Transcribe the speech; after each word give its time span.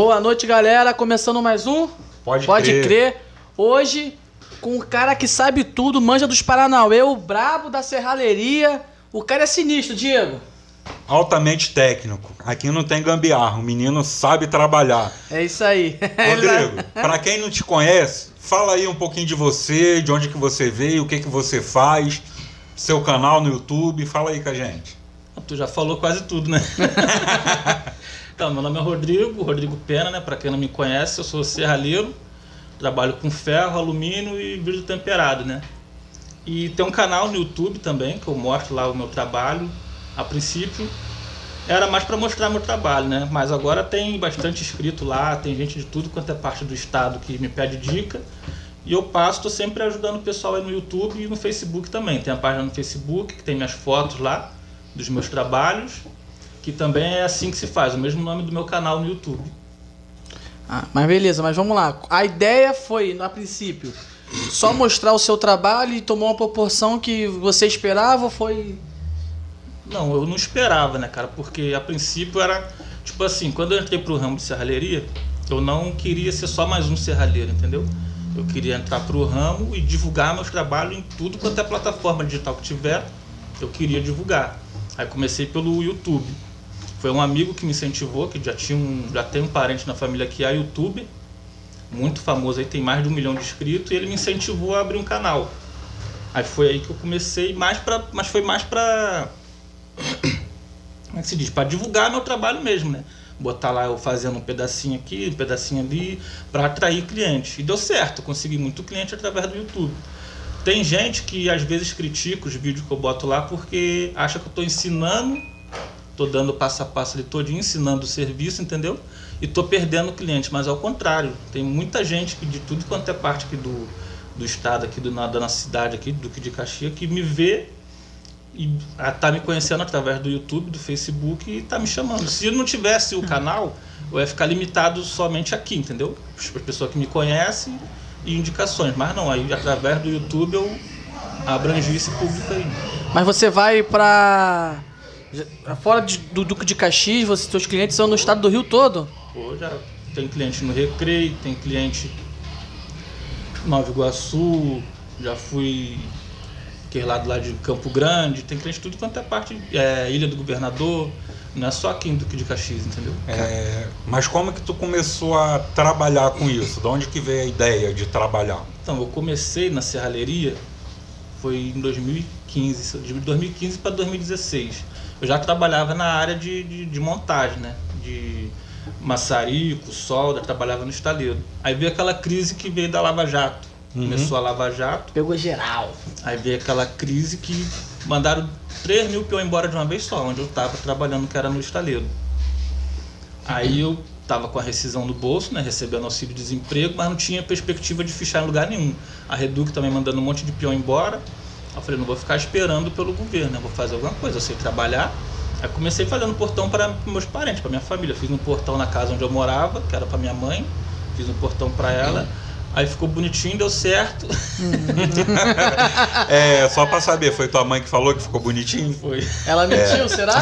Boa 0.00 0.18
noite, 0.18 0.46
galera. 0.46 0.94
Começando 0.94 1.42
mais 1.42 1.66
um. 1.66 1.86
Pode, 2.24 2.46
Pode 2.46 2.70
crer. 2.70 2.84
crer. 2.84 3.16
Hoje, 3.54 4.18
com 4.58 4.78
o 4.78 4.82
cara 4.82 5.14
que 5.14 5.28
sabe 5.28 5.62
tudo, 5.62 6.00
manja 6.00 6.26
dos 6.26 6.40
Paranauê, 6.40 7.02
o 7.02 7.14
brabo 7.14 7.68
da 7.68 7.82
serralheria. 7.82 8.80
O 9.12 9.22
cara 9.22 9.42
é 9.42 9.46
sinistro, 9.46 9.94
Diego. 9.94 10.40
Altamente 11.06 11.74
técnico. 11.74 12.32
Aqui 12.38 12.70
não 12.70 12.82
tem 12.82 13.02
gambiarra. 13.02 13.58
O 13.58 13.62
menino 13.62 14.02
sabe 14.02 14.46
trabalhar. 14.46 15.12
É 15.30 15.44
isso 15.44 15.62
aí. 15.62 15.98
Rodrigo, 16.30 16.82
pra 16.94 17.18
quem 17.18 17.38
não 17.38 17.50
te 17.50 17.62
conhece, 17.62 18.30
fala 18.38 18.76
aí 18.76 18.86
um 18.88 18.94
pouquinho 18.94 19.26
de 19.26 19.34
você, 19.34 20.00
de 20.00 20.10
onde 20.10 20.30
que 20.30 20.38
você 20.38 20.70
veio, 20.70 21.02
o 21.02 21.06
que 21.06 21.20
que 21.20 21.28
você 21.28 21.60
faz, 21.60 22.22
seu 22.74 23.02
canal 23.02 23.42
no 23.42 23.50
YouTube. 23.50 24.06
Fala 24.06 24.30
aí 24.30 24.40
com 24.40 24.48
a 24.48 24.54
gente. 24.54 24.96
Tu 25.46 25.56
já 25.56 25.68
falou 25.68 25.98
quase 25.98 26.22
tudo, 26.22 26.48
né? 26.48 26.64
então, 28.40 28.54
meu 28.54 28.62
nome 28.62 28.78
é 28.78 28.80
Rodrigo, 28.80 29.42
Rodrigo 29.42 29.76
Pena, 29.86 30.10
né? 30.10 30.18
Pra 30.18 30.34
quem 30.34 30.50
não 30.50 30.56
me 30.56 30.66
conhece, 30.66 31.20
eu 31.20 31.24
sou 31.24 31.44
serralheiro, 31.44 32.14
trabalho 32.78 33.12
com 33.20 33.30
ferro, 33.30 33.78
alumínio 33.78 34.40
e 34.40 34.56
vidro 34.56 34.80
temperado, 34.80 35.44
né? 35.44 35.60
E 36.46 36.70
tem 36.70 36.82
um 36.82 36.90
canal 36.90 37.28
no 37.28 37.34
YouTube 37.34 37.78
também, 37.80 38.18
que 38.18 38.26
eu 38.26 38.34
mostro 38.34 38.74
lá 38.74 38.90
o 38.90 38.96
meu 38.96 39.08
trabalho. 39.08 39.70
A 40.16 40.24
princípio, 40.24 40.88
era 41.68 41.86
mais 41.88 42.02
para 42.04 42.16
mostrar 42.16 42.48
meu 42.48 42.62
trabalho, 42.62 43.08
né? 43.08 43.28
Mas 43.30 43.52
agora 43.52 43.84
tem 43.84 44.18
bastante 44.18 44.62
inscrito 44.62 45.04
lá, 45.04 45.36
tem 45.36 45.54
gente 45.54 45.78
de 45.78 45.84
tudo 45.84 46.08
quanto 46.08 46.32
é 46.32 46.34
parte 46.34 46.64
do 46.64 46.72
estado 46.72 47.18
que 47.18 47.36
me 47.36 47.50
pede 47.50 47.76
dica. 47.76 48.22
E 48.86 48.94
eu 48.94 49.02
passo, 49.02 49.42
tô 49.42 49.50
sempre 49.50 49.82
ajudando 49.82 50.16
o 50.16 50.22
pessoal 50.22 50.54
aí 50.54 50.62
no 50.62 50.70
YouTube 50.70 51.22
e 51.22 51.28
no 51.28 51.36
Facebook 51.36 51.90
também. 51.90 52.22
Tem 52.22 52.32
a 52.32 52.38
página 52.38 52.64
no 52.64 52.70
Facebook, 52.70 53.34
que 53.34 53.42
tem 53.42 53.54
minhas 53.54 53.72
fotos 53.72 54.18
lá, 54.18 54.50
dos 54.94 55.10
meus 55.10 55.28
trabalhos, 55.28 56.00
que 56.62 56.72
também 56.72 57.14
é 57.14 57.22
assim 57.22 57.50
que 57.50 57.56
se 57.56 57.66
faz, 57.66 57.94
o 57.94 57.98
mesmo 57.98 58.22
nome 58.22 58.42
do 58.42 58.52
meu 58.52 58.64
canal 58.64 59.00
no 59.00 59.08
YouTube. 59.08 59.42
Ah, 60.68 60.84
mas 60.92 61.06
beleza, 61.06 61.42
mas 61.42 61.56
vamos 61.56 61.74
lá. 61.74 62.00
A 62.08 62.24
ideia 62.24 62.72
foi, 62.72 63.18
a 63.20 63.28
princípio, 63.28 63.92
só 64.50 64.72
mostrar 64.72 65.12
o 65.12 65.18
seu 65.18 65.36
trabalho 65.36 65.94
e 65.94 66.00
tomou 66.00 66.28
uma 66.28 66.36
proporção 66.36 66.98
que 66.98 67.26
você 67.26 67.66
esperava 67.66 68.24
ou 68.24 68.30
foi. 68.30 68.78
Não, 69.86 70.14
eu 70.14 70.26
não 70.26 70.36
esperava, 70.36 70.98
né, 70.98 71.08
cara? 71.08 71.26
Porque 71.26 71.72
a 71.74 71.80
princípio 71.80 72.40
era, 72.40 72.70
tipo 73.04 73.24
assim, 73.24 73.50
quando 73.50 73.72
eu 73.72 73.80
entrei 73.80 73.98
pro 73.98 74.16
ramo 74.16 74.36
de 74.36 74.42
serralheria, 74.42 75.04
eu 75.50 75.60
não 75.60 75.90
queria 75.90 76.30
ser 76.30 76.46
só 76.46 76.66
mais 76.66 76.86
um 76.86 76.96
serralheiro, 76.96 77.50
entendeu? 77.50 77.84
Eu 78.36 78.44
queria 78.44 78.76
entrar 78.76 79.00
pro 79.00 79.24
ramo 79.24 79.74
e 79.74 79.80
divulgar 79.80 80.34
meus 80.34 80.48
trabalhos 80.48 80.96
em 80.96 81.02
tudo 81.18 81.36
quanto 81.38 81.60
é 81.60 81.64
plataforma 81.64 82.24
digital 82.24 82.54
que 82.54 82.62
tiver, 82.62 83.04
eu 83.60 83.66
queria 83.68 84.00
divulgar. 84.00 84.56
Aí 84.96 85.06
comecei 85.06 85.46
pelo 85.46 85.82
YouTube. 85.82 86.24
Foi 87.00 87.10
um 87.10 87.20
amigo 87.20 87.54
que 87.54 87.64
me 87.64 87.70
incentivou, 87.70 88.28
que 88.28 88.42
já 88.44 88.52
tinha 88.52 88.76
um, 88.76 89.08
já 89.10 89.22
tem 89.22 89.40
um 89.40 89.48
parente 89.48 89.86
na 89.86 89.94
família 89.94 90.26
que 90.26 90.44
é 90.44 90.54
YouTube, 90.54 91.08
muito 91.90 92.20
famoso 92.20 92.60
aí, 92.60 92.66
tem 92.66 92.82
mais 92.82 93.02
de 93.02 93.08
um 93.08 93.12
milhão 93.12 93.34
de 93.34 93.40
inscritos, 93.40 93.90
e 93.90 93.94
ele 93.94 94.06
me 94.06 94.14
incentivou 94.14 94.76
a 94.76 94.80
abrir 94.80 94.98
um 94.98 95.02
canal. 95.02 95.50
Aí 96.34 96.44
foi 96.44 96.68
aí 96.68 96.80
que 96.80 96.90
eu 96.90 96.96
comecei 96.96 97.54
mais 97.54 97.78
pra, 97.78 98.04
mas 98.12 98.26
foi 98.26 98.42
mais 98.42 98.62
pra 98.62 99.28
como 101.08 101.18
é 101.18 101.22
que 101.22 101.28
se 101.28 101.36
diz? 101.36 101.48
Para 101.48 101.66
divulgar 101.66 102.10
meu 102.10 102.20
trabalho 102.20 102.62
mesmo, 102.62 102.90
né? 102.90 103.02
Botar 103.38 103.70
lá 103.70 103.86
eu 103.86 103.96
fazendo 103.96 104.36
um 104.36 104.40
pedacinho 104.40 104.96
aqui, 104.96 105.30
um 105.32 105.36
pedacinho 105.36 105.82
ali, 105.82 106.20
para 106.52 106.66
atrair 106.66 107.06
clientes. 107.06 107.58
E 107.58 107.62
deu 107.62 107.78
certo, 107.78 108.20
consegui 108.20 108.58
muito 108.58 108.82
cliente 108.82 109.14
através 109.14 109.46
do 109.46 109.56
YouTube. 109.56 109.94
Tem 110.62 110.84
gente 110.84 111.22
que 111.22 111.48
às 111.48 111.62
vezes 111.62 111.94
critica 111.94 112.46
os 112.46 112.54
vídeos 112.54 112.86
que 112.86 112.92
eu 112.92 112.98
boto 112.98 113.26
lá 113.26 113.40
porque 113.40 114.12
acha 114.14 114.38
que 114.38 114.44
eu 114.44 114.50
estou 114.50 114.62
ensinando, 114.62 115.42
estou 116.20 116.28
dando 116.28 116.52
passo 116.52 116.82
a 116.82 116.86
passo 116.86 117.16
ali 117.16 117.24
todinho, 117.24 117.58
ensinando 117.58 118.04
o 118.04 118.06
serviço, 118.06 118.60
entendeu? 118.60 119.00
E 119.40 119.46
estou 119.46 119.64
perdendo 119.64 120.12
cliente, 120.12 120.52
mas 120.52 120.68
ao 120.68 120.76
contrário, 120.76 121.32
tem 121.50 121.64
muita 121.64 122.04
gente 122.04 122.36
que 122.36 122.44
de 122.44 122.58
tudo 122.60 122.84
quanto 122.84 123.10
é 123.10 123.14
parte 123.14 123.46
aqui 123.46 123.56
do, 123.56 123.88
do 124.36 124.44
estado, 124.44 124.84
aqui 124.84 125.00
do, 125.00 125.10
da 125.10 125.40
nossa 125.40 125.64
cidade, 125.64 125.96
aqui 125.96 126.12
do 126.12 126.20
Duque 126.20 126.40
de 126.40 126.50
Caxias, 126.50 126.92
que 126.94 127.06
me 127.06 127.22
vê 127.22 127.68
e 128.54 128.76
ah, 128.98 129.12
tá 129.12 129.30
me 129.30 129.40
conhecendo 129.40 129.82
através 129.82 130.18
do 130.20 130.28
YouTube, 130.28 130.70
do 130.70 130.78
Facebook 130.78 131.50
e 131.50 131.62
tá 131.62 131.78
me 131.78 131.86
chamando. 131.86 132.28
Se 132.28 132.50
não 132.50 132.64
tivesse 132.64 133.14
o 133.14 133.22
canal, 133.22 133.76
eu 134.12 134.20
ia 134.20 134.26
ficar 134.26 134.44
limitado 134.44 135.02
somente 135.02 135.54
aqui, 135.54 135.76
entendeu? 135.76 136.18
As 136.36 136.48
pessoas 136.62 136.90
que 136.90 136.98
me 136.98 137.06
conhecem 137.06 137.78
e 138.26 138.36
indicações. 138.36 138.94
Mas 138.96 139.14
não, 139.14 139.30
aí 139.30 139.50
através 139.52 140.02
do 140.02 140.08
YouTube 140.08 140.54
eu 140.54 140.78
abrangi 141.46 141.96
esse 141.96 142.10
público 142.10 142.52
aí. 142.52 142.66
Mas 143.14 143.24
você 143.24 143.48
vai 143.48 143.82
pra. 143.82 144.82
Fora 145.82 146.00
de- 146.00 146.18
do 146.18 146.44
Duque 146.44 146.64
de 146.64 146.74
Caxias, 146.74 147.26
você, 147.28 147.48
seus 147.50 147.66
clientes 147.66 147.94
são 147.96 148.06
no 148.06 148.14
estado 148.14 148.40
do 148.40 148.48
Rio 148.48 148.64
todo? 148.64 149.06
Pô, 149.32 149.56
já 149.56 149.72
tem 150.14 150.26
cliente 150.26 150.64
no 150.64 150.72
Recreio, 150.72 151.34
tem 151.42 151.54
cliente 151.54 152.10
Nova 153.64 153.90
Iguaçu, 153.90 154.82
já 155.20 155.36
fui 155.36 155.98
aquele 156.88 157.04
lado 157.04 157.28
lá 157.28 157.38
de 157.38 157.52
Campo 157.62 157.88
Grande, 157.90 158.42
tem 158.42 158.58
cliente 158.58 158.78
de 158.78 158.82
tudo 158.82 158.96
quanto 158.96 159.18
é 159.18 159.22
parte, 159.22 159.56
é, 159.72 160.10
Ilha 160.10 160.26
do 160.26 160.34
Governador, 160.34 161.08
não 161.54 161.68
é 161.68 161.70
só 161.70 161.90
aqui 161.90 162.08
em 162.08 162.16
Duque 162.16 162.36
de 162.36 162.44
Caxias, 162.44 162.84
entendeu? 162.86 163.12
É, 163.28 163.86
mas 164.06 164.26
como 164.26 164.52
que 164.52 164.60
tu 164.62 164.74
começou 164.74 165.38
a 165.38 165.60
trabalhar 165.60 166.30
com 166.32 166.50
isso? 166.50 166.80
De 166.80 166.86
onde 166.88 167.06
que 167.06 167.20
veio 167.20 167.42
a 167.42 167.46
ideia 167.46 167.94
de 167.94 168.06
trabalhar? 168.06 168.64
Então, 168.82 168.98
eu 168.98 169.06
comecei 169.06 169.70
na 169.70 169.80
serralheria 169.82 170.56
foi 171.40 171.72
em 171.74 171.80
2015, 171.80 172.98
de 172.98 173.14
2015 173.14 173.78
para 173.78 173.92
2016. 173.92 174.84
Eu 175.20 175.26
já 175.26 175.38
trabalhava 175.38 175.94
na 175.94 176.06
área 176.06 176.34
de, 176.34 176.62
de, 176.62 176.86
de 176.86 177.00
montagem, 177.00 177.58
né? 177.58 177.74
De 178.02 178.48
maçarico, 179.00 179.92
solda, 179.92 180.40
trabalhava 180.40 180.84
no 180.84 180.90
estaleiro. 180.90 181.38
Aí 181.62 181.74
veio 181.74 181.90
aquela 181.90 182.14
crise 182.14 182.54
que 182.54 182.70
veio 182.70 182.90
da 182.90 183.00
Lava 183.00 183.26
Jato. 183.26 183.68
Uhum. 183.94 184.04
Começou 184.04 184.36
a 184.36 184.40
Lava 184.40 184.70
Jato, 184.70 185.12
Pegou 185.12 185.36
geral. 185.36 185.92
aí 186.22 186.36
veio 186.36 186.56
aquela 186.56 186.86
crise 186.86 187.38
que 187.38 187.66
mandaram 188.06 188.48
3 188.84 189.10
mil 189.10 189.24
peões 189.24 189.44
embora 189.44 189.68
de 189.68 189.74
uma 189.74 189.84
vez 189.84 190.04
só, 190.04 190.24
onde 190.26 190.40
eu 190.40 190.46
estava 190.46 190.76
trabalhando, 190.78 191.26
que 191.26 191.36
era 191.36 191.50
no 191.50 191.58
estaleiro. 191.58 192.06
Aí 193.46 193.80
eu 193.80 193.98
tava 194.28 194.46
com 194.46 194.60
a 194.60 194.62
rescisão 194.62 195.04
no 195.04 195.12
bolso, 195.12 195.52
né, 195.52 195.60
recebendo 195.60 196.04
auxílio 196.04 196.32
de 196.32 196.40
desemprego, 196.40 196.94
mas 196.96 197.08
não 197.08 197.16
tinha 197.16 197.42
perspectiva 197.42 198.04
de 198.04 198.12
fichar 198.12 198.44
em 198.44 198.46
lugar 198.46 198.68
nenhum. 198.68 198.94
A 199.28 199.34
Reduc 199.34 199.72
também 199.72 199.90
mandando 199.90 200.18
um 200.18 200.22
monte 200.22 200.44
de 200.44 200.52
peão 200.52 200.72
embora. 200.72 201.20
Eu 201.74 201.82
falei, 201.82 201.98
não 201.98 202.06
vou 202.06 202.16
ficar 202.16 202.36
esperando 202.36 202.90
pelo 202.90 203.12
governo, 203.12 203.56
eu 203.56 203.60
vou 203.60 203.70
fazer 203.70 203.94
alguma 203.94 204.14
coisa, 204.14 204.38
eu 204.38 204.40
sei 204.40 204.56
trabalhar. 204.56 205.26
Aí 205.62 205.68
comecei 205.68 206.06
fazendo 206.06 206.34
portão 206.34 206.68
para 206.70 207.00
meus 207.06 207.24
parentes, 207.26 207.60
para 207.60 207.68
minha 207.70 207.80
família. 207.80 208.14
Fiz 208.14 208.30
um 208.30 208.38
portão 208.38 208.76
na 208.76 208.86
casa 208.86 209.12
onde 209.12 209.22
eu 209.22 209.30
morava, 209.30 209.80
que 209.82 209.94
era 209.94 210.06
para 210.06 210.18
minha 210.18 210.34
mãe, 210.34 210.66
fiz 211.14 211.28
um 211.28 211.34
portão 211.34 211.70
para 211.70 211.92
ela. 211.92 212.28
Aí 212.72 212.86
ficou 212.86 213.08
bonitinho, 213.08 213.58
deu 213.58 213.70
certo. 213.70 214.26
É, 216.28 216.68
só 216.68 216.86
pra 216.86 217.00
saber, 217.00 217.32
foi 217.32 217.48
tua 217.48 217.64
mãe 217.64 217.80
que 217.82 217.88
falou 217.88 218.14
que 218.14 218.22
ficou 218.22 218.40
bonitinho? 218.40 218.94
Foi. 218.94 219.26
Ela 219.46 219.66
mentiu, 219.66 220.08
será? 220.08 220.34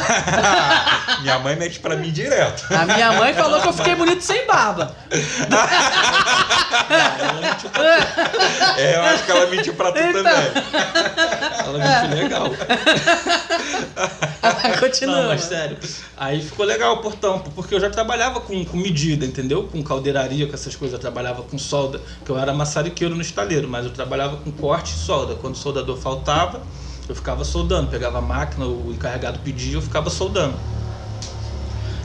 Minha 1.23 1.39
mãe 1.39 1.57
mete 1.57 1.79
pra 1.79 1.97
mim 1.97 2.11
direto. 2.11 2.67
A 2.75 2.85
minha 2.85 3.13
mãe 3.13 3.33
falou 3.33 3.61
que 3.61 3.69
eu 3.69 3.73
fiquei 3.73 3.95
bonito 3.95 4.23
sem 4.23 4.47
barba. 4.47 4.95
É, 8.77 8.97
eu 8.97 9.03
acho 9.03 9.25
que 9.25 9.31
ela 9.31 9.47
mentiu 9.47 9.75
pra 9.75 9.93
tu 9.93 9.99
Eita. 9.99 10.13
também. 10.13 10.33
Ela 11.59 11.79
me 11.79 12.09
foi 12.09 12.23
legal. 12.23 12.51
Continua. 14.81 15.23
Não, 15.23 15.29
mas 15.29 15.43
sério. 15.43 15.77
Aí 16.17 16.43
ficou 16.43 16.65
legal 16.65 16.95
o 16.95 16.99
portão, 16.99 17.39
porque 17.41 17.75
eu 17.75 17.81
já 17.81 17.91
trabalhava 17.91 18.41
com, 18.41 18.65
com 18.65 18.77
medida, 18.77 19.25
entendeu? 19.25 19.65
Com 19.65 19.83
caldeiraria, 19.83 20.47
com 20.47 20.55
essas 20.55 20.75
coisas. 20.77 20.95
Eu 20.95 21.01
trabalhava 21.01 21.43
com 21.43 21.59
solda, 21.59 22.01
que 22.25 22.31
eu 22.31 22.39
era 22.39 22.53
maçariqueiro 22.53 23.15
no 23.15 23.23
estaleiro, 23.23 23.69
mas 23.69 23.85
eu 23.85 23.93
trabalhava 23.93 24.37
com 24.39 24.51
corte 24.51 24.95
e 24.95 24.99
solda. 24.99 25.35
Quando 25.35 25.55
o 25.55 25.59
soldador 25.59 25.97
faltava, 25.97 26.63
eu 27.09 27.15
ficava 27.15 27.45
soldando. 27.45 27.89
Pegava 27.89 28.19
a 28.19 28.23
máquina, 28.23 28.67
o 28.67 28.93
encarregado 28.93 29.39
pedia, 29.41 29.75
eu 29.75 29.83
ficava 29.83 30.11
soldando. 30.11 30.57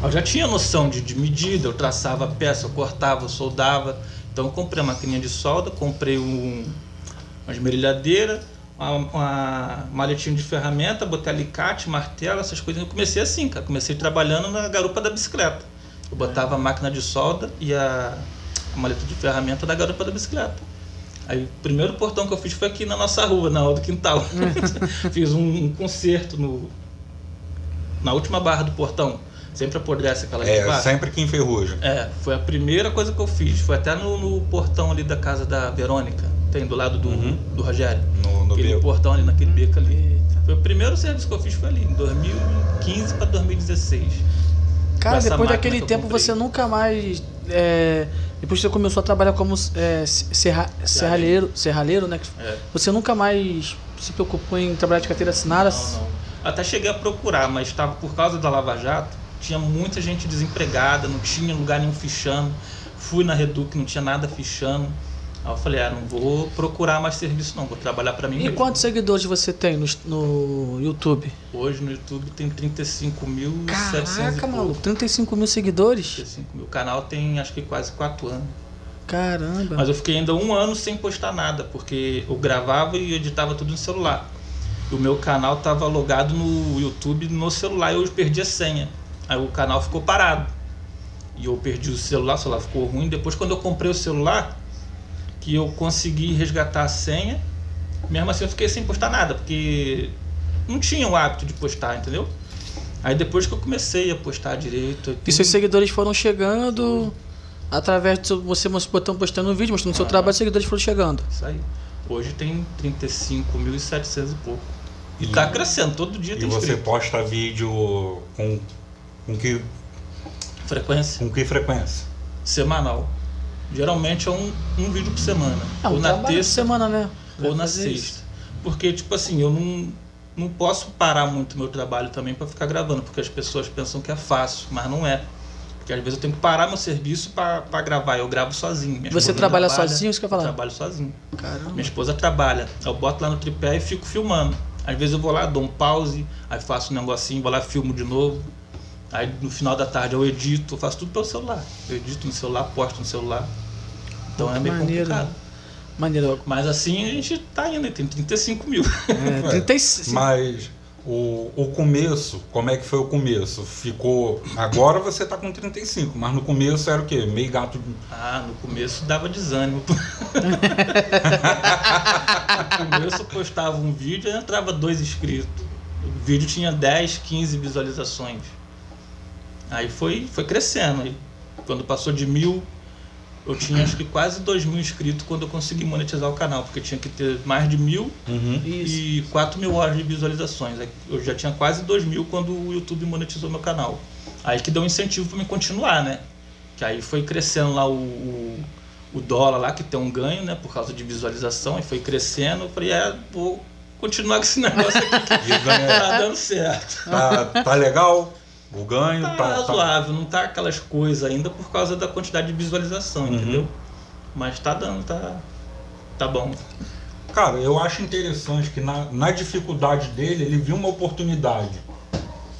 Eu 0.01 0.11
já 0.11 0.21
tinha 0.21 0.45
noção 0.47 0.89
de, 0.89 1.01
de 1.01 1.15
medida, 1.17 1.67
eu 1.67 1.73
traçava 1.73 2.25
a 2.25 2.27
peça, 2.27 2.65
eu 2.65 2.69
cortava, 2.71 3.23
eu 3.23 3.29
soldava. 3.29 3.97
Então 4.31 4.45
eu 4.45 4.51
comprei 4.51 4.83
uma 4.83 4.93
maquininha 4.93 5.19
de 5.19 5.29
solda, 5.29 5.71
comprei 5.71 6.17
um, 6.17 6.65
uma 7.45 7.53
esmerilhadeira, 7.53 8.43
uma, 8.77 9.85
uma 9.91 10.07
de 10.13 10.43
ferramenta, 10.43 11.05
botei 11.05 11.31
alicate, 11.31 11.89
martelo, 11.89 12.39
essas 12.39 12.59
coisas. 12.59 12.83
Eu 12.83 12.89
comecei 12.89 13.21
assim, 13.21 13.47
cara. 13.47 13.65
Comecei 13.65 13.95
trabalhando 13.95 14.49
na 14.49 14.67
garupa 14.67 14.99
da 14.99 15.09
bicicleta. 15.09 15.63
Eu 16.11 16.17
botava 16.17 16.55
a 16.55 16.57
máquina 16.57 16.91
de 16.91 17.01
solda 17.01 17.49
e 17.59 17.73
a, 17.73 18.17
a 18.75 18.79
maleta 18.79 19.05
de 19.05 19.13
ferramenta 19.15 19.65
da 19.65 19.75
garupa 19.75 20.03
da 20.03 20.11
bicicleta. 20.11 20.55
Aí 21.27 21.43
o 21.43 21.47
primeiro 21.61 21.93
portão 21.93 22.27
que 22.27 22.33
eu 22.33 22.37
fiz 22.37 22.53
foi 22.53 22.67
aqui 22.67 22.85
na 22.85 22.97
nossa 22.97 23.25
rua, 23.25 23.49
na 23.49 23.61
rua 23.61 23.75
do 23.75 23.81
quintal. 23.81 24.23
fiz 25.11 25.31
um, 25.33 25.65
um 25.65 25.73
concerto 25.73 26.35
no, 26.37 26.69
na 28.03 28.13
última 28.13 28.39
barra 28.39 28.63
do 28.63 28.71
portão. 28.71 29.19
Sempre 29.53 29.77
apodrece 29.77 30.25
aquela 30.25 30.43
É, 30.47 30.65
baixo. 30.65 30.83
sempre 30.83 31.11
que 31.11 31.21
enferruja. 31.21 31.77
É, 31.81 32.09
foi 32.23 32.33
a 32.33 32.39
primeira 32.39 32.89
coisa 32.89 33.11
que 33.11 33.19
eu 33.19 33.27
fiz. 33.27 33.59
Foi 33.59 33.75
até 33.75 33.93
no, 33.95 34.17
no 34.17 34.41
portão 34.47 34.91
ali 34.91 35.03
da 35.03 35.15
casa 35.15 35.45
da 35.45 35.69
Verônica. 35.69 36.27
Tem 36.51 36.65
do 36.65 36.75
lado 36.75 36.97
do, 36.97 37.09
Uhum. 37.09 37.37
do 37.55 37.61
Rogério. 37.63 38.01
No, 38.23 38.45
no 38.45 38.53
aquele 38.53 38.69
beco. 38.69 38.81
portão 38.81 39.13
ali 39.13 39.21
naquele 39.23 39.51
beco 39.51 39.77
ali. 39.77 40.19
Foi 40.43 40.55
o 40.55 40.57
primeiro 40.57 40.97
serviço 40.97 41.27
que 41.27 41.33
eu 41.35 41.39
fiz 41.39 41.53
foi 41.53 41.69
ali, 41.69 41.83
em 41.83 41.93
2015 41.93 43.13
para 43.13 43.25
2016. 43.27 44.03
Cara, 44.99 45.19
depois 45.21 45.47
daquele 45.49 45.81
tempo 45.81 46.07
você 46.07 46.33
nunca 46.33 46.67
mais. 46.67 47.21
é, 47.49 48.07
depois 48.43 48.59
você 48.59 48.67
começou 48.67 48.99
a 48.99 49.03
trabalhar 49.05 49.31
como 49.31 49.55
é, 49.73 50.03
serra, 50.05 50.69
serralheiro, 50.83 51.49
serralheiro, 51.55 52.09
né? 52.09 52.19
É. 52.37 52.57
Você 52.73 52.91
nunca 52.91 53.15
mais 53.15 53.77
se 53.97 54.11
preocupou 54.11 54.59
em 54.59 54.75
trabalhar 54.75 54.99
de 54.99 55.07
carteira 55.07 55.31
assinada? 55.31 55.69
Não, 55.69 56.01
não. 56.01 56.07
Até 56.43 56.61
cheguei 56.61 56.91
a 56.91 56.93
procurar, 56.93 57.47
mas 57.47 57.69
estava 57.69 57.93
por 57.93 58.13
causa 58.13 58.37
da 58.37 58.49
Lava 58.49 58.77
Jato, 58.77 59.15
tinha 59.39 59.57
muita 59.57 60.01
gente 60.01 60.27
desempregada, 60.27 61.07
não 61.07 61.19
tinha 61.19 61.55
lugar 61.55 61.79
nenhum 61.79 61.93
fichando. 61.93 62.51
Fui 62.97 63.23
na 63.23 63.33
Reduc, 63.33 63.77
não 63.77 63.85
tinha 63.85 64.01
nada 64.01 64.27
fichando. 64.27 64.89
Aí 65.45 65.51
eu 65.51 65.57
falei, 65.57 65.81
ah, 65.81 65.89
não 65.89 66.07
vou 66.07 66.47
procurar 66.55 67.01
mais 67.01 67.15
serviço 67.15 67.53
não, 67.57 67.65
vou 67.65 67.77
trabalhar 67.77 68.13
para 68.13 68.29
mim 68.29 68.37
E 68.37 68.43
mesmo. 68.43 68.55
quantos 68.55 68.79
seguidores 68.79 69.25
você 69.25 69.51
tem 69.51 69.75
no, 69.75 69.85
no 70.05 70.81
YouTube? 70.81 71.29
Hoje 71.53 71.83
no 71.83 71.91
YouTube 71.91 72.29
tem 72.31 72.49
35 72.49 73.27
mil 73.27 73.53
Caraca, 73.67 74.47
maluco, 74.47 74.79
35 74.79 75.35
mil 75.35 75.47
seguidores? 75.47 76.13
35 76.15 76.47
mil. 76.55 76.65
O 76.65 76.67
canal 76.69 77.01
tem 77.03 77.39
acho 77.39 77.51
que 77.53 77.61
quase 77.61 77.91
4 77.91 78.27
anos. 78.27 78.47
Caramba. 79.05 79.75
Mas 79.75 79.89
eu 79.89 79.93
fiquei 79.95 80.17
ainda 80.17 80.33
um 80.33 80.53
ano 80.53 80.75
sem 80.75 80.95
postar 80.95 81.33
nada, 81.33 81.65
porque 81.65 82.23
eu 82.29 82.35
gravava 82.37 82.97
e 82.97 83.13
editava 83.13 83.53
tudo 83.53 83.71
no 83.71 83.77
celular. 83.77 84.29
E 84.89 84.95
o 84.95 84.97
meu 84.99 85.17
canal 85.17 85.57
estava 85.57 85.85
logado 85.87 86.33
no 86.33 86.79
YouTube 86.79 87.27
no 87.27 87.51
celular 87.51 87.91
e 87.91 87.95
eu 88.01 88.07
perdi 88.09 88.39
a 88.39 88.45
senha. 88.45 88.87
Aí 89.27 89.37
o 89.37 89.47
canal 89.49 89.81
ficou 89.81 90.01
parado. 90.01 90.49
E 91.35 91.45
eu 91.45 91.57
perdi 91.57 91.89
o 91.89 91.97
celular, 91.97 92.35
o 92.35 92.37
celular 92.37 92.61
ficou 92.61 92.85
ruim. 92.85 93.09
Depois, 93.09 93.35
quando 93.35 93.51
eu 93.51 93.57
comprei 93.57 93.91
o 93.91 93.93
celular, 93.93 94.57
que 95.43 95.55
eu 95.55 95.67
consegui 95.69 96.33
resgatar 96.33 96.83
a 96.83 96.87
senha, 96.87 97.39
mesmo 98.09 98.29
assim 98.31 98.45
eu 98.45 98.49
fiquei 98.49 98.69
sem 98.69 98.83
postar 98.85 99.09
nada, 99.09 99.35
porque 99.35 100.09
não 100.67 100.79
tinha 100.79 101.05
o 101.07 101.15
hábito 101.17 101.45
de 101.45 101.51
postar, 101.53 101.97
entendeu? 101.97 102.27
Aí 103.03 103.13
depois 103.13 103.45
que 103.45 103.53
eu 103.53 103.57
comecei 103.57 104.09
a 104.11 104.15
postar 104.15 104.55
direito. 104.55 105.11
E 105.11 105.15
tudo- 105.15 105.31
seus 105.33 105.49
seguidores 105.49 105.89
foram 105.89 106.13
chegando 106.13 107.13
através 107.69 108.19
de 108.19 108.27
seu- 108.27 108.41
você 108.41 108.69
botando, 108.69 109.17
postando 109.19 109.51
um 109.51 109.55
vídeo, 109.55 109.73
mostrando 109.73 109.93
o 109.93 109.97
seu 109.97 110.05
Ah. 110.05 110.09
trabalho, 110.09 110.31
os 110.31 110.37
seguidores 110.37 110.65
foram 110.65 110.79
chegando. 110.79 111.21
Isso 111.29 111.45
aí. 111.45 111.59
Hoje 112.07 112.31
tem 112.33 112.65
35.700 112.77 114.31
e 114.31 114.35
pouco. 114.35 114.61
E, 115.19 115.25
E- 115.25 115.27
tá 115.27 115.47
crescendo, 115.47 115.93
todo 115.95 116.17
dia 116.17 116.35
E 116.35 116.39
tem 116.39 116.47
você 116.47 116.59
inscrito. 116.67 116.83
posta 116.83 117.21
vídeo 117.23 117.69
com, 118.37 118.59
com, 119.25 119.37
que, 119.37 119.61
Frequência 120.65 121.19
com 121.19 121.33
que 121.33 121.43
frequência? 121.43 122.05
semanal. 122.45 123.09
Geralmente 123.73 124.27
é 124.27 124.31
um, 124.31 124.51
um 124.77 124.91
vídeo 124.91 125.11
por 125.11 125.19
semana. 125.19 125.57
É 125.83 125.87
um 125.87 125.93
ou 125.93 125.99
na 125.99 126.09
trabalho 126.09 126.27
de 126.27 126.33
terça 126.35 126.49
semana, 126.51 126.87
né? 126.87 127.09
ou 127.41 127.55
na 127.55 127.63
Fazer 127.63 127.91
isso. 127.91 128.05
sexta. 128.05 128.23
Porque, 128.63 128.93
tipo 128.93 129.13
assim, 129.15 129.41
eu 129.41 129.49
não, 129.49 129.91
não 130.37 130.47
posso 130.49 130.87
parar 130.91 131.25
muito 131.27 131.57
meu 131.57 131.67
trabalho 131.67 132.09
também 132.09 132.33
para 132.33 132.47
ficar 132.47 132.65
gravando, 132.65 133.01
porque 133.01 133.19
as 133.19 133.27
pessoas 133.27 133.67
pensam 133.67 134.01
que 134.01 134.11
é 134.11 134.15
fácil, 134.15 134.67
mas 134.71 134.89
não 134.89 135.05
é. 135.05 135.21
Porque 135.79 135.91
às 135.91 135.99
vezes 135.99 136.15
eu 136.15 136.21
tenho 136.21 136.33
que 136.33 136.39
parar 136.39 136.67
meu 136.67 136.77
serviço 136.77 137.31
para 137.31 137.81
gravar. 137.81 138.17
Eu 138.17 138.27
gravo 138.29 138.53
sozinho. 138.53 139.01
Minha 139.01 139.11
Você 139.11 139.33
trabalha 139.33 139.67
trabalha, 139.67 139.89
sozinho, 139.89 140.09
isso 140.11 140.19
que 140.19 140.25
eu 140.25 140.27
ia 140.27 140.33
Eu 140.35 140.39
falar? 140.39 140.43
trabalho 140.43 140.71
sozinho. 140.71 141.13
Caramba. 141.35 141.71
Minha 141.71 141.81
esposa 141.81 142.13
trabalha. 142.13 142.69
Eu 142.85 142.93
boto 142.93 143.21
lá 143.21 143.29
no 143.29 143.35
tripé 143.37 143.75
e 143.75 143.79
fico 143.81 144.05
filmando. 144.05 144.55
Às 144.87 144.97
vezes 144.97 145.13
eu 145.13 145.19
vou 145.19 145.31
lá, 145.31 145.45
dou 145.45 145.63
um 145.63 145.67
pause, 145.67 146.25
aí 146.49 146.61
faço 146.61 146.93
um 146.93 146.95
negocinho, 146.95 147.41
vou 147.41 147.51
lá, 147.51 147.59
filmo 147.59 147.93
de 147.93 148.03
novo. 148.05 148.41
Aí 149.11 149.29
no 149.41 149.49
final 149.49 149.75
da 149.75 149.85
tarde 149.85 150.15
eu 150.15 150.25
edito, 150.25 150.75
eu 150.75 150.77
faço 150.77 150.99
tudo 150.99 151.11
pelo 151.11 151.25
celular. 151.25 151.61
Eu 151.89 151.97
edito 151.97 152.25
no 152.27 152.31
celular, 152.33 152.63
posto 152.73 152.99
no 152.99 153.05
celular. 153.05 153.45
Então 154.33 154.47
Pô, 154.47 154.55
é 154.55 154.59
meio 154.59 154.75
maneiro. 154.75 155.09
complicado. 155.09 155.35
Maneiro. 155.97 156.39
Mas 156.45 156.67
assim 156.67 157.05
a 157.05 157.09
gente 157.09 157.37
tá 157.53 157.69
indo, 157.69 157.89
tem 157.91 158.07
35 158.07 158.67
mil. 158.69 158.83
É, 159.07 159.41
35. 159.49 160.11
Mas 160.11 160.69
o, 161.05 161.51
o 161.55 161.67
começo, 161.67 162.41
como 162.51 162.69
é 162.69 162.77
que 162.77 162.85
foi 162.85 162.99
o 162.99 163.05
começo? 163.05 163.63
Ficou. 163.63 164.41
Agora 164.55 164.99
você 164.99 165.25
tá 165.25 165.35
com 165.35 165.51
35, 165.51 166.17
mas 166.17 166.33
no 166.33 166.41
começo 166.41 166.89
era 166.89 167.01
o 167.01 167.05
quê? 167.05 167.25
Meio 167.25 167.51
gato. 167.51 167.77
Ah, 168.09 168.45
no 168.47 168.53
começo 168.55 169.03
dava 169.03 169.27
desânimo. 169.27 169.83
no 172.79 172.85
começo 172.89 173.17
eu 173.21 173.25
postava 173.25 173.75
um 173.77 173.91
vídeo 173.93 174.31
e 174.31 174.33
entrava 174.37 174.71
dois 174.71 175.01
inscritos. 175.01 175.49
O 176.05 176.25
vídeo 176.25 176.47
tinha 176.47 176.71
10, 176.71 177.17
15 177.17 177.57
visualizações. 177.57 178.41
Aí 179.69 179.89
foi, 179.89 180.27
foi 180.31 180.45
crescendo. 180.45 181.01
Aí, 181.01 181.13
quando 181.65 181.83
passou 181.83 182.13
de 182.13 182.25
mil, 182.25 182.63
eu 183.45 183.55
tinha 183.55 183.83
acho 183.83 183.97
que 183.97 184.05
quase 184.05 184.39
dois 184.41 184.63
mil 184.65 184.79
inscritos 184.79 185.25
quando 185.27 185.41
eu 185.43 185.47
consegui 185.49 185.83
monetizar 185.85 186.29
o 186.29 186.33
canal, 186.33 186.63
porque 186.63 186.79
tinha 186.79 186.97
que 186.97 187.09
ter 187.09 187.39
mais 187.45 187.69
de 187.69 187.77
mil 187.77 188.09
Uhum. 188.27 188.61
Isso. 188.65 188.95
e 188.95 189.21
4 189.31 189.59
mil 189.59 189.73
horas 189.75 189.97
de 189.97 190.03
visualizações. 190.03 190.79
Aí 190.79 190.87
Eu 191.09 191.23
já 191.23 191.35
tinha 191.35 191.51
quase 191.51 191.83
2 191.83 192.05
mil 192.05 192.23
quando 192.25 192.51
o 192.51 192.71
YouTube 192.73 193.05
monetizou 193.05 193.49
meu 193.49 193.59
canal. 193.59 193.99
Aí 194.43 194.59
que 194.59 194.71
deu 194.71 194.81
um 194.81 194.85
incentivo 194.85 195.27
para 195.29 195.37
me 195.37 195.45
continuar, 195.45 196.03
né? 196.03 196.19
Que 196.77 196.85
aí 196.85 197.01
foi 197.01 197.23
crescendo 197.23 197.73
lá 197.73 197.85
o, 197.87 197.93
o, 197.93 198.63
o 199.13 199.21
dólar 199.21 199.57
lá, 199.57 199.71
que 199.71 199.83
tem 199.83 199.99
um 199.99 200.09
ganho, 200.09 200.43
né? 200.43 200.55
Por 200.55 200.73
causa 200.73 200.91
de 200.93 201.03
visualização, 201.03 201.77
e 201.77 201.81
foi 201.81 201.99
crescendo. 201.99 202.63
Eu 202.63 202.69
falei, 202.69 202.91
é, 202.91 203.13
vou 203.31 203.63
continuar 203.99 204.37
com 204.37 204.43
esse 204.43 204.59
negócio 204.61 204.97
aqui 204.99 205.09
que 205.09 205.59
tá 205.65 206.17
dando 206.17 206.35
certo. 206.35 207.09
tá, 207.09 207.45
tá 207.63 207.73
legal? 207.75 208.33
O 208.75 208.83
ganho 208.85 209.21
Tá 209.21 209.29
tá. 209.35 209.35
tá- 209.35 209.55
razoável, 209.57 210.13
não 210.13 210.25
tá 210.25 210.43
aquelas 210.43 210.79
coisas 210.79 211.23
ainda 211.29 211.49
por 211.49 211.69
causa 211.71 211.95
da 211.95 212.07
quantidade 212.07 212.47
de 212.47 212.53
visualização, 212.53 213.23
Uhum. 213.25 213.33
entendeu? 213.35 213.67
Mas 214.35 214.57
tá 214.59 214.73
dando, 214.73 215.03
tá, 215.03 215.37
tá 216.17 216.27
bom. 216.27 216.51
Cara, 217.33 217.57
eu 217.57 217.77
acho 217.79 218.01
interessante 218.01 218.69
que 218.71 218.81
na, 218.81 219.05
na 219.11 219.31
dificuldade 219.31 220.07
dele, 220.09 220.43
ele 220.43 220.57
viu 220.57 220.75
uma 220.75 220.87
oportunidade. 220.87 221.79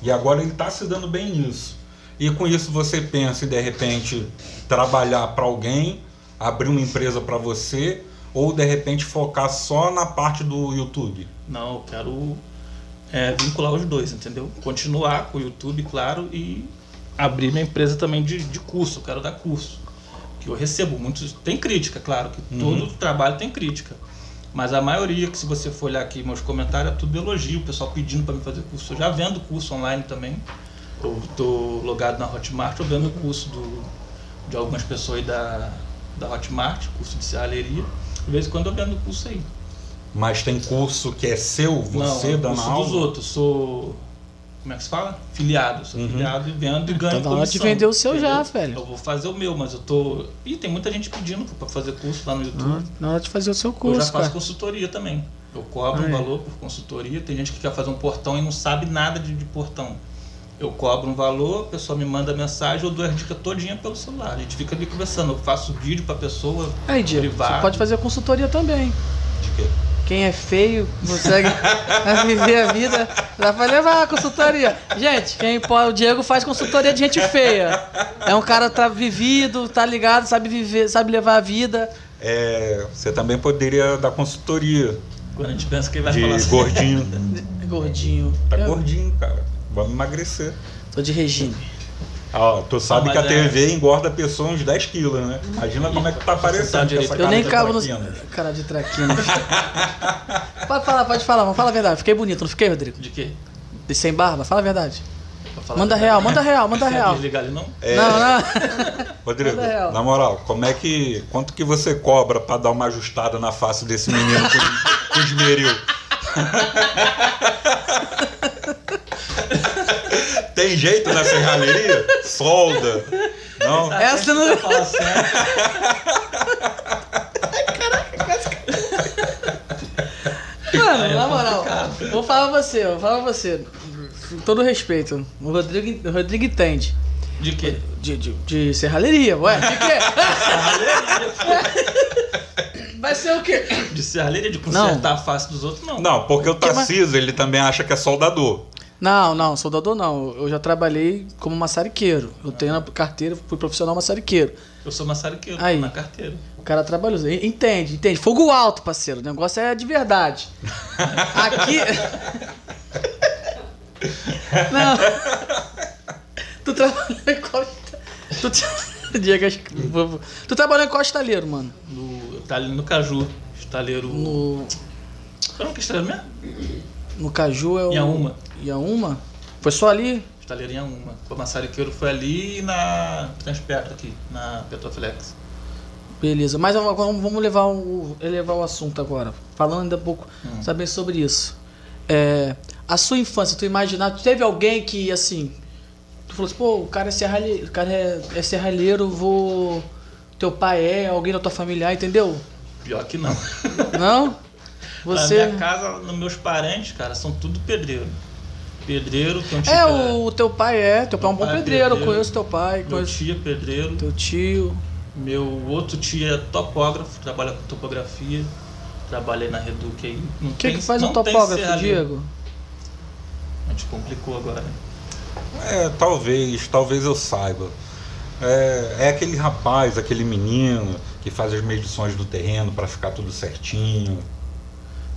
E 0.02 0.12
agora 0.12 0.42
ele 0.42 0.52
está 0.52 0.70
se 0.70 0.86
dando 0.86 1.08
bem 1.08 1.30
nisso. 1.32 1.78
E 2.20 2.30
com 2.30 2.46
isso 2.48 2.72
você 2.72 3.02
pensa 3.02 3.46
em 3.46 3.48
de 3.48 3.60
repente 3.60 4.28
trabalhar 4.68 5.28
para 5.30 5.46
alguém, 5.46 6.00
abrir 6.40 6.68
uma 6.70 6.82
empresa 6.82 7.20
para 7.22 7.38
você, 7.38 8.04
ou 8.34 8.54
de 8.54 8.64
repente 8.66 9.04
focar 9.06 9.50
só 9.50 9.92
na 9.92 10.06
parte 10.06 10.44
do 10.44 10.74
YouTube. 10.74 11.28
Não, 11.48 11.76
eu 11.76 11.84
quero 11.88 12.38
é, 13.14 13.32
vincular 13.34 13.72
os 13.72 13.86
dois, 13.86 14.12
entendeu? 14.12 14.50
Continuar 14.64 15.26
com 15.28 15.38
o 15.38 15.42
YouTube, 15.42 15.84
claro, 15.84 16.28
e 16.34 16.66
abrir 17.18 17.52
minha 17.52 17.64
empresa 17.64 17.96
também 17.96 18.24
de, 18.24 18.40
de 18.40 18.60
curso. 18.60 19.00
Eu 19.00 19.04
quero 19.04 19.22
dar 19.22 19.34
curso. 19.34 19.80
Que 20.42 20.50
eu 20.50 20.56
recebo 20.56 20.98
muitos. 21.00 21.32
Tem 21.32 21.56
crítica, 21.56 22.00
claro, 22.00 22.32
que 22.32 22.42
Uhum. 22.56 22.80
todo 22.80 22.94
trabalho 22.94 23.38
tem 23.38 23.50
crítica. 23.52 23.96
Mas 24.54 24.74
a 24.74 24.82
maioria, 24.82 25.28
que 25.28 25.38
se 25.38 25.46
você 25.46 25.72
for 25.72 25.86
olhar 25.88 26.02
aqui 26.02 26.22
meus 26.24 26.42
comentários, 26.42 26.94
é 26.94 26.96
tudo 26.96 27.18
elogio, 27.18 27.60
o 27.60 27.64
pessoal 27.64 27.92
pedindo 27.92 28.24
para 28.24 28.36
me 28.36 28.42
fazer 28.42 28.62
curso. 28.64 28.94
Eu 28.94 28.98
já 28.98 29.10
vendo 29.10 29.40
curso 29.42 29.74
online 29.74 30.04
também. 30.04 30.36
Eu 31.04 31.22
tô 31.36 31.82
logado 31.84 32.20
na 32.20 32.26
Hotmart, 32.28 32.80
eu 32.80 32.86
vendo 32.86 33.10
curso 33.22 33.50
do, 33.50 33.84
de 34.50 34.56
algumas 34.58 34.84
pessoas 34.84 35.20
aí 35.20 35.26
da, 35.26 35.72
da 36.18 36.30
Hotmart, 36.32 36.88
curso 36.98 37.18
de 37.18 37.26
serralheria. 37.26 37.84
De 38.26 38.32
vez 38.32 38.48
em 38.48 38.50
quando 38.50 38.68
eu 38.68 38.74
vendo 38.74 38.96
curso 39.04 39.28
aí. 39.28 39.42
Mas 40.14 40.44
tem 40.44 40.60
curso 40.60 41.12
que 41.14 41.26
é 41.28 41.36
seu, 41.36 41.82
você 41.82 42.28
não, 42.28 42.34
é 42.34 42.38
dando 42.38 42.56
curso 42.56 42.70
aula. 42.70 42.86
dos 42.86 42.94
outros. 42.94 43.26
Sou. 43.26 43.96
Como 44.62 44.74
é 44.74 44.78
que 44.78 44.84
se 44.84 44.90
fala? 44.90 45.20
Filiado. 45.34 45.86
Sou 45.86 46.00
Uhum. 46.00 46.08
filiado 46.10 46.48
e 46.48 46.52
vendo 46.54 46.90
e 46.90 46.94
ganho 46.94 47.22
Tá 47.22 47.30
na 47.30 47.36
hora 47.36 47.46
de 47.46 47.52
comissão, 47.52 47.68
vender 47.68 47.86
o 47.86 47.92
seu 47.94 48.18
já, 48.20 48.36
entendeu? 48.42 48.54
velho. 48.54 48.74
Eu 48.80 48.86
vou 48.86 48.98
fazer 48.98 49.28
o 49.28 49.34
meu, 49.34 49.58
mas 49.58 49.74
eu 49.74 49.80
tô. 49.80 50.26
Ih, 50.46 50.56
tem 50.56 50.72
muita 50.72 50.90
gente 50.92 51.10
pedindo 51.10 51.44
pra 51.56 51.68
fazer 51.68 51.94
curso 51.94 52.22
lá 52.26 52.36
no 52.36 52.44
YouTube. 52.44 52.86
Na- 53.00 53.10
hora 53.12 53.20
de 53.20 53.30
fazer 53.30 53.50
o 53.50 53.54
seu 53.54 53.72
eu 53.72 53.74
já 53.74 53.80
curso, 53.82 54.00
faço 54.00 54.12
cara. 54.12 54.30
consultoria 54.30 54.88
também. 54.88 55.26
Eu 55.54 55.64
cobro 55.64 56.04
Ah, 56.04 56.06
um 56.06 56.10
é. 56.10 56.12
valor 56.12 56.40
por 56.40 56.54
consultoria. 56.60 57.20
Tem 57.20 57.36
gente 57.36 57.52
que 57.52 57.60
quer 57.60 57.74
fazer 57.74 57.90
um 57.90 57.94
portão 57.96 58.38
e 58.38 58.42
não 58.42 58.52
sabe 58.52 58.86
nada 58.86 59.20
de, 59.20 59.34
de 59.36 59.46
portão. 59.46 59.96
Eu 60.60 60.72
cobro 60.72 61.10
um 61.10 61.14
valor, 61.16 61.66
a 61.66 61.68
pessoa 61.72 61.98
me 61.98 62.06
manda 62.06 62.34
mensagem, 62.34 62.86
eu 62.86 62.92
dou 62.92 63.04
as 63.06 63.14
dicas 63.16 63.38
todinha 63.44 63.76
pelo 63.76 63.96
celular. 63.96 64.34
A 64.36 64.38
gente 64.38 64.56
fica 64.56 64.76
ali 64.76 64.86
conversando. 64.86 65.34
Eu 65.34 65.40
faço 65.40 65.74
vídeo 65.74 66.06
pra 66.06 66.16
pessoa. 66.16 66.70
Aí, 66.88 67.04
Diego, 67.04 67.28
privado. 67.28 67.56
você 67.56 67.62
pode 67.62 67.78
fazer 67.78 67.98
consultoria 67.98 68.48
também. 68.48 68.94
De 69.42 69.50
quê? 69.58 69.68
Quem 70.06 70.26
é 70.26 70.32
feio, 70.32 70.88
consegue 71.08 71.48
viver 72.28 72.64
a 72.64 72.74
vida, 72.74 73.08
dá 73.38 73.54
pra 73.54 73.66
levar 73.66 74.04
a 74.04 74.08
consultoria. 74.08 74.76
Gente, 74.98 75.38
quem 75.38 75.60
pode, 75.60 75.90
o 75.90 75.94
Diego 75.94 76.22
faz 76.24 76.44
consultoria 76.44 76.94
de 76.94 77.00
gente 77.00 77.22
feia. 77.30 77.82
É 78.26 78.36
um 78.36 78.42
cara 78.42 78.70
tá 78.70 78.88
vivido, 78.88 79.68
tá 79.70 79.86
ligado, 79.86 80.28
sabe 80.28 80.50
viver, 80.50 80.90
sabe 80.90 81.12
levar 81.12 81.38
a 81.38 81.42
vida. 81.42 81.90
É, 82.22 82.86
você 82.94 83.12
também 83.12 83.38
poderia 83.38 83.98
dar 83.98 84.12
consultoria 84.12 84.98
Quando 85.36 85.50
a 85.50 85.52
gente 85.52 85.66
pensa 85.66 85.90
que 85.90 85.98
ele 85.98 86.06
vai 86.06 86.14
de 86.14 86.22
falar 86.22 86.36
assim. 86.36 86.50
gordinho. 86.50 87.08
Gordinho. 87.74 88.34
Tá 88.50 88.58
Eu 88.58 88.68
gordinho, 88.68 89.12
cara. 89.20 89.44
Vamos 89.72 89.92
emagrecer. 89.94 90.54
Tô 90.92 91.02
de 91.02 91.12
regime. 91.12 91.56
Ó, 92.34 92.62
tu 92.64 92.80
sabe 92.80 93.08
mas 93.08 93.14
que 93.14 93.18
a 93.20 93.26
é- 93.26 93.44
TV 93.44 93.74
engorda 93.74 94.08
a 94.08 94.12
pessoa 94.12 94.50
uns 94.50 94.64
10 94.64 94.86
quilos, 94.88 95.24
né? 95.26 95.40
Imagina 95.56 95.90
como 95.92 96.08
é 96.08 96.12
que 96.12 96.26
tá 96.26 96.34
aparecendo 96.34 96.88
direito. 96.88 97.14
essa 97.14 97.22
Eu 97.22 97.28
nem 97.28 97.44
cabo 97.44 97.74
no. 97.74 97.82
de 97.82 97.88
traquina. 97.88 98.16
Cara 98.32 98.52
de 98.52 98.64
traquina. 98.64 99.16
pode 100.68 100.86
falar, 100.86 101.06
pode 101.06 101.24
falar, 101.26 101.44
vamos 101.44 101.58
falar 101.58 101.70
a 101.70 101.74
verdade. 101.74 101.98
Fiquei 101.98 102.14
bonito, 102.16 102.42
não 102.42 102.48
fiquei, 102.48 102.70
Rodrigo? 102.70 103.00
De 103.00 103.10
quê? 103.10 103.32
De 103.88 103.94
sem 103.94 104.14
barba? 104.14 104.44
Fala 104.44 104.62
a 104.62 104.64
verdade. 104.64 105.02
Manda 105.78 105.96
real, 105.96 106.20
manda 106.20 106.42
real, 106.42 106.68
manda 106.68 106.90
real. 106.90 107.14
desligar 107.14 107.44
ali 107.44 107.52
não? 107.54 107.66
É, 107.82 107.96
Não, 107.96 108.20
não. 108.20 108.44
Rodrigo, 109.24 109.56
Manda 109.56 109.68
real. 109.68 109.92
na 109.94 110.02
moral, 110.02 110.42
como 110.48 110.66
é 110.66 110.74
que. 110.74 111.24
Quanto 111.32 111.54
que 111.54 111.64
você 111.64 111.94
cobra 111.96 112.40
pra 112.40 112.58
dar 112.58 112.72
uma 112.72 112.86
ajustada 112.88 113.38
na 113.40 113.52
face 113.52 113.86
desse 113.86 114.12
menino 114.12 114.50
com, 114.50 115.14
com 115.14 115.20
esmeril? 115.20 115.74
Tem 120.56 120.76
jeito 120.78 121.12
na 121.14 121.24
serralheria? 121.24 122.06
Solda. 122.24 123.04
Não? 123.60 123.92
Essa 123.94 124.34
não- 124.34 124.58
Fala 124.58 124.86
sério. 124.86 125.24
Mano, 130.74 131.14
na 131.16 131.28
moral, 131.28 131.66
vou 132.12 132.24
falar 132.24 132.50
pra 132.52 132.62
você, 132.62 132.86
vou 132.88 133.00
falar 133.00 133.22
pra 133.24 133.32
você. 133.34 133.62
Com 134.30 134.38
todo 134.40 134.62
respeito, 134.64 135.26
o 135.42 135.52
Rodrigo, 135.52 136.08
o 136.10 136.12
Rodrigo 136.12 136.46
entende. 136.46 136.96
De 137.40 137.52
quê? 137.54 137.76
De, 138.02 138.18
de, 138.18 138.34
de 138.34 138.74
serralheria, 138.74 139.38
ué, 139.38 139.60
de 139.60 139.78
quê? 139.78 140.00
Vai 143.00 143.14
ser 143.14 143.36
o 143.38 143.42
quê? 143.44 143.66
De 143.92 144.02
serralheria, 144.02 144.50
de 144.50 144.60
consertar 144.60 145.14
a 145.14 145.18
face 145.18 145.50
dos 145.52 145.64
outros, 145.64 145.86
não. 145.86 146.00
Não, 146.00 146.24
porque 146.26 146.50
o? 146.50 146.56
Tarcísio, 146.56 147.18
ele 147.18 147.34
também 147.34 147.60
acha 147.60 147.84
que 147.84 147.92
é 147.92 147.96
soldador. 147.98 148.66
Não, 149.00 149.36
não, 149.36 149.56
soldador 149.58 149.96
não. 149.96 150.32
Eu 150.38 150.50
já 150.50 150.60
trabalhei 150.60 151.28
como 151.40 151.56
maçariqueiro. 151.56 152.34
Eu 152.44 152.52
tenho 152.52 152.72
na 152.74 152.82
carteira, 152.82 153.36
fui 153.48 153.58
profissional 153.58 153.94
maçariqueiro. 153.96 154.54
Eu 154.86 154.92
sou 154.92 155.06
maçariqueiro, 155.06 155.64
Aí. 155.64 155.78
na 155.80 155.90
carteira. 155.90 156.36
O 156.58 156.62
cara 156.62 156.84
trabalhou. 156.84 157.20
Entende, 157.30 157.96
entende. 157.96 158.18
Fogo 158.18 158.50
alto, 158.50 158.82
parceiro. 158.82 159.20
O 159.20 159.24
negócio 159.24 159.62
é 159.62 159.76
de 159.76 159.86
verdade. 159.86 160.48
Aqui. 161.36 161.80
Não. 164.72 164.98
Tu 166.64 166.74
trabalhou 166.74 167.18
em 167.28 167.42
Costa. 167.42 168.00
Tu, 168.42 168.50
tra- 168.50 168.94
Diego, 169.20 169.46
acho 169.46 169.60
tu 170.48 170.56
trabalhou 170.56 170.86
em 170.86 170.90
qual 170.90 171.02
estaleiro, 171.02 171.46
mano? 171.46 171.74
No, 171.90 172.42
tá 172.42 172.60
no 172.60 172.84
Caju. 172.84 173.28
Estaleiro. 173.60 174.08
No, 174.08 174.66
Qual 175.58 175.68
é 175.68 175.72
o 175.72 175.74
que 175.74 175.80
estaleiro 175.82 176.08
mesmo? 176.08 176.84
No 177.18 177.32
Caju 177.32 177.78
é 177.80 177.86
o. 177.88 177.92
Inhaúma. 177.92 178.36
Inhaúma? 178.62 179.18
Foi 179.62 179.72
só 179.72 179.90
ali? 179.90 180.24
Estaleiro 180.42 180.74
uma. 180.84 181.14
O 181.30 181.36
maçariqueiro 181.36 181.92
foi 181.92 182.10
ali 182.10 182.60
e 182.60 182.62
na 182.62 183.30
Transpetro 183.44 183.94
aqui, 183.94 184.14
na 184.32 184.64
Petroflex. 184.70 185.34
Beleza, 186.22 186.58
mas 186.58 186.76
vamos- 186.76 186.96
vamos 186.96 187.22
vamos 187.22 187.42
levar 187.42 187.66
o, 187.68 188.16
elevar 188.22 188.56
o 188.56 188.64
assunto 188.64 189.02
agora. 189.02 189.34
Falando 189.56 189.84
ainda 189.84 189.96
um 189.98 190.00
pouco, 190.02 190.28
Hum. 190.46 190.62
saber 190.62 190.88
sobre 190.88 191.20
isso. 191.20 191.58
É, 192.08 192.56
a 192.88 192.98
sua 192.98 193.18
infância, 193.18 193.58
tu 193.58 193.66
imaginava, 193.66 194.18
teve 194.20 194.44
alguém 194.44 194.84
que, 194.84 195.12
assim, 195.12 195.52
tu 196.28 196.34
falou 196.36 196.48
assim, 196.48 196.56
pô, 196.56 196.78
o 196.80 196.88
cara 196.88 197.08
é 197.10 197.12
serralheiro, 197.12 197.68
o 197.68 197.72
cara 197.72 197.92
é, 197.92 198.22
é 198.36 198.42
serralheiro, 198.42 199.10
vou... 199.10 199.84
Teu 200.40 200.52
pai 200.52 200.84
é, 200.84 201.08
alguém 201.08 201.32
da 201.32 201.40
tua 201.40 201.52
família, 201.52 201.94
entendeu? 201.94 202.36
Pior 202.84 203.04
que 203.06 203.18
não. 203.18 203.36
Não? 203.98 204.36
Na 205.06 205.12
Você... 205.18 205.46
minha 205.46 205.58
casa, 205.58 205.90
nos 206.00 206.16
meus 206.18 206.36
parentes, 206.36 206.92
cara, 206.94 207.14
são 207.16 207.32
tudo 207.32 207.60
pedreiro. 207.62 208.06
Pedreiro, 208.86 209.42
tem 209.42 209.60
um 209.60 209.62
tio 209.62 209.74
É, 209.74 209.86
o 209.86 210.32
teu 210.32 210.50
pai 210.50 210.78
é, 210.78 211.06
teu 211.06 211.18
pai 211.18 211.30
é 211.30 211.34
um 211.34 211.38
bom 211.38 211.46
é 211.46 211.56
pedreiro, 211.56 211.90
pedreiro. 211.92 212.06
conheço 212.06 212.32
teu 212.34 212.44
pai, 212.44 212.80
Meu 212.82 212.90
conheço 212.90 213.18
tio 213.18 213.34
é 213.36 213.38
pedreiro. 213.40 213.96
teu 213.96 214.12
tio. 214.12 214.78
Meu 215.16 215.46
outro 215.68 215.96
tio 215.98 216.34
é 216.34 216.38
topógrafo, 216.52 217.20
trabalha 217.22 217.52
com 217.54 217.62
topografia. 217.64 218.44
Trabalhei 219.10 219.50
na 219.50 219.60
Reduc 219.60 220.06
aí. 220.06 220.20
Não 220.42 220.50
O 220.50 220.54
que 220.56 220.68
tem- 220.70 220.76
que 220.78 220.82
faz 220.84 221.02
um 221.04 221.08
não 221.08 221.14
tem 221.24 221.34
topógrafo. 221.34 221.78
Diego? 221.78 222.22
A 223.68 223.72
gente 223.72 223.86
complicou 223.86 224.38
agora. 224.38 224.64
É, 225.70 225.90
talvez, 226.00 226.68
talvez 226.68 227.06
eu 227.06 227.14
saiba. 227.16 227.68
É, 228.42 228.96
é 229.00 229.10
aquele 229.10 229.38
rapaz, 229.38 229.98
aquele 229.98 230.24
menino 230.24 230.96
que 231.22 231.30
faz 231.30 231.54
as 231.54 231.62
medições 231.62 232.16
do 232.16 232.26
terreno 232.26 232.72
para 232.72 232.88
ficar 232.88 233.12
tudo 233.12 233.32
certinho. 233.32 234.18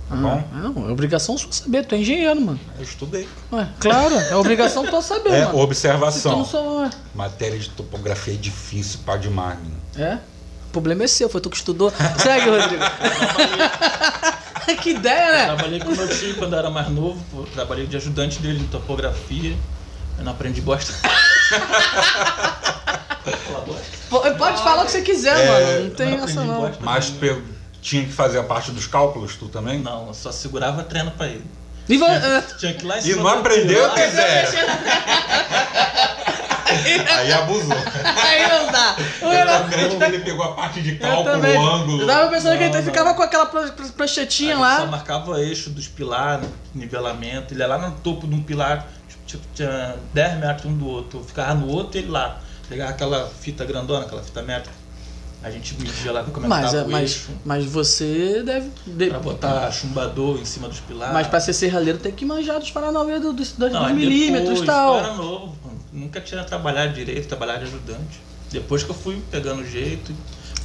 Tá 0.09 0.15
bom? 0.15 0.41
Ah, 0.53 0.57
não, 0.59 0.87
é 0.87 0.91
obrigação 0.91 1.37
sua 1.37 1.51
saber, 1.51 1.85
tu 1.85 1.93
é 1.93 1.97
engenheiro, 1.97 2.39
mano. 2.39 2.59
Eu 2.77 2.83
estudei. 2.83 3.27
Ué, 3.51 3.67
claro, 3.79 4.15
é 4.15 4.35
obrigação 4.37 4.85
tua 4.85 5.01
saber, 5.01 5.33
É, 5.33 5.45
mano. 5.45 5.59
Observação. 5.59 6.37
não 6.37 6.45
sou. 6.45 6.89
Matéria 7.13 7.59
de 7.59 7.69
topografia 7.71 8.33
é 8.33 8.37
difícil 8.37 8.99
para 9.05 9.17
demais, 9.17 9.57
menino. 9.59 9.75
É? 9.97 10.17
O 10.69 10.71
problema 10.71 11.03
é 11.03 11.07
seu, 11.07 11.27
foi 11.27 11.41
tu 11.41 11.49
que 11.49 11.57
estudou. 11.57 11.91
Segue, 12.19 12.47
Rodrigo. 12.51 12.83
que 14.81 14.89
ideia, 14.91 15.31
né? 15.31 15.45
Trabalhei 15.45 15.79
com 15.79 15.91
meu 15.91 16.07
tio 16.07 16.35
quando 16.35 16.53
eu 16.53 16.59
era 16.59 16.69
mais 16.69 16.87
novo. 16.89 17.21
pô, 17.31 17.43
Trabalhei 17.53 17.85
de 17.87 17.97
ajudante 17.97 18.39
dele 18.39 18.59
em 18.61 18.67
topografia. 18.67 19.55
Eu 20.17 20.23
não 20.23 20.31
aprendi 20.31 20.61
bosta. 20.61 20.93
Falar 20.93 21.15
bosta? 23.67 23.83
Pô, 24.09 24.19
Pode 24.37 24.63
falar 24.63 24.83
o 24.83 24.85
que 24.85 24.91
você 24.91 25.01
quiser, 25.01 25.37
É, 25.37 25.47
mano. 25.75 25.83
Não 25.89 25.95
tem 25.95 26.17
não 26.17 26.23
essa 26.25 26.43
não. 26.43 26.61
bosta. 26.61 26.77
Mas 26.83 27.09
pe- 27.09 27.41
tinha 27.87 28.03
que 28.05 28.11
fazer 28.11 28.37
a 28.37 28.43
parte 28.43 28.69
dos 28.71 28.85
cálculos, 28.85 29.37
tu 29.37 29.47
também? 29.47 29.79
Não, 29.79 30.07
eu 30.07 30.13
só 30.13 30.29
segurava 30.29 30.83
treino 30.83 31.09
pra 31.11 31.27
ele. 31.27 31.45
E 31.87 31.97
vo- 31.97 32.03
é, 32.05 32.41
Tinha 32.59 32.73
que 32.73 32.83
ir 32.83 32.87
lá 32.87 32.97
em 32.97 32.99
E 32.99 33.03
cima 33.03 33.23
não 33.23 33.39
aprendeu, 33.39 33.87
lá- 33.87 33.93
quiser. 33.95 34.49
Aí 37.17 37.31
abusou. 37.31 37.77
Aí 38.03 38.47
não 38.49 38.71
dá. 38.71 38.95
Eu, 39.21 39.31
Eu 39.31 39.63
tô 39.63 39.69
crente 39.69 39.95
que 39.95 40.03
ele 40.03 40.19
pegou 40.19 40.43
a 40.45 40.53
parte 40.53 40.81
de 40.81 40.95
cálculo, 40.97 41.37
o 41.41 41.65
ângulo. 41.75 42.01
Eu 42.01 42.07
tava 42.07 42.29
pensando 42.29 42.57
que 42.57 42.63
ele 42.63 42.73
Não, 42.73 42.79
não. 42.79 42.83
ficava 42.85 43.13
com 43.13 43.23
aquela 43.23 43.45
pranchetinha 43.45 44.55
gente 44.55 44.65
Só 44.65 44.83
lá. 44.83 44.85
marcava 44.85 45.31
o 45.31 45.37
eixo 45.37 45.69
dos 45.69 45.87
pilares, 45.87 46.47
nivelamento. 46.75 47.53
Ele 47.53 47.61
ia 47.61 47.67
lá 47.67 47.77
no 47.77 47.91
topo 47.99 48.27
de 48.27 48.35
um 48.35 48.43
pilar, 48.43 48.85
tipo, 49.25 49.43
tinha 49.55 49.95
10 50.13 50.39
metros 50.39 50.65
um 50.65 50.77
do 50.77 50.87
outro. 50.87 51.19
Eu 51.19 51.23
ficava 51.23 51.53
no 51.53 51.67
outro 51.69 51.97
e 51.97 52.01
ele 52.03 52.11
lá. 52.11 52.37
Pegava 52.67 52.91
aquela 52.91 53.29
fita 53.39 53.63
grandona, 53.63 54.05
aquela 54.05 54.21
fita 54.21 54.41
métrica. 54.41 54.75
A 55.43 55.51
gente 55.51 55.79
media 55.79 56.11
lá 56.11 56.23
como 56.23 56.37
é 56.37 56.41
que 56.41 56.47
Mas, 56.47 56.73
o 56.73 56.87
mas, 56.89 57.01
eixo. 57.11 57.29
mas 57.45 57.65
você 57.65 58.41
deve. 58.43 58.71
de- 58.87 59.07
Pra 59.09 59.19
botar 59.19 59.71
chumbador 59.71 60.39
em 60.39 60.45
cima 60.45 60.67
dos 60.67 60.79
pilares. 60.79 61.13
Mas 61.13 61.27
pra 61.27 61.39
ser 61.39 61.53
serralheiro 61.53 61.99
tem 61.99 62.11
que 62.11 62.25
manjar 62.25 62.59
dos 62.59 62.71
paranauê 62.71 63.19
do- 63.19 63.31
dos, 63.33 63.51
dos 63.51 63.71
Não, 63.71 63.85
aí 63.85 63.93
milímetros 63.93 64.61
e 64.61 64.65
tal. 64.65 64.97
Era 64.97 65.13
novo, 65.13 65.55
nunca 65.93 66.19
tinha 66.21 66.43
trabalhado 66.43 66.93
direito, 66.93 67.27
trabalhado 67.27 67.59
de 67.59 67.65
ajudante. 67.65 68.19
Depois 68.51 68.83
que 68.83 68.89
eu 68.89 68.95
fui 68.95 69.21
pegando 69.29 69.63
jeito, 69.65 70.11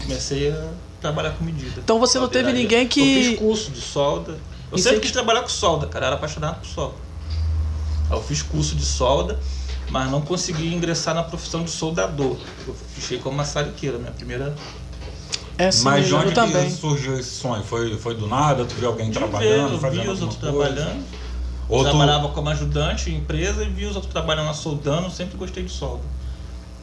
comecei 0.02 0.50
a 0.50 0.68
trabalhar 1.00 1.32
com 1.32 1.44
medida. 1.44 1.74
Então 1.78 2.00
você 2.00 2.18
não 2.18 2.28
teve 2.28 2.52
ninguém 2.52 2.88
que- 2.88 3.00
Eu 3.00 3.30
fiz 3.30 3.38
curso 3.38 3.70
de 3.72 3.80
solda. 3.80 4.38
Eu 4.70 4.76
Isso 4.78 4.84
sempre 4.84 5.00
quis 5.00 5.10
que- 5.10 5.14
trabalhar 5.16 5.42
com 5.42 5.48
solda, 5.50 5.86
cara. 5.86 6.04
Eu 6.04 6.08
era 6.08 6.16
apaixonado 6.16 6.60
por 6.60 6.66
solda. 6.66 6.94
Aí 8.10 8.16
eu 8.16 8.22
fiz 8.22 8.40
curso 8.42 8.74
de 8.74 8.84
solda, 8.86 9.38
mas 9.92 10.10
não 10.10 10.22
consegui 10.22 10.72
ingressar 10.74 11.14
na 11.14 11.22
profissão 11.22 11.62
de 11.62 11.70
soldador. 11.70 12.38
Eu 12.66 12.74
fichei 12.94 13.18
como 13.18 13.36
maçariqueiro, 13.36 13.98
minha 13.98 14.10
primeira. 14.10 14.54
É 15.58 15.70
sim, 15.70 15.84
Mas 15.84 16.06
de 16.06 16.12
eu 16.12 16.18
onde 16.18 16.32
também. 16.32 16.64
que 16.64 16.76
surgiu 16.76 17.18
esse 17.18 17.30
sonho? 17.36 17.62
Foi, 17.62 17.96
foi 17.98 18.14
do 18.14 18.26
nada? 18.26 18.64
Tu 18.64 18.74
viu 18.74 18.88
alguém 18.88 19.10
De 19.10 19.18
ver, 19.18 19.18
trabalhando, 19.28 19.74
eu 19.74 19.78
fazendo 19.78 20.02
vi 20.02 20.08
os 20.08 20.22
outros 20.22 20.40
coisa? 20.40 20.74
trabalhando. 20.74 21.04
Ou 21.68 21.78
tu- 21.84 21.90
Trabalhava 21.90 22.28
como 22.30 22.48
ajudante 22.48 23.10
em 23.10 23.16
empresa 23.18 23.62
e 23.62 23.68
vi 23.68 23.84
os 23.84 23.94
outros 23.94 24.10
trabalhando 24.12 24.46
na 24.46 24.54
soldando, 24.54 25.10
sempre 25.10 25.36
gostei 25.36 25.62
de 25.62 25.70
solda. 25.70 26.02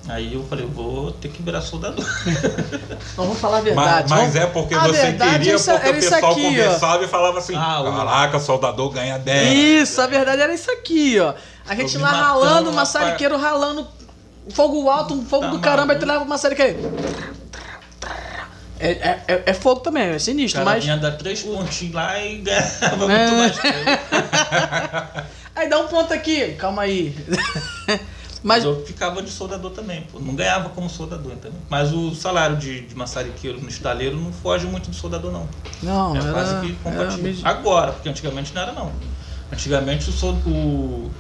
Aí 0.10 0.34
eu 0.34 0.44
falei, 0.46 0.66
vou 0.66 1.12
ter 1.12 1.30
que 1.30 1.42
virar 1.42 1.62
soldador. 1.62 2.04
Então 3.13 3.25
vamos 3.25 3.39
falar 3.39 3.58
a 3.58 3.62
Mas, 3.62 3.66
verdade. 3.75 4.10
mas 4.10 4.20
vamos- 4.20 4.36
é 4.36 4.46
porque 4.48 4.74
A 4.74 4.80
você 4.88 5.13
queria, 5.13 5.51
é 5.54 5.56
isso- 5.56 5.72
porque 5.72 5.88
era 5.88 5.98
o 5.98 6.00
pessoal 6.01 6.32
aqui, 6.32 6.42
ó. 6.42 6.44
conversava 6.50 7.04
e 7.04 7.08
falava 7.08 7.39
assim: 7.39 7.56
Ah, 7.56 7.82
o- 7.82 7.92
Caraca, 7.96 8.39
soldador 8.39 8.89
ganha 8.92 9.18
10. 9.20 9.54
Isso, 9.89 10.01
a 10.01 10.08
verdade 10.08 10.42
era 10.42 10.54
isso 10.54 10.72
aqui, 10.72 11.20
ó. 11.20 11.34
A 11.68 11.75
gente 11.75 11.98
lá 11.98 12.12
matando 12.12 12.24
ralando, 12.25 12.70
uma 12.70 12.75
maçariqueiro 12.78 13.38
ralando, 13.38 13.88
fogo 14.51 14.89
alto, 14.89 15.13
um 15.13 15.24
fogo 15.25 15.46
Tá 15.46 15.51
do 15.51 15.60
caramba, 15.60 15.94
aí 15.94 16.00
tu 16.00 16.06
leva 16.06 16.20
uma 16.20 16.25
maçariqueiro. 16.25 16.78
É, 18.80 18.92
é, 18.92 19.22
é, 19.28 19.44
é 19.48 19.54
fogo 19.54 19.82
também, 19.82 20.04
é 20.12 20.16
O 20.16 20.20
sinistro, 20.20 20.60
cara 20.63 20.72
mas. 20.75 20.84
vinha 20.86 20.96
dar 20.98 21.12
três 21.12 21.42
pontinhos 21.44 21.94
lá 21.94 22.18
e 22.18 22.38
ganhava 22.38 23.12
É. 23.12 23.28
muito 23.28 23.36
mais. 23.36 23.58
Aí 25.56 25.68
dá 25.68 25.78
um 25.80 25.88
ponto 25.88 26.13
aqui, 26.13 26.54
calma 26.54 26.84
aí. 26.84 27.13
mas 28.43 28.63
eu 28.63 28.86
ficava 28.86 29.22
de 29.22 29.29
soldador 29.29 29.72
também, 29.72 30.01
pô. 30.12 30.19
Não 30.19 30.36
ganhava 30.36 30.69
como 30.69 30.89
soldador, 30.89 31.34
entendeu? 31.34 31.60
Mas 31.69 31.91
o 31.93 32.13
salário 32.15 32.55
de, 32.58 32.81
de 32.81 32.96
maçariqueiro 32.96 33.60
no 33.62 33.67
estaleiro 33.69 34.15
não 34.17 34.31
foge 34.31 34.65
muito 34.65 34.89
do 34.89 34.96
soldador, 34.96 35.31
não. 35.31 35.48
Não, 35.84 36.15
é 36.15 36.19
era, 36.19 36.31
quase 36.34 36.60
que 36.62 36.65
era 36.67 36.75
compatível. 36.98 37.24
mesmo- 37.24 37.48
Agora, 37.48 37.91
porque 37.91 38.08
antigamente 38.10 38.53
não 38.53 38.62
era, 38.62 38.72
não. 38.72 38.91
Antigamente 39.51 40.10
o, 40.10 40.13
sol- 40.13 40.38
o 40.46 41.12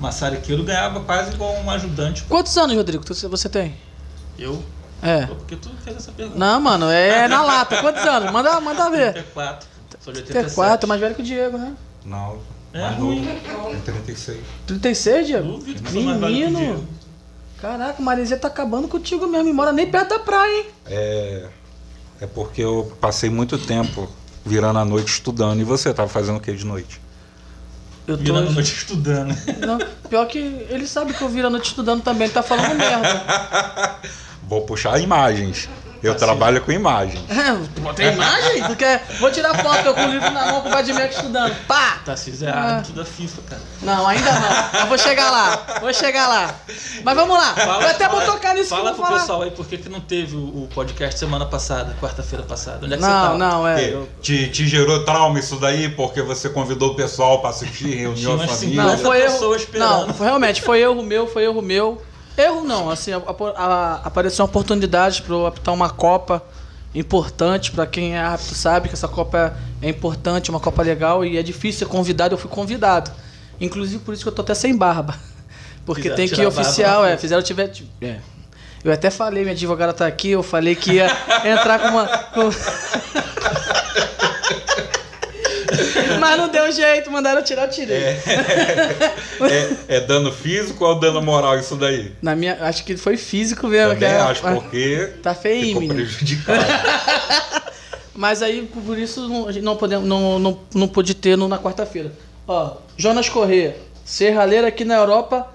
maçariqueiro 0.00 0.62
ganhava 0.64 1.00
quase 1.00 1.32
igual 1.32 1.54
um 1.56 1.70
ajudante. 1.70 2.22
Quantos 2.24 2.56
anos, 2.56 2.76
Rodrigo, 2.76 3.04
tu- 3.04 3.14
você 3.28 3.48
tem? 3.48 3.74
Eu? 4.38 4.62
É. 5.02 5.26
Pô, 5.26 5.34
Porque 5.34 5.56
tu 5.56 5.68
fez 5.84 5.96
essa 5.96 6.12
pergunta. 6.12 6.38
Não, 6.38 6.60
mano, 6.60 6.88
é 6.90 7.26
na 7.28 7.42
lata. 7.42 7.76
Quantos 7.80 8.02
anos? 8.04 8.30
Manda, 8.32 8.60
manda 8.60 8.88
ver. 8.90 9.12
34. 9.14 9.68
Sou 10.00 10.12
de 10.12 10.20
87. 10.20 10.54
34, 10.54 10.86
é 10.86 10.88
mais 10.88 11.00
velho 11.00 11.14
que 11.14 11.22
o 11.22 11.24
Diego, 11.24 11.58
né? 11.58 11.74
Não, 12.04 12.38
É 12.72 12.80
mais 12.80 12.96
ruim. 12.98 13.24
novo. 13.52 13.70
Tem 13.70 13.80
36. 13.80 14.38
36, 14.66 15.26
Diego? 15.26 15.48
Duvido 15.48 15.82
que 15.82 16.00
mais 16.00 16.20
velho 16.20 16.34
que 16.34 16.44
Menino. 16.44 16.58
Diego. 16.58 16.84
Caraca, 17.60 18.00
o 18.00 18.04
Marizia 18.04 18.36
tá 18.36 18.48
acabando 18.48 18.88
contigo 18.88 19.26
mesmo. 19.26 19.48
E 19.48 19.52
mora 19.52 19.72
nem 19.72 19.88
perto 19.88 20.10
da 20.10 20.18
praia, 20.18 20.58
hein? 20.58 20.66
É, 20.86 21.46
é 22.20 22.26
porque 22.26 22.62
eu 22.62 22.92
passei 23.00 23.30
muito 23.30 23.56
tempo 23.58 24.08
virando 24.44 24.78
a 24.78 24.84
noite 24.84 25.08
estudando. 25.08 25.60
E 25.60 25.64
você 25.64 25.94
tava 25.94 26.08
fazendo 26.08 26.38
o 26.38 26.40
que 26.40 26.52
de 26.52 26.66
noite? 26.66 27.00
Eu 28.06 28.16
tô. 28.16 28.24
Virando 28.24 28.48
a 28.48 28.52
noite 28.52 28.74
estudando. 28.74 29.36
Não, 29.64 29.78
pior 30.08 30.26
que 30.26 30.38
ele 30.38 30.86
sabe 30.86 31.14
que 31.14 31.22
eu 31.22 31.28
viro 31.28 31.46
a 31.46 31.50
noite 31.50 31.66
estudando 31.66 32.02
também. 32.02 32.24
Ele 32.24 32.34
tá 32.34 32.42
falando 32.42 32.76
merda. 32.76 34.00
Vou 34.42 34.62
puxar 34.62 35.00
imagens. 35.00 35.68
Eu 36.02 36.16
trabalho 36.16 36.60
com 36.60 36.72
imagem. 36.72 37.24
É, 37.28 37.92
tem 37.94 38.12
imagem? 38.12 38.62
Tu 38.64 38.76
quer? 38.76 39.06
Vou 39.20 39.30
tirar 39.30 39.54
foto 39.62 39.86
eu 39.86 39.94
com 39.94 40.00
o 40.04 40.10
livro 40.10 40.30
na 40.32 40.46
mão 40.46 40.60
com 40.62 40.68
o 40.68 40.72
Vadimek 40.72 41.14
estudando. 41.14 41.54
Pá! 41.66 41.98
Tarcísio 42.04 42.48
é 42.48 42.50
Ah. 42.50 42.60
árbitro 42.74 42.92
da 42.94 43.04
FIFA, 43.04 43.42
cara. 43.48 43.62
Não, 43.82 44.06
ainda 44.08 44.32
não. 44.32 44.80
Eu 44.80 44.86
vou 44.86 44.98
chegar 44.98 45.30
lá. 45.30 45.78
Vou 45.80 45.92
chegar 45.94 46.26
lá. 46.28 46.54
Mas 47.04 47.14
vamos 47.14 47.36
lá. 47.36 47.54
eu 47.82 47.88
até 47.88 48.08
vou 48.08 48.20
tocar 48.22 48.54
nisso 48.54 48.70
Fala 48.70 48.82
que 48.82 48.88
eu 48.88 48.94
pro 48.94 49.04
falar. 49.04 49.20
pessoal 49.20 49.42
aí 49.42 49.50
por 49.52 49.66
que, 49.66 49.78
que 49.78 49.88
não 49.88 50.00
teve 50.00 50.34
o, 50.36 50.68
podcast 50.74 51.18
semana 51.18 51.46
passada, 51.46 51.96
quarta-feira 52.00 52.44
passada. 52.44 52.80
Onde 52.84 52.94
é 52.94 52.96
que 52.96 53.02
você 53.02 53.08
Não, 53.08 53.22
tava? 53.22 53.38
não, 53.38 53.68
é. 53.68 53.92
Eu- 53.92 54.08
Te, 54.20 54.48
te 54.48 54.66
gerou 54.66 55.04
trauma 55.04 55.38
isso 55.38 55.56
daí 55.56 55.88
porque 55.90 56.20
você 56.22 56.48
convidou 56.48 56.90
o 56.90 56.94
pessoal 56.96 57.40
pra 57.40 57.50
assistir 57.50 57.94
reunião 57.94 58.34
umas 58.34 58.50
família? 58.50 58.82
Não, 58.82 58.90
50 58.96 59.08
foi 59.08 59.22
esperando. 59.54 60.06
Não, 60.08 60.14
foi, 60.14 60.26
realmente, 60.26 60.62
foi 60.62 60.80
erro 60.80 61.02
meu, 61.02 61.26
foi 61.28 61.44
erro 61.44 61.62
meu. 61.62 62.02
Erro 62.36 62.62
não, 62.64 62.88
assim, 62.90 63.12
a- 63.12 63.20
a- 63.56 64.00
apareceu 64.04 64.44
uma 64.44 64.48
oportunidade 64.48 65.22
para 65.22 65.34
eu 65.34 65.46
apitar 65.46 65.74
uma 65.74 65.90
Copa 65.90 66.42
importante, 66.94 67.70
para 67.72 67.86
quem 67.86 68.14
é 68.14 68.20
árbitro 68.20 68.54
sabe 68.54 68.88
que 68.88 68.94
essa 68.94 69.08
Copa 69.08 69.56
é 69.80 69.88
importante, 69.88 70.50
uma 70.50 70.60
Copa 70.60 70.82
legal 70.82 71.24
e 71.24 71.36
é 71.38 71.42
difícil 71.42 71.80
ser 71.80 71.86
convidado, 71.92 72.34
eu 72.34 72.38
fui 72.38 72.50
convidado. 72.50 73.10
Inclusive 73.60 73.98
por 74.02 74.12
isso 74.14 74.22
que 74.22 74.28
eu 74.28 74.32
tô 74.32 74.42
até 74.42 74.54
sem 74.54 74.76
barba. 74.76 75.14
Porque 75.84 76.02
Fizeram 76.02 76.16
tem 76.16 76.28
que 76.28 76.40
ir 76.40 76.46
oficial, 76.46 77.04
é, 77.04 77.16
fizeram 77.16 77.42
tiver. 77.42 77.72
É. 78.00 78.18
Eu 78.84 78.92
até 78.92 79.10
falei, 79.10 79.42
minha 79.42 79.52
advogada 79.54 79.92
tá 79.92 80.06
aqui, 80.06 80.30
eu 80.30 80.42
falei 80.42 80.74
que 80.74 80.92
ia 80.94 81.06
entrar 81.44 81.78
com 81.80 81.88
uma. 81.88 82.06
com- 82.06 82.50
Mas 86.20 86.38
não 86.38 86.48
deu 86.48 86.70
jeito, 86.72 87.10
mandaram 87.10 87.42
tirar, 87.42 87.64
eu 87.64 87.70
tirei. 87.70 87.96
É, 87.96 89.70
é 89.96 90.00
dano 90.00 90.32
físico 90.32 90.84
ou 90.84 90.98
dano 90.98 91.20
moral 91.22 91.58
isso 91.58 91.76
daí? 91.76 92.12
Na 92.22 92.34
minha, 92.34 92.58
acho 92.62 92.84
que 92.84 92.96
foi 92.96 93.16
físico 93.16 93.66
mesmo. 93.68 93.94
Também 93.94 94.08
que 94.08 94.14
é- 94.14 94.18
acho, 94.20 94.42
porque 94.42 95.12
Tá 95.22 95.34
feio, 95.34 95.66
ficou 95.66 95.80
menino. 95.80 95.94
prejudicado. 95.96 96.64
Mas 98.14 98.42
aí, 98.42 98.68
por 98.84 98.98
isso, 98.98 99.26
não, 99.28 99.48
a 99.48 99.52
gente 99.52 99.64
não, 99.64 99.76
podemos, 99.76 100.06
não, 100.06 100.38
não, 100.38 100.58
não 100.74 100.86
pôde 100.88 101.14
ter 101.14 101.36
no, 101.36 101.48
na 101.48 101.58
quarta-feira. 101.58 102.12
Ó, 102.46 102.76
Jonas 102.96 103.28
Corrêa, 103.28 103.76
serralheiro 104.04 104.66
aqui 104.66 104.84
na 104.84 104.96
Europa, 104.96 105.48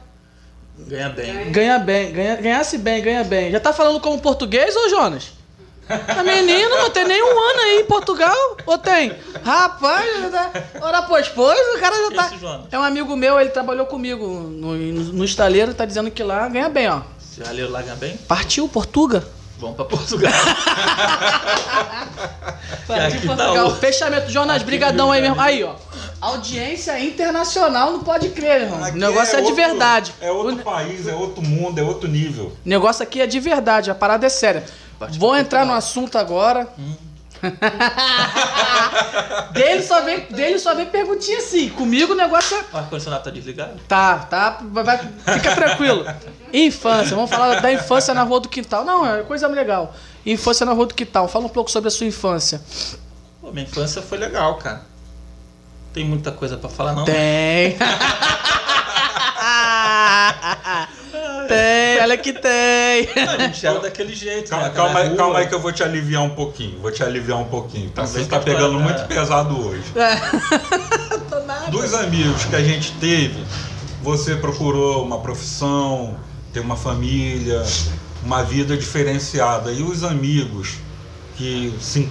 Ganha 0.80 1.10
bem. 1.10 1.52
ganha 1.52 1.80
bem, 1.80 2.12
ganha, 2.12 2.36
ganhasse 2.36 2.78
bem, 2.78 3.02
ganha 3.02 3.24
bem. 3.24 3.52
Já 3.52 3.60
tá 3.60 3.74
falando 3.74 4.00
como 4.00 4.20
português, 4.20 4.76
ô 4.76 4.90
Jonas? 4.90 5.32
Tá 5.88 6.24
menino, 6.24 6.70
não 6.78 6.90
tem 6.90 7.06
nem 7.08 7.24
um 7.24 7.40
ano 7.50 7.60
aí 7.62 7.80
em 7.80 7.86
Portugal? 7.86 8.36
Ou 8.66 8.78
tem? 8.78 9.14
Rapaz, 9.44 10.06
tá... 10.32 10.52
Ora, 10.82 11.02
pois, 11.04 11.28
pois, 11.30 11.58
o 11.76 11.80
cara 11.80 11.96
já 11.96 12.16
tá... 12.16 12.36
isso? 12.36 12.68
É 12.72 12.78
um 12.78 12.84
amigo 12.84 13.16
meu, 13.16 13.40
ele 13.40 13.50
trabalhou 13.50 13.86
comigo 13.86 14.28
no, 14.28 14.74
no, 14.76 15.04
no 15.14 15.24
estaleiro, 15.26 15.74
tá 15.74 15.86
dizendo 15.86 16.12
que 16.12 16.22
lá 16.24 16.48
ganha 16.50 16.68
bem, 16.70 16.90
ó. 16.90 17.02
Leu 17.54 17.70
lá 17.72 17.82
ganha 17.82 17.96
bem? 17.96 18.18
Partiu, 18.28 18.68
Portuga. 18.68 19.24
Vamos 19.60 19.76
pra 19.76 19.86
Portugal. 19.86 20.32
Partiu, 22.88 23.22
tá 23.22 23.28
Portugal. 23.36 23.68
o- 23.68 23.76
Fechamento. 23.76 24.30
Jonas, 24.30 24.58
Aqui 24.58 24.66
brigadão 24.66 25.12
aí 25.12 25.22
mesmo. 25.22 25.40
Aí, 25.40 25.64
ó. 25.64 25.74
Audiência 26.20 27.00
internacional, 27.00 27.92
não 27.92 28.00
pode 28.04 28.30
crer, 28.30 28.64
irmão. 28.64 28.84
Aqui 28.84 28.98
o 28.98 29.00
negócio 29.00 29.36
é, 29.36 29.42
de 29.42 29.48
outro- 29.48 29.56
verdade. 29.56 30.14
É 30.20 30.32
outro 30.32 30.56
O 30.56 30.60
país, 30.60 31.08
é 31.08 31.14
outro 31.14 31.44
mundo, 31.44 31.80
é 31.80 31.84
outro 31.84 32.08
nível. 32.10 32.46
O 32.46 32.70
negócio 32.70 33.04
aqui 33.04 33.22
é 33.22 33.28
de 33.28 33.40
verdade, 33.40 33.92
a 33.92 33.96
parada 33.96 34.26
é 34.26 34.30
séria. 34.30 34.64
Partiu 35.00 35.20
Vou 35.20 35.36
entrar 35.36 35.66
no 35.66 35.74
Portugal. 35.74 35.78
assunto 35.78 36.18
agora. 36.18 36.68
dele, 39.54 39.84
só 39.84 40.02
vem, 40.02 40.22
dele 40.22 40.58
só 40.58 40.74
vem 40.74 40.88
perguntinha 40.88 41.38
assim. 41.38 41.70
Comigo 41.70 42.14
o 42.14 42.16
negócio 42.16 42.58
é. 42.58 42.66
O 42.74 42.78
ar-condicionado 42.78 43.24
tá 43.24 43.30
desligado? 43.30 43.80
Tá, 43.88 44.20
tá. 44.20 44.60
Vai, 44.64 44.98
fica 44.98 45.56
tranquilo. 45.56 46.04
Infância, 46.52 47.16
vamos 47.16 47.30
falar 47.30 47.62
da 47.62 47.72
infância 47.72 48.14
na 48.14 48.24
rua 48.24 48.40
do 48.40 48.50
quintal. 48.50 48.84
Não, 48.84 49.06
é 49.06 49.22
coisa 49.24 49.48
legal. 49.48 49.94
Infância 50.26 50.66
na 50.66 50.74
rua 50.74 50.88
do 50.88 50.96
quintal. 50.96 51.28
Fala 51.28 51.46
um 51.46 51.50
pouco 51.50 51.70
sobre 51.70 51.90
a 51.90 51.92
sua 51.92 52.08
infância. 52.08 52.60
Pô, 53.40 53.52
minha 53.52 53.66
infância 53.66 54.02
foi 54.02 54.18
legal, 54.18 54.56
cara. 54.56 54.82
Tem 55.94 56.06
muita 56.06 56.32
coisa 56.32 56.58
pra 56.58 56.70
falar, 56.70 56.94
não. 56.94 57.06
Tem. 57.06 57.78
tem, 61.48 61.87
olha 62.00 62.18
que 62.18 62.34
tem. 62.34 63.10
A 63.16 63.38
gente 63.38 63.66
era 63.66 63.80
daquele 63.80 64.16
jeito, 64.16 64.50
Calma, 64.50 64.68
né? 64.68 64.74
calma, 64.76 65.00
aí, 65.00 65.16
calma 65.16 65.40
aí 65.40 65.48
que 65.48 65.56
eu 65.56 65.60
vou 65.60 65.72
te 65.72 65.84
aliviar 65.84 66.24
um 66.24 66.30
pouquinho. 66.30 66.80
Vou 66.80 66.92
te 66.92 67.04
aliviar 67.04 67.40
um 67.40 67.46
pouquinho. 67.46 67.90
Tá? 67.90 68.06
Você 68.06 68.22
está 68.22 68.40
pegando 68.40 68.80
é. 68.80 68.84
muito 68.84 69.06
pesado 69.08 69.60
hoje. 69.68 69.84
Tô 71.30 71.40
nada. 71.42 71.72
Dos 71.72 71.94
amigos 71.94 72.46
que 72.46 72.56
a 72.56 72.64
gente 72.64 72.92
teve, 72.94 73.44
você 74.02 74.36
procurou 74.36 75.04
uma 75.04 75.20
profissão, 75.20 76.18
ter 76.54 76.60
uma 76.60 76.76
família, 76.76 77.64
uma 78.24 78.44
vida 78.44 78.76
diferenciada. 78.78 79.72
E 79.72 79.82
os 79.82 80.04
amigos 80.04 80.76
que 81.36 81.74
se, 81.80 82.10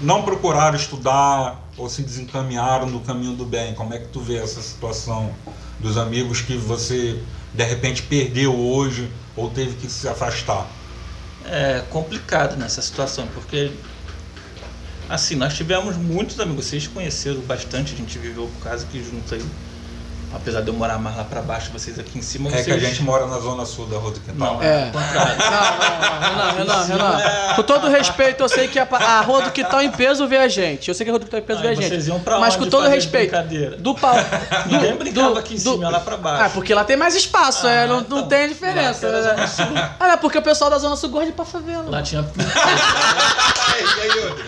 não 0.00 0.22
procuraram 0.22 0.76
estudar 0.76 1.68
ou 1.76 1.88
se 1.88 2.02
desencaminharam 2.02 2.86
no 2.86 3.00
caminho 3.00 3.34
do 3.34 3.44
bem, 3.44 3.74
como 3.74 3.94
é 3.94 3.98
que 3.98 4.08
tu 4.08 4.20
vê 4.20 4.36
essa 4.36 4.60
situação 4.60 5.30
dos 5.78 5.96
amigos 5.96 6.40
que 6.40 6.56
você 6.56 7.20
de 7.52 7.64
repente 7.64 8.02
perdeu 8.02 8.54
hoje 8.54 9.10
ou 9.36 9.50
teve 9.50 9.74
que 9.76 9.90
se 9.90 10.08
afastar? 10.08 10.66
É 11.44 11.82
complicado 11.90 12.56
nessa 12.56 12.82
situação, 12.82 13.26
porque 13.28 13.70
assim, 15.08 15.34
nós 15.36 15.54
tivemos 15.54 15.96
muitos 15.96 16.38
amigos, 16.38 16.66
vocês 16.66 16.86
conheceram 16.86 17.40
bastante, 17.40 17.94
a 17.94 17.96
gente 17.96 18.18
viveu 18.18 18.50
quase 18.60 18.84
que 18.86 19.02
junto 19.02 19.34
aí. 19.34 19.44
Apesar 20.34 20.60
de 20.60 20.68
eu 20.68 20.74
morar 20.74 20.98
mais 20.98 21.16
lá 21.16 21.24
pra 21.24 21.40
baixo, 21.40 21.70
vocês 21.72 21.98
aqui 21.98 22.18
em 22.18 22.22
cima, 22.22 22.48
É 22.50 22.52
vocês... 22.52 22.66
que 22.66 22.72
a 22.72 22.78
gente 22.78 23.02
mora 23.02 23.26
na 23.26 23.38
zona 23.38 23.64
sul 23.64 23.86
da 23.86 23.96
Rua 23.96 24.10
do 24.12 24.20
Quintal. 24.20 24.54
Não, 24.56 24.62
É. 24.62 24.88
é. 24.88 24.90
contrário. 24.92 25.38
Não, 25.38 25.50
não, 25.50 26.36
não, 26.36 26.50
Renan, 26.52 26.52
Renan, 26.74 26.84
cima 26.84 27.16
Renan. 27.16 27.20
é- 27.20 27.54
Com 27.54 27.62
todo 27.62 27.88
respeito, 27.88 28.42
eu 28.42 28.48
sei 28.48 28.68
que 28.68 28.78
a, 28.78 28.86
a 28.90 29.20
Rua 29.22 29.42
do 29.42 29.50
Quintal 29.50 29.80
em 29.82 29.90
peso 29.90 30.28
vê 30.28 30.36
a 30.36 30.46
gente. 30.48 30.88
Eu 30.88 30.94
sei 30.94 31.04
que 31.04 31.10
a 31.10 31.12
Rua 31.12 31.18
do 31.20 31.24
Quintal 31.24 31.40
em 31.40 31.44
peso 31.44 31.60
vê 31.60 31.66
a 31.68 31.70
Aí 31.70 31.76
gente. 31.76 31.88
vocês 31.88 32.08
iam 32.08 32.20
pra 32.20 32.38
Mas 32.38 32.54
onde 32.54 32.64
com 32.64 32.70
todo 32.70 32.82
fazer 32.84 32.94
respeito. 32.94 33.34
Do 33.78 33.94
pau. 33.94 34.14
Do, 34.68 34.72
Ninguém 34.72 34.96
brincava 34.96 35.38
aqui 35.38 35.54
em 35.54 35.58
cima, 35.58 35.88
lá 35.88 36.00
pra 36.00 36.16
baixo. 36.18 36.44
Ah, 36.44 36.50
porque 36.50 36.74
lá 36.74 36.84
tem 36.84 36.96
mais 36.96 37.14
espaço, 37.16 37.66
é, 37.66 37.84
Ah, 37.84 37.86
não, 37.86 37.96
não 37.96 38.02
então. 38.02 38.28
tem 38.28 38.48
diferença. 38.48 39.08
Lá 39.08 39.34
né? 39.34 39.46
Sul. 39.46 39.64
Ah, 39.98 40.08
não, 40.08 40.18
porque 40.18 40.36
o 40.38 40.42
pessoal 40.42 40.68
da 40.70 40.78
Zona 40.78 40.96
Sul 40.96 41.08
gosta 41.08 41.26
de 41.26 41.32
ir 41.32 41.34
pra 41.34 41.44
favela. 41.46 41.84
Lá 41.88 42.02
tinha. 42.02 42.20
E 42.20 44.00
aí, 44.02 44.10
outra? 44.28 44.44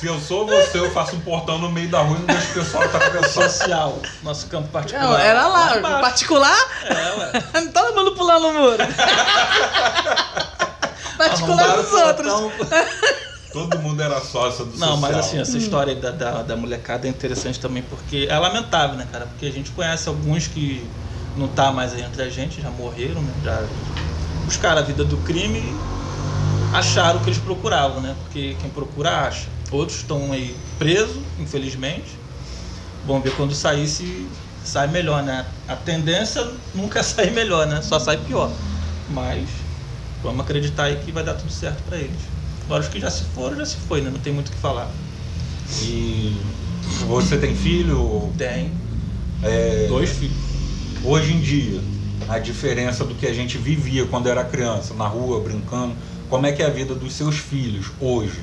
Se 0.00 0.06
eu 0.06 0.20
sou 0.20 0.46
você, 0.46 0.78
eu 0.78 0.90
faço 0.92 1.16
um 1.16 1.20
portão 1.20 1.58
no 1.58 1.70
meio 1.70 1.88
da 1.88 2.00
rua 2.00 2.16
e 2.16 2.20
não 2.20 2.26
deixo 2.26 2.50
o 2.50 2.54
pessoal 2.54 2.84
estar 2.84 3.00
conversando. 3.00 3.50
social, 3.50 3.98
nosso 4.22 4.46
campo 4.46 4.68
particular. 4.68 5.08
Não, 5.08 5.18
era 5.18 5.48
lá, 5.48 5.76
embaixo. 5.76 6.00
particular, 6.00 6.68
É, 6.84 7.18
ué. 7.18 7.66
todo 7.74 7.96
mundo 7.96 8.14
pulando 8.14 8.46
o 8.48 8.52
muro. 8.52 8.78
particular 11.16 11.76
dos 11.76 11.92
outros. 11.92 12.32
Todo 13.52 13.78
mundo 13.80 14.00
era 14.02 14.20
sócio 14.20 14.66
do 14.66 14.78
Não, 14.78 14.96
mas 14.98 15.16
social. 15.16 15.18
assim, 15.20 15.40
essa 15.40 15.58
história 15.58 15.94
aí 15.94 16.00
da, 16.00 16.10
da, 16.12 16.42
da 16.42 16.56
molecada 16.56 17.06
é 17.08 17.10
interessante 17.10 17.58
também, 17.58 17.82
porque 17.82 18.28
é 18.30 18.38
lamentável, 18.38 18.96
né, 18.96 19.06
cara? 19.10 19.26
Porque 19.26 19.46
a 19.46 19.52
gente 19.52 19.70
conhece 19.72 20.08
alguns 20.08 20.46
que 20.46 20.88
não 21.36 21.48
tá 21.48 21.72
mais 21.72 21.92
aí 21.94 22.02
entre 22.02 22.22
a 22.22 22.28
gente, 22.28 22.60
já 22.60 22.70
morreram, 22.70 23.20
né? 23.22 23.32
Já 23.42 23.62
buscaram 24.44 24.78
a 24.78 24.82
vida 24.84 25.02
do 25.02 25.16
crime 25.18 25.58
e 25.58 26.76
acharam 26.76 27.18
o 27.18 27.22
que 27.24 27.30
eles 27.30 27.40
procuravam, 27.40 28.00
né? 28.00 28.14
Porque 28.22 28.54
quem 28.60 28.70
procura 28.70 29.22
acha. 29.26 29.48
Outros 29.70 29.98
estão 29.98 30.32
aí 30.32 30.56
presos, 30.78 31.18
infelizmente. 31.38 32.16
Vamos 33.06 33.22
ver 33.22 33.32
quando 33.36 33.54
sair 33.54 33.86
se 33.86 34.26
sai 34.64 34.86
melhor, 34.88 35.22
né? 35.22 35.46
A 35.66 35.76
tendência 35.76 36.46
nunca 36.74 37.00
é 37.00 37.02
sair 37.02 37.30
melhor, 37.30 37.66
né? 37.66 37.80
Só 37.82 37.98
sai 37.98 38.16
pior. 38.18 38.50
Mas 39.10 39.48
vamos 40.22 40.40
acreditar 40.40 40.84
aí 40.84 40.96
que 40.96 41.12
vai 41.12 41.24
dar 41.24 41.34
tudo 41.34 41.50
certo 41.52 41.82
pra 41.88 41.96
eles. 41.98 42.20
Agora 42.64 42.82
os 42.82 42.88
que 42.88 43.00
já 43.00 43.10
se 43.10 43.24
foram, 43.34 43.56
já 43.56 43.64
se 43.66 43.76
foi, 43.88 44.00
né? 44.00 44.10
Não 44.10 44.18
tem 44.18 44.32
muito 44.32 44.48
o 44.48 44.52
que 44.52 44.58
falar. 44.58 44.90
E 45.82 46.36
você 47.06 47.36
tem 47.38 47.54
filho? 47.54 48.32
Tem 48.36 48.70
É, 49.42 49.86
dois 49.88 50.10
filhos. 50.10 50.36
Hoje 51.04 51.32
em 51.32 51.40
dia, 51.40 51.80
a 52.28 52.38
diferença 52.38 53.04
do 53.04 53.14
que 53.14 53.26
a 53.26 53.32
gente 53.32 53.56
vivia 53.56 54.04
quando 54.06 54.28
era 54.28 54.44
criança, 54.44 54.92
na 54.94 55.06
rua, 55.06 55.40
brincando, 55.40 55.94
como 56.28 56.46
é 56.46 56.52
que 56.52 56.62
é 56.62 56.66
a 56.66 56.70
vida 56.70 56.94
dos 56.94 57.12
seus 57.14 57.36
filhos 57.36 57.86
hoje? 58.00 58.40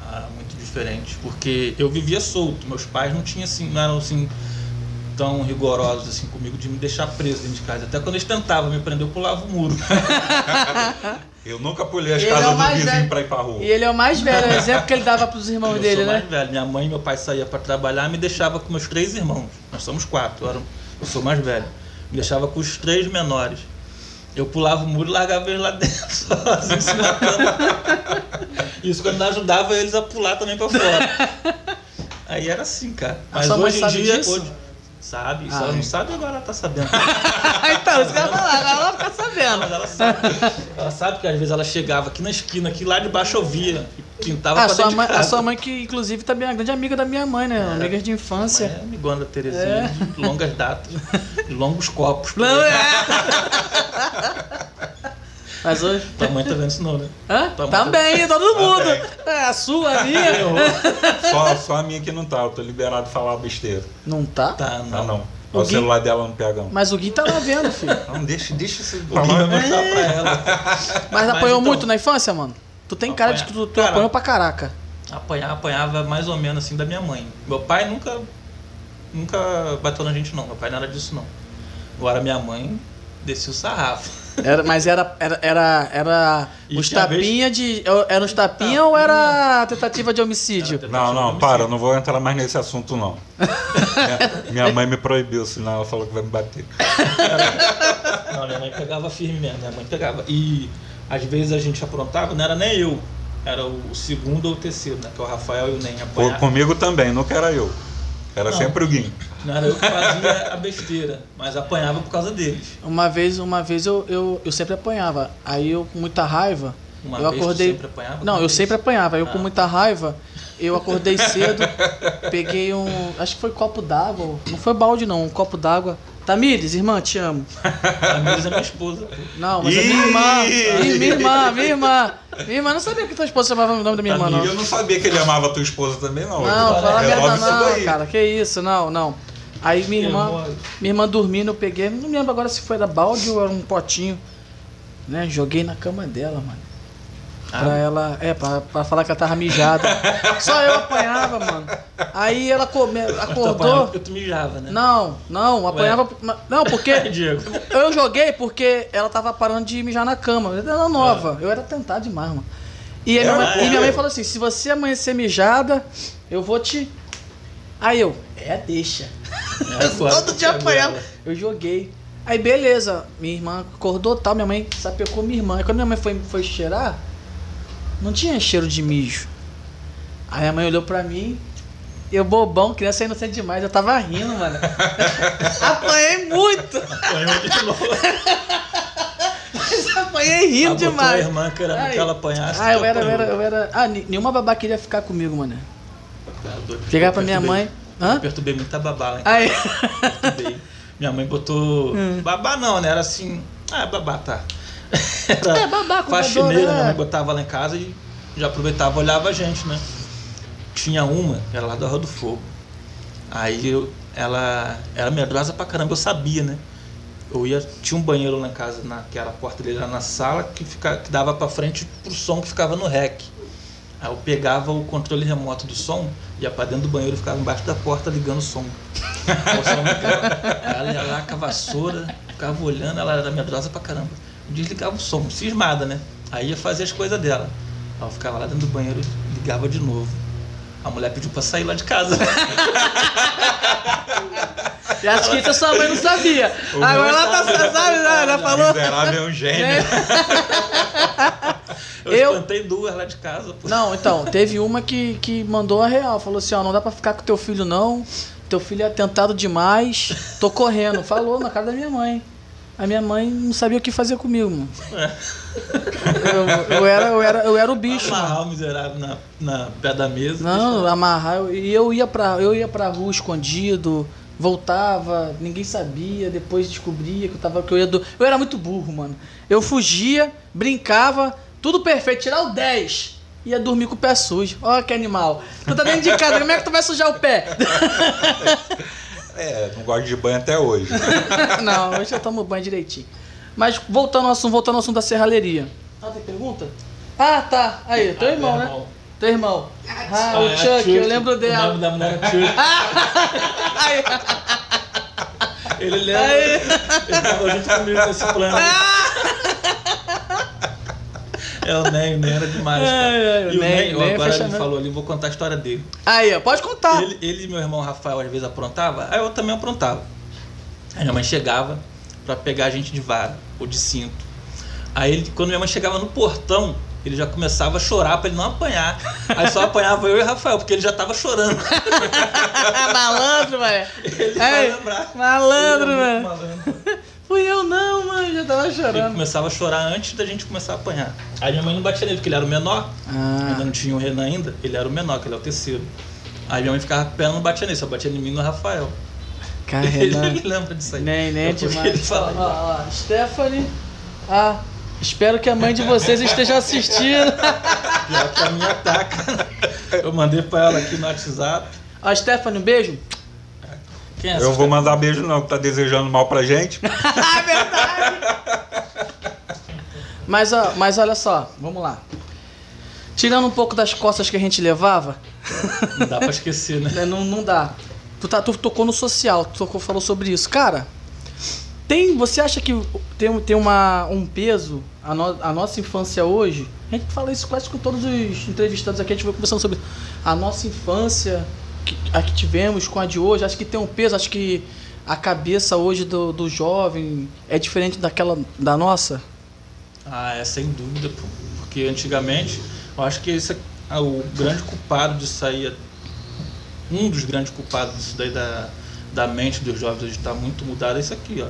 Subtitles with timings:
[0.00, 0.26] Ah,
[0.72, 1.16] diferente.
[1.22, 2.66] Porque eu vivia solto.
[2.66, 4.28] Meus pais não tinham assim, não eram assim
[5.16, 7.84] tão rigorosos assim comigo de me deixar preso dentro de casa.
[7.84, 9.76] Até quando eles tentavam me prender, eu pulava o muro.
[11.44, 13.08] Eu nunca pulei as Ele é casas o do vizinho velho.
[13.08, 13.60] pra ir pra rua.
[13.64, 15.82] E ele é o mais velho, é o exemplo que ele dava pros irmãos eu
[15.82, 16.12] dele, sou né?
[16.12, 16.50] mais velho.
[16.50, 19.46] Minha mãe e meu pai saíam para trabalhar e me deixava com meus três irmãos.
[19.72, 20.44] Nós somos quatro.
[20.44, 20.60] Eu, era-
[21.00, 21.64] eu sou mais velho.
[22.12, 23.58] Me deixava com os três menores.
[24.34, 28.22] Eu pulava o muro e largava eles lá dentro, sozinho, se matando.
[28.82, 31.58] Isso quando ajudava eles a pular também para fora.
[32.26, 33.20] Aí era assim, cara.
[33.30, 34.20] Mas hoje em dia.
[34.20, 34.52] Hoje,
[35.02, 35.50] Sabe?
[35.50, 35.82] Se Ah, ela não é.
[35.82, 36.86] sabe, agora ela tá sabendo.
[36.88, 39.58] então, isso que eu ia falar, agora ela fica sabendo.
[39.58, 40.18] Mas ela sabe.
[40.78, 43.44] Ela sabe que às vezes ela chegava aqui na esquina, aqui lá de baixo eu
[43.44, 43.84] via.
[43.98, 46.70] E pintava A pra sua, mãe, a sua mãe, que inclusive também é uma grande
[46.70, 47.72] amiga da minha mãe, né?
[47.74, 48.66] Amigas de infância.
[48.66, 50.92] É amigona da Terezinha, de longas datas,
[51.48, 52.36] de longos copos.
[52.36, 52.72] Não é?
[55.64, 56.06] Mas hoje.
[56.18, 57.08] Tua mãe tá vendo isso não, né?
[57.30, 57.52] Hã?
[57.56, 58.88] Mãe Também, todo mundo.
[59.26, 60.22] É, a sua, a minha.
[61.30, 63.82] Só, só a minha que não tá, eu tô liberado de falar besteira.
[64.06, 64.52] Não tá?
[64.54, 65.06] Tá, Ah, não.
[65.06, 65.22] não.
[65.52, 66.62] O O Gui- celular dela não pega.
[66.62, 66.70] não.
[66.72, 67.94] Mas o Gui tá lá vendo, filho.
[68.12, 70.42] Não, deixa, deixa esse O Gui vai mostrar pra ela.
[70.46, 72.54] Mas Mas apanhou então- muito na infância, mano?
[72.88, 74.72] Tu tem cara de que tu, tu Cara, apanhou pra caraca.
[75.10, 77.26] Apanhar, apanhava mais ou menos assim da minha mãe.
[77.46, 78.18] Meu pai nunca
[79.12, 79.38] nunca
[79.82, 80.46] bateu na gente não.
[80.46, 81.24] Meu pai não era disso não.
[81.98, 82.80] Agora minha mãe
[83.24, 84.10] descia o sarrafo.
[84.42, 87.82] Era, mas era, era, era, era E os tapinha de.
[88.08, 90.78] Era uns tapinha ou era tentativa de homicídio?
[90.78, 91.40] Era Não, não, Homicídio.
[91.40, 93.16] para, eu não vou entrar mais nesse assunto, não.
[93.38, 96.64] minha, minha mãe me proibiu, senão ela falou que vai me bater.
[98.34, 100.24] Não, minha mãe pegava firme mesmo, minha mãe pegava.
[100.26, 100.68] E
[101.10, 102.98] às vezes a gente aprontava, não era nem eu.
[103.44, 105.10] Era o segundo ou o terceiro, né?
[105.14, 106.38] Que é o Rafael e o Nem Pô, apanhava.
[106.38, 107.70] comigo também, nunca era eu.
[108.34, 108.56] Era Não.
[108.56, 109.12] sempre o Guim.
[109.44, 112.78] Não era eu que fazia a besteira, mas apanhava por causa deles.
[112.82, 115.30] Uma vez, uma vez eu, eu, eu sempre apanhava.
[115.44, 117.72] Aí eu, com muita raiva, Uma eu acordei.
[117.72, 118.24] sempre apanhava?
[118.24, 118.52] Não, eu vez?
[118.52, 119.18] sempre apanhava.
[119.18, 119.30] Eu Ah.
[119.30, 120.16] com muita raiva,
[120.58, 121.62] eu acordei cedo,
[122.30, 122.86] peguei um.
[123.18, 124.38] Acho que foi copo d'água.
[124.50, 125.98] Não foi balde, não, um copo d'água.
[126.26, 127.44] Tamires, irmã, te amo.
[127.64, 129.08] A Mires é minha esposa.
[129.38, 130.44] Não, mas é minha irmã.
[130.44, 132.12] Minha, irmã, minha irmã.
[132.46, 134.44] Minha irmã não sabia que tua esposa chamava o nome da minha irmã, E não.
[134.44, 136.40] eu não sabia que ele amava tua esposa também, não.
[136.40, 138.06] Não, fala Resolve merda isso não, cara.
[138.06, 139.14] Que isso, não, não.
[139.60, 140.44] Aí minha irmã, Irmã.
[140.80, 143.60] minha irmã dormindo, eu peguei, não lembro agora se foi da balde ou era um
[143.60, 144.18] potinho,
[145.08, 145.26] né?
[145.28, 146.58] Joguei na cama dela, mano.
[147.52, 147.76] Pra Ah.
[147.78, 149.86] ela, é, pra, pra falar que ela tava mijada.
[150.40, 151.66] Só eu apanhava, mano.
[152.14, 153.82] Aí ela come, acordou.
[153.84, 154.70] porque tu mijava, né?
[154.70, 156.08] Não, não, apanhava.
[156.48, 156.98] Não, porque.
[157.10, 157.42] Diego.
[157.70, 160.50] Eu joguei porque ela tava parando de mijar na cama.
[160.50, 161.38] Eu era nova.
[161.40, 162.44] Eu era tentado demais, mano.
[163.04, 165.84] E, minha É, mãe, e minha mãe falou assim: se você amanhecer mijada,
[166.30, 166.90] eu vou te.
[167.80, 169.08] Aí eu, é, deixa.
[169.80, 170.96] É, Todo dia apanhava.
[171.26, 171.92] Eu joguei.
[172.24, 175.58] Aí beleza, minha irmã acordou tal, minha mãe sapecou minha irmã.
[175.58, 176.96] Aí quando minha mãe foi, foi cheirar,
[178.02, 179.26] não tinha cheiro de mijo.
[180.30, 181.38] Aí a mãe olhou pra mim,
[182.10, 184.58] eu bobão, criança inocente demais, eu tava rindo, mano.
[185.60, 186.76] Apanhei muito!
[186.78, 187.86] Apanhou de novo.
[189.54, 191.26] Mas apanhei rindo Ah, botou a demais.
[191.26, 191.92] irmã querendo Ai.
[191.92, 192.60] que ela apanhasse.
[192.60, 193.70] Ah, eu era, eu era, eu era.
[193.72, 195.58] Ah, nenhuma babá queria ficar comigo, mano.
[196.66, 196.90] Doido.
[196.90, 197.68] Chegar pra minha mãe.
[198.00, 198.18] Hã?
[198.18, 199.22] Perturbei muita babá, hein?
[199.24, 199.50] Aí.
[200.98, 201.94] Minha mãe botou.
[201.96, 202.20] Hum.
[202.22, 202.88] Babá não, né?
[202.88, 203.42] Era assim.
[203.70, 204.40] Ah, babá, tá.
[205.28, 206.74] Era É, babá, cuidadora, faxineira, é.
[206.74, 207.94] minha mãe botava lá em casa e
[208.36, 209.78] já aproveitava olhava a gente, né?
[210.74, 212.40] Tinha uma, era lá da Rua do Fogo.
[213.30, 216.58] Aí eu, ela era medrosa pra caramba, eu sabia, né?
[217.34, 219.86] Eu ia, tinha um banheiro lá em casa, na, que era a porta dele lá
[219.86, 223.22] na sala, que, fica, que dava pra frente pro som que ficava no rec.
[224.00, 227.38] Aí eu pegava o controle remoto do som, ia pra dentro do banheiro e ficava
[227.38, 228.64] embaixo da porta ligando o som.
[229.22, 229.84] O som
[230.64, 234.10] ela ia lá com a vassoura, ficava olhando, ela era medrosa pra caramba.
[234.50, 235.98] Desligava o som, cismada, né?
[236.30, 237.48] Aí ia fazer as coisas dela.
[238.00, 240.08] Eu ficava lá dentro do banheiro e ligava de novo.
[240.84, 242.18] A mulher pediu pra sair lá de casa.
[245.02, 246.54] E acho que isso a sua mãe não sabia.
[246.74, 248.22] Agora ela tá sabe, né?
[248.22, 248.68] ela falou.
[248.68, 249.66] Miserável é um gênio.
[252.04, 253.52] Eu, Eu- espantei duas lá de casa.
[253.54, 253.68] Pô.
[253.68, 256.18] Não, então, teve uma que, que mandou a real.
[256.20, 258.04] Falou assim, ó, não dá pra ficar com teu filho, não.
[258.48, 260.36] Teu filho é atentado demais.
[260.40, 261.02] Tô correndo.
[261.02, 262.22] Falou na cara da minha mãe.
[262.78, 264.68] A minha mãe não sabia o que fazer comigo, mano.
[264.94, 265.10] É.
[266.72, 268.24] Eu, eu era, eu, era, eu era o bicho, mano.
[268.24, 270.42] Amarrar o miserável na, na pé da mesa.
[270.42, 271.36] Não, amarrar.
[271.36, 274.08] eu- E eu ia pra, eu ia pra rua escondido,
[274.38, 277.62] voltava, ninguém sabia, depois descobria que eu tava.
[277.62, 278.02] Que eu, ia do...
[278.18, 279.14] eu era muito burro, mano.
[279.50, 283.20] Eu fugia, brincava, tudo perfeito, tirar o 10.
[283.44, 284.56] Ia dormir com o pé sujo.
[284.62, 285.42] Ó, que animal.
[285.66, 287.44] Tu tá dentro de casa, como é que tu vai sujar o pé?
[289.36, 290.88] É, não gosto de banho até hoje.
[291.62, 293.06] Não, hoje eu tomo banho direitinho.
[293.56, 295.66] Mas voltando ao assunto, voltando ao assunto da serralheria.
[296.02, 296.66] Ah, tem pergunta?
[297.18, 297.80] Ah, tá.
[297.88, 298.64] Aí, teu Ah, irmão, né?
[298.64, 298.86] irmão.
[299.20, 299.68] Teu irmão.
[299.88, 301.68] Ah, Ah, o é a Chuck, eu lembro O dela.
[301.68, 302.52] nome da mulher é Chuck.
[305.80, 306.34] Ele lembra.
[306.34, 308.56] Ele tava junto comigo nesse plano.
[311.64, 313.06] É o Ney, o Ney era demais, cara.
[313.06, 315.56] Ai, o e o Ney- Ney, é agora ele falou ali, vou contar a história
[315.56, 315.84] dele.
[316.04, 317.02] aí, ó, pode contar.
[317.02, 320.02] Ele, ele e meu irmão Rafael às vezes aprontavam, aí eu também aprontava.
[320.96, 321.78] Aí minha mãe chegava
[322.26, 324.24] pra pegar a gente de vara ou de cinto.
[324.94, 326.74] Aí ele, quando minha mãe chegava no portão,
[327.06, 328.98] ele já começava a chorar pra ele não apanhar.
[329.28, 331.56] Aí só apanhava eu e o Rafael, porque ele já tava chorando.
[332.92, 333.86] malandro, velho.
[334.04, 335.10] Ele Ai, vai lembrar.
[335.14, 336.22] malandro, é velho.
[336.22, 336.98] malandro.
[337.32, 338.34] Fui eu não, mano.
[338.34, 339.12] Já tava Ele chorando.
[339.12, 341.14] começava a chorar antes da gente começar a apanhar.
[341.40, 342.90] Aí minha mãe não batia nele, porque ele era o menor.
[343.08, 344.54] Ainda Ah, não tinha o Renan ainda.
[344.62, 345.80] Ele era o menor, que ele é o terceiro.
[346.46, 348.92] Aí minha mãe ficava pé, não batia nele, só batia em mim no Rafael.
[349.66, 350.40] cara, Ele Renan.
[350.44, 351.00] lembra disso aí.
[351.02, 351.86] Nem, nem é demais.
[351.86, 353.66] Ele fala, Ó, ó, Stephanie.
[354.28, 354.56] Ah,
[355.00, 357.32] espero que a mãe de vocês esteja assistindo.
[358.08, 359.46] Pior que a minha ataca.
[360.02, 361.66] Eu mandei pra ela aqui no WhatsApp.
[362.02, 362.98] Ó, Stephanie, um beijo.
[364.22, 366.80] Quem é Eu vou mandar beijo não, que tá desejando mal pra gente.
[367.04, 368.22] Ah, verdade.
[370.26, 371.98] Mas, ó, mas olha só, vamos lá.
[373.16, 375.16] Tirando um pouco das costas que a gente levava,
[375.98, 376.90] Não dá pra esquecer, né?
[376.90, 377.72] né, não, não dá.
[378.20, 380.48] Tu, tá, tu tocou no social, tu tocou, falou sobre isso.
[380.48, 380.86] Cara,
[381.86, 382.80] tem, você acha que
[383.18, 386.66] tem, tem uma, um peso a, no- a nossa infância hoje?
[386.90, 389.78] A gente fala isso quase com todos os entrevistados aqui, a gente vai conversando sobre
[390.24, 391.44] a nossa infância,
[391.84, 393.44] que, a que tivemos com a de hoje.
[393.44, 394.64] Acho que tem um peso, acho que
[395.06, 399.20] a cabeça hoje do, do jovem é diferente daquela da nossa.
[400.06, 401.10] Ah, é sem dúvida,
[401.58, 402.60] porque antigamente,
[402.96, 403.56] eu acho que esse
[403.90, 405.72] é o grande culpado aí, é-
[406.90, 408.68] um dos grandes culpados disso daí da,
[409.14, 411.46] da mente dos jovens hoje está muito mudado é isso aqui, ó.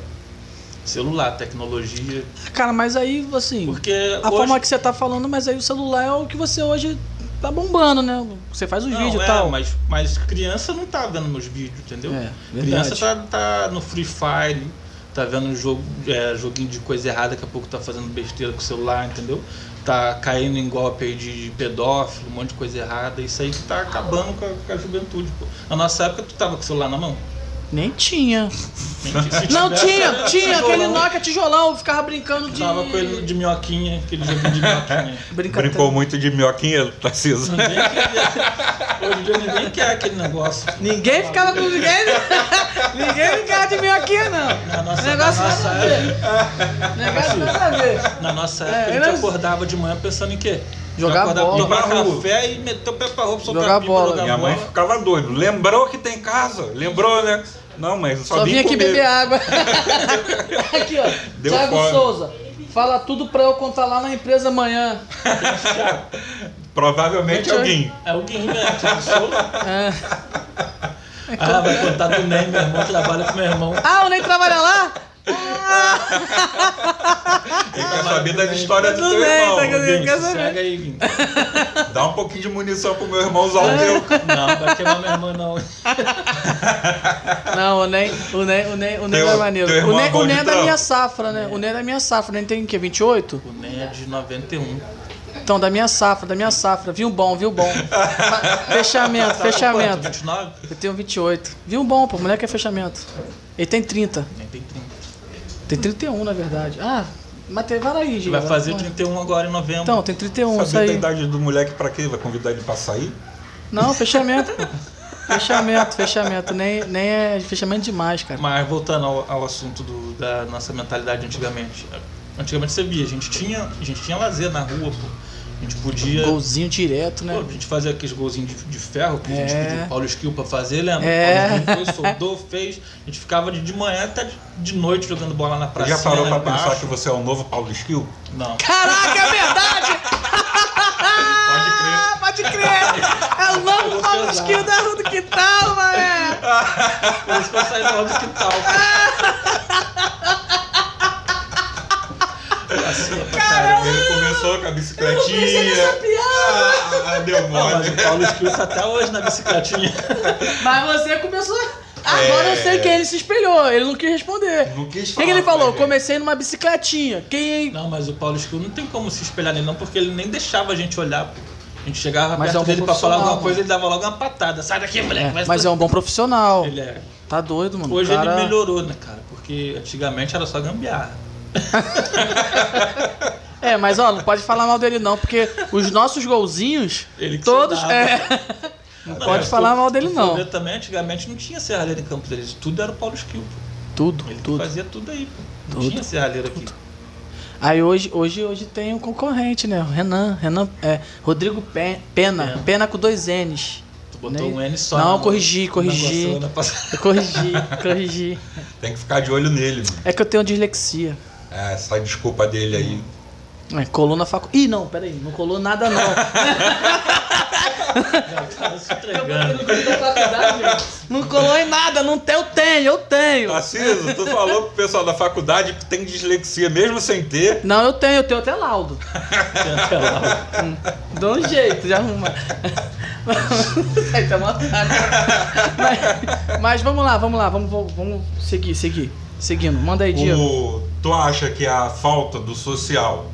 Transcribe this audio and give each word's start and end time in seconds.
Celular, 0.84 1.32
tecnologia. 1.32 2.24
Cara, 2.52 2.72
mas 2.72 2.96
aí, 2.96 3.26
assim, 3.34 3.66
Porque 3.66 3.92
a 4.22 4.28
hoje, 4.28 4.36
forma 4.36 4.60
que 4.60 4.66
você 4.66 4.78
tá 4.78 4.92
falando, 4.92 5.28
mas 5.28 5.46
aí 5.46 5.56
o 5.56 5.62
celular 5.62 6.04
é 6.04 6.12
o 6.12 6.26
que 6.26 6.36
você 6.36 6.62
hoje 6.62 6.98
tá 7.42 7.50
bombando, 7.50 8.00
né? 8.00 8.24
Você 8.52 8.66
faz 8.66 8.84
os 8.84 8.90
não, 8.90 8.98
vídeos 8.98 9.20
e 9.20 9.24
é, 9.24 9.26
tal. 9.26 9.50
Mas, 9.50 9.76
mas 9.88 10.16
criança 10.16 10.72
não 10.72 10.86
tá 10.86 11.06
vendo 11.06 11.28
meus 11.28 11.46
vídeos, 11.46 11.80
entendeu? 11.80 12.14
É, 12.14 12.30
criança 12.58 12.96
tá, 12.96 13.16
tá 13.28 13.68
no 13.72 13.80
Free 13.80 14.04
Fire, 14.04 14.66
tá 15.12 15.24
vendo 15.24 15.46
um 15.46 15.56
jogo, 15.56 15.82
é, 16.06 16.34
joguinho 16.36 16.68
de 16.68 16.78
coisa 16.78 17.08
errada, 17.08 17.30
daqui 17.30 17.44
a 17.44 17.48
pouco 17.48 17.66
tá 17.66 17.80
fazendo 17.80 18.06
besteira 18.14 18.52
com 18.52 18.60
o 18.60 18.62
celular, 18.62 19.06
entendeu? 19.06 19.42
Tá 19.84 20.14
caindo 20.14 20.56
em 20.56 20.68
golpe 20.68 21.04
aí 21.04 21.14
de 21.16 21.52
pedófilo, 21.58 22.28
um 22.28 22.34
monte 22.34 22.50
de 22.50 22.54
coisa 22.54 22.78
errada. 22.78 23.20
Isso 23.20 23.42
aí 23.42 23.50
que 23.50 23.62
tá 23.64 23.80
acabando 23.82 24.32
com 24.38 24.46
a, 24.46 24.48
com 24.48 24.72
a 24.72 24.76
juventude, 24.76 25.28
pô. 25.38 25.46
Na 25.68 25.74
nossa 25.74 26.04
época, 26.04 26.22
tu 26.22 26.34
tava 26.34 26.54
com 26.54 26.62
o 26.62 26.64
celular 26.64 26.88
na 26.88 26.96
mão? 26.96 27.16
Nem 27.72 27.90
tinha. 27.90 28.50
Não, 29.50 29.72
tinha, 29.72 30.12
tinha 30.26 30.58
aquele. 30.58 30.86
Nokia 30.86 31.18
tijolão, 31.20 31.70
eu 31.70 31.76
ficava 31.76 32.02
brincando 32.02 32.50
de. 32.50 32.60
Tava 32.60 32.84
com 32.84 32.96
ele 32.96 33.22
de 33.22 33.34
minhoquinha, 33.34 33.98
aquele 34.04 34.24
joguinho 34.24 34.50
de 34.52 34.60
minhoquinha. 34.60 35.18
Brincou 35.52 35.90
muito 35.90 36.18
de 36.18 36.30
minhoquinha, 36.30 36.92
Tarcísio. 37.00 37.50
Ninguém 37.52 37.68
queria. 37.68 39.08
Hoje 39.08 39.20
em 39.20 39.22
dia 39.24 39.38
ninguém 39.38 39.70
quer 39.70 39.90
aquele 39.92 40.16
negócio. 40.16 40.66
Ninguém 40.80 41.24
ficava 41.24 41.52
com 41.54 41.60
ninguém. 41.60 41.80
ninguém 42.94 43.38
ficava 43.38 43.66
de 43.66 43.80
minhoquinha, 43.80 44.30
não. 44.30 44.66
Na 44.68 44.82
nossa, 44.82 45.02
Negócio 45.02 45.42
na 45.42 45.48
nossa 45.48 45.62
nada 45.64 45.82
a 45.82 45.86
ver. 45.86 46.08
época, 46.10 46.94
Negócio 46.96 47.36
nada 47.38 47.64
a 47.64 47.70
ver. 47.70 48.00
na 48.20 48.32
nossa 48.34 48.64
É, 48.66 48.68
época 48.68 48.90
a 48.90 48.92
gente 48.92 49.16
acordava 49.18 49.66
de 49.66 49.76
manhã 49.76 49.96
pensando 50.00 50.32
em 50.32 50.36
quê? 50.38 50.60
Jogar 50.98 51.32
bola. 51.34 51.56
Tomar 51.56 51.82
café 51.88 52.52
e 52.52 52.58
meter 52.58 52.90
o 52.90 52.92
pé 52.92 53.08
pra 53.08 53.24
roupa, 53.24 53.42
soltar 53.44 53.62
Jogar 53.62 53.80
pipa, 53.80 53.92
bola. 53.92 54.10
jogar 54.10 54.22
Minha 54.24 54.36
mãe 54.36 54.56
ficava 54.58 54.98
doido. 54.98 55.32
Lembrou 55.32 55.88
que 55.88 55.96
tem 55.96 56.18
casa? 56.20 56.70
Lembrou, 56.74 57.24
né? 57.24 57.42
Não, 57.82 57.98
mas 57.98 58.20
só, 58.20 58.36
Só 58.36 58.44
vim 58.44 58.52
vim 58.52 58.58
aqui 58.60 58.68
comer. 58.76 58.84
beber 58.84 59.04
água. 59.04 59.36
aqui, 60.80 61.00
ó. 61.00 61.10
Deu 61.38 61.52
Thiago 61.52 61.76
fome. 61.76 61.90
Souza. 61.90 62.32
Fala 62.72 63.00
tudo 63.00 63.26
pra 63.26 63.42
eu 63.42 63.54
contar 63.54 63.86
lá 63.86 64.00
na 64.00 64.14
empresa 64.14 64.50
amanhã. 64.50 65.00
Provavelmente 66.72 67.48
Gente, 67.48 67.58
alguém. 67.58 67.92
É 68.04 68.14
o 68.14 68.22
Guilherme, 68.22 68.54
né? 68.54 68.76
Thiago 68.80 69.02
Souza. 69.02 69.36
É. 69.66 69.92
Ah, 71.40 71.60
vai 71.60 71.76
contar 71.78 72.06
do 72.06 72.22
Ney, 72.22 72.46
meu 72.46 72.60
irmão 72.60 72.86
trabalha 72.86 73.24
com 73.24 73.32
meu 73.34 73.44
irmão. 73.46 73.74
Ah, 73.82 74.04
o 74.06 74.08
Ney 74.08 74.22
trabalha 74.22 74.60
lá? 74.60 74.92
Ele 77.74 77.84
quer 77.88 78.02
saber 78.04 78.32
das 78.34 78.50
histórias 78.52 78.96
do 78.96 79.10
teu 79.10 79.20
bem, 79.20 79.40
irmão. 79.40 79.56
tá 79.56 79.66
quer 80.04 80.10
saber? 80.20 80.26
sossega 80.32 80.60
aí, 80.60 80.76
Guim. 80.76 80.98
Dá 81.92 82.06
um 82.06 82.12
pouquinho 82.12 82.42
de 82.42 82.48
munição 82.48 82.94
pro 82.94 83.06
meu 83.06 83.20
irmão 83.20 83.44
usar 83.44 83.60
É. 83.62 83.74
o 83.96 84.00
teu. 84.00 84.18
Não, 84.26 84.46
vai 84.58 84.76
queimar 84.76 85.00
meu 85.00 85.10
irmão 85.10 85.32
não. 85.32 85.54
Não, 87.56 87.78
o 87.78 87.86
Ney, 87.86 88.10
o 88.34 88.44
o 88.68 88.76
o 88.98 89.08
Teu- 89.26 89.30
é 89.30 89.36
maneiro. 89.36 89.68
teu 89.68 89.88
O 89.88 89.96
Ney, 89.96 90.08
é 90.08 90.12
o 90.14 90.26
de 90.26 90.32
é 90.40 90.44
da 90.44 90.56
minha 90.62 90.76
safra, 90.76 91.32
né? 91.32 91.48
O 91.50 91.58
Ney 91.58 91.70
é 91.70 91.72
da 91.74 91.82
minha 91.82 92.00
safra. 92.00 92.30
O 92.30 92.34
Ney 92.34 92.44
tem 92.44 92.62
o 92.64 92.66
quê? 92.66 92.78
28? 92.78 93.42
O 93.46 93.52
Ney 93.60 93.82
é 93.82 93.86
de 93.86 94.06
91. 94.06 94.80
Então, 95.42 95.58
da 95.58 95.70
minha 95.70 95.88
safra, 95.88 96.26
da 96.26 96.34
minha 96.36 96.50
safra. 96.50 96.92
Viu 96.92 97.08
bom, 97.10 97.36
viu 97.36 97.50
bom. 97.50 97.68
Fechamento, 98.70 99.28
Tá 99.28 99.34
fechamento. 99.44 100.02
quanto? 100.02 100.12
29? 100.12 100.50
Eu 100.70 100.76
tenho 100.76 100.92
28. 100.92 101.50
Viu 101.66 101.82
bom, 101.82 102.06
pô. 102.06 102.18
Moleque 102.18 102.44
é 102.44 102.48
fechamento. 102.48 103.00
Ele 103.58 103.66
tem 103.66 103.82
30. 103.82 104.26
Nem 104.38 104.46
tem 104.46 104.60
30. 104.60 104.71
Tem 105.76 105.78
31, 105.92 106.24
na 106.24 106.32
verdade. 106.32 106.78
Ah, 106.80 107.04
mas 107.48 107.66
tem, 107.66 107.78
vai 107.80 107.96
aí, 108.02 108.14
gente. 108.20 108.30
Vai 108.30 108.42
fazer 108.42 108.74
31 108.74 109.18
agora 109.20 109.48
em 109.48 109.50
novembro. 109.52 109.82
Então, 109.82 110.02
tem 110.02 110.14
31, 110.14 110.62
isso 110.62 110.72
Saber 110.72 110.88
a 110.88 110.90
aí. 110.92 110.96
idade 110.98 111.26
do 111.26 111.38
moleque 111.40 111.72
pra 111.72 111.88
quê? 111.90 112.06
Vai 112.08 112.18
convidar 112.18 112.50
ele 112.50 112.60
pra 112.62 112.76
sair? 112.76 113.10
Não, 113.70 113.92
fechamento. 113.94 114.52
Fechamento, 115.26 115.94
fechamento. 115.96 116.52
Nem, 116.52 116.84
nem 116.84 117.08
é 117.08 117.40
fechamento 117.40 117.82
demais, 117.82 118.22
cara. 118.24 118.40
Mas 118.40 118.68
voltando 118.68 119.06
ao, 119.06 119.24
ao 119.30 119.44
assunto 119.44 119.82
do- 119.82 120.12
da 120.18 120.44
nossa 120.46 120.72
mentalidade 120.72 121.24
antigamente. 121.24 121.86
Antigamente 122.38 122.72
você 122.72 122.82
via, 122.82 123.04
a 123.04 123.08
gente 123.08 123.30
tinha, 123.30 123.62
a 123.80 123.84
gente 123.84 124.02
tinha 124.02 124.16
lazer 124.16 124.50
na 124.50 124.60
rua, 124.60 124.90
pô. 124.90 125.06
A 125.62 125.64
gente 125.64 125.76
podia. 125.76 126.24
Golzinho 126.26 126.68
direto, 126.68 127.24
né? 127.24 127.34
Pô, 127.34 127.40
a 127.48 127.52
gente 127.52 127.66
fazia 127.66 127.92
aqueles 127.92 128.12
golzinhos 128.12 128.50
de, 128.50 128.56
de 128.64 128.78
ferro 128.80 129.20
que 129.20 129.32
a 129.32 129.36
gente 129.36 129.52
É. 129.54 129.64
pediu 129.64 129.84
o 129.84 129.88
Paulo 129.88 130.04
Skill 130.04 130.32
pra 130.32 130.44
fazer, 130.44 130.82
lembra? 130.82 131.06
É. 131.08 131.56
O 131.56 131.62
Paulo 131.62 131.82
Skill 131.82 131.94
foi, 131.94 132.10
soldou, 132.10 132.46
fez. 132.50 132.80
A 133.02 133.06
gente 133.06 133.20
ficava 133.20 133.52
de, 133.52 133.60
de 133.60 133.72
manhã 133.72 134.02
até 134.04 134.24
de, 134.24 134.34
de 134.58 134.74
noite 134.74 135.06
jogando 135.08 135.34
bola 135.34 135.56
na 135.60 135.68
praça. 135.68 135.90
já 135.90 135.98
parou 135.98 136.26
pra 136.26 136.40
pensar 136.40 136.74
que 136.80 136.86
você 136.86 137.08
é 137.08 137.12
o 137.12 137.22
novo 137.22 137.44
Paulo 137.44 137.70
Skill? 137.70 138.04
Não. 138.32 138.56
Caraca, 138.56 139.18
é 139.20 139.30
verdade! 139.30 140.00
Pode 141.46 141.70
crer. 141.78 142.02
Pode 142.18 142.42
crer! 142.42 142.82
É 143.38 143.52
o 143.52 143.60
novo 143.60 144.02
Paulo 144.02 144.26
pesado. 144.26 144.30
Esquilo 144.32 144.64
da 144.64 144.74
Rua 144.80 144.96
do 144.96 145.04
Quintal, 145.04 145.76
mané! 145.76 146.38
Por 147.24 147.40
isso 147.40 147.50
que 147.50 147.56
eu 147.56 147.64
saí 147.66 147.82
do 147.84 147.94
lado 147.94 148.08
do 148.12 148.18
quintal. 148.18 148.50
Vacila 152.68 153.16
pra 153.16 153.21
caramba. 153.52 153.86
Ele 153.88 154.14
começou 154.14 154.58
com 154.60 154.66
a 154.66 154.70
bicicletinha. 154.70 155.92
piada. 156.00 157.02
Ah, 157.06 157.18
deu 157.24 157.40
Não, 157.42 157.48
mas 157.50 157.74
mole. 157.74 157.88
o 157.90 158.02
Paulo 158.02 158.50
tá 158.56 158.62
até 158.62 158.86
hoje 158.86 159.10
na 159.12 159.20
bicicletinha. 159.20 159.92
Mas 160.62 160.92
você 160.92 161.16
começou. 161.16 161.58
Agora 162.04 162.48
eu 162.48 162.56
sei 162.62 162.78
quem 162.80 162.94
ele 162.94 163.04
se 163.04 163.16
espelhou, 163.16 163.70
ele 163.70 163.84
não 163.84 163.94
quis 163.94 164.10
responder. 164.10 164.74
Não 164.74 164.86
quis 164.86 165.12
O 165.12 165.16
que, 165.16 165.24
que 165.24 165.30
ele 165.30 165.42
falar 165.42 165.58
falou? 165.60 165.72
Comecei 165.74 166.18
numa 166.18 166.34
bicicletinha. 166.34 167.24
Quem. 167.30 167.70
Não, 167.70 167.88
mas 167.88 168.08
o 168.08 168.14
Paulo 168.14 168.36
Skill 168.36 168.58
não 168.58 168.70
tem 168.70 168.84
como 168.86 169.08
se 169.10 169.22
espelhar 169.22 169.54
nele 169.54 169.64
não, 169.66 169.74
porque 169.76 169.98
ele 169.98 170.12
nem 170.12 170.26
deixava 170.28 170.72
a 170.72 170.76
gente 170.76 170.98
olhar. 170.98 171.32
A 171.82 171.86
gente 171.86 171.98
chegava 171.98 172.36
Mas 172.36 172.52
perto 172.52 172.56
é 172.56 172.58
um 172.58 172.62
bom 172.62 172.66
dele 172.66 172.82
pra 172.82 172.94
falar 172.94 173.14
profissional, 173.16 173.20
alguma 173.20 173.42
coisa, 173.42 173.60
ele 173.60 173.68
dava 173.68 173.86
logo 173.86 174.02
uma 174.02 174.12
patada. 174.12 174.62
Sai 174.62 174.80
daqui, 174.80 175.00
moleque. 175.02 175.30
vai 175.32 175.44
Mas 175.46 175.64
é 175.64 175.70
um 175.70 175.76
bom 175.76 175.88
profissional. 175.88 176.64
Ele 176.66 176.80
é. 176.80 177.00
Tá 177.28 177.40
doido, 177.40 177.78
mano. 177.78 177.94
Hoje 177.94 178.12
Cara- 178.12 178.32
ele 178.34 178.42
melhorou, 178.44 178.82
né, 178.82 178.94
cara? 179.00 179.18
Porque 179.30 179.74
antigamente 179.78 180.34
era 180.34 180.44
só 180.46 180.60
gambiarra. 180.60 181.10
É, 183.62 183.76
mas 183.76 183.98
ó, 183.98 184.12
não 184.12 184.22
pode 184.22 184.42
falar 184.42 184.66
mal 184.66 184.78
dele 184.78 184.98
não, 184.98 185.16
porque 185.16 185.48
os 185.70 185.90
nossos 185.90 186.26
golzinhos, 186.26 187.06
Ele 187.18 187.38
todos. 187.38 187.82
É. 187.84 188.20
Não, 189.06 189.16
pode 189.16 189.44
se 189.44 189.50
falar 189.50 189.72
tu- 189.72 189.76
mal 189.78 189.90
dele 189.90 190.08
não. 190.10 190.34
ver 190.36 190.46
também, 190.46 190.74
antigamente 190.76 191.28
não 191.28 191.36
tinha 191.36 191.58
serralheiro 191.60 192.00
em 192.00 192.04
Campos 192.04 192.30
Elíseos. 192.30 192.56
Tudo 192.60 192.82
era 192.82 192.92
o 192.92 192.94
Paulo 192.94 193.14
pô. 193.16 193.40
Tudo, 193.96 194.24
Ele 194.28 194.40
tudo. 194.42 194.58
fazia 194.58 194.84
tudo 194.84 195.10
aí, 195.10 195.26
pô. 195.26 195.42
Não 195.74 195.80
Tudo, 195.80 195.90
tinha 195.92 196.02
serralheiro 196.02 196.48
aqui. 196.48 196.64
Aí 197.60 197.80
hoje, 197.82 198.10
hoje, 198.12 198.42
hoje 198.44 198.64
tem 198.64 198.92
um 198.92 198.98
concorrente, 198.98 199.66
né? 199.68 199.80
O 199.80 199.84
Renan, 199.90 200.36
Renan, 200.40 200.68
é, 200.82 201.00
Rodrigo 201.22 201.62
Pe- 201.62 201.98
Pena, 202.14 202.44
Pena. 202.46 202.62
Pena 202.64 202.86
com 202.88 202.98
dois 202.98 203.26
N's. 203.28 203.84
Tu 204.10 204.18
botou 204.18 204.40
Nem- 204.48 204.52
um 204.54 204.60
N 204.60 204.76
só. 204.76 204.98
Não, 204.98 205.18
no- 205.18 205.22
corrigi, 205.22 205.68
corrigi. 205.68 206.40
Eu 206.92 206.98
corrigi, 206.98 207.52
corrigi. 207.80 208.38
Tem 208.80 208.92
que 208.92 208.98
ficar 208.98 209.20
de 209.20 209.30
olho 209.30 209.48
nele, 209.50 209.82
mano. 209.88 210.02
É 210.04 210.12
que 210.12 210.20
eu 210.20 210.26
tenho 210.26 210.42
dislexia. 210.42 211.16
É, 211.52 211.74
essa 211.74 212.00
desculpa 212.00 212.46
dele 212.48 212.76
aí. 212.76 213.00
É, 213.78 213.84
colou 213.86 214.16
na 214.16 214.26
faculdade. 214.26 214.64
Ih, 214.64 214.68
não, 214.68 214.86
peraí, 214.86 215.12
não 215.22 215.30
colou 215.32 215.58
nada 215.58 215.88
não. 215.88 216.02
Se 218.78 218.92
entregando. 218.92 219.60
não 221.08 221.22
colou 221.24 221.56
em 221.58 221.66
nada, 221.66 222.02
não 222.02 222.18
tem, 222.18 222.34
eu 222.34 222.44
tenho, 222.44 222.86
eu 222.86 222.98
tenho. 222.98 223.50
Tarcísio, 223.50 224.14
tu 224.14 224.26
falou 224.26 224.62
pro 224.62 224.72
pessoal 224.72 225.04
da 225.04 225.14
faculdade 225.14 225.74
que 225.74 225.84
tem 225.86 226.04
dislexia 226.04 226.70
mesmo 226.70 227.00
sem 227.00 227.22
ter. 227.22 227.60
Não, 227.64 227.82
eu 227.82 227.92
tenho, 227.92 228.14
eu 228.14 228.24
tenho 228.24 228.40
até 228.40 228.54
laudo. 228.54 228.98
Até 229.12 229.98
lá. 229.98 230.46
Dá 231.20 231.32
um 231.32 231.48
jeito 231.48 231.86
de 231.86 231.94
arrumar. 231.94 232.34
Tá 234.28 234.36
mas, 235.78 236.60
mas 236.60 236.82
vamos 236.82 237.04
lá, 237.04 237.16
vamos 237.16 237.38
lá, 237.38 237.48
vamos, 237.48 237.70
vamos, 237.70 237.92
vamos 237.92 238.22
seguir, 238.40 238.74
seguir. 238.74 239.12
Seguindo, 239.38 239.78
manda 239.78 240.04
aí, 240.04 240.12
Diego. 240.12 240.40
O, 240.40 240.88
tu 241.00 241.12
acha 241.12 241.50
que 241.50 241.66
a 241.66 241.88
falta 241.88 242.40
do 242.40 242.54
social, 242.54 243.26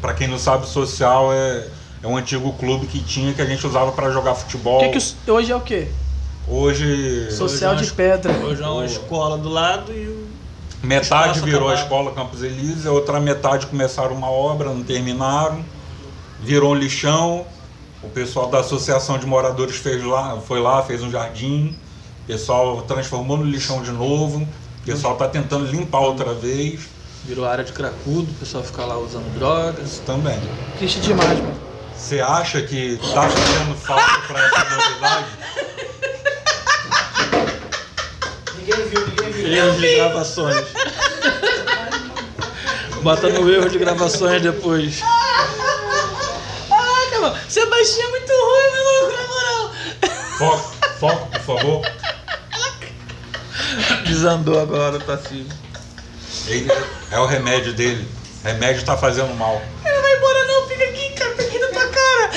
pra 0.00 0.14
quem 0.14 0.28
não 0.28 0.38
sabe, 0.38 0.66
social 0.68 1.32
é, 1.32 1.66
é 2.02 2.06
um 2.06 2.16
antigo 2.16 2.52
clube 2.54 2.86
que 2.86 3.00
tinha 3.00 3.32
que 3.32 3.42
a 3.42 3.46
gente 3.46 3.66
usava 3.66 3.92
pra 3.92 4.10
jogar 4.10 4.34
futebol. 4.34 4.80
Que 4.80 4.88
que 4.90 4.98
os- 4.98 5.14
hoje 5.26 5.52
é 5.52 5.56
o 5.56 5.60
quê? 5.60 5.88
Hoje 6.48 7.30
Social 7.32 7.72
Hoje 7.72 7.80
é 7.82 7.84
de 7.84 7.90
uma- 7.90 7.96
pedra. 7.96 8.32
Hoje 8.32 8.62
é 8.62 8.66
uma 8.68 8.84
escola 8.86 9.36
do 9.36 9.48
lado 9.48 9.92
e 9.92 10.06
o. 10.08 10.26
metade 10.86 11.40
virou 11.40 11.68
a 11.68 11.74
escola 11.74 12.12
Campos 12.12 12.42
Elísio, 12.42 12.88
a 12.90 12.94
outra 12.94 13.18
metade 13.18 13.66
começaram 13.66 14.14
uma 14.14 14.30
obra, 14.30 14.72
não 14.72 14.82
terminaram, 14.84 15.64
virou 16.40 16.72
um 16.72 16.74
lixão. 16.74 17.44
O 18.02 18.08
pessoal 18.08 18.48
da 18.48 18.60
associação 18.60 19.18
de 19.18 19.26
moradores 19.26 19.76
fez 19.76 20.04
lá, 20.04 20.38
foi 20.46 20.60
lá, 20.60 20.82
fez 20.82 21.02
um 21.02 21.10
jardim. 21.10 21.76
O 22.22 22.26
pessoal 22.26 22.82
transformou 22.82 23.36
no 23.36 23.44
lixão 23.44 23.82
de 23.82 23.90
novo. 23.90 24.42
O 24.42 24.84
pessoal 24.84 25.14
está 25.14 25.26
tentando 25.26 25.66
limpar 25.66 25.98
outra 26.00 26.32
vez. 26.32 26.82
Virou 27.26 27.44
área 27.44 27.64
de 27.64 27.72
cracudo, 27.72 28.30
o 28.30 28.34
pessoal 28.34 28.62
fica 28.62 28.84
lá 28.84 28.96
usando 28.96 29.28
drogas. 29.36 29.84
Isso 29.84 30.02
também. 30.02 30.40
Triste 30.78 31.00
demais, 31.00 31.40
mano. 31.40 31.60
Você 31.92 32.20
acha 32.20 32.62
que 32.62 32.96
tá 32.98 33.28
fazendo 33.28 33.74
falta 33.74 34.18
para 34.28 34.46
essa 34.46 34.64
novidade? 34.76 35.26
Ninguém 38.58 38.88
viu, 38.88 39.06
ninguém 39.08 39.30
viu. 39.32 39.48
Erros 39.48 39.80
de 39.80 39.96
gravações. 39.96 40.66
Bota 43.02 43.28
no 43.28 43.50
erro 43.50 43.68
de 43.70 43.78
gravações 43.78 44.40
depois. 44.40 45.00
Caraca, 46.68 47.20
mano. 47.20 47.36
Sebastião 47.48 48.06
é 48.06 48.10
muito 48.10 48.32
ruim, 48.32 48.70
meu 48.72 48.84
louco, 48.84 49.16
na 49.16 49.26
moral. 49.26 49.72
Foco, 50.38 50.74
foco, 51.00 51.26
por 51.26 51.40
favor. 51.40 51.82
Desandou 54.06 54.60
agora, 54.60 55.00
tá 55.00 55.14
assim. 55.14 55.48
Ele, 56.46 56.70
é 57.10 57.18
o 57.18 57.26
remédio 57.26 57.72
dele. 57.74 58.08
O 58.42 58.46
remédio 58.46 58.84
tá 58.84 58.96
fazendo 58.96 59.34
mal. 59.34 59.60
Ele 59.84 59.94
não 59.94 60.02
vai 60.02 60.16
embora 60.16 60.44
não, 60.46 60.68
fica 60.68 60.84
aqui, 60.84 61.10
cara, 61.10 61.30
fica 61.32 61.42
aqui 61.44 61.58
na 61.58 61.68
tua 61.68 61.88
cara. 61.88 62.30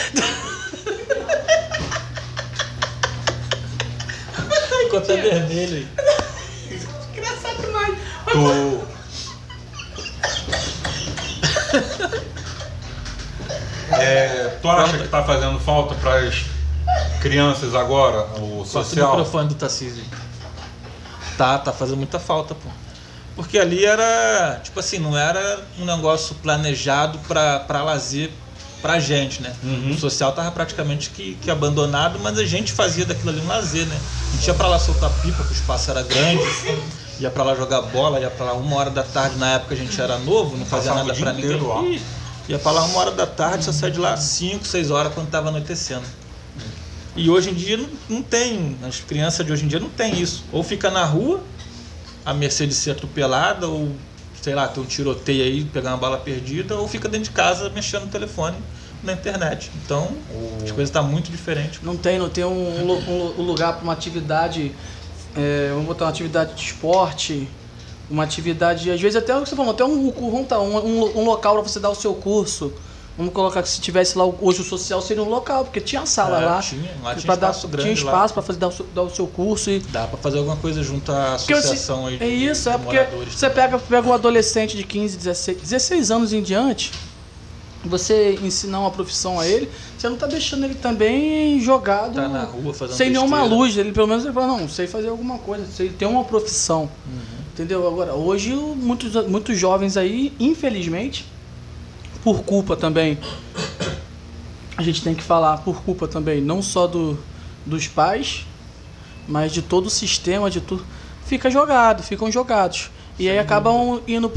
Ficou 4.84 5.00
até 5.00 5.18
vermelho 5.18 5.76
aí. 5.78 5.88
Engraçado 7.16 7.62
demais. 7.62 7.98
Tu. 8.32 8.90
É, 13.92 14.58
tu 14.62 14.70
acha 14.70 14.98
que 14.98 15.08
tá 15.08 15.24
fazendo 15.24 15.60
falta 15.60 15.96
para 15.96 16.20
as 16.20 16.46
crianças 17.22 17.74
agora, 17.76 18.22
o 18.22 18.26
Corta 18.28 18.62
o 18.62 18.66
social? 18.66 19.10
microfone 19.12 19.50
do 19.50 19.56
Tarcísio. 19.56 20.04
Tá, 21.38 21.58
tá 21.58 21.72
fazendo 21.72 21.98
muita 21.98 22.20
falta, 22.20 22.54
pô. 22.56 22.70
Porque 23.40 23.58
ali 23.58 23.86
era, 23.86 24.60
tipo 24.62 24.82
assim, 24.82 25.00
não 25.00 25.18
era 25.18 25.62
um 25.80 25.86
negócio 25.86 26.36
planejado 26.44 27.18
pra, 27.20 27.60
pra 27.62 27.82
lazer 27.82 28.30
pra 28.82 29.00
gente, 29.00 29.42
né? 29.42 29.56
Uhum. 29.64 29.92
O 29.92 29.98
social 29.98 30.34
tava 30.34 30.52
praticamente 30.52 31.10
que, 31.10 31.38
que 31.42 31.50
abandonado, 31.50 32.20
mas 32.20 32.38
a 32.38 32.44
gente 32.44 32.74
fazia 32.74 33.06
daquilo 33.06 33.30
ali 33.30 33.40
um 33.40 33.48
lazer, 33.48 33.86
né? 33.86 33.98
A 34.34 34.36
gente 34.36 34.46
ia 34.46 34.54
pra 34.54 34.68
lá 34.68 34.78
soltar 34.78 35.10
pipa, 35.22 35.42
que 35.42 35.52
o 35.52 35.54
espaço 35.54 35.90
era 35.90 36.04
grande, 36.04 36.44
ia 37.18 37.32
pra 37.32 37.46
lá 37.46 37.56
jogar 37.56 37.82
bola, 37.84 38.20
ia 38.20 38.30
pra 38.30 38.48
lá 38.48 38.54
uma 38.56 38.76
hora 38.76 38.90
da 38.90 39.04
tarde, 39.04 39.38
na 39.38 39.54
época 39.54 39.74
a 39.74 39.78
gente 39.78 40.02
era 40.02 40.18
novo, 40.18 40.58
não 40.58 40.66
fazia 40.66 40.92
Passava 40.92 41.08
nada 41.08 41.14
dia 41.14 41.24
pra 41.24 41.32
ninguém. 41.32 41.56
inteiro 41.56 42.02
ia 42.50 42.60
pra 42.60 42.74
lá 42.74 42.84
uma 42.84 43.00
hora 43.00 43.12
da 43.12 43.26
tarde, 43.26 43.64
só 43.64 43.72
saía 43.72 43.94
de 43.94 44.00
lá 44.02 44.18
5, 44.18 44.68
6 44.68 44.92
horas 44.92 45.14
quando 45.14 45.30
tava 45.30 45.48
anoitecendo. 45.48 46.04
E 47.16 47.30
hoje 47.30 47.52
em 47.52 47.54
dia 47.54 47.78
não, 47.78 47.88
não 48.10 48.22
tem, 48.22 48.78
as 48.86 49.00
crianças 49.00 49.46
de 49.46 49.54
hoje 49.54 49.64
em 49.64 49.70
dia 49.70 49.80
não 49.80 49.90
tem 49.90 50.20
isso. 50.20 50.44
Ou 50.52 50.62
fica 50.62 50.92
na 50.92 51.06
rua, 51.06 51.42
a 52.30 52.34
mercê 52.34 52.68
de 52.68 52.74
ser 52.76 52.92
atropelada, 52.92 53.68
ou 53.68 53.90
sei 54.40 54.54
lá, 54.54 54.68
tem 54.68 54.84
um 54.84 54.86
tiroteio 54.86 55.44
aí, 55.44 55.66
pegar 55.66 55.90
uma 55.92 55.98
bala 55.98 56.18
perdida, 56.20 56.76
ou 56.76 56.88
fica 56.88 57.10
dentro 57.10 57.26
de 57.26 57.32
casa 57.32 57.70
mexendo 57.72 58.04
no 58.04 58.12
telefone 58.12 58.56
na 59.04 59.14
internet. 59.14 59.72
Então, 59.84 60.16
as 60.64 60.70
coisas 60.72 60.90
estão 60.90 61.04
muito 61.04 61.32
diferentes. 61.32 61.82
Não 61.82 61.98
tem, 61.98 62.20
não 62.20 62.30
tem 62.30 62.44
um, 62.46 62.50
um 62.52 63.40
um 63.40 63.42
lugar 63.42 63.74
para 63.74 63.84
uma 63.84 63.94
atividade, 63.94 64.72
é, 65.36 65.70
vamos 65.72 65.86
botar 65.88 66.06
uma 66.06 66.12
atividade 66.12 66.54
de 66.54 66.62
esporte, 66.62 67.48
uma 68.10 68.24
atividade, 68.24 68.92
às 68.92 69.02
vezes 69.02 69.16
até 69.16 69.36
o 69.36 69.42
que 69.42 69.50
você 69.50 69.56
falou, 69.56 69.72
até 69.72 69.84
um, 69.84 70.08
um- 70.10 71.20
um 71.20 71.26
local 71.26 71.56
para 71.56 71.64
você 71.68 71.80
dar 71.80 71.90
o 71.90 71.96
seu 71.96 72.14
curso. 72.14 72.72
Vamos 73.20 73.34
colocar 73.34 73.62
que 73.62 73.68
se 73.68 73.82
tivesse 73.82 74.18
lá 74.18 74.24
hoje 74.24 74.62
o 74.62 74.64
social 74.64 75.02
seria 75.02 75.22
um 75.22 75.28
local, 75.28 75.66
porque 75.66 75.82
tinha 75.82 76.06
sala 76.06 76.42
É, 76.42 76.46
lá. 76.46 76.62
tinha, 76.62 76.90
lá 77.04 77.14
tinha 77.14 77.26
pra 77.26 77.36
dar- 77.36 77.50
espaço 77.50 77.68
grande 77.68 77.84
tinha 77.90 77.94
espaço 78.06 78.34
para 78.34 78.42
fazer 78.44 78.60
dar 78.60 78.68
o, 78.70 78.72
seu, 78.72 78.86
dar 78.96 79.02
o 79.02 79.10
seu 79.10 79.28
curso 79.28 79.70
e 79.70 79.80
Dá 79.80 80.08
pra 80.08 80.18
fazer 80.18 80.38
alguma 80.38 80.56
coisa 80.56 80.82
junto 80.82 81.12
à 81.12 81.36
Porque 81.38 81.52
associação 81.52 82.06
aí 82.08 82.18
de, 82.18 82.24
É 82.24 82.28
isso, 82.30 82.70
é 82.70 82.78
de 82.78 82.78
porque 82.78 82.96
moradores. 82.98 83.34
você 83.36 83.50
pega, 83.50 83.78
pega 83.78 84.08
um 84.08 84.14
adolescente 84.14 84.78
de 84.78 84.86
15, 84.86 85.18
16, 85.18 85.58
16 85.62 86.12
anos 86.12 86.32
em 86.32 86.42
diante, 86.42 86.94
você 87.84 88.40
ensinar 88.42 88.80
uma 88.80 88.92
profissão 88.92 89.38
a 89.38 89.46
ele, 89.46 89.70
você 89.98 90.08
não 90.08 90.16
tá 90.16 90.26
deixando 90.26 90.64
ele 90.64 90.76
também 90.76 91.60
jogado 91.60 92.16
Tá 92.16 92.28
na 92.30 92.44
rua 92.46 92.74
fazendo 92.74 92.96
sem 92.96 93.10
nenhuma 93.10 93.40
besteira. 93.40 93.56
luz. 93.56 93.78
Ele 93.78 93.92
pelo 93.92 94.08
menos 94.08 94.24
ele 94.24 94.34
fala, 94.34 94.48
não, 94.48 94.70
sei 94.70 94.88
fazer 94.88 95.10
alguma 95.10 95.38
coisa, 95.40 95.66
sei 95.76 95.90
ter 95.90 96.06
uma 96.06 96.24
profissão. 96.24 96.84
Uhum. 97.06 97.20
Entendeu? 97.54 97.86
Agora, 97.86 98.14
hoje 98.14 98.54
muitos, 98.54 99.14
muitos 99.28 99.58
jovens 99.58 99.98
aí, 99.98 100.32
infelizmente, 100.40 101.26
por 102.24 102.44
culpa 102.44 102.76
também, 102.76 103.18
a 104.78 104.84
gente 104.84 105.02
tem 105.02 105.14
que 105.14 105.24
falar, 105.24 105.58
por 105.58 105.82
culpa 105.84 106.08
também, 106.08 106.42
não 106.42 106.62
só 106.62 106.88
do, 106.88 107.18
dos 107.66 107.88
pais, 107.88 108.46
mas 109.28 109.52
de 109.52 109.62
todo 109.62 109.88
o 109.88 109.90
sistema, 109.90 110.50
de 110.50 110.62
tudo, 110.62 110.86
fica 111.26 111.50
jogado, 111.50 112.02
ficam 112.04 112.32
jogados. 112.32 112.90
E 113.18 113.30
aí 113.30 113.38
acabam 113.38 114.02
indo 114.08 114.32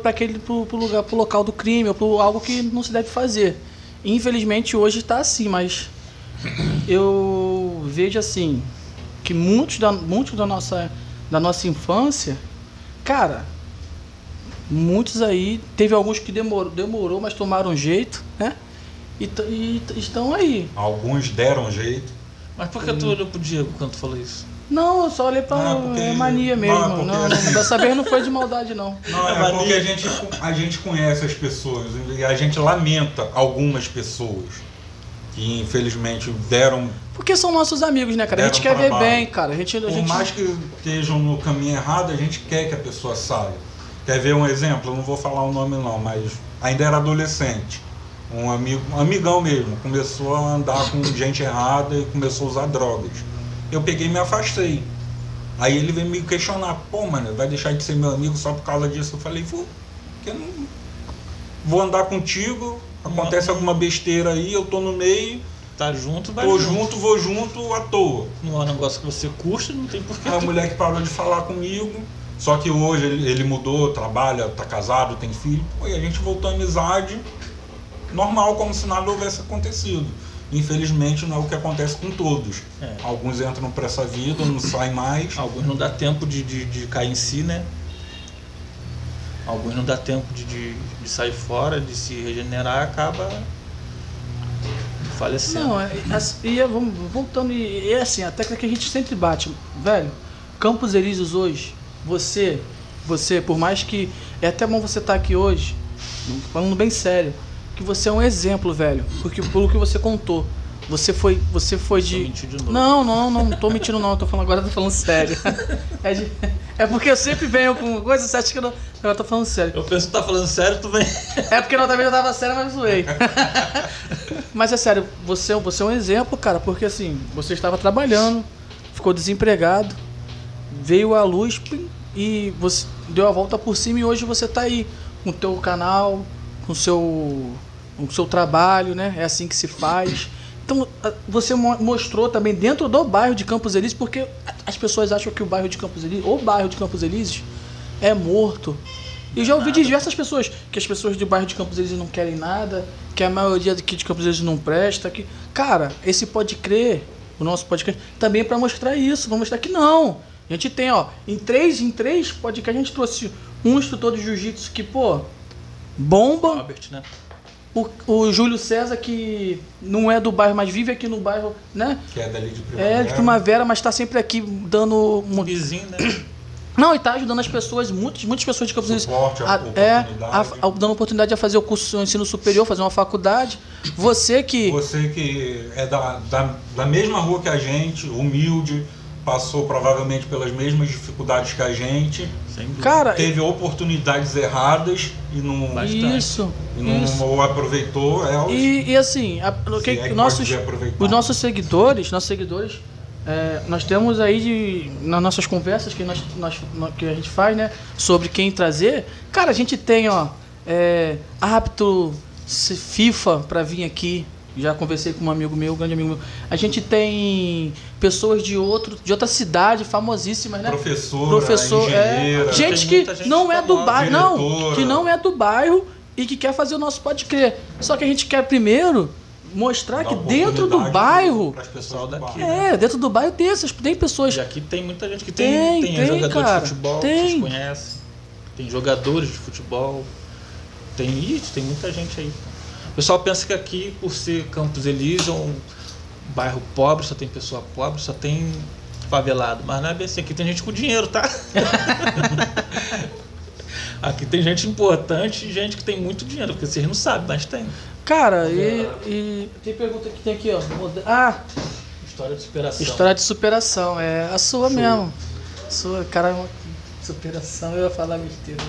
para 0.00 0.10
aquele 0.10 0.38
pro, 0.38 0.64
pro 0.64 0.76
lugar, 0.76 1.02
pro 1.02 1.16
local 1.16 1.42
do 1.42 1.52
crime, 1.52 1.88
ou 1.88 1.94
pro 1.94 2.20
algo 2.20 2.40
que 2.40 2.62
não 2.62 2.82
se 2.82 2.92
deve 2.92 3.08
fazer. 3.08 3.56
Infelizmente 4.04 4.76
hoje 4.76 5.00
está 5.00 5.18
assim, 5.18 5.48
mas 5.48 5.90
eu 6.86 7.82
vejo 7.86 8.18
assim 8.18 8.62
que 9.24 9.34
muitos 9.34 9.78
da, 9.78 9.92
muitos 9.92 10.34
da 10.34 10.46
nossa 10.46 10.90
da 11.30 11.38
nossa 11.38 11.68
infância, 11.68 12.36
cara, 13.04 13.44
muitos 14.70 15.20
aí 15.22 15.60
teve 15.76 15.94
alguns 15.94 16.18
que 16.18 16.30
demorou, 16.32 16.70
demorou, 16.70 17.20
mas 17.20 17.34
tomaram 17.34 17.74
jeito, 17.76 18.22
né? 18.38 18.54
E, 19.20 19.24
e 19.26 19.82
estão 19.96 20.32
aí. 20.34 20.68
Alguns 20.74 21.28
deram 21.28 21.70
jeito. 21.70 22.12
Mas 22.56 22.68
por 22.70 22.84
que 22.84 22.92
tu 22.94 23.06
olhou 23.08 23.26
pro 23.26 23.38
Diego 23.38 23.68
quando 23.78 23.90
tu 23.92 23.96
falou 23.98 24.16
isso? 24.16 24.46
Não, 24.70 25.04
eu 25.04 25.10
só 25.10 25.26
olhei 25.26 25.42
pra 25.42 25.56
Não, 25.56 25.78
é 25.78 25.86
porque- 25.88 26.12
mania 26.12 26.54
não, 26.54 26.60
mesmo. 26.62 26.76
é 26.76 26.80
Não, 26.88 26.96
porque- 27.28 27.44
não, 27.44 27.52
dessa 27.52 27.76
vez 27.76 27.96
não 27.96 28.04
foi 28.04 28.22
de 28.22 28.30
maldade, 28.30 28.72
não. 28.74 28.96
Não, 29.08 29.28
É 29.28 29.48
é 29.48 29.52
porque 29.52 29.72
a 29.72 29.80
gente, 29.82 30.08
a 30.40 30.52
gente 30.52 30.78
conhece 30.78 31.24
as 31.26 31.34
pessoas 31.34 31.86
e 32.16 32.24
a 32.24 32.34
gente 32.36 32.58
lamenta 32.58 33.28
algumas 33.34 33.88
pessoas 33.88 34.44
que 35.34 35.60
infelizmente 35.60 36.30
deram, 36.48 36.88
Porque 37.14 37.36
são 37.36 37.52
nossos 37.52 37.82
amigos, 37.82 38.14
né, 38.16 38.26
cara? 38.26 38.42
A 38.42 38.46
gente 38.46 38.60
quer 38.60 38.76
ver 38.76 38.88
trabalho. 38.88 39.10
bem, 39.10 39.26
cara. 39.26 39.52
A 39.52 39.56
gente, 39.56 39.76
a 39.76 39.80
por 39.80 39.90
gente... 39.90 40.08
mais 40.08 40.30
que 40.30 40.42
estejam 40.78 41.18
no 41.18 41.36
caminho 41.38 41.74
errado, 41.76 42.12
a 42.12 42.16
gente 42.16 42.40
quer 42.40 42.68
que 42.68 42.74
a 42.74 42.78
pessoa 42.78 43.14
saia. 43.16 43.52
Quer 44.06 44.18
ver 44.20 44.34
um 44.34 44.46
exemplo? 44.46 44.90
Eu 44.90 44.96
não 44.96 45.02
vou 45.02 45.16
falar 45.16 45.42
o 45.42 45.52
nome 45.52 45.76
não, 45.76 45.98
mas 45.98 46.32
ainda 46.60 46.84
era 46.84 46.96
adolescente. 46.96 47.80
Um 48.32 48.50
amigo, 48.50 48.80
um 48.94 49.00
amigão 49.00 49.40
mesmo, 49.40 49.76
começou 49.78 50.34
a 50.36 50.54
andar 50.54 50.90
com 50.90 51.02
gente 51.02 51.42
errada 51.42 51.96
e 51.96 52.04
começou 52.06 52.46
a 52.46 52.50
usar 52.50 52.66
drogas. 52.66 53.24
Eu 53.72 53.82
peguei 53.82 54.06
e 54.06 54.10
me 54.10 54.18
afastei. 54.18 54.82
Aí 55.58 55.76
ele 55.76 55.92
veio 55.92 56.08
me 56.08 56.22
questionar, 56.22 56.74
pô, 56.90 57.06
mano, 57.06 57.34
vai 57.34 57.46
deixar 57.48 57.74
de 57.74 57.82
ser 57.82 57.96
meu 57.96 58.10
amigo 58.10 58.36
só 58.36 58.52
por 58.52 58.62
causa 58.62 58.88
disso? 58.88 59.16
Eu 59.16 59.20
falei, 59.20 59.42
vou, 59.42 59.66
eu 60.26 60.34
não 60.34 60.46
vou 61.64 61.82
andar 61.82 62.04
contigo, 62.04 62.80
acontece 63.04 63.48
Não. 63.48 63.54
alguma 63.54 63.74
besteira 63.74 64.32
aí, 64.32 64.52
eu 64.52 64.64
tô 64.64 64.80
no 64.80 64.92
meio, 64.96 65.42
Tá 65.76 65.94
junto, 65.94 66.32
vai 66.32 66.44
tô 66.46 66.58
junto. 66.58 66.74
junto, 66.74 66.96
vou 66.98 67.18
junto 67.18 67.72
à 67.72 67.80
toa. 67.80 68.26
Não 68.42 68.60
é 68.60 68.64
um 68.66 68.72
negócio 68.72 69.00
que 69.00 69.06
você 69.06 69.30
curte, 69.38 69.72
não 69.72 69.86
tem 69.86 70.02
porquê. 70.02 70.28
Aí 70.28 70.36
a 70.36 70.40
mulher 70.40 70.68
que 70.68 70.74
parou 70.74 71.00
de 71.00 71.08
falar 71.08 71.40
comigo, 71.42 72.02
só 72.40 72.56
que 72.56 72.70
hoje 72.70 73.04
ele, 73.04 73.30
ele 73.30 73.44
mudou, 73.44 73.92
trabalha, 73.92 74.48
tá 74.48 74.64
casado, 74.64 75.14
tem 75.16 75.30
filho, 75.30 75.62
pô, 75.78 75.86
e 75.86 75.94
a 75.94 76.00
gente 76.00 76.18
voltou 76.20 76.50
à 76.50 76.54
amizade 76.54 77.20
normal, 78.14 78.56
como 78.56 78.72
se 78.72 78.86
nada 78.86 79.10
houvesse 79.10 79.42
acontecido. 79.42 80.06
Infelizmente 80.50 81.26
não 81.26 81.36
é 81.36 81.38
o 81.40 81.44
que 81.44 81.54
acontece 81.54 81.96
com 81.96 82.10
todos. 82.10 82.62
É. 82.80 82.96
Alguns 83.04 83.42
entram 83.42 83.70
para 83.70 83.84
essa 83.84 84.06
vida, 84.06 84.42
não 84.44 84.58
saem 84.58 84.92
mais. 84.92 85.38
Alguns 85.38 85.66
não 85.66 85.76
dá 85.76 85.90
tempo 85.90 86.26
de, 86.26 86.42
de, 86.42 86.64
de 86.64 86.86
cair 86.86 87.10
em 87.10 87.14
si, 87.14 87.42
né? 87.42 87.62
Alguns 89.46 89.76
não 89.76 89.84
dá 89.84 89.98
tempo 89.98 90.32
de, 90.32 90.44
de, 90.44 90.72
de 90.74 91.08
sair 91.08 91.32
fora, 91.32 91.78
de 91.78 91.94
se 91.94 92.14
regenerar, 92.14 92.82
acaba 92.82 93.28
falecendo. 95.18 95.68
Não, 95.68 95.80
é, 95.80 95.90
e 96.42 96.58
é, 96.58 96.66
vamos, 96.66 96.94
voltando, 97.12 97.52
e 97.52 97.92
é 97.92 98.00
assim, 98.00 98.24
a 98.24 98.30
técnica 98.30 98.60
que 98.60 98.66
a 98.66 98.68
gente 98.68 98.88
sempre 98.88 99.14
bate, 99.14 99.54
velho, 99.84 100.10
Campos 100.58 100.94
Elíseos 100.94 101.34
hoje, 101.34 101.74
você, 102.04 102.60
você, 103.06 103.40
por 103.40 103.58
mais 103.58 103.82
que, 103.82 104.08
é 104.40 104.48
até 104.48 104.66
bom 104.66 104.80
você 104.80 104.98
estar 104.98 105.14
aqui 105.14 105.36
hoje, 105.36 105.74
falando 106.52 106.74
bem 106.74 106.90
sério, 106.90 107.32
que 107.76 107.82
você 107.82 108.08
é 108.08 108.12
um 108.12 108.22
exemplo, 108.22 108.72
velho, 108.72 109.04
porque 109.22 109.40
pelo 109.42 109.68
que 109.68 109.76
você 109.76 109.98
contou, 109.98 110.46
você 110.88 111.12
foi, 111.12 111.40
você 111.52 111.78
foi 111.78 112.02
de... 112.02 112.28
de 112.28 112.56
novo. 112.58 112.72
Não, 112.72 113.04
não, 113.04 113.30
não, 113.30 113.44
não 113.44 113.56
tô 113.56 113.70
mentindo 113.70 113.98
não, 113.98 114.16
tô 114.16 114.26
falando 114.26 114.44
agora, 114.46 114.62
tô 114.62 114.68
falando 114.68 114.90
sério. 114.90 115.36
É, 116.02 116.14
de- 116.14 116.32
é 116.78 116.86
porque 116.86 117.10
eu 117.10 117.16
sempre 117.16 117.46
venho 117.46 117.74
com 117.74 118.00
coisa, 118.00 118.26
você 118.26 118.34
acha 118.38 118.50
que 118.50 118.56
eu 118.56 118.62
não... 118.62 118.70
Agora 119.00 119.12
eu 119.12 119.14
tô 119.14 119.22
falando 119.22 119.44
sério. 119.44 119.72
Eu 119.76 119.84
penso 119.84 120.06
que 120.06 120.12
tá 120.12 120.22
falando 120.22 120.46
sério, 120.46 120.78
tu 120.80 120.88
vem. 120.88 121.06
É 121.50 121.60
porque 121.60 121.76
na 121.76 121.82
outra 121.82 121.94
vez 121.94 122.06
eu 122.06 122.10
tava 122.10 122.32
sério, 122.32 122.56
mas 122.56 122.72
zoei. 122.72 123.04
mas 124.54 124.72
é 124.72 124.78
sério, 124.78 125.04
você, 125.26 125.54
você 125.56 125.82
é 125.82 125.86
um 125.86 125.90
exemplo, 125.90 126.38
cara, 126.38 126.58
porque 126.58 126.86
assim, 126.86 127.20
você 127.34 127.52
estava 127.52 127.76
trabalhando, 127.76 128.42
ficou 128.94 129.12
desempregado, 129.12 129.94
veio 130.82 131.14
à 131.14 131.22
luz 131.24 131.60
e 132.16 132.52
você 132.58 132.86
deu 133.08 133.26
a 133.28 133.30
volta 133.30 133.58
por 133.58 133.76
cima 133.76 133.98
e 134.00 134.04
hoje 134.04 134.24
você 134.24 134.46
tá 134.48 134.62
aí 134.62 134.86
com 135.24 135.30
o 135.30 135.32
teu 135.32 135.54
canal, 135.56 136.24
com 136.66 136.72
o 136.72 136.76
seu, 136.76 137.52
com 137.96 138.04
o 138.04 138.10
seu 138.12 138.24
trabalho, 138.26 138.94
né? 138.94 139.14
É 139.16 139.24
assim 139.24 139.46
que 139.48 139.54
se 139.56 139.66
faz. 139.68 140.28
Então, 140.64 140.86
a- 141.02 141.12
você 141.28 141.54
mo- 141.54 141.76
mostrou 141.78 142.28
também 142.28 142.54
dentro 142.54 142.88
do 142.88 143.04
bairro 143.04 143.34
de 143.34 143.44
Campos 143.44 143.74
Elíseos, 143.74 143.98
porque 143.98 144.26
as 144.66 144.76
pessoas 144.76 145.10
acham 145.12 145.32
que 145.32 145.42
o 145.42 145.46
bairro 145.46 145.68
de 145.68 145.76
Campos 145.78 146.04
Elíseos, 146.04 146.26
o 146.26 146.38
bairro 146.38 146.68
de 146.68 146.76
Campos 146.76 147.02
Elíseos, 147.02 147.42
é 148.00 148.14
morto. 148.14 148.76
E 149.34 149.40
eu 149.40 149.44
já 149.44 149.54
ouvi 149.54 149.70
de 149.70 149.82
diversas 149.84 150.14
pessoas 150.14 150.50
que 150.72 150.78
as 150.78 150.86
pessoas 150.86 151.16
do 151.16 151.24
bairro 151.26 151.46
de 151.46 151.54
Campos 151.54 151.78
Elíseos 151.78 151.98
não 151.98 152.06
querem 152.06 152.36
nada, 152.36 152.84
que 153.14 153.22
a 153.22 153.30
maioria 153.30 153.72
aqui 153.72 153.94
de 153.96 154.04
Campos 154.04 154.24
Elíseos 154.24 154.44
não 154.46 154.56
presta. 154.56 155.08
Que... 155.10 155.26
Cara, 155.54 155.92
esse 156.04 156.26
pode 156.26 156.54
crer, 156.56 157.04
o 157.38 157.44
nosso 157.44 157.66
podcast, 157.66 158.00
também 158.18 158.42
é 158.42 158.44
para 158.44 158.58
mostrar 158.58 158.96
isso, 158.96 159.28
para 159.28 159.38
mostrar 159.38 159.58
que 159.58 159.68
não. 159.68 160.18
A 160.50 160.54
gente 160.54 160.68
tem, 160.68 160.90
ó, 160.90 161.06
em 161.28 161.38
três, 161.38 161.80
em 161.80 161.92
três 161.92 162.32
podcasts 162.32 162.76
a 162.76 162.82
gente 162.84 162.92
trouxe 162.92 163.30
um 163.64 163.78
instrutor 163.78 164.16
de 164.16 164.20
jiu-jitsu 164.22 164.72
que, 164.72 164.82
pô, 164.82 165.20
bomba. 165.96 166.56
Robert, 166.56 166.80
né? 166.90 167.02
O, 167.72 167.86
o 168.08 168.32
Júlio 168.32 168.58
César, 168.58 168.96
que 168.96 169.62
não 169.80 170.10
é 170.10 170.18
do 170.18 170.32
bairro, 170.32 170.56
mas 170.56 170.68
vive 170.68 170.90
aqui 170.90 171.06
no 171.06 171.20
bairro, 171.20 171.54
né? 171.72 172.00
Que 172.12 172.18
é 172.20 172.28
dali 172.28 172.50
de 172.50 172.60
primavera. 172.62 172.94
É 173.00 173.02
de 173.04 173.12
primavera, 173.14 173.64
mas 173.64 173.80
tá 173.80 173.92
sempre 173.92 174.18
aqui 174.18 174.40
dando. 174.40 175.24
Um 175.30 175.44
vizinho, 175.44 175.86
né? 175.88 176.24
Não, 176.76 176.94
e 176.94 176.98
tá 176.98 177.12
ajudando 177.12 177.38
as 177.38 177.46
pessoas, 177.46 177.90
muitas, 177.92 178.24
muitas 178.24 178.44
pessoas 178.44 178.66
de 178.68 178.74
Campos. 178.74 179.02
Suporte, 179.02 179.42
a- 179.44 179.60
é, 179.76 179.90
a- 179.98 180.00
oportunidade. 180.00 180.58
a- 180.62 180.70
dando 180.70 180.92
oportunidade 180.92 181.34
a 181.34 181.36
fazer 181.36 181.58
o 181.58 181.62
curso 181.62 181.96
de 181.96 182.02
ensino 182.02 182.26
superior, 182.26 182.66
fazer 182.66 182.80
uma 182.82 182.90
faculdade. 182.90 183.56
Você 183.96 184.42
que. 184.42 184.70
Você 184.72 185.08
que 185.10 185.70
é 185.76 185.86
da, 185.86 186.18
da, 186.28 186.56
da 186.74 186.86
mesma 186.86 187.20
rua 187.20 187.40
que 187.40 187.48
a 187.48 187.56
gente, 187.58 188.08
humilde, 188.08 188.84
passou 189.24 189.66
provavelmente 189.66 190.26
pelas 190.26 190.50
mesmas 190.52 190.88
dificuldades 190.88 191.52
que 191.52 191.62
a 191.62 191.72
gente. 191.72 192.28
Cara, 192.82 193.12
teve 193.12 193.40
oportunidades 193.40 194.34
erradas 194.36 195.12
e 195.32 195.38
não, 195.38 195.68
Bastante. 195.74 196.16
isso. 196.16 196.52
e 196.76 196.82
não 196.82 197.04
isso. 197.04 197.22
ou 197.24 197.40
aproveitou. 197.42 198.22
O- 198.46 198.50
E, 198.50 198.90
e 198.90 198.96
assim, 198.96 199.40
a- 199.40 199.52
que- 199.82 199.90
é 199.90 200.08
que 200.08 200.14
nossos, 200.14 200.48
os 200.98 201.10
nossos 201.10 201.36
seguidores, 201.36 202.10
nossos 202.10 202.26
seguidores, 202.28 202.80
é, 203.26 203.62
nós 203.68 203.84
temos 203.84 204.18
aí 204.20 204.40
de, 204.40 204.90
nas 205.06 205.22
nossas 205.22 205.46
conversas 205.46 205.94
que, 205.94 206.02
nós, 206.02 206.22
nós- 206.36 206.60
que 206.96 207.06
a 207.06 207.14
gente 207.14 207.28
faz, 207.30 207.56
né? 207.56 207.70
Sobre 207.96 208.28
quem 208.28 208.50
trazer. 208.50 209.04
Cara, 209.32 209.50
a 209.50 209.54
gente 209.54 209.76
tem, 209.76 210.08
ó, 210.08 210.28
é, 210.66 211.16
C- 212.46 212.74
FIFA 212.74 213.44
pra 213.48 213.62
vir 213.62 213.84
aqui. 213.84 214.26
Já 214.56 214.74
conversei 214.74 215.12
com 215.12 215.24
um 215.24 215.30
amigo 215.30 215.54
meu, 215.54 215.74
um 215.74 215.76
grande 215.76 215.92
amigo 215.94 216.08
meu. 216.10 216.18
A 216.50 216.56
gente 216.56 216.80
tem 216.80 217.72
pessoas 218.00 218.42
de 218.42 218.56
outro, 218.56 218.98
de 219.04 219.12
outra 219.12 219.28
cidade, 219.28 219.84
famosíssimas, 219.84 220.62
né? 220.62 220.70
Professora, 220.70 221.28
professor, 221.28 221.82
engenheira, 221.82 222.50
é, 222.50 222.52
gente 222.52 222.86
que 222.86 223.04
gente 223.04 223.28
não 223.28 223.52
é 223.52 223.60
do 223.60 223.84
bairro, 223.84 224.10
não, 224.10 224.74
que 224.74 224.84
não 224.84 225.06
é 225.06 225.18
do 225.18 225.36
bairro 225.36 225.86
e 226.16 226.26
que 226.26 226.36
quer 226.36 226.54
fazer 226.54 226.74
o 226.74 226.78
nosso 226.78 227.00
pode 227.02 227.26
crer. 227.26 227.60
Só 227.80 227.96
que 227.96 228.02
a 228.02 228.06
gente 228.06 228.26
quer 228.26 228.42
primeiro 228.48 229.10
mostrar 229.54 230.02
dá 230.02 230.08
que 230.08 230.14
dentro 230.14 230.66
do 230.66 230.90
bairro, 230.90 231.54
daqui, 232.10 232.42
é, 232.42 232.76
dentro 232.76 232.96
do 232.96 233.10
bairro 233.10 233.32
tem 233.32 233.48
essas, 233.48 233.70
tem 233.70 233.94
pessoas. 233.94 234.34
E 234.34 234.40
aqui 234.40 234.60
tem 234.60 234.82
muita 234.82 235.08
gente 235.08 235.24
que 235.24 235.32
tem, 235.32 235.82
Tem, 235.82 235.82
tem, 235.82 235.94
tem, 235.96 236.06
jogador 236.06 236.42
cara, 236.42 236.60
de 236.60 236.68
futebol, 236.68 237.00
tem. 237.00 237.10
que 237.10 237.30
vocês 237.30 237.40
conhecem. 237.40 238.00
Tem 238.56 238.70
jogadores 238.70 239.28
de 239.28 239.38
futebol. 239.38 240.04
Tem 240.96 241.18
isso, 241.18 241.52
tem 241.52 241.62
muita 241.62 241.92
gente 241.92 242.20
aí. 242.20 242.32
O 242.92 242.94
pessoal 242.96 243.20
pensa 243.20 243.46
que 243.46 243.52
aqui, 243.52 243.94
por 244.00 244.12
ser 244.12 244.46
Campos 244.46 244.84
Elíseos, 244.86 245.28
é 245.28 245.32
bairro 246.40 246.62
pobre, 246.74 247.04
só 247.04 247.14
tem 247.14 247.28
pessoa 247.28 247.62
pobre, 247.74 248.00
só 248.00 248.14
tem 248.14 248.50
favelado. 249.10 249.62
Mas 249.66 249.82
não 249.82 249.90
é 249.90 249.94
bem 249.94 250.06
assim, 250.06 250.22
aqui 250.22 250.32
tem 250.32 250.46
gente 250.46 250.62
com 250.62 250.72
dinheiro, 250.72 251.06
tá? 251.06 251.20
aqui 254.00 254.24
tem 254.24 254.42
gente 254.42 254.66
importante 254.66 255.46
e 255.46 255.52
gente 255.52 255.76
que 255.76 255.84
tem 255.84 256.00
muito 256.00 256.24
dinheiro, 256.24 256.54
porque 256.54 256.66
vocês 256.66 256.86
não 256.86 256.94
sabem, 256.94 257.28
mas 257.28 257.44
tem. 257.44 257.66
Cara, 258.06 258.48
e, 258.48 258.88
e 259.06 259.50
tem 259.62 259.74
pergunta 259.74 260.08
que 260.08 260.22
tem 260.22 260.34
aqui, 260.34 260.50
ó. 260.50 260.60
Ah, 261.04 261.40
História 262.08 262.34
de 262.34 262.42
superação. 262.42 262.86
história 262.86 263.14
de 263.14 263.20
superação, 263.20 264.00
é 264.00 264.24
a 264.32 264.38
sua 264.38 264.70
mesmo. 264.70 265.12
Sua, 265.68 266.04
cara, 266.06 266.34
uma 266.34 266.48
superação, 267.14 267.74
eu 267.74 267.84
ia 267.84 267.90
falar 267.90 268.18
besteira. 268.18 268.60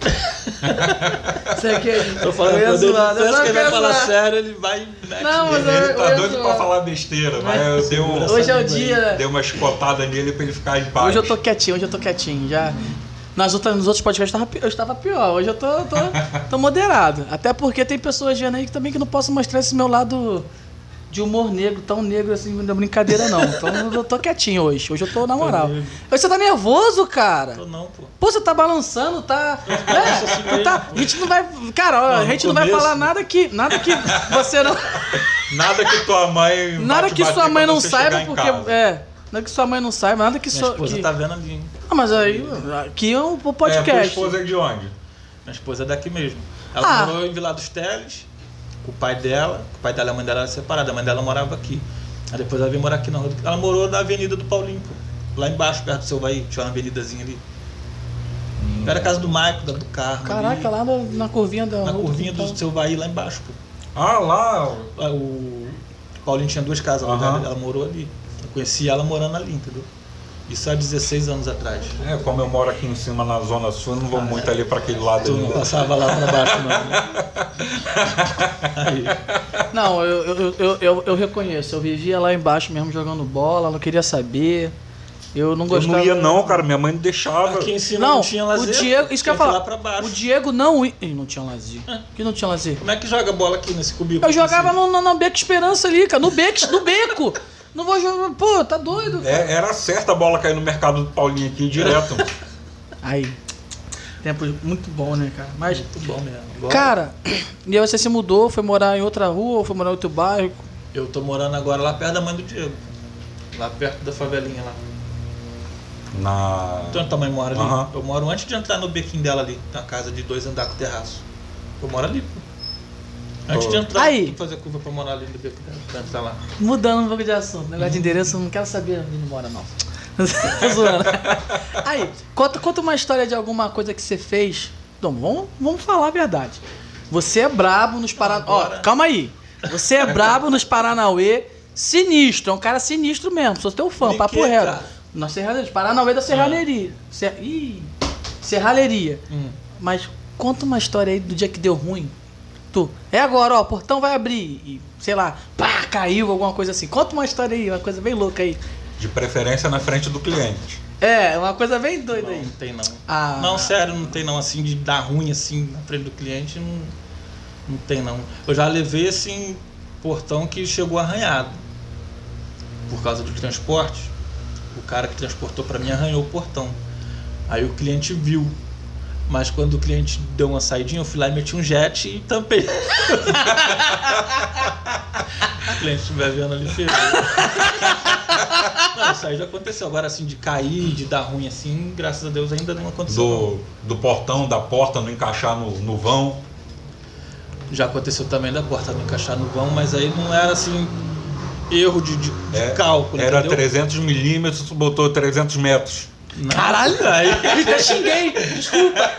Aqui 1.76 1.90
é 1.90 2.02
Tô 2.22 2.32
falando 2.32 2.54
eu 2.54 2.60
ia 2.60 2.66
quando 2.66 2.82
ele 2.82 2.92
zoar, 2.92 3.16
eu 3.16 3.22
pensa 3.24 3.32
só 3.36 3.42
que 3.42 3.48
ele 3.48 3.52
vai 3.54 3.64
ia 3.64 3.70
falar 3.70 3.94
sério, 3.94 4.38
ele 4.38 4.54
vai 4.54 4.88
Não, 5.22 5.50
mas 5.52 5.64
nele. 5.64 5.76
eu- 5.78 5.84
Ele 5.84 5.94
tá 5.94 6.08
ia 6.10 6.14
doido 6.16 6.32
zoar. 6.32 6.44
pra 6.46 6.54
falar 6.56 6.80
besteira, 6.80 7.40
mas 7.42 7.60
eu 7.66 7.88
dei, 7.88 8.00
um, 8.00 8.24
Hoje 8.30 8.50
é 8.50 8.56
o 8.56 8.64
dia, 8.64 8.98
né? 9.00 9.14
dei 9.16 9.26
uma 9.26 9.42
chicotada 9.42 10.06
nele 10.06 10.32
pra 10.32 10.44
ele 10.44 10.52
ficar 10.52 10.78
em 10.78 10.84
paz. 10.86 11.06
Hoje 11.08 11.18
eu 11.18 11.22
tô 11.26 11.36
quietinho, 11.36 11.76
hoje 11.76 11.84
eu 11.86 11.90
tô 11.90 11.98
quietinho. 11.98 12.48
Já. 12.48 12.72
Nas 13.36 13.54
outras, 13.54 13.76
nos 13.76 13.86
outros 13.86 14.02
podcasts 14.02 14.34
eu 14.34 14.40
estava 14.44 14.64
eu 14.64 14.68
estava 14.68 14.94
pior. 14.94 15.32
Hoje 15.34 15.48
eu 15.48 15.54
tô, 15.54 15.66
tô, 15.82 15.96
tô 16.50 16.58
moderado. 16.58 17.24
Até 17.30 17.52
porque 17.52 17.84
tem 17.84 17.98
pessoas 17.98 18.38
vendo 18.38 18.56
aí 18.56 18.66
que 18.66 18.72
também 18.72 18.90
que 18.92 18.98
não 18.98 19.06
posso 19.06 19.30
mostrar 19.32 19.60
esse 19.60 19.74
meu 19.74 19.86
lado 19.86 20.44
de 21.18 21.22
humor 21.22 21.50
negro, 21.52 21.82
tão 21.82 22.00
negro 22.00 22.32
assim, 22.32 22.52
não 22.52 22.72
é 22.72 22.76
brincadeira 22.76 23.28
não. 23.28 23.42
Então 23.42 23.92
eu 23.92 24.04
tô 24.04 24.18
quietinho 24.20 24.62
hoje. 24.62 24.92
Hoje 24.92 25.02
eu 25.04 25.12
tô 25.12 25.26
na 25.26 25.36
moral. 25.36 25.66
negro. 25.66 25.84
Você 26.08 26.28
tá 26.28 26.38
nervoso, 26.38 27.06
cara? 27.08 27.54
Tô 27.56 27.66
não, 27.66 27.86
pô. 27.86 28.04
Pô, 28.20 28.30
você 28.30 28.40
tá 28.40 28.54
balançando, 28.54 29.20
tá. 29.22 29.58
É, 29.68 30.56
tu 30.58 30.62
tá- 30.62 30.86
a 30.94 30.96
gente 30.96 31.16
não 31.16 31.26
vai. 31.26 31.44
Cara, 31.74 32.00
ó, 32.02 32.08
Não, 32.12 32.18
a 32.20 32.24
gente 32.26 32.46
não 32.46 32.54
vai 32.54 32.68
falar 32.68 32.94
nada 32.94 33.24
que. 33.24 33.48
Nada 33.48 33.78
que 33.80 33.90
você 34.32 34.62
não. 34.62 34.76
Nada 35.54 35.84
que 35.84 36.06
tua 36.06 36.28
mãe. 36.28 36.78
Nada 36.78 37.10
que 37.10 37.24
sua 37.24 37.48
mãe 37.48 37.66
não 37.66 37.80
saiba, 37.80 38.20
porque. 38.24 38.70
É. 38.70 39.02
Nada 39.32 39.44
que 39.44 39.50
sua 39.50 39.66
mãe 39.66 39.80
não 39.80 39.90
saiba, 39.90 40.22
nada 40.24 40.38
que 40.38 40.48
Minha 40.48 40.60
sua. 40.60 40.70
esposa 40.70 40.94
que- 40.96 41.02
tá 41.02 41.12
vendo 41.12 41.34
ali. 41.34 41.60
Ah, 41.90 41.94
mas 41.96 42.12
aí. 42.12 42.46
Aqui 42.86 43.12
é 43.12 43.20
um 43.20 43.34
É, 43.34 43.38
tua 43.38 43.52
podcast. 43.52 44.06
esposa 44.08 44.38
é 44.38 44.44
de 44.44 44.54
onde? 44.54 44.84
Minha 45.44 45.52
esposa 45.52 45.82
é 45.82 45.86
daqui 45.86 46.08
mesmo. 46.10 46.38
Ela 46.74 47.02
Ah. 47.02 47.06
morou 47.06 47.26
em 47.26 47.32
Vila 47.32 47.52
dos 47.52 47.68
Teles, 47.68 48.24
o 48.88 48.92
pai 48.92 49.14
dela. 49.16 49.64
O 49.76 49.78
pai 49.78 49.92
dela 49.92 50.10
e 50.10 50.12
a 50.12 50.14
mãe 50.14 50.24
dela 50.24 50.40
era 50.40 50.48
separada, 50.48 50.90
a 50.90 50.94
mãe 50.94 51.04
dela 51.04 51.22
morava 51.22 51.54
aqui. 51.54 51.80
Aí 52.32 52.38
depois 52.38 52.60
ela 52.60 52.70
veio 52.70 52.82
morar 52.82 52.96
aqui 52.96 53.10
na 53.10 53.18
rua. 53.18 53.30
Ela 53.44 53.56
morou 53.56 53.88
na 53.88 53.98
Avenida 54.00 54.36
do 54.36 54.44
Paulinho, 54.44 54.80
pô. 54.80 55.40
Lá 55.40 55.48
embaixo, 55.48 55.82
perto 55.84 56.00
do 56.00 56.04
seu 56.04 56.18
Vai, 56.18 56.44
tinha 56.50 56.64
uma 56.64 56.70
avenidazinha 56.70 57.22
ali. 57.24 57.38
Era 58.86 58.98
a 58.98 59.02
casa 59.02 59.20
do 59.20 59.28
Maico, 59.28 59.64
da 59.66 59.72
do 59.72 59.84
carro. 59.86 60.24
Caraca, 60.24 60.68
lá 60.68 60.84
na, 60.84 60.96
na 61.12 61.28
curvinha 61.28 61.66
da 61.66 61.84
Na 61.84 61.92
curvinha 61.92 62.32
quintal. 62.32 62.46
do 62.46 62.58
seu 62.58 62.70
Vai, 62.70 62.96
lá 62.96 63.06
embaixo, 63.06 63.40
pô. 63.46 63.52
Ah, 63.94 64.18
lá. 64.18 64.68
O 65.10 65.68
Paulinho 66.24 66.48
tinha 66.48 66.62
duas 66.62 66.80
casas, 66.80 67.08
Aham. 67.08 67.42
ela 67.44 67.54
morou 67.54 67.84
ali. 67.84 68.08
Eu 68.42 68.48
conheci 68.52 68.88
ela 68.88 69.04
morando 69.04 69.36
ali, 69.36 69.52
entendeu? 69.52 69.84
Isso 70.48 70.70
há 70.70 70.74
16 70.74 71.28
anos 71.28 71.46
atrás. 71.46 71.84
É, 72.06 72.16
como 72.18 72.40
eu 72.40 72.48
moro 72.48 72.70
aqui 72.70 72.86
em 72.86 72.94
cima 72.94 73.22
na 73.24 73.38
Zona 73.40 73.70
Sul, 73.70 73.94
eu 73.94 74.00
não 74.00 74.08
vou 74.08 74.18
Ah, 74.20 74.22
muito 74.22 74.48
é. 74.48 74.52
ali 74.52 74.64
pra 74.64 74.78
aquele 74.78 74.98
lado 74.98 75.24
Tu 75.24 75.32
não 75.32 75.50
passava 75.50 75.94
lá 75.94 76.16
pra 76.16 76.26
baixo, 76.32 76.56
não. 76.64 76.68
Né? 78.94 79.18
Não, 79.72 80.02
eu, 80.04 80.24
eu, 80.24 80.54
eu, 80.58 80.78
eu, 80.80 81.02
eu 81.06 81.14
reconheço. 81.14 81.74
Eu 81.76 81.80
vivia 81.80 82.18
lá 82.18 82.32
embaixo 82.32 82.72
mesmo 82.72 82.90
jogando 82.90 83.22
bola, 83.24 83.70
não 83.70 83.78
queria 83.78 84.02
saber. 84.02 84.70
Eu 85.36 85.54
não 85.54 85.66
Eu 85.66 85.68
gostava. 85.68 85.98
não 85.98 86.04
ia 86.04 86.14
não, 86.14 86.42
cara. 86.44 86.62
Minha 86.62 86.78
mãe 86.78 86.92
não 86.92 87.00
deixava. 87.00 87.58
Aqui 87.58 87.72
em 87.72 87.78
cima 87.78 88.00
Não, 88.06 88.14
não, 88.16 88.20
tinha 88.22 88.42
lazer. 88.44 88.74
o 88.74 88.78
Diego, 88.78 89.12
isso 89.12 89.22
que 89.22 89.28
eu 89.28 89.34
ia 89.34 89.38
falar. 89.38 89.52
lá 89.52 89.60
pra 89.60 89.76
baixo. 89.76 90.08
O 90.08 90.10
Diego 90.10 90.50
não 90.50 90.84
ia. 90.86 90.94
Ih, 91.02 91.12
não 91.14 91.26
tinha 91.26 91.44
lazer. 91.44 91.80
Que 92.16 92.24
não 92.24 92.32
tinha 92.32 92.48
lazer. 92.48 92.78
Como 92.78 92.90
é 92.90 92.96
que 92.96 93.06
joga 93.06 93.30
bola 93.32 93.56
aqui 93.56 93.74
nesse 93.74 93.92
cubículo? 93.92 94.26
Eu 94.26 94.32
jogava 94.32 94.68
Assim? 94.68 94.76
no, 94.78 94.90
no, 94.90 95.02
no 95.02 95.14
Beco 95.18 95.36
Esperança 95.36 95.86
ali, 95.88 96.06
cara. 96.06 96.20
No 96.20 96.30
beco, 96.30 96.72
no 96.72 96.80
beco. 96.80 97.34
Não 97.78 97.84
vou 97.84 98.00
jogar. 98.00 98.30
Pô, 98.30 98.64
tá 98.64 98.76
doido? 98.76 99.24
É, 99.24 99.52
era 99.52 99.72
certa 99.72 100.10
a 100.10 100.14
bola 100.16 100.40
cair 100.40 100.52
no 100.52 100.60
mercado 100.60 101.04
do 101.04 101.10
Paulinho 101.12 101.46
aqui 101.46 101.68
direto. 101.68 102.16
Aí. 103.00 103.32
Tempo 104.20 104.44
muito 104.64 104.90
bom, 104.90 105.14
né, 105.14 105.30
cara? 105.36 105.48
Mas, 105.56 105.78
Muito 105.78 106.00
bom 106.00 106.20
mesmo. 106.20 106.40
Agora, 106.56 106.72
cara, 106.72 107.14
e 107.64 107.78
aí 107.78 107.86
você 107.86 107.96
se 107.96 108.08
mudou, 108.08 108.50
foi 108.50 108.64
morar 108.64 108.98
em 108.98 109.00
outra 109.00 109.28
rua, 109.28 109.58
ou 109.58 109.64
foi 109.64 109.76
morar 109.76 109.90
em 109.90 109.92
outro 109.92 110.08
bairro? 110.08 110.50
Eu 110.92 111.06
tô 111.06 111.20
morando 111.20 111.54
agora 111.54 111.80
lá 111.80 111.94
perto 111.94 112.14
da 112.14 112.20
mãe 112.20 112.34
do 112.34 112.42
Diego. 112.42 112.72
Lá 113.56 113.70
perto 113.70 114.04
da 114.04 114.10
favelinha 114.10 114.60
lá. 114.64 114.72
Na. 116.18 116.82
Então 116.90 117.08
tua 117.08 117.16
mãe 117.16 117.30
mora 117.30 117.54
ali. 117.54 117.62
Aham. 117.62 117.90
Eu 117.94 118.02
moro 118.02 118.28
antes 118.28 118.44
de 118.44 118.56
entrar 118.56 118.78
no 118.78 118.88
bequim 118.88 119.22
dela 119.22 119.40
ali, 119.42 119.56
na 119.72 119.82
casa 119.82 120.10
de 120.10 120.24
dois 120.24 120.48
andares 120.48 120.72
com 120.72 120.78
terraço. 120.78 121.22
Eu 121.80 121.88
moro 121.88 122.08
ali, 122.08 122.22
pô. 122.22 122.40
Antes 123.48 123.68
de 123.68 123.76
entrar, 123.76 124.02
Aí. 124.02 124.24
tem 124.24 124.32
que 124.32 124.38
fazer 124.38 124.56
curva 124.56 124.78
pra 124.78 124.92
morar 124.92 125.12
ali 125.12 125.26
no 125.26 125.38
dela, 125.38 125.54
pra 125.90 126.00
entrar 126.00 126.20
lá. 126.20 126.36
Mudando 126.60 127.04
um 127.04 127.08
pouco 127.08 127.24
de 127.24 127.32
assunto. 127.32 127.68
Negócio 127.70 127.92
de 127.92 127.98
endereço, 127.98 128.36
eu 128.36 128.40
não 128.40 128.50
quero 128.50 128.66
saber 128.66 129.00
onde 129.00 129.16
ele 129.16 129.26
mora, 129.26 129.48
não. 129.48 129.62
Tô 130.18 130.68
zoando. 130.74 131.04
Aí, 131.84 132.10
conta, 132.34 132.58
conta 132.58 132.80
uma 132.80 132.94
história 132.94 133.26
de 133.26 133.34
alguma 133.34 133.70
coisa 133.70 133.94
que 133.94 134.02
você 134.02 134.18
fez. 134.18 134.70
Não, 135.00 135.12
vamos, 135.12 135.48
vamos 135.60 135.82
falar 135.82 136.08
a 136.08 136.10
verdade. 136.10 136.60
Você 137.10 137.40
é 137.40 137.48
brabo 137.48 137.98
nos 138.00 138.12
Paranauê. 138.12 138.50
Ó, 138.50 138.80
calma 138.80 139.04
aí. 139.04 139.30
Você 139.70 139.94
é 139.94 140.06
brabo 140.06 140.50
nos 140.50 140.64
Paranauê, 140.64 141.46
sinistro. 141.74 142.50
É 142.50 142.54
um 142.54 142.58
cara 142.58 142.78
sinistro 142.78 143.32
mesmo. 143.32 143.60
Sou 143.60 143.72
teu 143.72 143.88
fã, 143.90 144.10
De 144.10 144.16
papo 144.16 144.34
quê, 144.34 144.46
reto. 144.46 144.66
cara? 144.66 144.82
Na 145.14 145.28
Serralheria. 145.28 145.72
Paranauê 145.72 146.12
da 146.12 146.20
Serralheria. 146.20 146.92
Ser... 147.10 147.38
Ih, 147.40 147.82
Serralheria. 148.42 149.18
Hum. 149.30 149.48
Mas 149.80 150.08
conta 150.36 150.64
uma 150.64 150.76
história 150.78 151.12
aí 151.12 151.20
do 151.20 151.34
dia 151.34 151.48
que 151.48 151.58
deu 151.58 151.74
ruim. 151.74 152.10
Tu, 152.72 152.90
é 153.10 153.20
agora, 153.20 153.54
ó, 153.54 153.60
o 153.62 153.64
portão 153.64 154.00
vai 154.00 154.14
abrir. 154.14 154.60
E, 154.64 154.80
sei 154.98 155.14
lá, 155.14 155.38
pá, 155.56 155.84
caiu, 155.90 156.30
alguma 156.30 156.52
coisa 156.52 156.72
assim. 156.72 156.86
Conta 156.86 157.12
uma 157.14 157.24
história 157.24 157.56
aí, 157.56 157.70
uma 157.70 157.78
coisa 157.78 158.00
bem 158.00 158.14
louca 158.14 158.42
aí. 158.42 158.56
De 158.98 159.08
preferência 159.08 159.70
na 159.70 159.80
frente 159.80 160.10
do 160.10 160.20
cliente. 160.20 160.80
É, 161.00 161.38
uma 161.38 161.54
coisa 161.54 161.78
bem 161.78 162.02
doida 162.02 162.26
Não, 162.28 162.34
aí. 162.34 162.42
não 162.42 162.50
tem 162.52 162.72
não. 162.72 162.84
Ah. 163.06 163.38
Não, 163.40 163.56
sério, 163.56 163.94
não 163.94 164.06
tem 164.06 164.24
não. 164.24 164.36
Assim, 164.36 164.62
de 164.62 164.74
dar 164.74 165.00
ruim 165.00 165.30
assim 165.30 165.70
na 165.72 165.78
frente 165.80 166.04
do 166.04 166.10
cliente, 166.10 166.58
não, 166.58 166.78
não 167.68 167.78
tem 167.86 168.02
não. 168.02 168.18
Eu 168.46 168.54
já 168.54 168.66
levei 168.66 169.08
assim, 169.08 169.56
portão 170.02 170.46
que 170.46 170.66
chegou 170.66 170.98
arranhado. 170.98 171.50
Por 172.90 173.02
causa 173.02 173.22
do 173.22 173.30
transporte. 173.32 174.10
O 174.76 174.82
cara 174.82 175.06
que 175.06 175.14
transportou 175.14 175.64
pra 175.64 175.78
mim 175.78 175.90
arranhou 175.90 176.22
o 176.22 176.26
portão. 176.26 176.68
Aí 177.48 177.64
o 177.64 177.70
cliente 177.74 178.12
viu. 178.12 178.46
Mas 179.28 179.50
quando 179.50 179.74
o 179.74 179.78
cliente 179.78 180.18
deu 180.36 180.48
uma 180.48 180.60
saidinha, 180.60 181.00
eu 181.00 181.04
fui 181.04 181.20
lá 181.20 181.28
e 181.28 181.32
meti 181.32 181.54
um 181.54 181.62
jet 181.62 182.08
e 182.08 182.20
tampei. 182.20 182.60
o 185.70 185.78
cliente 185.78 186.00
estiver 186.00 186.30
vendo 186.30 186.54
ali, 186.54 186.66
ferrou. 186.68 186.96
Não, 188.96 189.12
isso 189.12 189.26
aí 189.26 189.36
já 189.36 189.44
aconteceu. 189.44 189.86
Agora, 189.86 190.06
assim, 190.06 190.24
de 190.24 190.36
cair, 190.36 190.94
de 190.94 191.04
dar 191.04 191.20
ruim 191.20 191.46
assim, 191.46 191.92
graças 191.96 192.24
a 192.24 192.30
Deus 192.30 192.52
ainda 192.52 192.72
não 192.74 192.88
aconteceu. 192.88 193.22
Do, 193.22 193.94
do 193.94 193.96
portão, 194.00 194.48
da 194.48 194.58
porta 194.58 195.00
não 195.00 195.10
encaixar 195.10 195.56
no, 195.56 195.70
no 195.80 195.96
vão. 195.96 196.36
Já 197.70 197.84
aconteceu 197.84 198.24
também 198.24 198.50
da 198.50 198.62
porta 198.62 198.92
não 198.92 199.02
encaixar 199.02 199.36
no 199.36 199.46
vão, 199.48 199.70
mas 199.70 199.94
aí 199.94 200.10
não 200.16 200.32
era 200.32 200.52
assim, 200.52 200.88
erro 201.70 202.00
de, 202.00 202.16
de, 202.16 202.30
de 202.30 202.56
É, 202.56 202.70
cálculo. 202.70 203.22
Era 203.22 203.40
entendeu? 203.40 203.56
300 203.56 203.96
milímetros, 203.96 204.62
botou 204.70 205.10
300 205.10 205.56
metros. 205.56 206.08
Não, 206.38 206.48
Caralho! 206.50 206.96
Aí, 207.08 207.28
Eu 207.66 207.78
xinguei, 207.80 208.30
desculpa. 208.30 209.10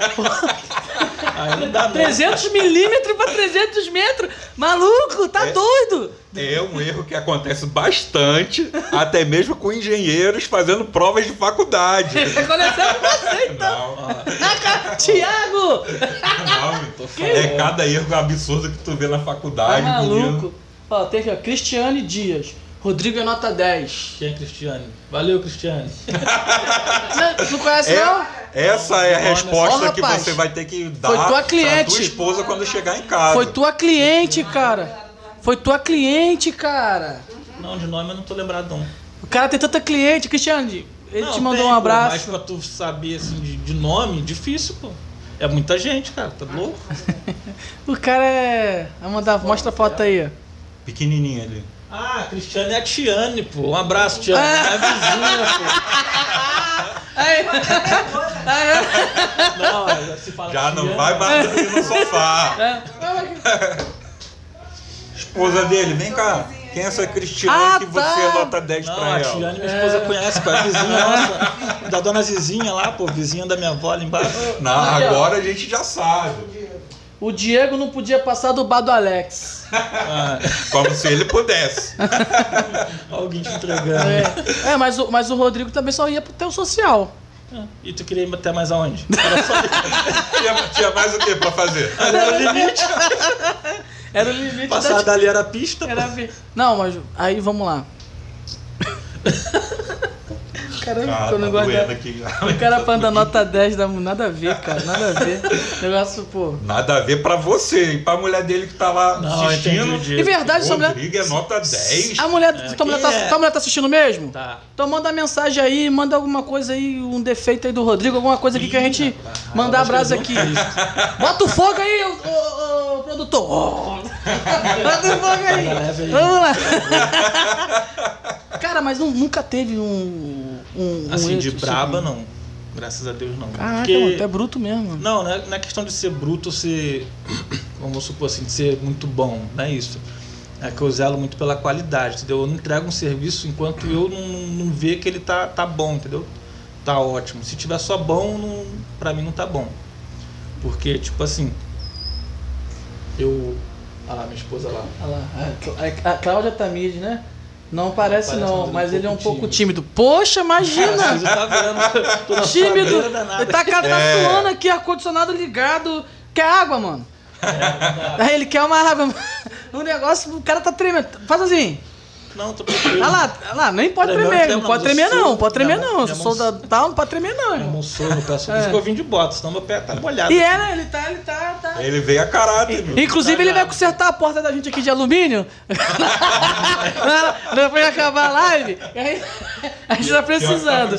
aí 1.35 1.59
não 1.59 1.71
dá 1.71 1.83
não. 1.87 1.91
300 1.93 2.51
milímetros 2.51 3.15
pra 3.17 3.25
300 3.27 3.89
metros? 3.89 4.29
Maluco, 4.55 5.27
tá 5.29 5.47
É. 5.47 5.51
doido? 5.51 6.11
É 6.35 6.61
um 6.61 6.79
erro 6.79 7.03
que 7.03 7.15
acontece 7.15 7.65
bastante, 7.65 8.69
até 8.91 9.25
mesmo 9.25 9.55
com 9.55 9.73
engenheiros 9.73 10.43
fazendo 10.43 10.85
provas 10.85 11.25
de 11.25 11.33
faculdade. 11.33 12.13
Conhecendo 12.13 12.99
você, 13.01 13.45
então. 13.51 13.95
Não, 13.97 14.95
Tiago! 14.95 15.85
não, 15.85 17.07
falando. 17.07 17.35
é 17.35 17.47
cada 17.57 17.85
erro 17.87 18.15
absurdo 18.15 18.69
que 18.69 18.77
tu 18.79 18.95
vê 18.95 19.07
na 19.07 19.17
Tá 19.17 19.25
faculdade, 19.25 19.85
menino. 19.85 20.31
maluco. 20.31 20.53
Ó, 20.89 21.05
tem 21.05 21.19
aqui, 21.21 21.29
ó, 21.31 21.35
Cristiane 21.35 22.01
Dias. 22.01 22.53
Rodrigo 22.81 23.19
é 23.19 23.23
nota 23.23 23.51
10. 23.51 24.15
Quem 24.19 24.29
é 24.29 24.33
Cristiane? 24.33 24.85
Valeu, 25.11 25.41
Cristiane. 25.41 25.89
Não, 26.07 27.51
não 27.51 27.59
conhece, 27.59 27.93
não? 27.93 28.21
É, 28.53 28.67
essa 28.67 29.05
é 29.05 29.15
a 29.15 29.19
resposta 29.19 29.91
que 29.91 30.01
rapaz, 30.01 30.21
você 30.23 30.33
vai 30.33 30.49
ter 30.49 30.65
que 30.65 30.85
dar 30.85 31.09
foi 31.09 31.17
tua 31.17 31.27
pra 31.27 31.43
cliente. 31.43 31.91
tua 31.91 32.01
esposa 32.01 32.43
quando 32.43 32.65
chegar 32.65 32.97
em 32.97 33.01
casa. 33.03 33.33
Foi 33.33 33.45
tua 33.47 33.71
cliente, 33.73 34.43
cara. 34.45 35.09
Foi 35.41 35.57
tua 35.57 35.77
cliente, 35.77 36.51
cara. 36.51 37.21
Não, 37.59 37.77
de 37.77 37.85
nome 37.85 38.11
eu 38.11 38.15
não 38.15 38.23
tô 38.23 38.33
lembrado 38.33 38.69
não. 38.69 38.85
O 39.21 39.27
cara 39.27 39.49
tem 39.49 39.59
tanta 39.59 39.81
cliente, 39.81 40.29
Cristiane. 40.29 40.87
Ele 41.11 41.25
Não, 41.25 41.33
te 41.33 41.41
mandou 41.41 41.57
tem, 41.57 41.65
um 41.65 41.71
pô, 41.71 41.77
abraço. 41.77 42.09
mas 42.11 42.21
pra 42.21 42.39
tu 42.39 42.61
saber 42.61 43.15
assim 43.15 43.39
de, 43.39 43.57
de 43.57 43.73
nome, 43.73 44.21
difícil, 44.21 44.75
pô. 44.79 44.89
É 45.39 45.47
muita 45.47 45.77
gente, 45.77 46.11
cara, 46.11 46.31
tá 46.31 46.45
louco? 46.53 46.77
O 47.87 47.97
cara 47.97 48.23
é. 48.25 48.87
Vai 49.01 49.09
mandar, 49.11 49.39
mostra 49.39 49.69
a 49.69 49.73
foto 49.73 50.03
aí, 50.03 50.25
ó. 50.25 50.29
Pequenininha 50.85 51.43
ali. 51.43 51.63
Ah, 51.91 52.25
Cristiane 52.29 52.73
é 52.73 52.77
a 52.77 52.81
Tiane, 52.83 53.43
pô. 53.43 53.69
Um 53.71 53.75
abraço, 53.75 54.21
Tiane. 54.21 54.45
Ah. 54.45 54.69
É 54.71 54.73
a 54.73 54.77
vizinha, 54.77 55.37
pô. 55.57 55.63
Não, 59.57 59.89
é, 59.89 60.17
se 60.17 60.31
fala 60.31 60.51
Já 60.53 60.71
não 60.71 60.83
Tiane. 60.83 60.97
vai 60.97 61.17
mais 61.19 61.47
dormir 61.47 61.69
no 61.71 61.83
sofá. 61.83 62.55
É. 62.59 63.77
Esposa 65.15 65.65
dele, 65.65 65.93
vem 65.95 66.11
cá. 66.13 66.45
Quem 66.73 66.83
é 66.83 66.85
essa 66.85 67.07
Cristiane 67.07 67.57
Ah, 67.59 67.79
que 67.79 67.87
tá. 67.87 67.91
você 68.13 68.37
nota 68.37 68.61
10 68.61 68.85
Não, 68.85 68.95
pra 68.95 69.03
a 69.05 69.19
ela? 69.19 69.35
Tiane 69.37 69.59
minha 69.59 69.75
esposa 69.75 69.99
conhece, 70.05 70.41
pô. 70.41 70.49
É 70.51 70.59
a 70.59 70.61
vizinha 70.61 70.99
nossa. 71.09 71.89
Da 71.89 71.99
dona 71.99 72.21
Zizinha 72.21 72.71
lá, 72.73 72.91
pô. 72.91 73.07
Vizinha 73.07 73.45
da 73.47 73.57
minha 73.57 73.71
avó 73.71 73.91
ali 73.93 74.05
embaixo. 74.05 74.29
Não, 74.61 74.71
agora 74.79 75.37
a 75.37 75.41
gente 75.41 75.67
já 75.67 75.83
sabe. 75.83 76.35
O 77.21 77.31
Diego 77.33 77.75
não 77.75 77.89
podia 77.89 78.19
passar 78.19 78.53
do 78.53 78.63
bar 78.63 78.79
do 78.81 78.91
Alex. 78.91 79.65
Ah, 79.73 80.39
Como 80.71 80.89
se 80.95 81.07
ele 81.07 81.25
pudesse. 81.25 81.95
alguém 83.11 83.41
te 83.41 83.49
entregando. 83.49 84.09
É, 84.09 84.71
é 84.71 84.77
mas, 84.77 84.97
o, 84.97 85.11
mas 85.11 85.29
o 85.29 85.35
Rodrigo 85.35 85.69
também 85.69 85.91
só 85.91 86.07
ia 86.07 86.21
pro 86.21 86.31
teu 86.31 86.49
social. 86.49 87.13
Ah, 87.53 87.65
E 87.83 87.91
tu 87.91 88.05
queria 88.05 88.23
ir 88.23 88.33
até 88.33 88.53
mais 88.53 88.71
aonde? 88.71 89.05
Tinha, 90.37 90.69
tinha 90.69 90.91
mais 90.91 91.13
o 91.13 91.19
que 91.19 91.35
pra 91.35 91.51
fazer? 91.51 91.93
era 91.99 92.33
o 92.33 92.37
limite. 92.37 92.83
Era 94.13 94.29
o 94.29 94.33
limite 94.33 94.67
Passar 94.69 94.95
da 94.95 95.01
dali 95.01 95.25
era 95.25 95.41
a 95.41 95.43
pista. 95.43 95.85
Era. 95.85 96.09
Não, 96.55 96.77
mas 96.77 96.95
aí 97.17 97.39
vamos 97.39 97.67
lá. 97.67 97.85
Caramba, 100.83 101.17
Ah, 101.19 101.29
eu 101.31 101.39
não 101.39 101.47
tá 101.47 101.51
gosto 101.51 101.65
doendo 101.71 101.87
da... 101.87 101.93
aqui. 101.93 102.23
O 102.41 102.59
cara 102.59 102.79
falando 102.85 103.01
da 103.01 103.11
nota 103.11 103.43
10, 103.45 103.75
dá 103.75 103.87
nada 103.87 104.25
a 104.25 104.29
ver, 104.29 104.55
cara, 104.59 104.83
nada 104.85 105.09
a 105.09 105.23
ver. 105.23 105.41
Negócio, 105.81 106.23
pô. 106.25 106.55
Nada 106.63 106.97
a 106.97 106.99
ver 107.01 107.21
pra 107.21 107.35
você 107.35 107.93
e 107.93 107.97
pra 107.99 108.17
mulher 108.17 108.43
dele 108.43 108.67
que 108.67 108.73
tá 108.75 108.91
lá 108.91 109.19
Não, 109.19 109.47
assistindo. 109.47 109.75
entendi 109.85 109.95
o 109.95 109.99
Diego. 109.99 110.21
E 110.21 110.23
verdade, 110.23 110.65
sua 110.65 110.75
mulher. 110.77 110.89
Rodrigo 110.89 111.17
é 111.17 111.25
nota 111.27 111.59
10. 111.59 112.19
A 112.19 112.27
mulher, 112.27 112.55
É, 112.55 112.73
tua, 112.73 112.85
mulher 112.85 113.01
tá, 113.01 113.13
é? 113.13 113.27
tua 113.27 113.37
mulher 113.37 113.51
tá 113.51 113.57
assistindo 113.57 113.89
mesmo? 113.89 114.31
Tá. 114.31 114.59
Então 114.73 114.87
manda 114.87 115.11
mensagem 115.11 115.63
aí, 115.63 115.89
manda 115.89 116.15
alguma 116.15 116.43
coisa 116.43 116.73
aí, 116.73 117.01
um 117.01 117.21
defeito 117.21 117.67
aí 117.67 117.73
do 117.73 117.83
Rodrigo, 117.83 118.15
alguma 118.17 118.37
coisa 118.37 118.57
aqui 118.57 118.67
que 118.69 118.77
a 118.77 118.81
gente 118.81 119.15
mandar 119.53 119.81
a 119.81 119.85
brasa 119.85 120.15
aqui. 120.15 120.35
Bota 121.19 121.43
o 121.43 121.47
fogo 121.47 121.79
aí, 121.81 122.03
ô, 122.03 122.27
ô, 122.27 122.99
ô, 122.99 123.03
produtor. 123.03 123.99
Bota 124.83 125.07
o 125.07 125.19
fogo 125.19 125.43
aí. 125.47 126.09
Vamos 126.11 126.41
lá. 126.41 126.53
Cara, 128.59 128.81
mas 128.81 128.99
nu- 128.99 129.11
nunca 129.11 129.41
teve 129.43 129.77
um. 129.77 130.59
um 130.75 131.07
Assim, 131.11 131.37
de 131.37 131.49
tipo, 131.51 131.61
braba, 131.61 132.01
não. 132.01 132.23
Graças 132.75 133.07
a 133.07 133.11
Deus, 133.11 133.37
não. 133.37 133.49
Caraca, 133.49 133.77
Porque- 133.79 133.97
mano, 133.97 134.17
tu 134.17 134.23
é 134.23 134.27
bruto 134.27 134.59
mesmo. 134.59 134.95
Não, 134.97 135.23
não 135.23 135.31
é, 135.31 135.45
não 135.45 135.53
é 135.55 135.59
questão 135.59 135.83
de 135.83 135.91
ser 135.91 136.11
bruto 136.11 136.49
ou 136.49 136.53
ser. 136.53 137.07
Vamos 137.79 138.03
supor 138.03 138.27
assim, 138.27 138.43
de 138.43 138.51
ser 138.51 138.77
muito 138.81 139.07
bom. 139.07 139.41
Não 139.55 139.63
é 139.63 139.71
isso. 139.71 139.99
É 140.61 140.69
que 140.69 140.81
eu 140.81 140.91
zelo 140.91 141.17
muito 141.17 141.37
pela 141.37 141.55
qualidade, 141.55 142.17
entendeu? 142.17 142.41
Eu 142.41 142.47
não 142.47 142.55
entrego 142.55 142.85
um 142.87 142.91
serviço 142.91 143.47
enquanto 143.47 143.87
eu 143.87 144.09
não, 144.09 144.27
não, 144.27 144.47
não 144.65 144.71
ver 144.73 144.97
que 144.97 145.07
ele 145.07 145.19
tá, 145.19 145.47
tá 145.47 145.65
bom, 145.65 145.95
entendeu? 145.95 146.25
Tá 146.83 146.99
ótimo. 146.99 147.43
Se 147.43 147.55
tiver 147.55 147.77
só 147.79 147.97
bom, 147.97 148.37
não, 148.37 148.65
pra 148.99 149.13
mim 149.13 149.21
não 149.23 149.31
tá 149.31 149.45
bom. 149.45 149.67
Porque, 150.61 150.97
tipo 150.99 151.23
assim. 151.23 151.51
Eu. 153.17 153.55
Ah 154.07 154.13
lá, 154.15 154.23
minha 154.23 154.35
esposa 154.35 154.69
lá. 154.69 154.85
Olha 155.01 155.11
lá, 155.11 155.27
a, 156.03 156.09
a, 156.09 156.13
a 156.13 156.17
Cláudia 156.17 156.51
Tamid, 156.51 156.95
né? 156.97 157.23
Não 157.71 157.91
parece, 157.91 158.29
Parece, 158.31 158.45
não, 158.49 158.65
mas 158.67 158.73
mas 158.73 158.93
ele 158.93 159.05
é 159.05 159.09
é 159.09 159.11
um 159.11 159.15
pouco 159.17 159.41
pouco 159.41 159.47
tímido. 159.47 159.83
Poxa, 159.83 160.39
Você 160.39 160.45
imagina! 160.45 160.97
tá 161.19 161.45
vendo? 161.45 162.41
Tímido! 162.51 162.95
Ele 163.39 163.45
tá, 163.45 163.63
tá 163.63 163.87
É. 163.87 164.23
suando 164.23 164.47
aqui, 164.47 164.69
ar-condicionado 164.69 165.31
ligado. 165.33 166.03
Quer 166.33 166.45
água, 166.49 166.79
mano? 166.79 167.07
É, 167.41 168.23
Aí 168.23 168.35
ele 168.35 168.45
quer 168.45 168.63
uma 168.63 168.77
água. 168.77 169.09
O 169.71 169.83
negócio, 169.83 170.35
o 170.35 170.41
cara 170.41 170.61
tá 170.61 170.71
tremendo. 170.71 171.07
Faz 171.27 171.41
assim. 171.43 171.77
Não, 172.35 172.53
tô 172.53 172.63
tranquilo. 172.63 172.97
Olha 173.01 173.07
lá, 173.09 173.33
lá, 173.55 173.71
nem 173.71 173.89
pode 173.89 174.13
tremer. 174.13 174.29
tremeu, 174.29 174.57
Não 174.59 174.65
pode 174.65 174.83
eu 174.85 174.91
tremer, 174.93 175.09
sou- 175.09 175.19
não. 175.19 175.35
Pode 175.37 175.53
tremer, 175.53 175.77
não. 175.77 176.07
Se 176.07 176.15
sou 176.15 176.35
da 176.35 176.51
tal, 176.53 176.87
não 176.89 176.95
pode 176.95 177.09
tremer, 177.09 177.33
não. 177.35 177.53
Irmão. 177.53 177.67
irmão 177.67 177.83
sou, 177.83 178.05
meu 178.07 178.21
peço. 178.21 178.45
Por 178.45 178.55
É. 178.55 178.69
que 178.69 178.73
eu 178.75 178.81
vim 178.81 178.93
de 178.93 179.03
bota, 179.03 179.33
senão 179.35 179.51
meu 179.51 179.61
pé 179.61 179.79
tá 179.81 179.95
molhado. 179.95 180.31
E 180.31 180.41
é, 180.41 180.57
né? 180.57 180.71
Ele 180.73 180.85
tá, 180.85 181.09
ele 181.11 181.19
tá, 181.21 181.59
tá. 181.61 181.83
Ele 181.83 181.99
veio 181.99 182.21
a 182.21 182.25
caráter, 182.27 182.83
meu. 182.85 182.97
Inclusive, 183.03 183.41
ele 183.41 183.51
vai 183.51 183.65
consertar 183.65 184.07
a 184.07 184.13
porta 184.13 184.41
da 184.41 184.51
gente 184.51 184.69
aqui 184.69 184.81
de 184.81 184.89
alumínio. 184.89 185.45
Depois 187.55 187.83
de 187.83 187.89
acabar 187.89 188.27
a 188.27 188.31
live. 188.31 188.77
aí, 188.95 189.21
a 189.89 189.95
gente 189.95 190.09
tá 190.09 190.23
precisando. 190.23 190.97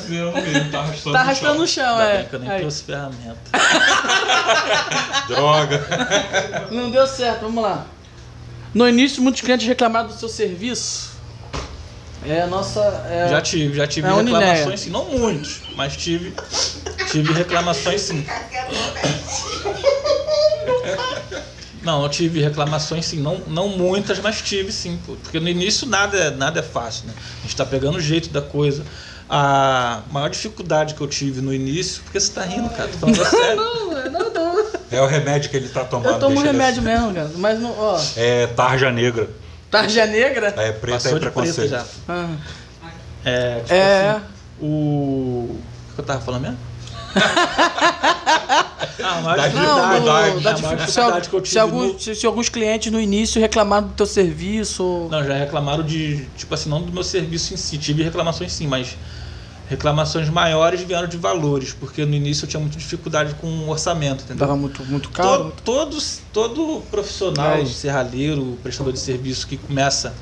Tá 0.70 0.78
arrastando, 0.80 1.12
Tá 1.12 1.20
arrastando 1.20 1.58
no 1.60 1.66
chão, 1.66 1.96
Ainda 1.98 2.04
é. 2.12 2.16
bem 2.18 2.26
que 2.26 2.34
eu 2.34 2.40
nem 2.40 2.50
Aí. 2.50 2.60
trouxe 2.60 2.82
ferramenta. 2.84 3.36
Droga. 5.28 6.68
Não 6.70 6.90
deu 6.90 7.06
certo, 7.06 7.42
vamos 7.42 7.62
lá. 7.62 7.86
No 8.74 8.88
início, 8.88 9.22
muitos 9.22 9.40
clientes 9.40 9.66
reclamaram 9.66 10.08
do 10.08 10.14
seu 10.14 10.28
serviço. 10.28 11.09
É 12.24 12.42
a 12.42 12.46
nossa. 12.46 12.80
É... 13.08 13.28
Já 13.28 13.40
tive, 13.40 13.74
já 13.76 13.86
tive 13.86 14.06
É 14.06 14.12
reclamações 14.12 14.80
sim, 14.80 14.90
não 14.90 15.04
muitos, 15.06 15.60
mas 15.74 15.96
tive, 15.96 16.34
tive 17.10 17.32
reclamações 17.32 18.00
sim. 18.02 18.26
Não, 21.82 22.02
eu 22.02 22.08
tive 22.10 22.42
reclamações 22.42 23.06
sim, 23.06 23.20
não, 23.20 23.38
não 23.46 23.68
muitas, 23.68 24.18
mas 24.18 24.42
tive 24.42 24.70
sim, 24.70 24.98
porque 25.04 25.40
no 25.40 25.48
início 25.48 25.86
nada 25.86 26.16
é, 26.16 26.30
nada 26.30 26.60
é 26.60 26.62
fácil, 26.62 27.06
né? 27.06 27.14
A 27.38 27.42
gente 27.42 27.56
tá 27.56 27.64
pegando 27.64 27.96
o 27.96 28.00
jeito 28.00 28.28
da 28.28 28.42
coisa. 28.42 28.84
A 29.32 30.02
maior 30.10 30.28
dificuldade 30.28 30.94
que 30.94 31.00
eu 31.00 31.06
tive 31.06 31.40
no 31.40 31.54
início, 31.54 32.02
porque 32.02 32.18
você 32.18 32.32
tá 32.32 32.42
rindo, 32.42 32.68
cara, 32.70 32.88
tô 32.88 32.98
falando 32.98 33.24
sério. 33.30 33.56
Não, 33.56 34.10
não, 34.10 34.32
não. 34.32 34.66
É 34.90 35.00
o 35.00 35.06
remédio 35.06 35.50
que 35.50 35.56
ele 35.56 35.68
tá 35.68 35.84
tomando. 35.84 36.14
Eu 36.14 36.18
tomo 36.18 36.40
remédio 36.40 36.82
assim. 36.82 36.90
mesmo, 36.90 37.14
cara. 37.14 37.30
Mas 37.36 37.60
não, 37.60 37.70
ó. 37.78 38.00
É 38.16 38.48
tarja 38.48 38.90
negra. 38.90 39.30
Tarja 39.70 40.06
negra? 40.06 40.48
É 40.56 40.72
preta 40.72 40.96
Passou 40.98 41.10
é 41.12 41.14
de 41.14 41.20
preta 41.20 41.30
preconceito. 41.40 41.70
já. 41.70 41.84
Ah. 42.08 42.30
É, 43.24 43.60
tipo 43.60 43.72
É. 43.74 44.10
assim, 44.10 44.20
o. 44.60 44.66
O 45.90 45.94
que 45.94 46.00
eu 46.00 46.04
tava 46.04 46.20
falando 46.20 46.42
mesmo? 46.42 46.58
ah, 49.02 49.20
maior 49.22 49.36
Da 49.36 49.48
dificuldade, 49.48 49.54
Não, 49.54 49.84
dificuldade, 49.84 50.42
da 50.42 51.30
que 51.30 51.34
eu 51.36 51.44
Se, 51.44 51.52
tive 51.52 51.66
se 51.66 51.72
no- 51.92 51.98
se, 52.00 52.14
se 52.14 52.26
alguns 52.26 52.48
clientes 52.48 52.92
no 52.92 53.00
início 53.00 53.40
reclamaram 53.40 53.88
do 53.88 53.94
teu 53.94 54.06
serviço. 54.06 54.82
ou- 54.84 55.08
Não, 55.10 55.24
já 55.24 55.34
reclamaram 55.34 55.82
de, 55.82 56.24
tipo 56.36 56.54
assim, 56.54 56.68
não 56.68 56.80
do 56.82 56.92
meu 56.92 57.02
serviço 57.04 57.54
em 57.54 57.56
si. 57.56 57.78
Tive 57.78 58.02
reclamações 58.02 58.52
sim, 58.52 58.66
mas 58.66 58.96
reclamações 59.70 60.28
maiores 60.28 60.80
vieram 60.80 61.06
de 61.06 61.16
valores, 61.16 61.72
porque 61.72 62.04
no 62.04 62.12
início 62.12 62.44
eu 62.44 62.48
tinha 62.48 62.58
muita 62.58 62.76
dificuldade 62.76 63.34
com 63.34 63.46
o 63.46 63.68
orçamento, 63.68 64.24
entendeu? 64.24 64.44
Tava 64.44 64.56
muito, 64.56 64.84
muito 64.84 65.08
caro. 65.10 65.44
todo, 65.44 65.54
todos, 65.62 66.20
todo 66.32 66.82
profissional, 66.90 67.52
Aí. 67.52 67.66
serralheiro, 67.68 68.58
prestador 68.64 68.92
de 68.92 68.98
serviço 68.98 69.46
que 69.46 69.56
começa 69.56 70.12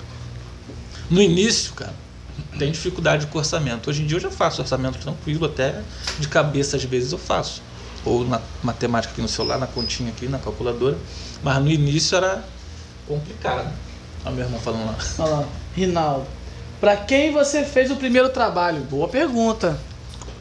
no 1.09 1.23
início, 1.23 1.73
cara, 1.73 1.95
tem 2.59 2.71
dificuldade 2.71 3.27
com 3.29 3.39
orçamento. 3.39 3.89
Hoje 3.89 4.03
em 4.03 4.07
dia 4.07 4.19
eu 4.19 4.21
já 4.21 4.31
faço 4.31 4.61
orçamento 4.61 4.99
tranquilo, 4.99 5.47
até 5.47 5.81
de 6.19 6.29
cabeça 6.29 6.77
às 6.77 6.85
vezes 6.85 7.13
eu 7.13 7.19
faço. 7.19 7.63
Ou 8.05 8.29
na 8.29 8.43
matemática 8.63 9.15
aqui 9.15 9.23
no 9.23 9.29
celular, 9.29 9.59
na 9.59 9.67
continha 9.67 10.11
aqui, 10.11 10.29
na 10.29 10.39
calculadora. 10.39 10.97
Mas 11.43 11.63
no 11.63 11.71
início 11.71 12.17
era 12.17 12.45
complicado. 13.07 13.73
Olha 14.27 14.35
meu 14.35 14.45
irmão 14.45 14.61
falando 14.61 14.87
lá. 14.87 14.97
Olha 15.19 15.31
lá, 15.31 15.45
Rinaldo. 15.75 16.38
Pra 16.81 16.97
quem 16.97 17.33
você 17.33 17.65
fez 17.65 17.91
o 17.91 17.97
primeiro 17.97 18.29
trabalho? 18.29 18.81
Boa 18.83 19.09
pergunta. 19.09 19.79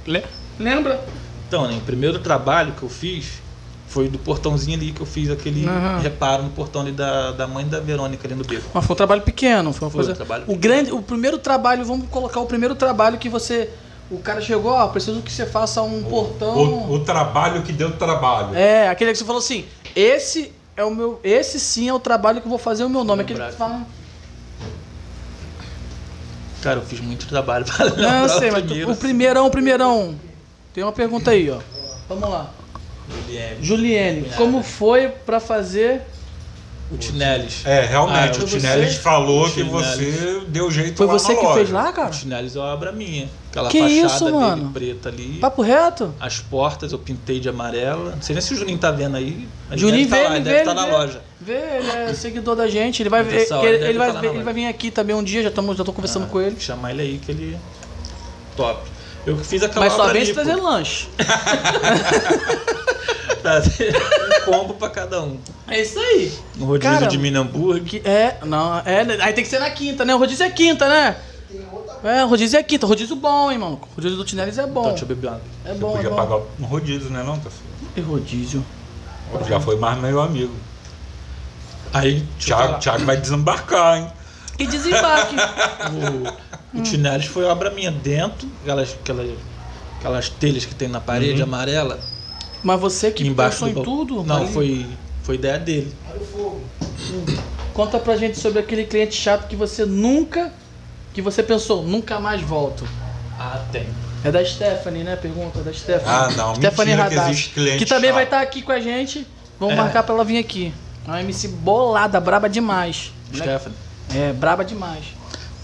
Le- 0.06 0.24
Lembra? 0.60 1.04
Então, 1.48 1.68
né, 1.68 1.76
o 1.78 1.82
primeiro 1.82 2.20
trabalho 2.20 2.74
que 2.74 2.84
eu 2.84 2.90
fiz 2.90 3.42
foi 3.88 4.08
do 4.10 4.20
portãozinho 4.20 4.76
ali 4.78 4.92
que 4.92 5.02
eu 5.02 5.06
fiz 5.06 5.30
aquele 5.30 5.66
Aham. 5.66 6.00
reparo 6.00 6.44
no 6.44 6.50
portão 6.50 6.82
ali 6.82 6.92
da, 6.92 7.32
da 7.32 7.48
mãe 7.48 7.66
da 7.66 7.80
Verônica 7.80 8.28
ali 8.28 8.36
no 8.36 8.44
beco. 8.44 8.70
Mas 8.74 8.86
foi 8.86 8.94
um 8.94 8.98
trabalho 8.98 9.22
pequeno, 9.22 9.72
foi 9.74 9.86
uma 9.88 9.92
Foi 9.92 10.02
um 10.02 10.06
coisa. 10.06 10.16
trabalho 10.16 10.44
o 10.44 10.46
pequeno. 10.48 10.62
grande, 10.62 10.92
o 10.92 11.02
primeiro 11.02 11.38
trabalho, 11.38 11.86
vamos 11.86 12.08
colocar 12.10 12.40
o 12.42 12.46
primeiro 12.46 12.76
trabalho 12.76 13.18
que 13.18 13.30
você, 13.30 13.70
o 14.12 14.20
cara 14.20 14.42
chegou, 14.42 14.74
ó, 14.74 14.88
preciso 14.90 15.22
que 15.22 15.32
você 15.32 15.46
faça 15.46 15.82
um 15.82 16.04
portão. 16.04 16.56
O, 16.58 16.94
o 16.96 17.00
trabalho 17.00 17.64
que 17.64 17.72
deu 17.72 17.96
trabalho. 17.98 18.56
É, 18.56 18.90
aquele 18.90 19.12
que 19.14 19.18
você 19.18 19.26
falou 19.26 19.40
assim, 19.40 19.66
esse 19.96 20.52
é 20.76 20.84
o 20.84 20.94
meu, 20.94 21.20
esse 21.24 21.60
sim 21.60 21.88
é 21.88 21.94
o 21.94 22.00
trabalho 22.00 22.42
que 22.42 22.46
eu 22.46 22.50
vou 22.52 22.60
fazer 22.60 22.84
o 22.84 22.90
meu 22.90 23.04
nome. 23.06 23.22
Aquele 23.24 23.40
que 23.40 23.52
você 23.52 23.58
fala, 23.58 23.82
Cara, 26.62 26.80
eu 26.80 26.86
fiz 26.86 27.00
muito 27.00 27.28
trabalho 27.28 27.66
para 27.70 27.90
não, 27.92 28.24
eu 28.24 28.30
sei, 28.30 28.50
o 28.50 28.54
mas 28.54 28.64
primeiro. 28.66 28.92
o 28.92 28.96
primeirão, 28.96 29.48
o 29.48 29.52
primeirão. 29.52 30.16
Tem 30.74 30.84
uma 30.84 30.92
pergunta 30.92 31.32
aí, 31.32 31.50
ó. 31.50 31.60
Vamos 32.10 32.30
lá. 32.30 32.50
Juliane. 33.26 33.58
Juliene, 33.64 34.22
Cunhada. 34.22 34.38
como 34.38 34.64
foi 34.64 35.08
pra 35.10 35.40
fazer? 35.40 36.02
O 36.92 36.98
Tinelis. 36.98 37.66
É, 37.66 37.82
realmente, 37.86 38.40
Ah, 38.40 38.44
o 38.44 38.48
Tinelli 38.48 38.88
você? 38.92 39.00
falou 39.00 39.46
O 39.48 39.52
que 39.52 39.62
você 39.64 40.42
deu 40.48 40.72
jeito 40.72 40.98
Foi 40.98 41.06
lá 41.08 41.14
você 41.14 41.34
na 41.34 41.40
que 41.40 41.46
loja. 41.46 41.58
fez 41.58 41.70
lá, 41.70 41.92
cara? 41.92 42.08
O 42.10 42.12
Tinelis 42.12 42.56
é 42.56 42.60
uma 42.60 42.74
obra 42.74 42.92
minha. 42.92 43.28
Aquela 43.58 43.70
Que 43.72 43.80
fachada 43.80 44.06
isso, 44.16 44.26
dele 44.26 44.38
mano? 44.38 44.72
preta 44.72 45.10
ali. 45.10 45.40
Papo 45.40 45.64
reto? 45.64 46.14
As 46.20 46.40
portas 46.40 46.92
eu 46.92 47.00
pintei 47.00 47.40
de 47.40 47.50
amarela. 47.50 48.12
Não 48.12 48.22
sei 48.22 48.36
nem 48.36 48.42
se 48.42 48.54
o 48.54 48.58
Juninho 48.58 48.78
tá 48.78 48.92
vendo 48.92 49.18
aí. 49.18 49.48
Juninho 49.72 50.08
deve 50.08 50.22
vê, 50.22 50.24
tá 50.24 50.30
lá, 50.30 50.36
ele 50.36 50.44
deve 50.44 50.58
estar 50.60 50.72
ele 50.72 50.80
na 50.80 50.86
vê. 50.86 50.92
loja. 50.92 51.22
Vê, 51.42 51.54
ele 51.54 51.92
é 51.92 52.14
seguidor 52.16 52.56
da 52.56 52.68
gente, 52.68 53.02
ele 53.02 53.10
vai 53.10 53.24
ver, 53.24 53.48
ele, 53.64 53.86
ele 53.88 53.98
vai 53.98 54.14
tá 54.14 54.24
ele 54.24 54.44
vai 54.44 54.54
vir 54.54 54.68
aqui 54.68 54.92
também 54.92 55.16
um 55.16 55.24
dia, 55.24 55.42
já 55.42 55.50
estamos 55.50 55.76
já 55.76 55.84
tô 55.84 55.92
conversando 55.92 56.26
Ah, 56.26 56.30
com 56.30 56.40
ele. 56.40 56.60
chamar 56.60 56.92
ele 56.92 57.02
aí 57.02 57.18
que 57.24 57.32
ele. 57.32 57.58
Top. 58.56 58.80
Eu 59.26 59.36
fiz 59.38 59.64
aquela 59.64 59.86
Mas 59.86 59.94
só 59.94 60.08
vem 60.08 60.24
se 60.24 60.34
trazer 60.34 60.56
lanche. 60.56 61.08
Trazer 63.42 63.96
um 63.96 64.46
combo 64.52 64.74
pra 64.74 64.90
cada 64.90 65.22
um. 65.22 65.38
É 65.68 65.82
isso 65.82 65.98
aí. 66.00 66.32
Um 66.60 66.66
rodízio 66.66 66.94
Cara, 66.94 67.08
de. 67.08 67.18
Que 67.86 68.02
é, 68.04 68.38
não, 68.46 68.78
é, 68.80 69.06
aí 69.22 69.34
tem 69.34 69.44
que 69.44 69.50
ser 69.50 69.60
na 69.60 69.70
quinta, 69.70 70.04
né? 70.04 70.14
O 70.16 70.18
rodízio 70.18 70.46
é 70.46 70.50
quinta, 70.50 70.88
né? 70.88 71.16
É, 72.04 72.24
o 72.24 72.28
rodízio 72.28 72.60
é 72.60 72.64
quinta, 72.64 72.86
rodízio 72.86 73.16
bom, 73.16 73.52
hein, 73.52 73.58
mano. 73.58 73.80
O 73.92 73.96
rodízio 73.96 74.18
do 74.18 74.26
Tinelis 74.26 74.58
é 74.58 74.64
Então, 74.64 74.74
bom. 74.74 74.90
deixa 74.90 75.04
eu 75.04 75.08
beber. 75.08 75.32
É 75.66 75.74
Você 75.74 75.80
bom, 75.80 75.92
é 75.92 75.96
podia 75.96 76.10
bom. 76.10 76.16
pagar 76.16 76.36
um 76.60 76.66
rodízio, 76.66 77.10
né 77.10 77.24
não, 77.24 77.38
Tasso? 77.40 77.58
E 77.96 78.02
rodízio. 78.02 78.64
Já 79.48 79.60
foi 79.60 79.76
mais 79.78 79.98
meu 80.00 80.22
amigo. 80.22 80.54
Aí, 81.94 82.22
Thiago. 82.40 82.80
Thiago 82.80 83.06
vai 83.06 83.18
desembarcar, 83.18 83.98
hein? 83.98 84.08
E 84.60 84.66
desembarque. 84.68 85.36
O, 86.74 86.80
o 86.80 86.84
Tinelis 86.84 87.28
foi 87.28 87.46
obra 87.46 87.70
minha 87.72 87.90
dentro, 87.92 88.48
aquelas, 88.62 88.92
aquelas, 88.92 89.30
aquelas 90.00 90.30
telhas 90.30 90.66
que 90.66 90.76
tem 90.76 90.88
na 90.90 91.00
parede 91.00 91.42
Uhum. 91.42 91.48
amarela. 91.48 91.98
Mas 92.62 92.80
você 92.80 93.10
que 93.10 93.26
embaixo 93.26 93.64
pensou 93.66 93.74
do 93.74 93.80
em 93.80 93.84
tudo? 93.84 94.24
Não, 94.24 94.46
foi, 94.48 94.86
foi 95.24 95.36
ideia 95.36 95.58
dele. 95.58 95.94
Conta 97.74 98.00
pra 98.00 98.18
gente 98.18 98.38
sobre 98.38 98.60
aquele 98.60 98.84
cliente 98.86 99.16
chato 99.16 99.48
que 99.48 99.56
você 99.56 99.86
nunca, 99.86 100.52
que 101.18 101.22
você 101.24 101.42
pensou, 101.42 101.82
nunca 101.82 102.20
mais 102.20 102.42
volto. 102.42 102.88
Ah, 103.40 103.60
tem. 103.72 103.88
É 104.24 104.32
da 104.32 104.46
Stephanie, 104.46 105.04
né? 105.04 105.16
Pergunta 105.16 105.62
da 105.62 105.74
Stephanie. 105.74 106.06
Ah, 106.08 106.30
não, 106.38 106.54
Stephanie 106.54 106.94
mentira 106.96 107.10
que 107.10 107.16
Radar, 107.16 107.32
existe 107.32 107.50
cliente 107.56 107.78
Que 107.80 107.86
também 107.88 108.10
chato. 108.10 108.16
vai 108.16 108.24
estar 108.26 108.40
aqui 108.42 108.62
com 108.62 108.72
a 108.72 108.80
gente. 108.80 109.26
Vamos 109.60 109.74
É. 109.74 109.78
marcar 109.78 110.04
pra 110.04 110.14
ela 110.14 110.24
vir 110.24 110.38
aqui. 110.38 110.72
Uma 111.08 111.20
MC 111.22 111.48
bolada, 111.48 112.20
braba 112.20 112.48
demais. 112.48 113.12
Né? 113.34 113.40
Stephanie. 113.40 113.76
É, 114.14 114.32
braba 114.32 114.64
demais. 114.64 115.06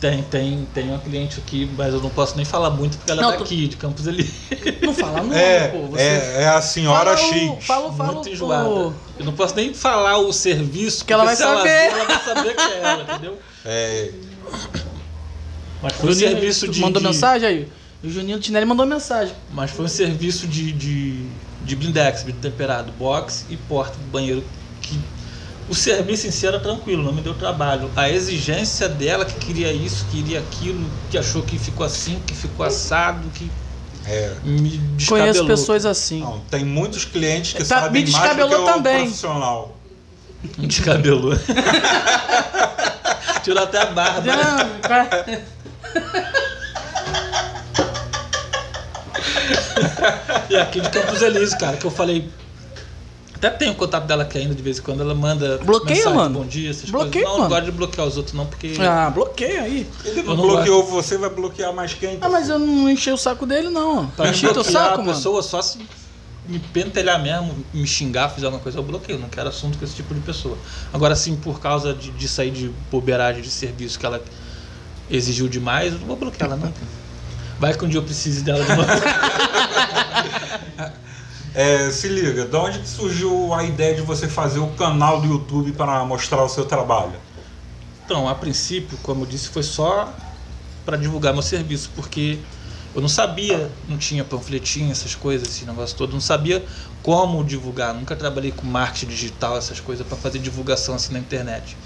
Tem, 0.01 0.24
tem, 0.24 0.68
tem 0.74 0.89
uma 0.89 0.97
cliente 0.99 1.39
aqui, 1.39 1.70
mas 1.78 1.93
eu 1.93 2.01
não 2.01 2.10
posso 2.10 2.36
nem 2.36 2.43
falar 2.45 2.72
muito 2.72 2.97
porque 2.97 3.12
ela 3.12 3.22
Não, 3.22 3.30
é 3.34 3.38
tu- 3.38 3.43
daqui, 3.43 3.68
de 3.68 3.78
Campos 3.78 4.08
ali. 4.08 4.28
Não 4.82 4.93
fala 4.95 5.22
nome, 5.22 5.36
É, 5.36 5.68
pô. 5.68 5.86
Você 5.91 6.01
é, 6.01 6.41
é 6.41 6.47
a 6.47 6.62
senhora 6.64 7.16
fala 7.16 7.30
o- 7.30 7.34
X. 7.58 7.66
Fala, 7.68 7.93
fala 7.93 8.12
muito 8.14 8.30
enjoada. 8.30 8.70
Eu 9.20 9.26
não 9.26 9.34
posso 9.34 9.56
nem 9.56 9.72
falar 9.72 10.18
o 10.18 10.34
serviço, 10.34 11.06
Que 11.06 11.14
ela 11.14 11.24
vai 11.26 11.36
saber. 11.36 11.70
Ela, 11.70 11.97
ela 11.99 12.06
vai 12.06 12.24
saber 12.24 12.56
que 12.56 12.62
é 12.64 12.80
ela, 12.82 13.04
entendeu? 13.04 13.39
É, 13.66 14.12
Mas 15.84 15.94
foi 15.94 16.10
um 16.10 16.14
serviço 16.16 16.68
de. 16.68 16.82
Mandou 16.82 17.02
de- 17.02 17.08
mensagem 17.08 17.48
aí? 17.48 17.68
O 18.04 18.10
Juninho 18.10 18.40
Tinelli 18.40 18.66
mandou 18.66 18.86
mensagem. 18.86 19.34
Mas 19.52 19.72
foi 19.72 19.86
um 19.86 19.90
serviço 19.90 20.48
de, 20.48 20.72
de, 20.72 21.26
de 21.64 21.76
blindex, 21.76 22.26
temperado, 22.42 22.92
box 22.94 23.46
e 23.50 23.56
porta 23.58 23.96
do 23.98 24.12
banheiro. 24.12 24.44
Que 24.82 25.00
o 25.70 25.76
serviço 25.76 26.28
em 26.28 26.32
si 26.32 26.46
era 26.46 26.60
tranquilo, 26.60 27.02
não 27.04 27.14
me 27.14 27.22
deu 27.22 27.34
trabalho. 27.34 27.90
A 27.96 28.10
exigência 28.10 28.90
dela 28.90 29.24
que 29.24 29.34
queria 29.46 29.72
isso, 29.72 30.06
queria 30.12 30.40
aquilo, 30.40 30.84
que 31.12 31.18
achou 31.18 31.42
que 31.44 31.58
ficou 31.60 31.86
assim, 31.86 32.20
que 32.28 32.34
ficou 32.36 32.66
assado, 32.66 33.22
que 33.36 33.50
é. 34.06 34.34
me 34.44 34.72
descabelou. 34.98 35.32
Conheço 35.34 35.46
pessoas 35.46 35.86
assim. 35.86 36.20
Não, 36.20 36.40
tem 36.52 36.66
muitos 36.66 37.06
clientes 37.06 37.54
que 37.54 37.60
Tá- 37.64 37.82
sabem 37.84 38.04
me 38.04 38.12
mais 38.12 38.24
do 38.24 38.30
que 38.30 38.36
descabelou 38.36 38.70
o 38.70 38.74
também. 38.74 39.02
profissional. 39.04 39.78
Me 40.58 40.68
descabelou. 40.72 41.34
Tirou 43.44 43.64
até 43.64 43.82
a 43.82 43.86
barba. 43.88 44.22
Não. 44.36 45.62
E 50.50 50.56
aqui 50.56 50.82
de 50.82 50.89
Campos 50.89 51.22
Elíseos, 51.22 51.56
cara, 51.56 51.78
que 51.78 51.86
eu 51.86 51.91
falei. 51.91 52.30
Até 53.36 53.50
tenho 53.50 53.72
o 53.74 53.76
contato 53.76 54.06
dela 54.06 54.24
aqui 54.24 54.38
ainda 54.38 54.56
de 54.56 54.62
vez 54.62 54.80
em 54.80 54.82
quando. 54.82 55.02
Ela 55.02 55.14
manda. 55.14 55.58
Bloqueia, 55.60 55.98
mensagem, 55.98 56.18
mano. 56.18 56.39
Bom 56.39 56.46
dia, 56.46 56.70
essas 56.70 56.89
Bloqueia, 56.89 57.26
coisas. 57.26 57.30
Não, 57.30 57.32
mano. 57.39 57.44
não 57.44 57.50
gosto 57.50 57.66
de 57.66 57.72
bloquear 57.72 58.08
os 58.08 58.18
outros, 58.18 58.34
não, 58.36 58.46
porque. 58.46 58.74
Ah, 58.80 59.10
bloqueia 59.10 59.64
aí. 59.64 59.88
Ele 60.06 60.20
Eu 60.22 60.24
não 60.24 60.38
bloqueou 60.38 60.86
você, 60.86 61.18
vai 61.18 61.30
bloquear 61.30 61.74
mais 61.74 61.94
quem? 61.94 62.18
Ah, 62.22 62.30
mas 62.30 62.48
eu 62.50 62.58
não 62.60 62.89
enchei 62.89 63.12
o 63.12 63.18
saco 63.18 63.46
dele, 63.46 63.70
não. 63.70 64.08
Pra 64.08 64.30
Enchi 64.30 64.48
teu 64.54 64.64
saco, 64.64 64.96
a 64.96 64.98
mano. 65.04 65.14
pessoa 65.14 65.41
só 65.41 65.62
se 65.62 65.80
me 66.48 66.60
pentelhar 66.60 67.22
mesmo, 67.22 67.66
me 67.74 67.88
xingar, 67.88 68.30
fizer 68.30 68.46
alguma 68.46 68.62
coisa, 68.62 68.78
eu 68.78 68.84
bloqueio. 68.84 69.20
Não 69.20 69.30
quero 69.30 69.50
assunto 69.50 69.78
com 69.78 69.84
esse 69.84 69.96
tipo 69.96 70.14
de 70.14 70.22
pessoa. 70.22 70.58
Agora, 70.94 71.16
sim, 71.16 71.36
por 71.36 71.60
causa 71.60 71.94
de, 71.94 72.12
de 72.12 72.28
sair 72.28 72.52
de 72.52 72.70
bobeiragem 72.91 73.41
de 73.41 73.50
serviço 73.50 74.00
que 74.00 74.06
ela 74.06 74.22
exigiu 75.10 75.47
demais, 75.47 75.93
eu 75.93 75.99
não 75.99 76.08
vou 76.08 76.16
bloquear 76.16 76.49
ela, 76.49 76.58
não. 76.58 76.74
Vai 77.60 77.74
que 77.74 77.86
um 77.86 77.88
dia 77.88 77.99
eu 77.99 78.04
precise 78.04 78.41
dela 78.41 78.64
de 78.64 78.76
novo. 78.76 78.89
É, 81.56 81.91
se 81.91 82.08
liga, 82.08 82.45
de 82.45 82.56
onde 82.56 82.88
surgiu 82.88 83.54
a 83.54 83.64
ideia 83.64 83.93
de 83.93 84.01
você 84.01 84.28
fazer 84.28 84.58
o 84.58 84.70
canal 84.70 85.22
do 85.22 85.28
YouTube 85.28 85.72
para 85.74 86.04
mostrar 86.04 86.43
o 86.43 86.49
seu 86.49 86.66
trabalho? 86.66 87.14
Então, 88.04 88.28
a 88.28 88.34
princípio, 88.34 88.97
como 89.04 89.22
eu 89.22 89.28
disse, 89.28 89.49
foi 89.49 89.62
só 89.62 90.12
para 90.84 90.97
divulgar 90.97 91.32
meu 91.32 91.43
serviço, 91.43 91.91
porque 91.95 92.39
eu 92.95 93.01
não 93.01 93.08
sabia, 93.08 93.70
não 93.88 93.99
tinha 93.99 94.24
panfletinho, 94.24 94.91
essas 94.91 95.14
coisas, 95.14 95.47
esse 95.47 95.64
negócio 95.64 95.95
todo, 95.95 96.14
não 96.14 96.20
sabia 96.20 96.66
como 97.04 97.43
divulgar. 97.43 97.93
Nunca 97.93 98.16
trabalhei 98.16 98.51
com 98.51 98.66
marketing 98.66 99.08
digital, 99.08 99.56
essas 99.56 99.80
coisas, 99.80 100.08
para 100.08 100.18
fazer 100.18 100.39
divulgação 100.39 100.95
assim 100.95 101.14
na 101.14 101.20
internet. 101.20 101.78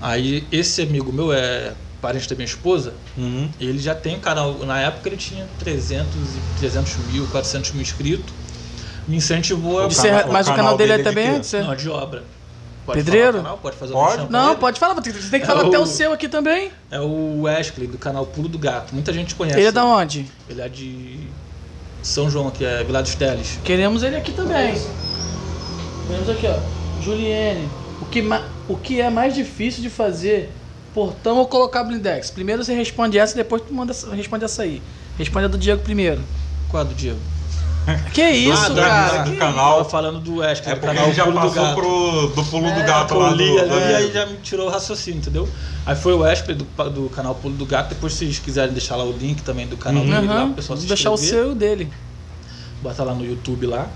Aí, 0.00 0.46
esse 0.52 0.82
amigo 0.82 1.12
meu 1.12 1.32
é 1.32 1.74
parente 2.04 2.28
da 2.28 2.34
minha 2.36 2.44
esposa, 2.44 2.92
Uhum. 3.16 3.48
ele 3.58 3.78
já 3.78 3.94
tem 3.94 4.16
um 4.16 4.20
canal. 4.20 4.58
Na 4.66 4.78
época 4.80 5.08
ele 5.08 5.16
tinha 5.16 5.46
300, 5.58 6.36
e- 6.36 6.40
300 6.58 6.96
mil, 6.98 7.26
400 7.28 7.72
mil 7.72 7.80
inscritos. 7.80 8.34
Me 9.08 9.16
incentivou 9.16 9.78
a. 9.80 9.84
O 9.84 9.86
o 9.86 10.32
mas 10.32 10.46
o 10.46 10.50
canal 10.50 10.56
canal 10.56 10.76
dele 10.76 10.92
é 10.92 10.96
dele 10.98 11.08
é 11.08 11.12
de 11.12 11.40
também 11.40 11.60
é? 11.62 11.66
Não, 11.66 11.74
de 11.76 11.88
obra. 11.88 12.22
Pode 12.84 12.98
Pedreiro? 12.98 13.26
falar 13.28 13.38
o 13.38 13.42
canal? 13.44 13.58
Pode 13.58 13.76
fazer 13.76 13.92
o 13.92 13.96
Pode. 13.96 14.30
Não, 14.32 14.56
pode 14.56 14.78
falar, 14.80 14.94
você 14.94 15.02
tem 15.30 15.40
que 15.40 15.46
É 15.46 15.46
falar 15.46 15.66
até 15.66 15.78
o- 15.78 15.82
o 15.82 15.86
seu 15.86 16.12
aqui 16.12 16.28
também. 16.28 16.70
É 16.90 17.00
o 17.00 17.42
Wesley, 17.42 17.86
do 17.86 17.96
canal 17.96 18.26
Pulo 18.26 18.46
do 18.48 18.58
Gato. 18.58 18.92
Muita 18.94 19.10
gente 19.14 19.34
conhece. 19.34 19.58
Ele 19.58 19.68
é 19.68 19.72
da 19.72 19.86
onde? 19.86 20.26
Ele 20.50 20.60
é 20.60 20.68
de 20.68 21.18
São 22.02 22.28
João, 22.30 22.50
que 22.50 22.62
é 22.64 22.84
Vila 22.84 23.02
dos 23.02 23.14
Teles. 23.14 23.58
Queremos 23.64 24.02
ele 24.02 24.16
aqui 24.16 24.32
também. 24.32 24.74
Queremos 26.06 26.28
aqui, 26.28 26.46
ó. 26.46 27.02
Juliene, 27.02 27.68
o 28.02 28.06
que, 28.06 28.20
ma- 28.22 28.44
o 28.68 28.76
que 28.76 29.00
é 29.00 29.08
mais 29.08 29.34
difícil 29.34 29.82
de 29.82 29.88
fazer? 29.90 30.50
Portão 30.94 31.38
ou 31.38 31.46
colocar 31.46 31.82
blindex? 31.84 32.30
Primeiro 32.30 32.64
você 32.64 32.72
responde 32.74 33.18
essa, 33.18 33.34
depois 33.34 33.62
tu 33.62 33.74
manda, 33.74 33.92
responde 34.12 34.44
essa 34.44 34.62
aí. 34.62 34.80
Responde 35.18 35.46
a 35.46 35.48
do 35.48 35.58
Diego 35.58 35.82
primeiro. 35.82 36.22
Qual 36.70 36.82
é 36.82 36.86
do 36.86 36.94
Diego? 36.94 37.18
Que 38.14 38.22
isso, 38.30 38.62
Ah, 38.64 38.68
do- 38.70 38.74
cara? 38.80 39.22
do 39.24 39.30
que 39.32 39.36
canal. 39.36 39.76
Tava 39.78 39.90
falando 39.90 40.18
do 40.20 40.36
Wesley, 40.36 40.70
É 40.70 40.74
do 40.74 40.80
porque 40.80 40.86
canal 40.86 41.04
ele 41.06 41.14
já 41.14 41.24
Pulo 41.24 41.38
do 41.40 41.46
passou 41.48 41.62
Gato. 41.64 41.74
pro, 41.74 42.26
do 42.28 42.44
pulo 42.50 42.70
do 42.72 42.80
É, 42.80 42.84
gato 42.86 43.14
Eu 43.14 43.20
lá 43.20 43.28
do. 43.30 43.34
li 43.36 43.58
ali 43.60 43.74
é. 43.74 43.90
e 43.90 43.94
aí 43.96 44.12
já 44.12 44.24
me 44.26 44.36
tirou 44.38 44.68
o 44.68 44.70
raciocínio, 44.70 45.18
entendeu? 45.18 45.46
Aí 45.84 45.94
foi 45.94 46.14
o 46.14 46.20
Wesley 46.20 46.56
do, 46.56 46.64
do 46.90 47.10
canal 47.10 47.34
Pulo 47.34 47.54
do 47.54 47.66
Gato. 47.66 47.90
Depois, 47.90 48.14
se 48.14 48.20
vocês 48.20 48.38
quiserem 48.38 48.72
deixar 48.72 48.96
lá 48.96 49.04
o 49.04 49.12
link 49.12 49.42
também 49.42 49.66
do 49.66 49.76
canal 49.76 50.02
Uhum. 50.02 50.10
dele 50.10 50.26
lá, 50.28 50.44
o 50.44 50.54
pessoal 50.54 50.78
se 50.78 50.86
Vou 50.86 50.94
deixar 50.96 51.10
o 51.10 51.16
seu 51.18 51.48
e 51.48 51.52
o 51.52 51.54
dele. 51.54 51.92
bota 52.82 53.02
lá 53.04 53.12
no 53.14 53.24
YouTube 53.24 53.66
lá. 53.66 53.86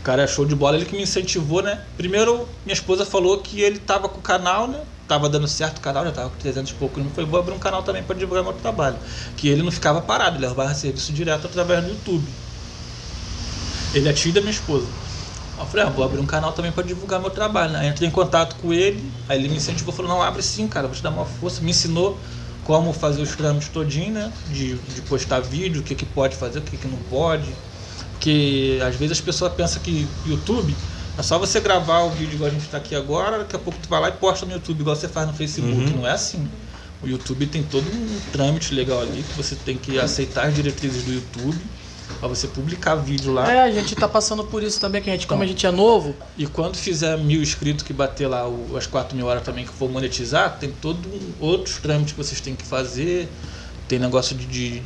O 0.00 0.02
cara 0.02 0.22
é 0.22 0.26
show 0.26 0.44
de 0.44 0.54
bola, 0.56 0.76
ele 0.76 0.86
que 0.86 0.96
me 0.96 1.02
incentivou, 1.02 1.62
né? 1.62 1.80
Primeiro, 1.96 2.48
minha 2.66 2.74
esposa 2.74 3.04
falou 3.06 3.38
que 3.38 3.60
ele 3.60 3.78
tava 3.78 4.08
com 4.08 4.18
o 4.18 4.22
canal, 4.22 4.66
né? 4.66 4.80
Tava 5.08 5.26
dando 5.28 5.48
certo 5.48 5.78
o 5.78 5.80
canal, 5.80 6.04
já 6.04 6.12
tava 6.12 6.28
com 6.28 6.36
300 6.36 6.70
e 6.70 6.74
pouco. 6.74 7.00
Ele 7.00 7.08
falou, 7.08 7.30
vou 7.30 7.40
abrir 7.40 7.54
um 7.54 7.58
canal 7.58 7.82
também 7.82 8.02
para 8.02 8.14
divulgar 8.14 8.44
meu 8.44 8.52
trabalho. 8.52 8.96
Que 9.36 9.48
ele 9.48 9.62
não 9.62 9.72
ficava 9.72 10.02
parado, 10.02 10.36
ele 10.36 10.46
levava 10.46 10.74
serviço 10.74 11.12
direto 11.12 11.46
através 11.46 11.82
do 11.82 11.90
YouTube. 11.90 12.28
Ele 13.94 14.06
é 14.06 14.12
tio 14.12 14.32
da 14.32 14.40
minha 14.40 14.52
esposa. 14.52 14.86
Eu 15.58 15.66
falei, 15.66 15.86
ah, 15.86 15.88
vou 15.88 16.04
abrir 16.04 16.20
um 16.20 16.26
canal 16.26 16.52
também 16.52 16.70
para 16.70 16.84
divulgar 16.84 17.20
meu 17.20 17.30
trabalho? 17.30 17.74
Aí 17.76 17.88
entrei 17.88 18.06
em 18.06 18.12
contato 18.12 18.54
com 18.56 18.72
ele, 18.72 19.02
aí 19.28 19.38
ele 19.38 19.48
me 19.48 19.56
incentivou, 19.56 19.92
falou, 19.92 20.10
não, 20.12 20.22
abre 20.22 20.42
sim, 20.42 20.68
cara, 20.68 20.86
vou 20.86 20.94
te 20.94 21.02
dar 21.02 21.10
uma 21.10 21.24
força. 21.24 21.62
Me 21.62 21.70
ensinou 21.70 22.18
como 22.64 22.92
fazer 22.92 23.22
os 23.22 23.34
trâmites 23.34 23.68
todinho, 23.68 24.12
né? 24.12 24.32
De, 24.50 24.74
de 24.74 25.00
postar 25.02 25.40
vídeo, 25.40 25.80
o 25.80 25.84
que, 25.84 25.94
que 25.94 26.04
pode 26.04 26.36
fazer, 26.36 26.58
o 26.58 26.62
que, 26.62 26.76
que 26.76 26.86
não 26.86 26.98
pode. 27.10 27.48
Porque 28.12 28.78
às 28.86 28.94
vezes 28.94 29.18
as 29.18 29.20
pessoas 29.22 29.52
pensam 29.54 29.80
que 29.82 30.06
YouTube 30.26 30.76
é 31.18 31.22
só 31.22 31.38
você 31.38 31.60
gravar 31.60 32.00
o 32.04 32.10
vídeo 32.10 32.34
igual 32.34 32.48
a 32.48 32.52
gente 32.52 32.64
está 32.64 32.78
aqui 32.78 32.94
agora, 32.94 33.38
daqui 33.38 33.56
a 33.56 33.58
pouco 33.58 33.78
tu 33.82 33.88
vai 33.88 34.00
lá 34.00 34.08
e 34.08 34.12
posta 34.12 34.46
no 34.46 34.52
YouTube, 34.52 34.80
igual 34.80 34.94
você 34.96 35.08
faz 35.08 35.26
no 35.26 35.34
Facebook. 35.34 35.72
Uhum. 35.74 35.96
Não 35.98 36.06
é 36.06 36.12
assim. 36.12 36.48
O 37.02 37.06
YouTube 37.06 37.46
tem 37.46 37.62
todo 37.62 37.86
um 37.88 38.20
trâmite 38.32 38.74
legal 38.74 39.00
ali 39.00 39.22
que 39.22 39.36
você 39.36 39.54
tem 39.54 39.76
que 39.76 39.98
aceitar 39.98 40.46
as 40.46 40.54
diretrizes 40.54 41.04
do 41.04 41.12
YouTube 41.12 41.58
para 42.18 42.28
você 42.28 42.48
publicar 42.48 42.96
vídeo 42.96 43.32
lá. 43.32 43.52
É, 43.52 43.62
a 43.62 43.70
gente 43.70 43.94
tá 43.94 44.08
passando 44.08 44.42
por 44.44 44.62
isso 44.62 44.80
também, 44.80 45.00
que 45.00 45.08
a 45.08 45.12
gente, 45.12 45.26
como 45.26 45.42
a 45.42 45.46
gente 45.46 45.64
é 45.64 45.70
novo, 45.70 46.16
E 46.36 46.46
quando 46.46 46.76
fizer 46.76 47.16
mil 47.18 47.40
inscritos 47.40 47.84
que 47.84 47.92
bater 47.92 48.26
lá 48.26 48.48
o- 48.48 48.76
as 48.76 48.86
4 48.86 49.16
mil 49.16 49.26
horas 49.26 49.42
também 49.44 49.64
que 49.64 49.72
for 49.72 49.88
monetizar, 49.88 50.58
tem 50.58 50.72
todo 50.72 51.08
um, 51.08 51.32
outros 51.38 51.76
trâmites 51.76 52.12
que 52.14 52.18
vocês 52.18 52.40
têm 52.40 52.56
que 52.56 52.64
fazer. 52.64 53.28
Tem 53.86 53.98
negócio 53.98 54.34
de, 54.36 54.46
de, 54.46 54.82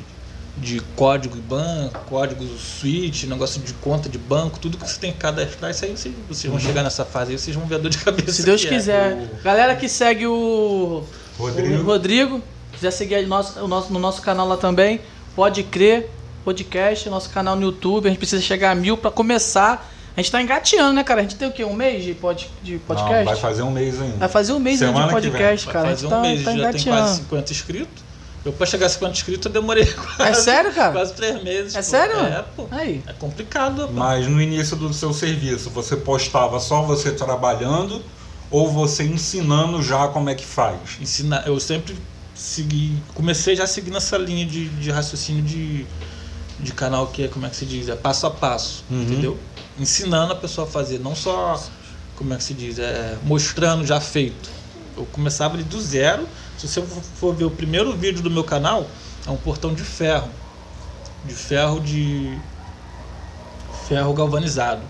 de 0.56 0.80
código 0.94 1.36
IBAN, 1.36 1.90
código 2.08 2.44
switch, 2.58 3.24
negócio 3.24 3.60
de 3.60 3.72
conta 3.74 4.08
de 4.08 4.18
banco, 4.18 4.58
tudo 4.58 4.76
que 4.76 4.88
você 4.88 5.00
tem 5.00 5.12
que 5.12 5.18
cadastrar. 5.18 5.70
Isso 5.70 5.84
aí 5.84 5.90
vocês, 5.96 6.14
vocês 6.28 6.50
vão 6.50 6.60
chegar 6.60 6.82
nessa 6.82 7.04
fase 7.04 7.32
aí, 7.32 7.38
vocês 7.38 7.56
vão 7.56 7.66
ver 7.66 7.76
a 7.76 7.78
dor 7.78 7.90
de 7.90 7.98
cabeça. 7.98 8.32
se 8.32 8.44
Deus 8.44 8.64
é. 8.64 8.68
quiser. 8.68 9.30
Galera 9.42 9.74
que 9.74 9.88
segue 9.88 10.26
o 10.26 11.04
Rodrigo. 11.38 11.74
o 11.74 11.84
Rodrigo, 11.84 12.42
quiser 12.72 12.90
seguir 12.90 13.26
nosso, 13.26 13.58
o 13.60 13.68
nosso, 13.68 13.92
no 13.92 13.98
nosso 13.98 14.20
canal 14.20 14.46
lá 14.46 14.56
também, 14.56 15.00
pode 15.34 15.62
crer, 15.62 16.10
podcast, 16.44 17.08
nosso 17.08 17.30
canal 17.30 17.56
no 17.56 17.62
YouTube, 17.62 18.06
a 18.06 18.10
gente 18.10 18.18
precisa 18.18 18.42
chegar 18.42 18.72
a 18.72 18.74
mil 18.74 18.96
pra 18.96 19.10
começar. 19.10 19.90
A 20.14 20.20
gente 20.20 20.30
tá 20.30 20.42
engateando, 20.42 20.92
né, 20.92 21.02
cara? 21.02 21.20
A 21.20 21.22
gente 21.22 21.36
tem 21.36 21.48
o 21.48 21.52
quê? 21.52 21.64
Um 21.64 21.72
mês 21.72 22.04
de, 22.04 22.12
pod, 22.12 22.50
de 22.62 22.76
podcast? 22.76 23.24
Não, 23.24 23.24
vai 23.24 23.36
fazer 23.36 23.62
um 23.62 23.70
mês 23.70 23.98
ainda. 23.98 24.18
Vai 24.18 24.28
fazer 24.28 24.52
um 24.52 24.58
mês 24.58 24.82
aí 24.82 24.92
de 24.92 25.10
podcast, 25.10 25.64
Vai 25.64 25.72
cara. 25.72 25.86
A 25.86 25.90
fazer 25.90 26.02
gente 26.02 26.06
um 26.06 26.10
tá, 26.10 26.20
mês, 26.20 26.44
tá 26.44 26.50
já 26.50 26.56
tem 26.56 26.60
quase 26.60 26.88
engateando. 26.88 27.16
50 27.16 27.52
inscritos. 27.52 28.11
Eu 28.44 28.52
pra 28.52 28.66
chegar 28.66 28.86
a 28.86 28.88
50 28.88 29.12
inscritos 29.12 29.46
eu 29.46 29.52
demorei 29.52 29.86
quase, 30.16 30.22
É 30.30 30.34
sério, 30.34 30.72
cara? 30.72 30.92
quase 30.92 31.12
3 31.14 31.42
meses. 31.44 31.74
É 31.74 31.78
pô. 31.78 31.84
sério? 31.84 32.16
É, 32.18 32.44
pô. 32.56 32.66
Aí. 32.70 33.02
É 33.06 33.12
complicado, 33.12 33.82
rapaz. 33.82 33.94
Mas 33.96 34.26
no 34.26 34.40
início 34.42 34.76
do 34.76 34.92
seu 34.92 35.12
serviço, 35.12 35.70
você 35.70 35.96
postava 35.96 36.58
só 36.58 36.82
você 36.82 37.12
trabalhando 37.12 38.02
ou 38.50 38.68
você 38.70 39.04
ensinando 39.04 39.80
já 39.82 40.08
como 40.08 40.28
é 40.28 40.34
que 40.34 40.44
faz? 40.44 40.76
ensinar 41.00 41.46
eu 41.46 41.58
sempre 41.60 41.96
segui 42.34 42.98
comecei 43.14 43.54
já 43.56 43.66
seguindo 43.66 43.96
essa 43.96 44.16
linha 44.18 44.44
de, 44.44 44.68
de 44.68 44.90
raciocínio 44.90 45.42
de, 45.42 45.86
de 46.58 46.72
canal 46.72 47.06
que 47.06 47.22
é 47.24 47.28
como 47.28 47.46
é 47.46 47.48
que 47.48 47.56
se 47.56 47.64
diz 47.64 47.88
é 47.88 47.94
passo 47.96 48.26
a 48.26 48.30
passo 48.30 48.84
Uhum. 48.90 49.02
entendeu 49.02 49.38
ensinando 49.78 50.32
a 50.32 50.36
pessoa 50.36 50.66
a 50.66 50.70
fazer 50.70 50.98
não 50.98 51.14
só 51.14 51.62
como 52.16 52.34
é 52.34 52.36
que 52.36 52.42
se 52.44 52.52
diz 52.54 52.78
é 52.78 53.16
mostrando 53.24 53.86
já 53.86 54.00
feito 54.00 54.50
eu 54.98 55.06
começava 55.06 55.54
ali 55.54 55.62
do 55.64 55.80
zero 55.80 56.26
se 56.58 56.68
você 56.68 56.82
for 57.14 57.34
ver 57.34 57.44
o 57.44 57.50
primeiro 57.50 57.96
vídeo 57.96 58.22
do 58.22 58.30
meu 58.30 58.44
canal 58.44 58.88
é 59.26 59.30
um 59.30 59.36
portão 59.36 59.74
de 59.74 59.82
ferro 59.82 60.28
de 61.24 61.34
ferro 61.34 61.80
de 61.80 62.38
ferro 63.88 64.12
galvanizado 64.12 64.82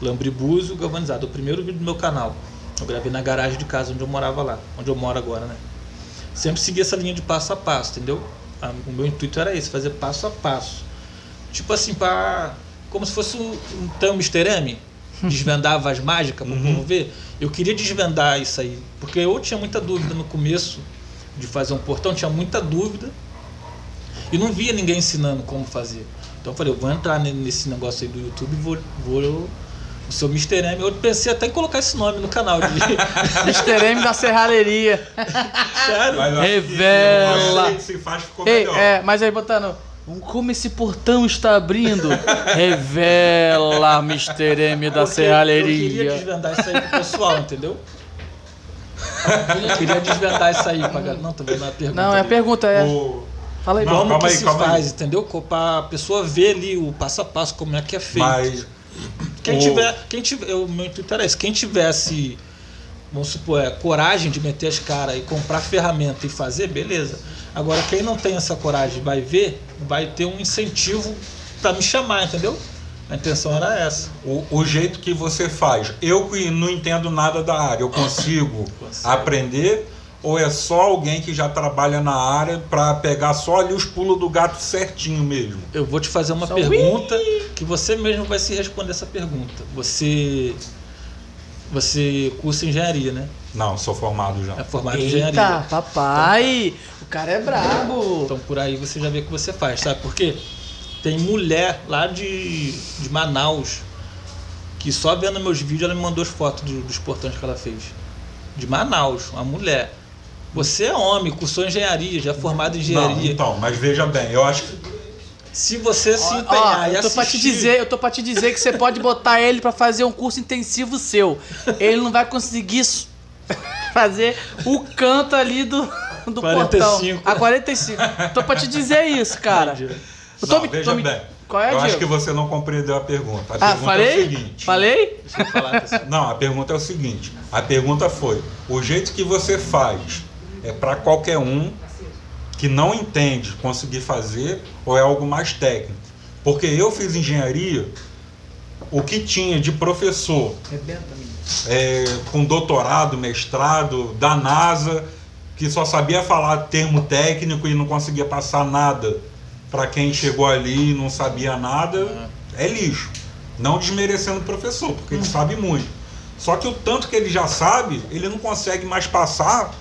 lambribúzio 0.00 0.76
galvanizado 0.76 1.26
o 1.26 1.30
primeiro 1.30 1.62
vídeo 1.62 1.78
do 1.78 1.84
meu 1.84 1.94
canal 1.94 2.34
eu 2.80 2.86
gravei 2.86 3.10
na 3.12 3.20
garagem 3.20 3.58
de 3.58 3.64
casa 3.64 3.92
onde 3.92 4.00
eu 4.00 4.06
morava 4.08 4.42
lá 4.42 4.58
onde 4.78 4.90
eu 4.90 4.96
moro 4.96 5.18
agora 5.18 5.46
né 5.46 5.56
sempre 6.34 6.60
segui 6.60 6.80
essa 6.80 6.96
linha 6.96 7.12
de 7.12 7.20
passo 7.22 7.52
a 7.52 7.56
passo, 7.56 7.92
entendeu? 7.98 8.22
O 8.86 8.92
meu 8.92 9.06
intuito 9.06 9.38
era 9.40 9.54
esse, 9.54 9.68
fazer 9.68 9.90
passo 9.90 10.26
a 10.26 10.30
passo. 10.30 10.84
Tipo 11.52 11.72
assim, 11.72 11.94
para 11.94 12.54
como 12.88 13.04
se 13.04 13.12
fosse 13.12 13.36
um, 13.36 13.58
um 14.02 14.14
Mr. 14.14 14.48
M, 14.48 14.78
desvendava 15.22 15.90
as 15.90 15.98
mágicas 16.00 16.46
para 16.48 16.56
Uhum. 16.56 16.82
ver. 16.82 17.12
Eu 17.40 17.50
queria 17.50 17.74
desvendar 17.74 18.40
isso 18.40 18.60
aí, 18.60 18.78
porque 18.98 19.18
eu 19.18 19.38
tinha 19.40 19.58
muita 19.58 19.80
dúvida 19.80 20.14
no 20.14 20.24
começo 20.24 20.80
de 21.40 21.46
fazer 21.46 21.72
um 21.72 21.78
portão, 21.78 22.14
tinha 22.14 22.30
muita 22.30 22.60
dúvida 22.60 23.08
e 24.32 24.38
não 24.38 24.52
via 24.52 24.72
ninguém 24.72 24.98
ensinando 24.98 25.42
como 25.42 25.64
fazer. 25.64 26.06
Então 26.40 26.52
eu 26.52 26.56
falei, 26.56 26.72
eu 26.72 26.76
vou 26.76 26.90
entrar 26.90 27.18
ne- 27.18 27.32
nesse 27.32 27.68
negócio 27.68 28.06
aí 28.06 28.12
do 28.12 28.18
YouTube 28.20 28.52
e 28.52 28.56
vou, 28.60 28.78
vou 29.04 29.48
o 30.08 30.12
seu 30.12 30.28
Mr. 30.28 30.56
M. 30.56 30.80
Eu 30.82 30.92
pensei 30.92 31.30
até 31.32 31.46
em 31.46 31.50
colocar 31.50 31.78
esse 31.78 31.96
nome 31.96 32.18
no 32.18 32.28
canal. 32.28 32.60
De... 32.60 32.66
Mr. 33.44 33.84
M 33.86 34.02
da 34.02 34.12
Serralheria. 34.12 35.06
Sério? 35.86 36.40
Revela. 36.40 37.72
que 37.72 37.82
se 37.82 37.98
faz 37.98 38.22
ficou 38.24 38.46
Ei, 38.48 38.60
melhor. 38.60 38.76
é, 38.78 39.02
mas 39.04 39.22
aí 39.22 39.30
botando. 39.30 39.74
"Hum, 40.08 40.18
Como 40.18 40.50
esse 40.50 40.70
portão 40.70 41.24
está 41.26 41.54
abrindo? 41.56 42.08
Revela, 42.56 43.98
Mr. 44.00 44.60
M 44.72 44.90
da 44.90 45.04
Porque 45.04 45.20
Eu 45.20 45.24
queria 45.24 45.26
Serralheria. 45.26 46.10
desvendar 46.12 46.52
isso 46.58 46.68
aí 46.70 46.80
pro 46.80 46.90
pessoal, 46.98 47.38
entendeu? 47.38 47.76
Eu 49.70 49.76
queria 49.78 50.00
desvendar 50.00 50.50
isso 50.52 50.68
aí 50.68 50.78
pra 50.80 50.88
galera. 51.00 51.18
Não, 51.18 51.32
tô 51.32 51.44
vendo 51.44 51.64
a 51.64 51.70
pergunta. 51.70 52.02
Não, 52.02 52.14
é 52.16 52.20
a 52.20 52.24
pergunta, 52.24 52.66
é. 52.66 52.84
O- 52.84 53.24
Fala 53.64 53.80
aí, 53.80 53.86
Não. 53.86 53.92
Como 53.98 54.08
calma 54.10 54.20
que 54.26 54.32
aí, 54.32 54.38
se 54.38 54.44
calma 54.44 54.64
aí. 54.64 54.70
faz, 54.70 54.86
entendeu? 54.92 55.22
Pra 55.22 55.82
pessoa 55.82 56.24
ver 56.24 56.56
ali 56.56 56.76
o 56.78 56.92
passo 56.94 57.20
a 57.20 57.24
passo, 57.26 57.54
como 57.56 57.76
é 57.76 57.82
que 57.82 57.94
é 57.94 58.00
feito. 58.00 58.26
Mas 58.26 58.66
Quem 59.42 59.56
o- 59.58 59.60
tiver. 59.60 60.06
Quem 60.08 60.22
tiver. 60.22 60.54
O 60.54 60.66
meu 60.66 60.86
intuito 60.86 61.12
era 61.12 61.24
esse. 61.26 61.36
Quem 61.36 61.52
tivesse, 61.52 62.38
vamos 63.12 63.28
supor, 63.28 63.60
é, 63.62 63.68
coragem 63.70 64.30
de 64.30 64.40
meter 64.40 64.68
as 64.68 64.78
caras 64.78 65.16
e 65.16 65.20
comprar 65.20 65.60
ferramenta 65.60 66.24
e 66.26 66.28
fazer, 66.30 66.68
beleza. 66.68 67.18
Agora, 67.54 67.82
quem 67.82 68.00
não 68.02 68.16
tem 68.16 68.34
essa 68.34 68.56
coragem 68.56 69.02
vai 69.02 69.20
ver, 69.20 69.60
vai 69.86 70.06
ter 70.06 70.24
um 70.24 70.40
incentivo 70.40 71.14
pra 71.60 71.72
me 71.74 71.82
chamar, 71.82 72.24
entendeu? 72.24 72.58
A 73.10 73.16
intenção 73.16 73.54
era 73.56 73.78
essa. 73.78 74.10
o, 74.24 74.44
o 74.50 74.64
jeito 74.64 75.00
que 75.00 75.12
você 75.12 75.48
faz, 75.48 75.92
eu 76.00 76.28
que 76.28 76.50
não 76.50 76.70
entendo 76.70 77.10
nada 77.10 77.42
da 77.42 77.60
área, 77.60 77.82
eu 77.82 77.90
consigo 77.90 78.64
aprender 79.02 79.90
ou 80.22 80.38
é 80.38 80.50
só 80.50 80.82
alguém 80.82 81.20
que 81.20 81.32
já 81.32 81.48
trabalha 81.48 82.00
na 82.00 82.14
área 82.14 82.62
para 82.70 82.94
pegar 82.94 83.32
só 83.32 83.60
ali 83.60 83.72
os 83.72 83.84
pulos 83.84 84.18
do 84.18 84.28
gato 84.28 84.60
certinho 84.60 85.24
mesmo? 85.24 85.60
Eu 85.72 85.84
vou 85.84 85.98
te 85.98 86.08
fazer 86.08 86.32
uma 86.34 86.46
Só 86.46 86.54
pergunta 86.54 87.18
que 87.56 87.64
você 87.64 87.96
mesmo 87.96 88.24
vai 88.24 88.38
se 88.38 88.54
responder 88.54 88.90
essa 88.90 89.06
pergunta. 89.06 89.64
Você 89.74 90.54
você 91.72 92.32
cursa 92.40 92.66
engenharia, 92.66 93.12
né? 93.12 93.28
Não, 93.54 93.78
sou 93.78 93.94
formado 93.94 94.44
já. 94.44 94.56
É 94.56 94.64
formado 94.64 94.98
em 94.98 95.02
Eita, 95.04 95.16
engenharia. 95.16 95.66
papai! 95.70 96.74
O 97.00 97.06
cara 97.06 97.32
é 97.32 97.40
brabo! 97.40 98.24
Então 98.24 98.38
por 98.40 98.58
aí 98.58 98.76
você 98.76 99.00
já 99.00 99.08
vê 99.08 99.20
o 99.20 99.24
que 99.24 99.30
você 99.30 99.52
faz, 99.52 99.80
sabe? 99.80 100.00
Porque 100.02 100.36
tem 101.02 101.18
mulher 101.18 101.80
lá 101.88 102.06
de, 102.06 102.72
de 102.72 103.08
Manaus 103.10 103.78
que 104.78 104.90
só 104.92 105.14
vendo 105.14 105.38
meus 105.40 105.60
vídeos 105.60 105.82
ela 105.82 105.94
me 105.94 106.00
mandou 106.00 106.22
as 106.22 106.28
fotos 106.28 106.64
do- 106.64 106.80
dos 106.82 106.96
portões 106.98 107.36
que 107.36 107.44
ela 107.44 107.54
fez. 107.54 107.82
De 108.56 108.66
Manaus, 108.66 109.28
uma 109.30 109.44
mulher. 109.44 109.92
Você 110.54 110.84
é 110.86 110.94
homem, 110.94 111.30
cursou 111.32 111.66
engenharia, 111.66 112.20
já 112.20 112.30
é 112.30 112.34
formado 112.34 112.76
em 112.76 112.80
Não, 112.80 113.04
engenharia. 113.10 113.32
então, 113.32 113.56
mas 113.58 113.76
veja 113.76 114.06
bem, 114.06 114.30
eu 114.32 114.42
acho 114.44 114.62
que 114.62 114.90
Se 115.52 115.76
você 115.78 116.16
se 116.16 116.32
Ó, 116.32 116.38
empenhar 116.38 116.92
e 116.92 116.94
eu 116.94 117.02
tô 117.02 117.10
pra 117.10 117.24
te 117.24 117.28
assistir- 117.28 117.52
dizer, 117.52 117.78
eu 117.80 117.86
tô 117.86 117.98
pra 117.98 118.10
te 118.10 118.22
dizer 118.22 118.52
que 118.54 118.60
você 118.60 118.72
pode 118.72 119.00
botar 119.00 119.40
ele 119.40 119.60
pra 119.60 119.72
fazer 119.72 120.04
um 120.04 120.12
curso 120.12 120.38
intensivo 120.40 120.96
seu. 120.98 121.38
Ele 121.80 121.96
não 121.96 122.10
vai 122.12 122.24
conseguir 122.24 122.82
fazer 123.92 124.36
o 124.64 124.80
canto 124.96 125.34
ali 125.36 125.64
do 125.64 125.82
do 126.26 126.40
45. 126.40 127.20
portão. 127.22 127.32
A 127.32 127.34
45. 127.36 128.02
Tô 128.34 128.42
pra 128.44 128.54
te 128.54 128.68
dizer 128.68 129.04
isso, 129.06 129.38
cara. 129.40 129.72
Entendi. 129.72 129.94
Eu 130.42 130.48
tô 130.48 130.54
Não, 130.54 130.62
me- 130.62 130.68
veja 130.68 130.90
tô 130.90 130.96
me- 130.96 131.02
bem. 131.02 131.20
Qual 131.48 131.62
é, 131.62 131.72
eu 131.72 131.78
acho 131.78 131.86
Diego? 131.86 131.98
que 132.00 132.04
você 132.06 132.32
não 132.32 132.48
compreendeu 132.48 132.96
a 132.96 133.00
pergunta. 133.00 133.54
A 133.54 133.56
Ah, 133.56 133.58
pergunta 133.58 133.72
é 133.72 133.76
o 133.76 133.84
falei? 133.84 134.22
seguinte. 134.22 134.64
Falei? 134.64 135.20
Não, 136.08 136.30
a 136.30 136.34
pergunta 136.34 136.72
é 136.72 136.76
o 136.76 136.80
seguinte. 136.80 137.36
A 137.50 137.60
pergunta 137.62 138.08
foi: 138.08 138.42
o 138.68 138.80
jeito 138.82 139.12
que 139.12 139.24
você 139.24 139.58
faz 139.58 140.22
é 140.62 140.72
para 140.72 140.96
qualquer 140.96 141.38
um 141.38 141.72
que 142.56 142.68
não 142.68 142.94
entende 142.94 143.52
conseguir 143.54 144.00
fazer 144.00 144.62
ou 144.84 144.96
é 144.96 145.00
algo 145.00 145.26
mais 145.26 145.52
técnico? 145.52 146.00
Porque 146.44 146.66
eu 146.66 146.90
fiz 146.92 147.14
engenharia, 147.16 147.88
o 148.90 149.02
que 149.02 149.20
tinha 149.20 149.60
de 149.60 149.72
professor 149.72 150.54
menino. 150.70 151.30
é, 151.68 152.04
com 152.30 152.44
doutorado, 152.44 153.16
mestrado, 153.18 154.14
da 154.14 154.36
NASA, 154.36 155.04
que 155.56 155.68
só 155.68 155.84
sabia 155.84 156.22
falar 156.22 156.56
termo 156.68 157.02
técnico 157.02 157.66
e 157.68 157.74
não 157.74 157.86
conseguia 157.86 158.24
passar 158.24 158.64
nada 158.64 159.20
para 159.70 159.86
quem 159.86 160.12
chegou 160.12 160.46
ali 160.46 160.90
e 160.90 160.94
não 160.94 161.08
sabia 161.10 161.56
nada, 161.56 162.28
é 162.56 162.66
lixo. 162.66 163.10
Não 163.58 163.78
desmerecendo 163.78 164.38
o 164.40 164.42
professor, 164.42 164.92
porque 164.92 165.14
ele 165.14 165.24
sabe 165.24 165.54
muito. 165.56 165.86
Só 166.38 166.56
que 166.56 166.66
o 166.66 166.72
tanto 166.72 167.08
que 167.08 167.14
ele 167.16 167.28
já 167.28 167.46
sabe, 167.46 168.02
ele 168.10 168.28
não 168.28 168.38
consegue 168.38 168.86
mais 168.86 169.06
passar 169.06 169.72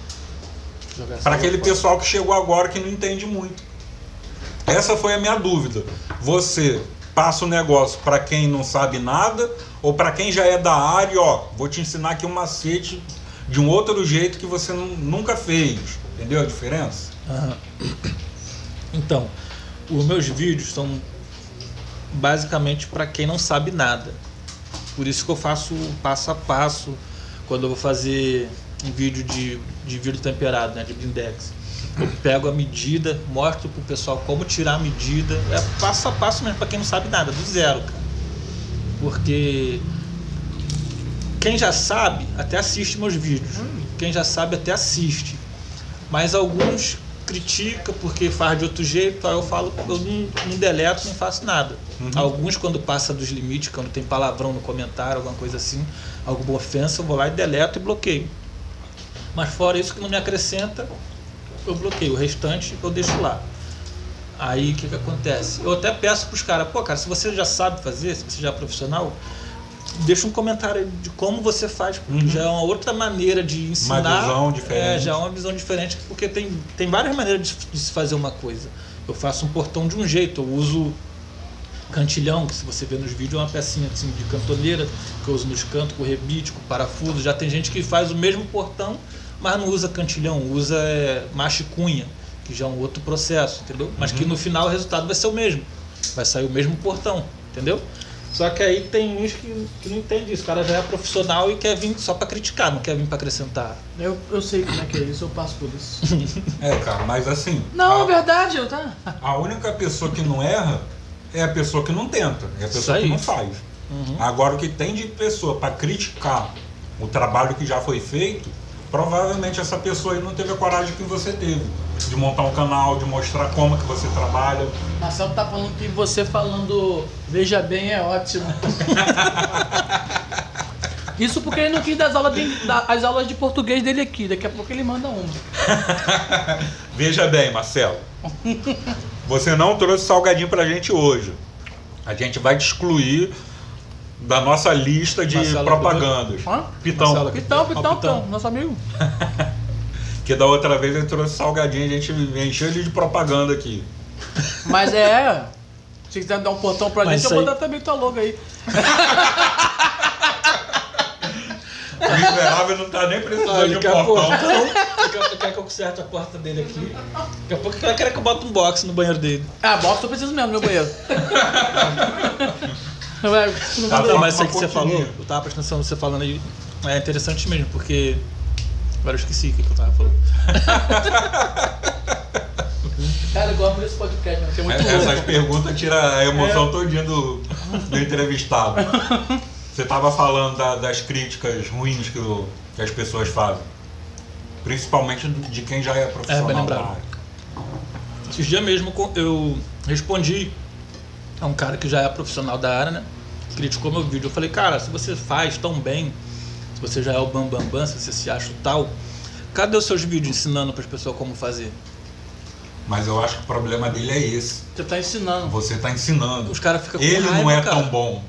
para 1.24 1.36
aquele 1.36 1.58
pessoal 1.58 1.98
que 1.98 2.06
chegou 2.06 2.34
agora 2.34 2.68
que 2.68 2.80
não 2.80 2.90
entende 2.90 3.26
muito. 3.26 3.64
Essa 4.68 4.98
foi 4.98 5.14
a 5.14 5.18
minha 5.18 5.38
dúvida. 5.38 5.84
Você 6.22 6.82
passa 7.16 7.46
o 7.46 7.48
negócio 7.48 8.00
para 8.04 8.20
quem 8.20 8.48
não 8.48 8.64
sabe 8.64 9.00
nada 9.00 9.50
ou 9.82 9.94
para 9.94 10.12
quem 10.12 10.32
já 10.32 10.46
é 10.46 10.58
da 10.58 10.74
área, 10.74 11.20
ó, 11.20 11.46
vou 11.58 11.68
te 11.70 11.80
ensinar 11.82 12.12
aqui 12.12 12.26
um 12.26 12.34
macete 12.34 13.02
de 13.48 13.60
um 13.60 13.68
outro 13.70 14.06
jeito 14.06 14.38
que 14.38 14.46
você 14.46 14.74
nu- 14.74 14.98
nunca 14.98 15.36
fez. 15.38 15.80
Entendeu 16.18 16.42
a 16.42 16.46
diferença? 16.46 17.12
Aham. 17.30 17.58
Então, 18.94 19.28
os 19.90 20.06
meus 20.06 20.28
vídeos 20.28 20.72
são 20.72 21.00
basicamente 22.14 22.88
para 22.88 23.08
quem 23.08 23.26
não 23.26 23.38
sabe 23.38 23.72
nada. 23.72 24.14
Por 24.96 25.08
isso 25.08 25.26
que 25.26 25.32
eu 25.32 25.36
faço 25.36 25.74
passo 26.02 26.32
a 26.32 26.36
passo 26.36 26.94
quando 27.48 27.64
eu 27.64 27.70
vou 27.70 27.78
fazer 27.78 28.50
um 28.86 28.92
vídeo 28.92 29.24
de, 29.24 29.60
de 29.86 30.00
vidro 30.00 30.20
temperado, 30.20 30.76
né, 30.76 30.84
de 30.84 30.94
blindex. 30.94 31.52
Eu 32.00 32.08
pego 32.22 32.48
a 32.48 32.52
medida, 32.52 33.20
mostro 33.30 33.68
pro 33.70 33.82
pessoal 33.82 34.24
como 34.26 34.46
tirar 34.46 34.76
a 34.76 34.80
medida. 34.80 35.36
É 35.52 35.80
passo 35.80 36.08
a 36.08 36.12
passo 36.12 36.44
mesmo 36.44 36.58
para 36.58 36.68
quem 36.68 36.80
não 36.80 36.86
sabe 36.86 37.10
nada, 37.10 37.32
do 37.32 37.44
zero, 37.46 37.82
cara. 37.82 38.00
Porque 39.00 39.80
quem 41.40 41.58
já 41.58 41.72
sabe 41.72 42.28
até 42.38 42.58
assiste 42.58 42.98
meus 42.98 43.16
vídeos. 43.16 43.58
Quem 43.98 44.14
já 44.14 44.24
sabe 44.24 44.56
até 44.56 44.72
assiste. 44.72 45.38
Mas 46.12 46.34
alguns 46.34 46.98
criticam 47.30 47.94
porque 48.02 48.32
faz 48.32 48.58
de 48.58 48.66
outro 48.66 48.84
jeito, 48.84 49.28
aí 49.28 49.34
eu 49.34 49.44
falo, 49.44 49.72
eu 49.88 50.00
não, 50.00 50.28
não 50.48 50.58
deleto, 50.58 51.08
não 51.08 51.14
faço 51.14 51.46
nada. 51.46 51.78
Uhum. 52.02 52.10
Alguns 52.16 52.58
quando 52.58 52.80
passa 52.80 53.14
dos 53.14 53.30
limites, 53.30 53.70
quando 53.70 53.92
tem 53.92 54.04
palavrão 54.04 54.52
no 54.52 54.60
comentário, 54.62 55.18
alguma 55.18 55.36
coisa 55.36 55.58
assim, 55.58 55.86
alguma 56.26 56.58
ofensa, 56.58 57.02
eu 57.02 57.06
vou 57.06 57.16
lá 57.16 57.28
e 57.28 57.32
deleto 57.32 57.78
e 57.78 57.82
bloqueio. 57.82 58.28
Mas 59.36 59.50
fora 59.50 59.78
isso 59.78 59.94
que 59.94 60.02
não 60.02 60.10
me 60.10 60.18
acrescenta, 60.18 60.90
eu 61.68 61.76
bloqueio. 61.76 62.14
O 62.14 62.16
restante 62.16 62.76
eu 62.82 62.90
deixo 62.90 63.22
lá. 63.22 63.40
Aí 64.40 64.72
o 64.72 64.76
que, 64.76 64.88
que 64.88 64.96
acontece? 64.96 65.62
Eu 65.62 65.74
até 65.74 65.92
peço 65.92 66.28
pros 66.28 66.42
caras, 66.42 66.70
pô, 66.70 66.82
cara, 66.82 66.98
se 66.98 67.08
você 67.08 67.36
já 67.36 67.46
sabe 67.46 67.84
fazer, 67.84 68.16
se 68.16 68.24
você 68.24 68.42
já 68.42 68.50
é 68.50 68.52
profissional, 68.52 69.14
deixa 70.06 70.28
um 70.28 70.32
comentário 70.32 70.82
aí 70.82 70.88
de 71.02 71.10
como 71.12 71.42
você 71.42 71.68
faz, 71.68 71.98
porque 71.98 72.24
Uhum. 72.26 72.30
já 72.30 72.42
é 72.44 72.48
uma 72.48 72.62
outra 72.62 72.94
maneira 72.94 73.44
de 73.44 73.72
ensinar. 73.72 74.22
visão 74.22 74.52
diferente. 74.52 74.82
É, 74.84 75.00
já 75.00 75.12
é 75.12 75.16
uma 75.16 75.30
visão 75.30 75.54
diferente, 75.54 75.98
porque 76.08 76.28
tem, 76.28 76.52
tem 76.78 76.90
várias 76.90 77.16
maneiras 77.16 77.48
de, 77.48 77.56
de 77.72 77.80
se 77.80 77.92
fazer 77.92 78.16
uma 78.16 78.32
coisa. 78.32 78.70
Eu 79.08 79.14
faço 79.14 79.46
um 79.46 79.50
portão 79.50 79.88
de 79.88 79.96
um 79.96 80.08
jeito, 80.08 80.42
eu 80.42 80.48
uso 80.54 80.94
cantilhão, 81.92 82.46
que 82.46 82.54
se 82.56 82.64
você 82.66 82.86
vê 82.86 82.98
nos 82.98 83.12
vídeos 83.12 83.34
é 83.42 83.44
uma 83.44 83.50
pecinha 83.50 83.90
assim 83.92 84.12
de 84.12 84.24
cantoneira, 84.26 84.88
que 85.24 85.30
eu 85.30 85.34
uso 85.34 85.48
nos 85.48 85.64
cantos 85.64 85.96
com 85.98 86.04
rebite, 86.04 86.52
com 86.52 86.60
parafuso. 86.62 87.22
Já 87.22 87.34
tem 87.34 87.50
gente 87.50 87.72
que 87.72 87.82
faz 87.82 88.12
o 88.12 88.16
mesmo 88.16 88.46
portão, 88.46 88.98
mas 89.42 89.58
não 89.58 89.68
usa 89.68 89.90
cantilhão, 89.90 90.40
usa 90.52 90.76
é, 90.78 91.26
macho 91.34 91.64
e 91.64 91.66
cunha, 91.66 92.06
que 92.46 92.54
já 92.54 92.66
é 92.66 92.68
um 92.68 92.80
outro 92.80 93.02
processo, 93.02 93.62
entendeu? 93.64 93.90
Mas 93.98 94.12
que 94.12 94.24
no 94.26 94.38
final 94.38 94.68
o 94.68 94.70
resultado 94.70 95.06
vai 95.08 95.16
ser 95.16 95.28
o 95.28 95.32
mesmo. 95.34 95.64
Vai 96.16 96.26
sair 96.26 96.46
o 96.46 96.50
mesmo 96.50 96.76
portão, 96.78 97.26
entendeu? 97.52 97.82
Só 98.32 98.50
que 98.50 98.62
aí 98.62 98.88
tem 98.92 99.18
uns 99.18 99.34
que, 99.34 99.68
que 99.82 99.90
não 99.90 99.98
entendem 99.98 100.34
isso. 100.34 100.44
O 100.44 100.46
cara 100.46 100.64
já 100.64 100.78
é 100.78 100.82
profissional 100.82 101.52
e 101.52 101.56
quer 101.56 101.76
vir 101.76 101.98
só 101.98 102.14
pra 102.14 102.28
criticar, 102.28 102.72
não 102.72 102.80
quer 102.80 102.96
vir 102.96 103.08
pra 103.08 103.16
acrescentar. 103.16 103.76
Eu, 103.98 104.18
eu 104.32 104.42
sei 104.42 104.64
como 104.64 104.80
é 104.82 104.86
que 104.86 104.98
é 104.98 105.02
isso, 105.02 105.26
eu 105.26 105.30
passo 105.30 105.56
por 105.56 105.70
isso. 105.70 106.00
É, 106.62 106.76
cara, 106.80 107.06
mas 107.06 107.28
assim. 107.28 107.64
Não, 107.74 108.00
é 108.00 108.02
a, 108.04 108.06
verdade, 108.06 108.58
eu 108.58 108.68
tá. 108.68 108.94
a 109.22 109.38
única 109.38 109.72
pessoa 109.74 110.12
que 110.12 110.22
não 110.22 110.44
erra 110.44 110.82
é 111.34 111.42
a 111.42 111.48
pessoa 111.48 111.84
que 111.84 111.92
não 111.92 112.08
tenta, 112.08 112.46
é 112.60 112.66
a 112.66 112.68
pessoa 112.68 113.00
que 113.00 113.08
não 113.08 113.20
faz. 113.20 113.58
Uhum. 113.90 114.18
Agora, 114.20 114.56
o 114.56 114.58
que 114.58 114.68
tem 114.68 114.94
de 114.94 115.08
pessoa 115.08 115.56
para 115.56 115.74
criticar 115.74 116.54
o 117.00 117.08
trabalho 117.08 117.56
que 117.56 117.66
já 117.66 117.80
foi 117.82 118.00
feito, 118.00 118.50
provavelmente 118.92 119.60
essa 119.60 119.78
pessoa 119.78 120.16
aí 120.16 120.22
não 120.22 120.34
teve 120.34 120.52
a 120.52 120.56
coragem 120.56 120.94
que 120.96 121.04
você 121.04 121.32
teve. 121.32 121.66
De 122.08 122.16
montar 122.16 122.44
um 122.44 122.52
canal, 122.52 122.98
de 122.98 123.06
mostrar 123.06 123.50
como 123.50 123.78
que 123.78 123.84
você 123.86 124.08
trabalha. 124.10 124.68
Marcelo 125.00 125.34
tá 125.34 125.46
falando 125.46 125.78
que 125.78 125.88
você 125.90 126.24
falando 126.24 127.06
veja 127.28 127.62
bem 127.62 127.92
é 127.92 128.02
ótimo. 128.02 128.46
Isso 131.20 131.42
porque 131.42 131.60
ele 131.60 131.70
não 131.76 131.82
quis 131.82 131.98
dar 131.98 132.08
as 132.08 132.16
aulas 132.16 132.34
de, 132.34 132.66
dar 132.66 132.86
as 132.88 133.04
aulas 133.04 133.28
de 133.28 133.34
português 133.34 133.84
dele 133.84 134.00
aqui. 134.00 134.28
Daqui 134.28 134.48
a 134.48 134.50
pouco 134.50 134.72
ele 134.72 134.84
manda 134.84 135.10
uma. 135.10 135.22
Veja 136.96 137.28
bem, 137.28 137.52
Marcelo. 137.52 137.98
Você 139.28 139.56
não 139.56 139.78
trouxe 139.78 140.06
salgadinho 140.06 140.48
pra 140.48 140.66
gente 140.66 140.94
hoje. 140.94 141.34
A 142.06 142.14
gente 142.16 142.40
vai 142.40 142.58
te 142.58 142.66
excluir 142.66 143.34
da 144.22 144.42
nossa 144.42 144.74
lista 144.74 145.26
de 145.26 145.36
Marcelo, 145.36 145.66
propagandas. 145.66 146.42
Pitão. 146.82 147.08
Marcelo, 147.08 147.32
Pitão, 147.32 147.66
pitão, 147.66 147.66
Pitão. 147.66 147.96
pitão, 147.96 148.26
nosso 148.28 148.48
amigo. 148.48 148.76
Que 150.30 150.36
da 150.36 150.46
outra 150.46 150.78
vez 150.78 150.96
ele 150.96 151.08
trouxe 151.08 151.36
salgadinho, 151.36 151.86
a 151.86 151.88
gente 151.88 152.12
encheu 152.12 152.68
ele 152.68 152.84
de 152.84 152.92
propaganda 152.92 153.52
aqui. 153.52 153.84
Mas 154.68 154.94
é. 154.94 155.44
Se 156.08 156.20
quiser 156.20 156.38
dar 156.38 156.52
um 156.52 156.58
portão 156.58 156.92
pra 156.92 157.04
Mas 157.04 157.20
gente, 157.20 157.24
eu 157.24 157.30
vou 157.32 157.40
aí- 157.40 157.46
dar 157.48 157.56
também 157.56 157.80
tua 157.82 157.96
logo 157.96 158.20
aí. 158.20 158.38
O 162.00 162.12
miserável 162.14 162.78
não 162.78 162.90
tá 162.92 163.08
nem 163.08 163.22
precisando 163.22 163.68
de 163.70 163.72
um 163.72 163.80
Daqui 163.80 163.88
a 163.88 164.04
pouco, 164.06 164.22
portão. 164.22 164.70
quer 165.40 165.52
que 165.52 165.58
eu 165.58 165.64
conserte 165.64 166.00
a 166.00 166.04
porta 166.04 166.38
dele 166.38 166.62
aqui. 166.62 166.96
Daqui 166.96 167.54
a 167.54 167.58
pouco 167.58 167.76
ele 167.78 167.86
vai 167.88 167.96
querer 167.96 168.12
que 168.12 168.18
eu 168.18 168.22
bote 168.22 168.46
um 168.46 168.52
box 168.52 168.84
no 168.84 168.94
banheiro 168.94 169.18
dele. 169.18 169.44
Ah, 169.64 169.78
box 169.78 170.04
eu 170.04 170.10
preciso 170.10 170.32
mesmo 170.32 170.52
no 170.54 170.60
meu 170.60 170.62
banheiro. 170.62 170.88
Vai, 173.24 173.48
não 173.80 173.90
Tá 173.90 173.96
manda 173.98 174.08
bom. 174.10 174.14
aí. 174.14 174.20
mas 174.20 174.36
isso 174.36 174.46
que 174.46 174.54
você 174.54 174.68
falou, 174.68 175.02
eu 175.18 175.26
tava 175.26 175.42
prestando 175.42 175.62
atenção 175.66 175.82
você 175.84 175.96
falando 175.96 176.22
aí, 176.22 176.40
é 176.86 176.98
interessante 177.00 177.50
mesmo, 177.50 177.66
porque. 177.72 178.16
Agora 179.02 179.16
eu 179.16 179.20
esqueci 179.20 179.50
o 179.50 179.54
que 179.54 179.62
eu 179.70 179.76
tava 179.76 179.92
falando. 179.94 180.16
Cara, 183.34 183.52
eu 183.52 183.58
gosto 183.58 183.80
desse 183.80 183.96
podcast, 183.96 184.42
mano, 184.42 184.54
que 184.54 184.62
é 184.62 184.64
muito 184.64 184.82
Essas 184.82 185.06
louco. 185.06 185.22
perguntas 185.24 185.80
tiram 185.80 185.98
a 185.98 186.26
emoção 186.26 186.72
todinha 186.72 187.04
do, 187.04 187.38
do 187.90 187.98
entrevistado. 188.00 188.76
Você 189.74 189.84
estava 189.84 190.12
falando 190.12 190.58
da- 190.58 190.76
das 190.76 191.02
críticas 191.02 191.70
ruins 191.70 192.10
que, 192.10 192.20
o- 192.20 192.48
que 192.76 192.82
as 192.82 192.90
pessoas 192.92 193.30
fazem. 193.30 193.62
Principalmente 194.64 195.28
de 195.30 195.62
quem 195.62 195.82
já 195.82 195.96
é 195.96 196.02
É, 196.02 196.06
bem 196.06 196.14
profissional 196.14 196.48
da 196.48 196.54
lembrado. 196.60 196.90
área. 196.90 197.02
Esses 198.30 198.46
dias 198.46 198.64
mesmo 198.64 198.94
eu 199.16 199.58
respondi 199.88 200.52
a 201.40 201.46
um 201.46 201.54
cara 201.54 201.78
que 201.78 201.88
já 201.88 202.02
é 202.02 202.10
profissional 202.10 202.58
da 202.58 202.78
área, 202.78 202.92
né? 202.92 203.04
Criticou 203.56 203.92
meu 203.92 204.04
vídeo. 204.04 204.28
Eu 204.28 204.32
falei, 204.32 204.50
cara, 204.50 204.80
se 204.80 204.90
você 204.90 205.16
faz 205.16 205.58
tão 205.58 205.80
bem, 205.80 206.14
se 206.80 206.94
você 206.94 207.04
já 207.04 207.14
é 207.14 207.20
o 207.20 207.26
bambambam, 207.28 207.60
bam, 207.62 207.80
bam, 207.80 207.86
se 207.86 208.00
você 208.00 208.12
se 208.12 208.30
acha 208.30 208.50
o 208.50 208.56
tal, 208.64 208.90
cadê 209.54 209.76
os 209.76 209.86
seus 209.86 210.04
vídeos 210.04 210.38
ensinando 210.38 210.72
para 210.72 210.82
as 210.82 210.88
pessoas 210.88 211.16
como 211.18 211.36
fazer? 211.36 211.72
Mas 212.88 213.06
eu 213.06 213.24
acho 213.24 213.38
que 213.38 213.44
o 213.44 213.46
problema 213.46 213.90
dele 213.90 214.12
é 214.12 214.20
esse. 214.20 214.62
Você 214.76 214.84
tá 214.84 214.98
ensinando. 214.98 215.48
Você 215.50 215.76
está 215.76 215.92
ensinando. 215.92 216.52
Os 216.52 216.60
caras 216.60 216.82
ficam 216.84 217.00
com 217.00 217.06
Ele 217.06 217.20
raiva, 217.20 217.38
não 217.44 217.52
é 217.52 217.62
cara. 217.62 217.76
tão 217.76 217.90
bom. 217.90 218.24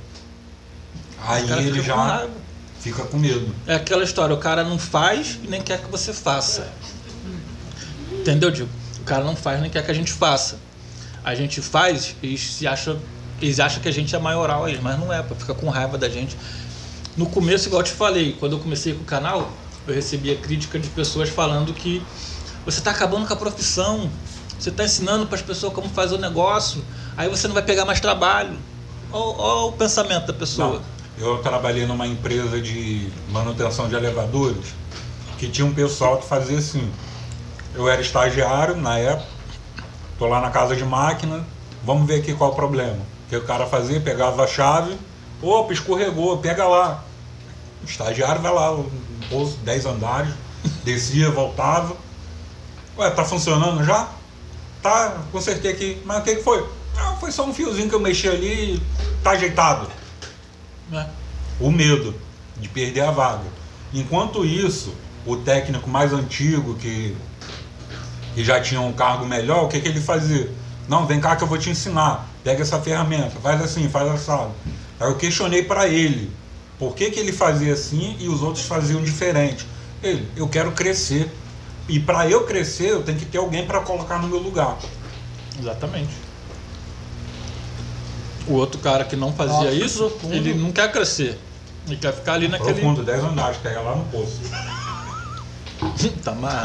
Aí 1.22 1.42
ele 1.50 1.62
ficam 1.62 1.76
com 1.76 1.82
já 1.82 1.94
raiva. 1.96 2.30
fica 2.80 3.02
com 3.04 3.18
medo. 3.18 3.54
É 3.66 3.76
aquela 3.76 4.04
história, 4.04 4.34
o 4.34 4.38
cara 4.38 4.62
não 4.64 4.78
faz 4.78 5.38
e 5.42 5.48
nem 5.48 5.62
quer 5.62 5.80
que 5.80 5.90
você 5.90 6.12
faça. 6.12 6.68
Entendeu, 8.12 8.50
Diego? 8.50 8.70
O 9.00 9.04
cara 9.04 9.24
não 9.24 9.34
faz 9.34 9.60
nem 9.60 9.70
quer 9.70 9.84
que 9.84 9.90
a 9.90 9.94
gente 9.94 10.12
faça. 10.12 10.58
A 11.24 11.34
gente 11.34 11.62
faz 11.62 12.14
e 12.22 12.36
se 12.36 12.66
acha, 12.66 12.96
eles 13.40 13.60
acham 13.60 13.80
que 13.80 13.88
a 13.88 13.92
gente 13.92 14.14
é 14.14 14.18
maioral 14.18 14.64
a 14.64 14.70
eles, 14.70 14.82
mas 14.82 14.98
não 14.98 15.12
é, 15.12 15.22
fica 15.22 15.54
com 15.54 15.68
raiva 15.70 15.96
da 15.96 16.08
gente. 16.08 16.36
No 17.20 17.26
começo, 17.26 17.68
igual 17.68 17.82
eu 17.82 17.84
te 17.84 17.92
falei, 17.92 18.34
quando 18.40 18.52
eu 18.52 18.58
comecei 18.58 18.94
com 18.94 19.02
o 19.02 19.04
canal, 19.04 19.50
eu 19.86 19.94
recebia 19.94 20.38
crítica 20.38 20.78
de 20.78 20.88
pessoas 20.88 21.28
falando 21.28 21.74
que 21.74 22.02
você 22.64 22.78
está 22.78 22.92
acabando 22.92 23.26
com 23.26 23.32
a 23.34 23.36
profissão, 23.36 24.10
você 24.58 24.70
está 24.70 24.84
ensinando 24.84 25.26
para 25.26 25.36
as 25.36 25.42
pessoas 25.42 25.70
como 25.74 25.86
fazer 25.90 26.14
o 26.14 26.18
negócio, 26.18 26.82
aí 27.18 27.28
você 27.28 27.46
não 27.46 27.52
vai 27.52 27.62
pegar 27.62 27.84
mais 27.84 28.00
trabalho. 28.00 28.56
Olha 29.12 29.66
o 29.66 29.72
pensamento 29.72 30.28
da 30.28 30.32
pessoa. 30.32 30.80
Não, 31.18 31.26
eu 31.26 31.42
trabalhei 31.42 31.84
numa 31.84 32.06
empresa 32.06 32.58
de 32.58 33.12
manutenção 33.30 33.86
de 33.86 33.94
elevadores 33.94 34.74
que 35.36 35.46
tinha 35.46 35.66
um 35.66 35.74
pessoal 35.74 36.16
que 36.16 36.26
fazia 36.26 36.56
assim. 36.56 36.90
Eu 37.74 37.86
era 37.86 38.00
estagiário 38.00 38.76
na 38.76 38.96
época, 38.96 39.28
tô 40.18 40.26
lá 40.26 40.40
na 40.40 40.48
casa 40.48 40.74
de 40.74 40.86
máquina, 40.86 41.44
vamos 41.84 42.06
ver 42.06 42.20
aqui 42.20 42.32
qual 42.32 42.48
é 42.48 42.52
o 42.54 42.56
problema. 42.56 43.00
O 43.26 43.28
que 43.28 43.36
o 43.36 43.44
cara 43.44 43.66
fazia? 43.66 44.00
Pegava 44.00 44.42
a 44.42 44.46
chave, 44.46 44.96
opa, 45.42 45.70
escorregou, 45.70 46.38
pega 46.38 46.66
lá. 46.66 47.04
O 47.82 47.86
estagiário 47.86 48.42
vai 48.42 48.52
lá, 48.52 48.72
um 48.72 48.88
pouso, 49.28 49.56
10 49.58 49.86
andares, 49.86 50.34
descia, 50.84 51.30
voltava. 51.30 51.96
Ué, 52.98 53.10
tá 53.10 53.24
funcionando 53.24 53.84
já? 53.84 54.08
Tá, 54.82 55.22
consertei 55.32 55.72
aqui. 55.72 56.02
Mas 56.04 56.18
o 56.18 56.22
que 56.22 56.36
que 56.36 56.42
foi? 56.42 56.66
Ah, 56.96 57.16
foi 57.18 57.30
só 57.30 57.46
um 57.46 57.54
fiozinho 57.54 57.88
que 57.88 57.94
eu 57.94 58.00
mexi 58.00 58.28
ali 58.28 58.74
e 58.74 58.82
tá 59.22 59.30
ajeitado. 59.32 59.88
É. 60.92 61.06
O 61.58 61.70
medo 61.70 62.14
de 62.56 62.68
perder 62.68 63.02
a 63.02 63.10
vaga. 63.10 63.44
Enquanto 63.92 64.44
isso, 64.44 64.94
o 65.26 65.36
técnico 65.36 65.88
mais 65.88 66.12
antigo, 66.12 66.74
que, 66.74 67.16
que 68.34 68.44
já 68.44 68.60
tinha 68.60 68.80
um 68.80 68.92
cargo 68.92 69.24
melhor, 69.24 69.64
o 69.64 69.68
que, 69.68 69.80
que 69.80 69.88
ele 69.88 70.00
fazia? 70.00 70.50
Não, 70.88 71.06
vem 71.06 71.20
cá 71.20 71.36
que 71.36 71.44
eu 71.44 71.48
vou 71.48 71.58
te 71.58 71.70
ensinar. 71.70 72.28
Pega 72.42 72.62
essa 72.62 72.80
ferramenta, 72.80 73.38
faz 73.42 73.62
assim, 73.62 73.88
faz 73.88 74.10
assado. 74.10 74.52
Aí 74.98 75.08
eu 75.08 75.16
questionei 75.16 75.62
para 75.62 75.88
ele 75.88 76.30
por 76.80 76.94
que, 76.94 77.10
que 77.10 77.20
ele 77.20 77.30
fazia 77.30 77.74
assim 77.74 78.16
e 78.18 78.26
os 78.26 78.42
outros 78.42 78.64
faziam 78.64 79.02
diferente. 79.02 79.66
Ele, 80.02 80.26
eu 80.34 80.48
quero 80.48 80.72
crescer. 80.72 81.30
E 81.86 82.00
para 82.00 82.26
eu 82.26 82.44
crescer, 82.44 82.88
eu 82.88 83.02
tenho 83.02 83.18
que 83.18 83.26
ter 83.26 83.36
alguém 83.36 83.66
para 83.66 83.80
colocar 83.80 84.18
no 84.18 84.28
meu 84.28 84.38
lugar. 84.38 84.78
Exatamente. 85.60 86.14
O 88.48 88.54
outro 88.54 88.80
cara 88.80 89.04
que 89.04 89.14
não 89.14 89.30
fazia 89.32 89.56
Nossa, 89.56 89.72
isso, 89.72 90.08
profundo. 90.08 90.34
ele 90.34 90.54
não 90.54 90.72
quer 90.72 90.90
crescer. 90.90 91.38
Ele 91.86 91.96
quer 91.96 92.14
ficar 92.14 92.32
ali 92.34 92.48
naquele. 92.48 92.72
Profundo, 92.74 93.02
10 93.02 93.24
andares, 93.24 93.58
pega 93.58 93.80
lá 93.82 93.96
no 93.96 94.04
poço. 94.06 94.40
tá 96.24 96.32
mal. 96.32 96.62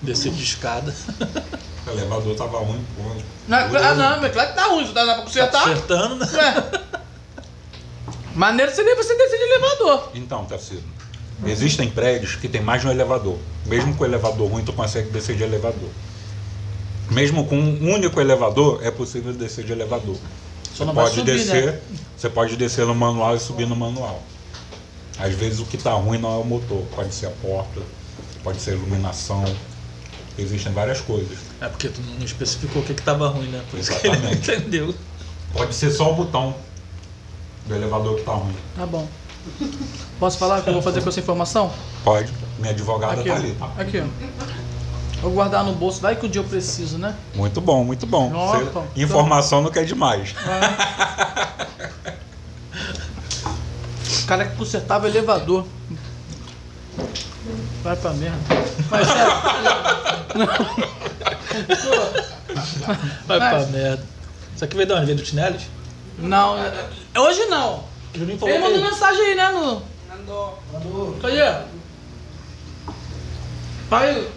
Descer 0.00 0.30
de 0.30 0.42
escada. 0.44 0.94
O 1.84 1.90
elevador 1.90 2.36
tava 2.36 2.58
ruim. 2.58 2.84
pô. 2.96 3.02
Não, 3.48 3.58
ah, 3.58 3.94
não, 3.94 4.20
mas 4.20 4.32
claro 4.32 4.48
que 4.50 4.54
tá 4.54 4.66
ruim, 4.66 4.84
isso 4.84 4.92
dá 4.92 5.04
pra 5.04 5.14
Tá 5.14 5.22
consertar. 5.22 5.62
acertando, 5.62 6.14
né? 6.16 6.28
Ué. 6.32 6.80
Maneiro 8.36 8.70
seria 8.74 8.94
você 8.94 9.16
descer 9.16 9.38
de 9.38 9.44
elevador. 9.44 10.10
Então, 10.14 10.44
Tarcísio, 10.44 10.84
existem 11.46 11.88
prédios 11.88 12.36
que 12.36 12.46
tem 12.48 12.60
mais 12.60 12.82
de 12.82 12.86
um 12.86 12.90
elevador. 12.90 13.38
Mesmo 13.64 13.96
com 13.96 14.04
o 14.04 14.06
elevador 14.06 14.50
ruim, 14.50 14.62
tu 14.62 14.74
consegue 14.74 15.08
descer 15.08 15.36
de 15.36 15.42
elevador. 15.42 15.88
Mesmo 17.10 17.46
com 17.46 17.56
um 17.56 17.94
único 17.94 18.20
elevador, 18.20 18.80
é 18.82 18.90
possível 18.90 19.32
descer 19.32 19.64
de 19.64 19.72
elevador. 19.72 20.16
Só 20.74 20.84
Você 20.84 20.92
pode 20.92 21.14
subir, 21.14 21.32
descer, 21.32 21.66
né? 21.72 21.80
você 22.14 22.28
pode 22.28 22.56
descer 22.56 22.84
no 22.84 22.94
manual 22.94 23.34
e 23.34 23.40
subir 23.40 23.66
no 23.66 23.74
manual. 23.74 24.22
Às 25.18 25.34
vezes 25.34 25.58
o 25.60 25.64
que 25.64 25.76
está 25.76 25.92
ruim 25.92 26.18
não 26.18 26.34
é 26.34 26.36
o 26.36 26.44
motor, 26.44 26.84
pode 26.94 27.14
ser 27.14 27.26
a 27.26 27.30
porta, 27.30 27.80
pode 28.44 28.60
ser 28.60 28.72
a 28.72 28.74
iluminação. 28.74 29.42
Existem 30.36 30.70
várias 30.74 31.00
coisas. 31.00 31.38
É 31.62 31.68
porque 31.68 31.88
tu 31.88 32.02
não 32.02 32.22
especificou 32.22 32.82
o 32.82 32.84
que, 32.84 32.92
que 32.92 33.00
tava 33.00 33.28
ruim, 33.28 33.46
né? 33.48 33.64
Por 33.70 33.80
isso 33.80 33.98
que 33.98 34.06
ele 34.06 34.18
não 34.18 34.30
Exatamente. 34.30 34.50
entendeu. 34.60 34.94
Pode 35.54 35.74
ser 35.74 35.90
só 35.90 36.12
o 36.12 36.14
botão 36.14 36.54
do 37.66 37.74
elevador 37.74 38.14
que 38.14 38.20
está 38.20 38.32
ruim. 38.32 38.54
Tá 38.76 38.86
bom. 38.86 39.06
Posso 40.18 40.38
falar 40.38 40.58
o 40.58 40.62
que 40.62 40.68
eu 40.68 40.72
vou 40.74 40.82
fazer 40.82 41.00
com 41.02 41.08
essa 41.08 41.20
informação? 41.20 41.72
Pode. 42.04 42.32
Minha 42.58 42.72
advogada 42.72 43.20
Aqui, 43.20 43.28
está 43.28 43.34
ali. 43.36 43.56
Aqui, 43.78 44.00
ó. 44.02 44.06
Vou 45.22 45.30
guardar 45.32 45.64
no 45.64 45.72
bolso, 45.72 46.00
vai 46.00 46.14
que 46.16 46.26
o 46.26 46.28
dia 46.28 46.40
eu 46.40 46.44
preciso, 46.44 46.98
né? 46.98 47.14
Muito 47.34 47.60
bom, 47.60 47.84
muito 47.84 48.06
bom. 48.06 48.30
Nossa, 48.30 48.58
Você- 48.58 48.64
então- 48.70 48.86
informação 48.96 49.62
não 49.62 49.70
quer 49.70 49.84
demais. 49.84 50.34
O 54.22 54.26
cara 54.26 54.46
que 54.46 54.56
consertava 54.56 55.08
elevador. 55.08 55.64
Vai 57.82 57.96
pra 57.96 58.10
merda. 58.12 58.38
Mas 58.90 59.06
sério. 59.06 59.32
Vai 63.26 63.38
pra 63.38 63.66
merda. 63.66 64.04
Isso 64.54 64.64
aqui 64.64 64.76
veio 64.76 64.86
de 64.88 64.94
onde? 64.94 65.06
Veio 65.06 65.18
do 65.18 65.22
Tinelis? 65.24 65.62
Não, 66.18 66.56
é- 66.58 66.88
hoje 67.20 67.44
não. 67.46 67.84
Juninho 68.14 68.38
Ele 68.48 68.58
mandou 68.58 68.78
que- 68.78 68.84
mensagem 68.90 69.20
aí, 69.22 69.34
né? 69.34 69.48
No... 69.50 69.82
Mandou. 70.08 70.58
Mandou, 70.72 71.16
Cadê? 71.20 71.66
Pai, 73.90 74.28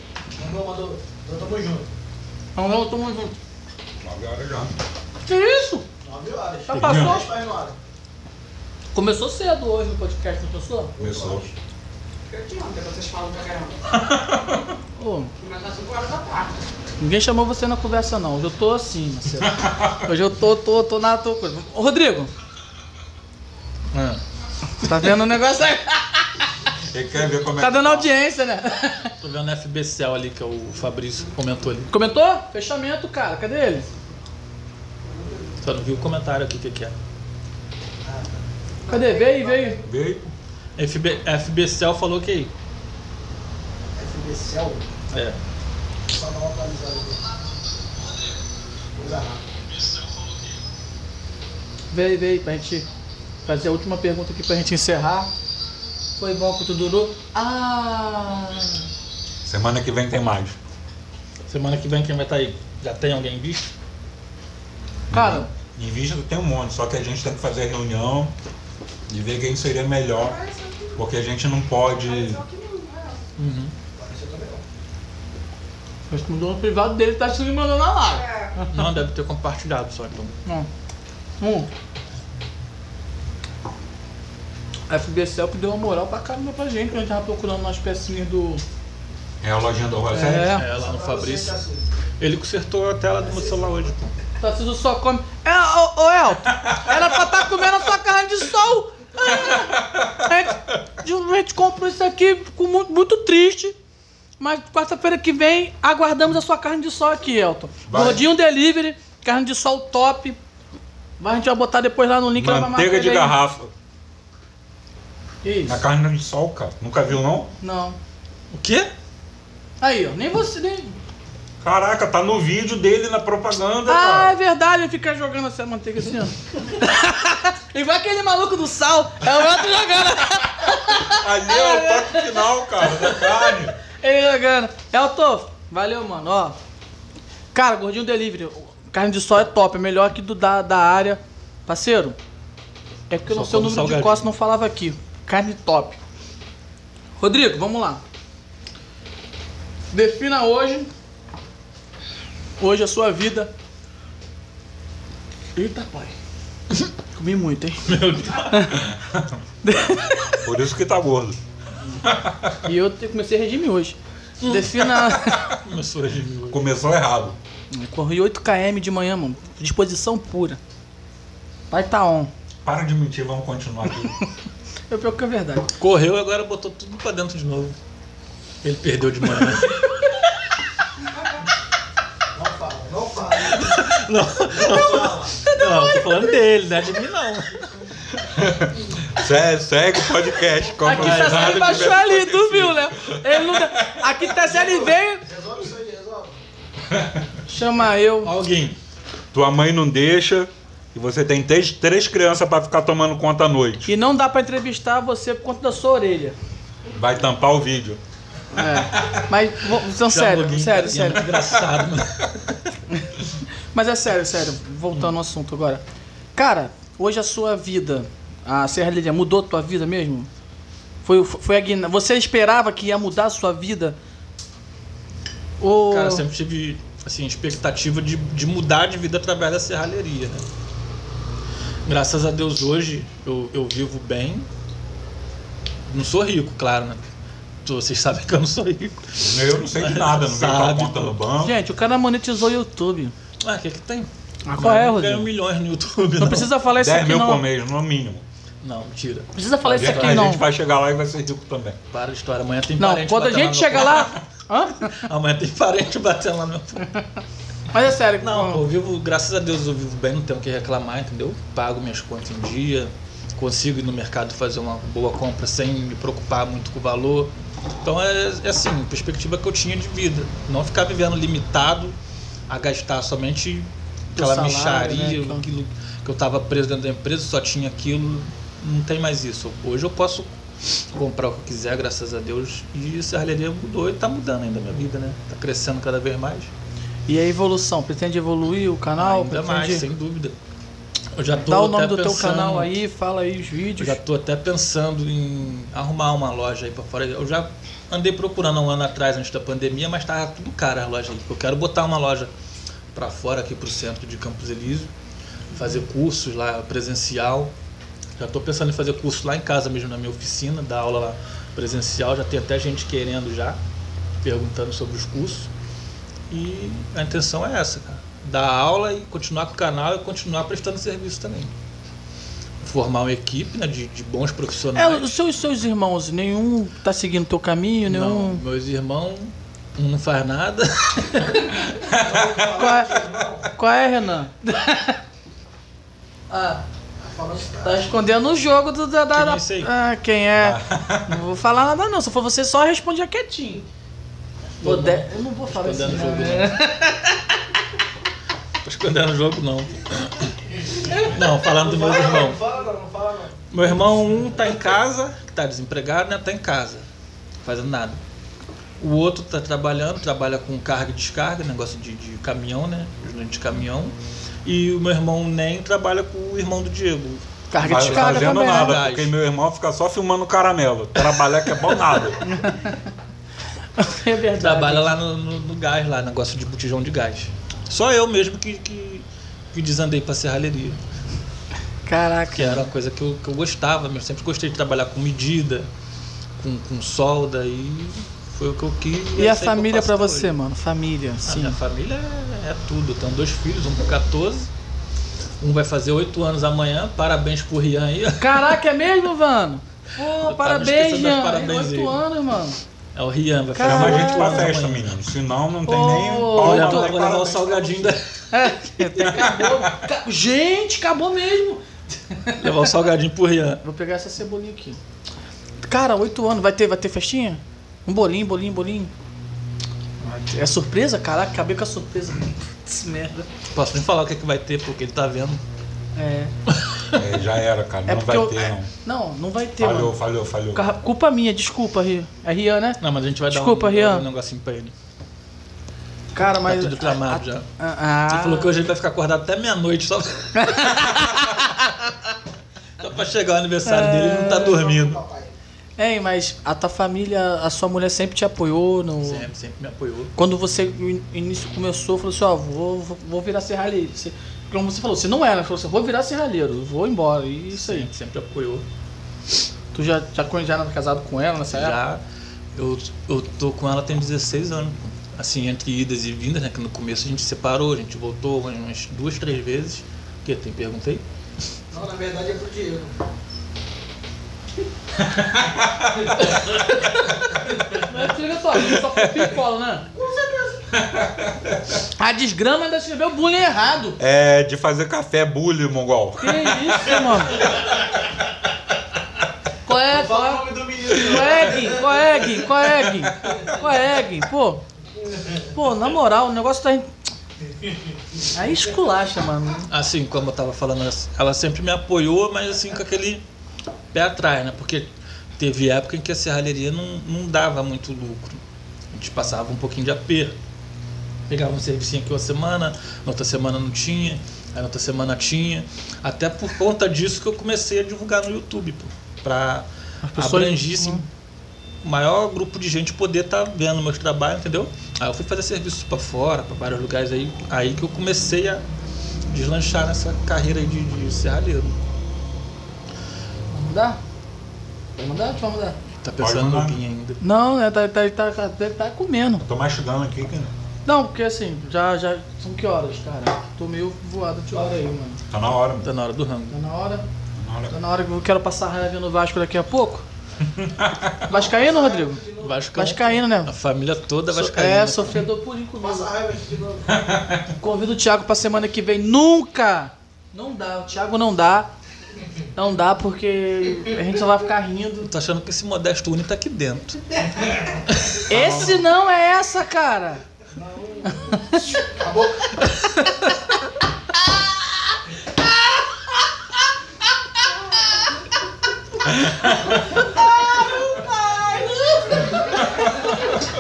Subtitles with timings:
[0.46, 1.00] mandou, mandou.
[1.26, 1.82] Então tamo junto.
[2.56, 3.36] não, eu tamo junto.
[4.04, 4.66] Nove horas já.
[5.26, 5.84] Que isso?
[6.10, 6.66] 9 horas.
[6.66, 7.04] Já passou?
[7.46, 7.72] Nove.
[8.94, 10.94] Começou cedo hoje o podcast, não começou?
[10.98, 11.42] Começou.
[12.32, 14.78] Eu te amo, vocês falam pra caramba.
[15.04, 16.54] Ô, Mas tá 5 horas da tarde.
[17.02, 18.36] Ninguém chamou você na conversa não.
[18.36, 19.46] Hoje eu tô assim, Marcelo.
[20.12, 21.58] Hoje eu tô, tô, tô na tua coisa.
[21.74, 22.26] Ô, Rodrigo,
[23.96, 24.16] Ah.
[24.88, 25.78] tá vendo o negócio aí?
[26.94, 28.60] Ele quer ver como é Tá que dando audiência, né?
[29.22, 31.82] Tô vendo FBCL ali, que é o Fabrício comentou ali.
[31.92, 32.44] Comentou?
[32.52, 33.36] Fechamento, cara.
[33.38, 33.84] Cadê ele?
[35.64, 36.92] Só não viu o comentário aqui o que, que é.
[38.90, 39.14] Cadê?
[39.14, 39.80] Veio, veio.
[39.92, 40.22] Veio.
[40.80, 42.48] FB, FBCL falou que
[44.26, 44.72] FBCL,
[45.16, 45.34] é.
[46.18, 47.16] Uma atualizada aqui.
[48.98, 49.50] Coisa rápida.
[51.94, 52.86] Veio, veio, pra gente
[53.48, 55.28] fazer a última pergunta aqui pra gente encerrar.
[56.20, 57.14] Foi bom quanto durou?
[57.34, 58.48] Ah!
[59.46, 60.50] Semana que vem tem mais.
[61.48, 62.56] Semana que vem quem vai estar aí?
[62.84, 63.74] Já tem alguém visto?
[65.12, 65.50] Cara,
[65.80, 68.28] Em vista tem um monte, só que a gente tem que fazer reunião
[69.12, 70.32] e ver quem seria melhor.
[70.96, 72.08] Porque a gente não pode.
[73.40, 73.68] Uhum.
[76.10, 76.18] Também não.
[76.18, 78.24] respondeu no privado dele, tá se mandando na live.
[78.24, 78.52] É.
[78.76, 80.26] Não, deve ter compartilhado só, então.
[80.46, 80.66] Não.
[81.42, 81.68] Um.
[84.90, 87.60] A FBCL que deu uma moral pra caramba pra gente, que a gente tava procurando
[87.60, 88.56] umas pecinhas do.
[89.44, 90.28] É a lojinha do Rosé?
[90.28, 90.70] É.
[90.70, 91.52] É, lá no Fabrício.
[91.52, 91.78] Tarcísio.
[92.20, 94.08] Ele consertou a tela do meu celular hoje, pô.
[94.42, 95.20] Tarcísio só come.
[95.46, 96.50] É, ô, ô Elton,
[96.88, 98.94] era pra estar comendo a sua carne de sol.
[99.16, 100.24] É.
[100.24, 103.76] A gente, a gente comprou isso aqui, ficou muito, muito triste.
[104.40, 107.70] Mas quarta-feira que vem, aguardamos a sua carne de sol aqui, Elton.
[107.90, 108.06] Vai.
[108.06, 110.34] Gordinho delivery, carne de sol top.
[111.20, 112.48] Vai, a gente vai botar depois lá no link.
[112.48, 113.66] Manteiga de garrafa.
[115.44, 115.68] Isso?
[115.68, 116.72] Na carne de sol, cara.
[116.82, 117.48] Nunca viu, não?
[117.62, 117.90] Não.
[118.54, 118.88] O quê?
[119.82, 120.78] Aí, ó, nem você, nem...
[121.64, 124.36] Caraca, tá no vídeo dele na propaganda, Ah, é cara.
[124.36, 126.26] verdade, ele fica jogando essa manteiga assim, ó.
[127.78, 130.18] Igual aquele maluco do sal, é o Elton jogando.
[131.28, 133.74] Ali é o toque final, cara, da carne.
[134.02, 134.70] Ele jogando.
[134.94, 136.52] Elton, valeu, mano, ó.
[137.54, 138.50] Cara, gordinho delivery,
[138.92, 141.20] carne de sol é top, é melhor que do da, da área.
[141.66, 142.14] Parceiro,
[143.10, 144.94] é porque eu não Só sei o como número de costas, não falava aqui.
[145.26, 145.96] Carne top.
[147.20, 148.00] Rodrigo, vamos lá.
[149.92, 150.88] Defina hoje,
[152.62, 153.54] hoje a sua vida.
[155.58, 156.08] Eita, pai.
[157.18, 157.74] Comi muito, hein?
[160.46, 161.36] Por isso que tá gordo.
[162.70, 163.96] E eu te- comecei regime hoje.
[164.54, 165.10] Defina.
[165.70, 166.24] Começou a rir.
[166.52, 167.34] Começou errado.
[167.92, 169.36] Corri 8 km de manhã, mano.
[169.60, 170.58] Disposição pura.
[171.70, 172.26] Vai tá on.
[172.66, 174.10] Para de mentir, vamos continuar aqui.
[174.90, 175.62] Eu pior que é verdade.
[175.80, 177.70] Correu e agora botou tudo pra dentro de novo.
[178.66, 179.38] Ele perdeu de manhã.
[182.38, 183.30] Não fala, não fala.
[184.10, 184.26] Não,
[185.70, 187.36] não, tô falando dele, não é de mim não.
[189.26, 190.74] segue, segue o podcast.
[190.74, 192.90] como Aqui tá série baixou ali, tu viu, né?
[193.24, 193.56] Ele não...
[194.04, 195.20] Aqui tá série veio.
[195.36, 196.30] Resolve isso aí, resolve.
[197.48, 198.28] Chama eu.
[198.28, 198.76] Alguém.
[199.34, 200.48] Tua mãe não deixa
[200.96, 203.92] e você tem três, três crianças pra ficar tomando conta à noite.
[203.92, 206.34] E não dá pra entrevistar você por conta da sua orelha.
[206.98, 207.98] Vai tampar o vídeo.
[208.58, 209.26] É.
[209.30, 211.18] Mas, vou- então, sério, sério, cara, sério.
[211.18, 212.04] é engraçado, mano.
[213.74, 214.54] Mas é sério, sério.
[214.80, 215.82] Voltando ao assunto agora.
[216.36, 218.06] Cara, hoje a sua vida,
[218.46, 220.26] a serralheria, mudou tua vida mesmo?
[221.04, 221.88] Foi, foi a guina...
[221.88, 223.96] Você esperava que ia mudar a sua vida?
[225.62, 225.94] Ou...
[225.94, 230.38] Cara, eu sempre tive assim, expectativa de, de mudar de vida através da serralheria, né?
[231.88, 234.42] Graças a Deus hoje eu, eu vivo bem.
[235.94, 236.96] Não sou rico, claro, né?
[237.66, 239.04] Vocês sabem que eu não sou rico.
[239.38, 241.48] Eu não sei de nada, não tua Sabe, conta no banco.
[241.48, 243.10] Gente, o cara monetizou o YouTube.
[243.46, 244.06] Ah, o que que tem?
[244.46, 245.22] Ah, qual é, Ganho Rodrigo?
[245.22, 246.22] milhões no YouTube, não.
[246.22, 247.40] Não precisa falar isso 10 aqui, mil por não.
[247.40, 248.30] mês, no mínimo.
[248.64, 249.22] Não, mentira.
[249.32, 250.26] Precisa falar a isso aqui, a não.
[250.26, 251.74] gente vai chegar lá e vai ser rico também.
[251.92, 252.44] Para de história.
[252.44, 254.24] Amanhã tem Não, parente quando a batendo gente no chega meu lá...
[254.50, 254.68] Hã?
[255.10, 256.62] Amanhã tem parente batendo lá no meu.
[257.74, 258.22] Mas é sério.
[258.24, 261.00] Não, pô, eu vivo, graças a Deus eu vivo bem, não tenho o que reclamar,
[261.00, 261.34] entendeu?
[261.56, 262.88] Pago minhas contas em dia,
[263.38, 267.30] consigo ir no mercado fazer uma boa compra sem me preocupar muito com o valor.
[267.82, 270.22] Então é, é assim, a perspectiva que eu tinha de vida.
[270.50, 271.90] Não ficar vivendo limitado
[272.50, 273.64] a gastar somente
[274.14, 275.64] aquela salário, micharia, né, aquilo
[276.04, 278.22] que eu estava preso dentro da empresa, só tinha aquilo.
[278.64, 279.52] Não tem mais isso.
[279.64, 280.26] Hoje eu posso
[280.98, 282.64] comprar o que eu quiser, graças a Deus.
[282.76, 285.14] E a serralheria mudou e está mudando ainda a minha vida, né?
[285.30, 286.44] Tá crescendo cada vez mais.
[287.08, 287.82] E a evolução?
[287.82, 289.20] Pretende evoluir o canal?
[289.24, 289.52] Ainda Pretende...
[289.54, 290.30] mais, sem dúvida.
[291.18, 293.58] Eu já tô Dá o nome do teu pensando- canal aí, fala aí os Eu
[293.58, 293.88] vídeos.
[293.88, 297.06] já tô até pensando em arrumar uma loja aí pra fora.
[297.06, 297.50] Eu já
[297.92, 301.20] andei procurando um ano atrás, antes da pandemia, mas tava tudo caro as lojas aí.
[301.30, 302.28] Eu quero botar uma loja
[302.94, 304.88] pra fora aqui pro centro de Campos Elísio,
[305.58, 307.50] fazer cursos lá presencial.
[308.20, 311.00] Já tô pensando em fazer curso lá em casa mesmo, na minha oficina, dar aula
[311.00, 311.16] lá
[311.56, 312.16] presencial.
[312.16, 313.56] Já tem até gente querendo já,
[314.24, 315.48] perguntando sobre os cursos.
[316.32, 317.98] E a intenção é essa, cara.
[318.26, 321.42] Dar aula e continuar com o canal e continuar prestando serviço também.
[322.72, 325.02] Formar uma equipe né, de, de bons É, profissionais.
[325.04, 328.40] os seus, seus irmãos, nenhum tá seguindo teu caminho, Não, nenhum.
[328.44, 329.18] meus irmãos,
[329.80, 330.64] um não faz nada.
[332.60, 334.28] Qual é, qual é Renan?
[336.32, 336.62] ah,
[337.64, 339.66] tá escondendo o jogo do, da, da, Quem é?
[339.68, 340.62] Ah, quem é?
[341.10, 343.64] Não vou falar nada não, se for você só responde quietinho.
[344.64, 344.78] Eu
[345.24, 346.18] não vou falar isso Escondendo o não.
[346.18, 346.58] jogo, né?
[348.64, 349.58] Tô escondendo o jogo, não.
[351.18, 352.30] Não, falando dos meus irmãos.
[352.30, 353.30] Não fala não, fala não.
[353.52, 356.18] Meu irmão, um tá em casa, que tá desempregado, né?
[356.24, 356.78] Tá em casa,
[357.46, 357.92] fazendo nada.
[358.82, 362.86] O outro tá trabalhando, trabalha com carga e descarga, negócio de, de caminhão, né?
[363.06, 363.86] Ajudante de caminhão.
[364.46, 367.10] E o meu irmão Nem trabalha com o irmão do Diego.
[367.52, 368.48] Carga Vai de carga fazendo também.
[368.48, 370.86] nada, porque meu irmão fica só filmando caramelo.
[370.88, 372.10] Trabalhar que é bom nada.
[374.06, 374.42] É verdade.
[374.42, 377.28] Trabalha lá no, no- no gás, lá, negócio de botijão de gás.
[377.70, 378.74] Só eu mesmo que, que,
[379.60, 380.72] que desandei pra serralheria.
[381.86, 382.32] Caraca.
[382.34, 385.02] Que era uma coisa que eu, que eu gostava, eu sempre gostei de trabalhar com
[385.02, 385.64] medida,
[386.42, 387.90] com, com solda e
[388.38, 389.00] foi o que eu quis.
[389.18, 390.38] E é a eu família até você, hoje.
[390.38, 390.56] mano?
[390.56, 391.40] Família, A sim.
[391.40, 392.94] minha família é, é tudo.
[392.94, 394.38] Tenho dois filhos, um com 14,
[395.44, 396.90] um vai fazer 8 anos amanhã.
[396.96, 398.10] Parabéns pro Rian aí.
[398.14, 399.60] Caraca, é mesmo, mano?
[399.98, 401.50] Pô, parabéns, aí.
[401.50, 402.50] Oito anos, mano.
[403.00, 405.02] É o Rian, vai fazer Chama a gente pra festa, menino.
[405.02, 406.54] Senão não tem Ô, nem eu Vou palma.
[406.56, 408.46] levar, nem vou levar o salgadinho da, É,
[409.08, 409.60] acabou.
[409.88, 411.60] Ca- Gente, acabou mesmo.
[412.44, 413.58] levar o salgadinho pro Rian.
[413.64, 414.76] Vou pegar essa cebolinha aqui.
[415.70, 416.44] Cara, oito anos.
[416.44, 417.40] Vai ter, vai ter festinha?
[417.88, 418.90] Um bolinho, bolinho, bolinho.
[420.38, 421.00] É surpresa?
[421.00, 422.12] Caraca, acabei com a surpresa.
[422.12, 423.26] Putz, merda.
[423.56, 425.30] Posso nem falar o que, é que vai ter, porque ele tá vendo.
[426.00, 426.26] É.
[427.16, 427.84] É, já era, cara.
[427.88, 428.64] É Não vai eu- ter, não.
[428.86, 429.94] Não, não vai ter, Falhou, mano.
[429.96, 430.54] falhou, falhou.
[430.84, 432.04] Culpa minha, desculpa, Rian.
[432.24, 432.74] É Rian, né?
[432.82, 433.98] Não, mas a gente vai Desculpa, dar um, Rian.
[433.98, 434.72] um negocinho pra ele.
[436.16, 436.64] Cara, mas.
[436.64, 437.42] tudo tramado já.
[437.60, 440.02] Ah, Ele falou que hoje ele vai ficar acordado até meia-noite só.
[442.82, 445.00] só pra chegar o aniversário dele ele não tá dormindo.
[445.78, 449.04] Hein, mas a tua família, a sua mulher sempre te apoiou no.
[449.06, 450.06] Sempre, sempre me apoiou.
[450.16, 453.90] Quando você no início começou, falou assim, ó, vou, vou, vou virar serralheiro.
[453.96, 454.12] Você,
[454.52, 457.26] como você falou, você não era, falou assim, vou virar serralheiro, vou embora.
[457.26, 457.82] E isso aí.
[457.82, 458.60] Sempre, sempre apoiou.
[459.74, 461.72] Tu já, já, já era casado com ela nessa época?
[461.72, 462.00] Já,
[462.58, 462.78] Eu,
[463.08, 464.74] eu tô com ela tem 16 anos.
[465.18, 466.50] Assim, entre idas e vindas, né?
[466.50, 469.80] Que no começo a gente separou, a gente voltou umas duas, três vezes.
[470.22, 470.36] O que?
[470.36, 471.00] Tem perguntei?
[471.74, 472.80] Não, na verdade é pro Diego.
[477.94, 479.86] Não é obrigatório, só copia e cola, né?
[481.98, 483.96] A desgrama ainda escreveu bullying errado.
[484.00, 486.12] É de fazer café bullying, mongol.
[486.12, 487.26] Que isso, mano?
[489.66, 490.32] Qual é, qual é?
[490.32, 490.90] nome do menino.
[491.16, 491.70] Qual é, Gui?
[491.80, 492.42] Qual é, Gui?
[492.42, 493.02] Qual é, Gui?
[493.60, 494.20] Qual é, Gui?
[494.30, 494.60] Pô,
[495.54, 496.72] pô, na moral, o negócio tá...
[498.38, 499.56] Aí esculacha, mano.
[499.70, 500.82] Assim, como eu tava falando,
[501.18, 503.22] ela sempre me apoiou, mas assim, com aquele
[503.94, 504.54] pé atrás, né?
[504.58, 504.86] Porque
[505.38, 508.36] teve época em que a serralheria não, não dava muito lucro.
[508.92, 510.49] A gente passava um pouquinho de aperto.
[511.30, 514.14] Pegava um servicinho aqui uma semana, na outra semana não tinha,
[514.50, 515.64] aí na outra semana tinha.
[516.04, 518.86] Até por conta disso que eu comecei a divulgar no YouTube, pô.
[519.24, 519.64] Pra
[520.02, 521.00] As pessoas- abrangir, assim,
[521.86, 524.68] o maior grupo de gente poder estar vendo meus trabalhos, entendeu?
[525.00, 528.50] Aí eu fui fazer serviços pra fora, pra vários lugares aí, aí que eu comecei
[528.50, 528.60] a
[529.36, 531.64] deslanchar nessa carreira aí de, de serralheiro.
[533.54, 534.02] Vamos mudar?
[534.98, 535.32] Vai mudar?
[535.32, 535.74] Deixa eu mudar.
[536.04, 537.16] Tá pensando no Guinha ainda.
[537.22, 537.70] Não, né?
[537.70, 539.38] Tá, tá, tá, deve tá comendo.
[539.48, 540.59] Tô mastigando aqui, cara.
[540.86, 542.18] Não, porque assim, já, já.
[542.42, 543.42] São que horas, cara?
[543.58, 545.12] Tô meio voado de hora aí, mano.
[545.32, 545.86] Tá na hora, mano.
[545.86, 546.46] Tá na hora do rango.
[546.52, 546.98] Tá na hora.
[546.98, 547.04] Tá
[547.52, 547.70] na hora.
[547.70, 550.02] Tá na hora que eu quero passar raiva no Vasco daqui a pouco.
[551.30, 552.16] Vascaíno, Rodrigo?
[552.46, 553.46] Vasco, Vascaíno, né?
[553.48, 554.70] A família toda vascaína.
[554.70, 555.90] É, sofredor purinho comigo.
[555.90, 556.78] Passa raiva aqui de novo.
[557.60, 559.00] Convido o Thiago pra semana que vem.
[559.00, 559.92] Nunca!
[560.34, 561.70] Não dá, o Thiago não dá.
[562.56, 565.08] Não dá porque a gente só vai ficar rindo.
[565.08, 567.00] Tô achando que esse Modesto Uni tá aqui dentro.
[568.30, 570.18] Esse não é essa, cara.
[572.00, 572.26] Acabou.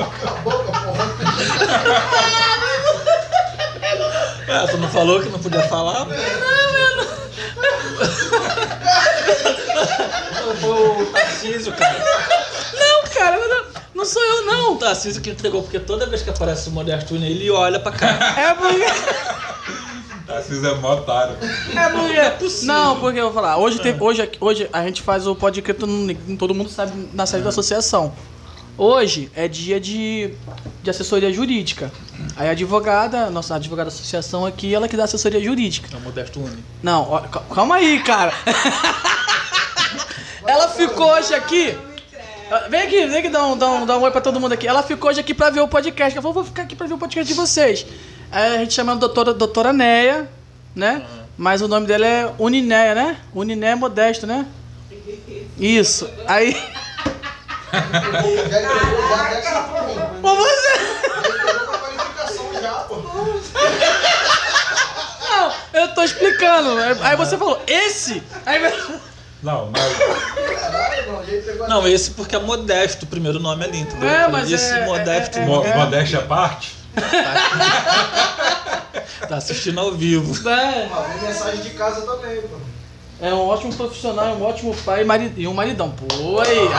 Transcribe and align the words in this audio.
Acabou. 0.09 0.49
Ah, 4.51 4.67
tu 4.67 4.77
não 4.77 4.89
falou 4.89 5.21
que 5.21 5.29
não 5.29 5.39
podia 5.39 5.61
falar? 5.63 6.07
Foi 10.59 11.03
o 11.03 11.05
Tarcísio, 11.11 11.71
cara. 11.73 12.03
Não, 12.73 13.03
cara, 13.13 13.37
não, 13.37 13.63
não 13.95 14.05
sou 14.05 14.21
eu, 14.23 14.45
não. 14.45 14.77
Tarcísio 14.77 15.21
que 15.21 15.29
entregou, 15.29 15.61
porque 15.61 15.79
toda 15.79 16.05
vez 16.07 16.21
que 16.21 16.29
aparece 16.29 16.69
o 16.69 16.71
Modesto 16.71 17.13
Uni, 17.15 17.29
ele 17.29 17.49
olha 17.51 17.79
pra 17.79 17.91
cá. 17.91 18.07
É 18.37 18.53
porque. 18.53 18.85
Tarcísio 20.25 20.67
é 20.67 20.75
mó 20.75 20.93
otário. 20.93 21.35
É 21.75 21.89
porque. 21.89 22.17
é 22.17 22.29
possível. 22.29 22.73
Não, 22.73 22.99
porque 22.99 23.19
eu 23.19 23.25
vou 23.25 23.33
falar. 23.33 23.57
Hoje, 23.57 23.79
tem, 23.79 23.95
hoje, 23.99 24.29
hoje 24.39 24.69
a 24.71 24.83
gente 24.83 25.01
faz 25.01 25.27
o 25.27 25.35
podcast, 25.35 25.79
todo, 25.79 26.15
todo 26.37 26.53
mundo 26.53 26.69
sabe, 26.69 27.09
na 27.13 27.25
sede 27.25 27.43
da 27.43 27.49
associação. 27.49 28.13
Hoje 28.77 29.29
é 29.35 29.45
dia 29.47 29.77
de, 29.77 30.33
de 30.81 30.89
assessoria 30.89 31.33
jurídica. 31.33 31.91
Aí 32.37 32.47
a 32.47 32.51
advogada, 32.51 33.29
nossa 33.29 33.55
advogada 33.55 33.89
da 33.89 33.93
associação 33.95 34.45
aqui, 34.45 34.73
ela 34.73 34.87
que 34.87 34.95
dá 34.95 35.03
assessoria 35.03 35.43
jurídica. 35.43 35.89
É 35.91 35.97
o 35.97 35.99
Modesto 35.99 36.39
Uni. 36.39 36.63
Não, 36.81 37.09
ó, 37.11 37.19
cal- 37.21 37.43
calma 37.53 37.75
aí, 37.75 37.99
cara. 38.01 38.31
ela 40.45 40.69
ficou 40.69 41.11
hoje 41.11 41.33
aqui. 41.33 41.77
Vem 42.69 42.81
aqui, 42.81 43.05
vem 43.05 43.17
aqui 43.19 43.29
dar 43.29 43.45
um, 43.45 43.57
dar, 43.57 43.67
um, 43.67 43.85
dar 43.85 43.97
um 43.97 44.01
oi 44.01 44.11
pra 44.11 44.21
todo 44.21 44.39
mundo 44.39 44.53
aqui. 44.53 44.67
Ela 44.67 44.81
ficou 44.81 45.09
hoje 45.09 45.19
aqui 45.19 45.33
pra 45.35 45.49
ver 45.51 45.61
o 45.61 45.67
podcast. 45.67 46.13
Ela 46.13 46.21
falou, 46.21 46.33
vou 46.33 46.43
ficar 46.43 46.63
aqui 46.63 46.75
pra 46.75 46.87
ver 46.87 46.95
o 46.95 46.97
podcast 46.97 47.31
de 47.31 47.37
vocês. 47.37 47.85
Aí 48.31 48.55
a 48.55 48.57
gente 48.59 48.73
chama 48.73 48.93
a 48.93 48.95
doutora, 48.95 49.33
doutora 49.33 49.71
Neia, 49.71 50.27
né? 50.75 51.05
Mas 51.37 51.61
o 51.61 51.67
nome 51.67 51.85
dela 51.85 52.05
é 52.05 52.33
Uninéia, 52.39 52.95
né? 52.95 53.17
Uninéia 53.33 53.75
Modesto, 53.75 54.25
né? 54.25 54.45
Isso. 55.57 56.09
Aí. 56.27 56.55
Pô, 60.21 60.35
você. 60.35 60.79
Não, 65.21 65.53
eu 65.73 65.93
tô 65.93 66.01
explicando. 66.01 66.71
Aí 67.01 67.15
você 67.15 67.37
falou, 67.37 67.61
esse? 67.67 68.23
Aí. 68.45 68.59
Não, 69.41 69.71
já 69.73 71.63
a 71.63 71.67
Não, 71.69 71.87
esse 71.87 72.11
porque 72.11 72.35
é 72.35 72.39
Modesto, 72.39 73.05
o 73.05 73.07
primeiro 73.07 73.39
nome 73.39 73.63
ali, 73.63 73.79
entendeu? 73.79 74.09
É, 74.09 74.27
mas 74.27 74.51
esse 74.51 74.71
é- 74.71 74.85
Modesto 74.85 75.37
é- 75.39 75.41
é- 75.41 75.45
mo- 75.45 75.63
é- 75.65 75.75
modéstia 75.77 76.19
à 76.19 76.23
parte, 76.23 76.75
tá 79.27 79.37
assistindo 79.37 79.79
ao 79.79 79.91
vivo. 79.93 80.33
É. 80.49 80.87
Uma 80.87 81.07
mensagem 81.27 81.61
de 81.61 81.69
casa 81.71 82.01
também, 82.01 82.41
pô. 82.41 82.57
É 83.21 83.33
um 83.33 83.47
ótimo 83.47 83.73
profissional, 83.73 84.27
um 84.35 84.43
ótimo 84.43 84.73
pai 84.85 85.03
e, 85.03 85.41
e 85.41 85.47
um 85.47 85.53
maridão. 85.53 85.91
Pô, 85.91 86.39
aí, 86.41 86.69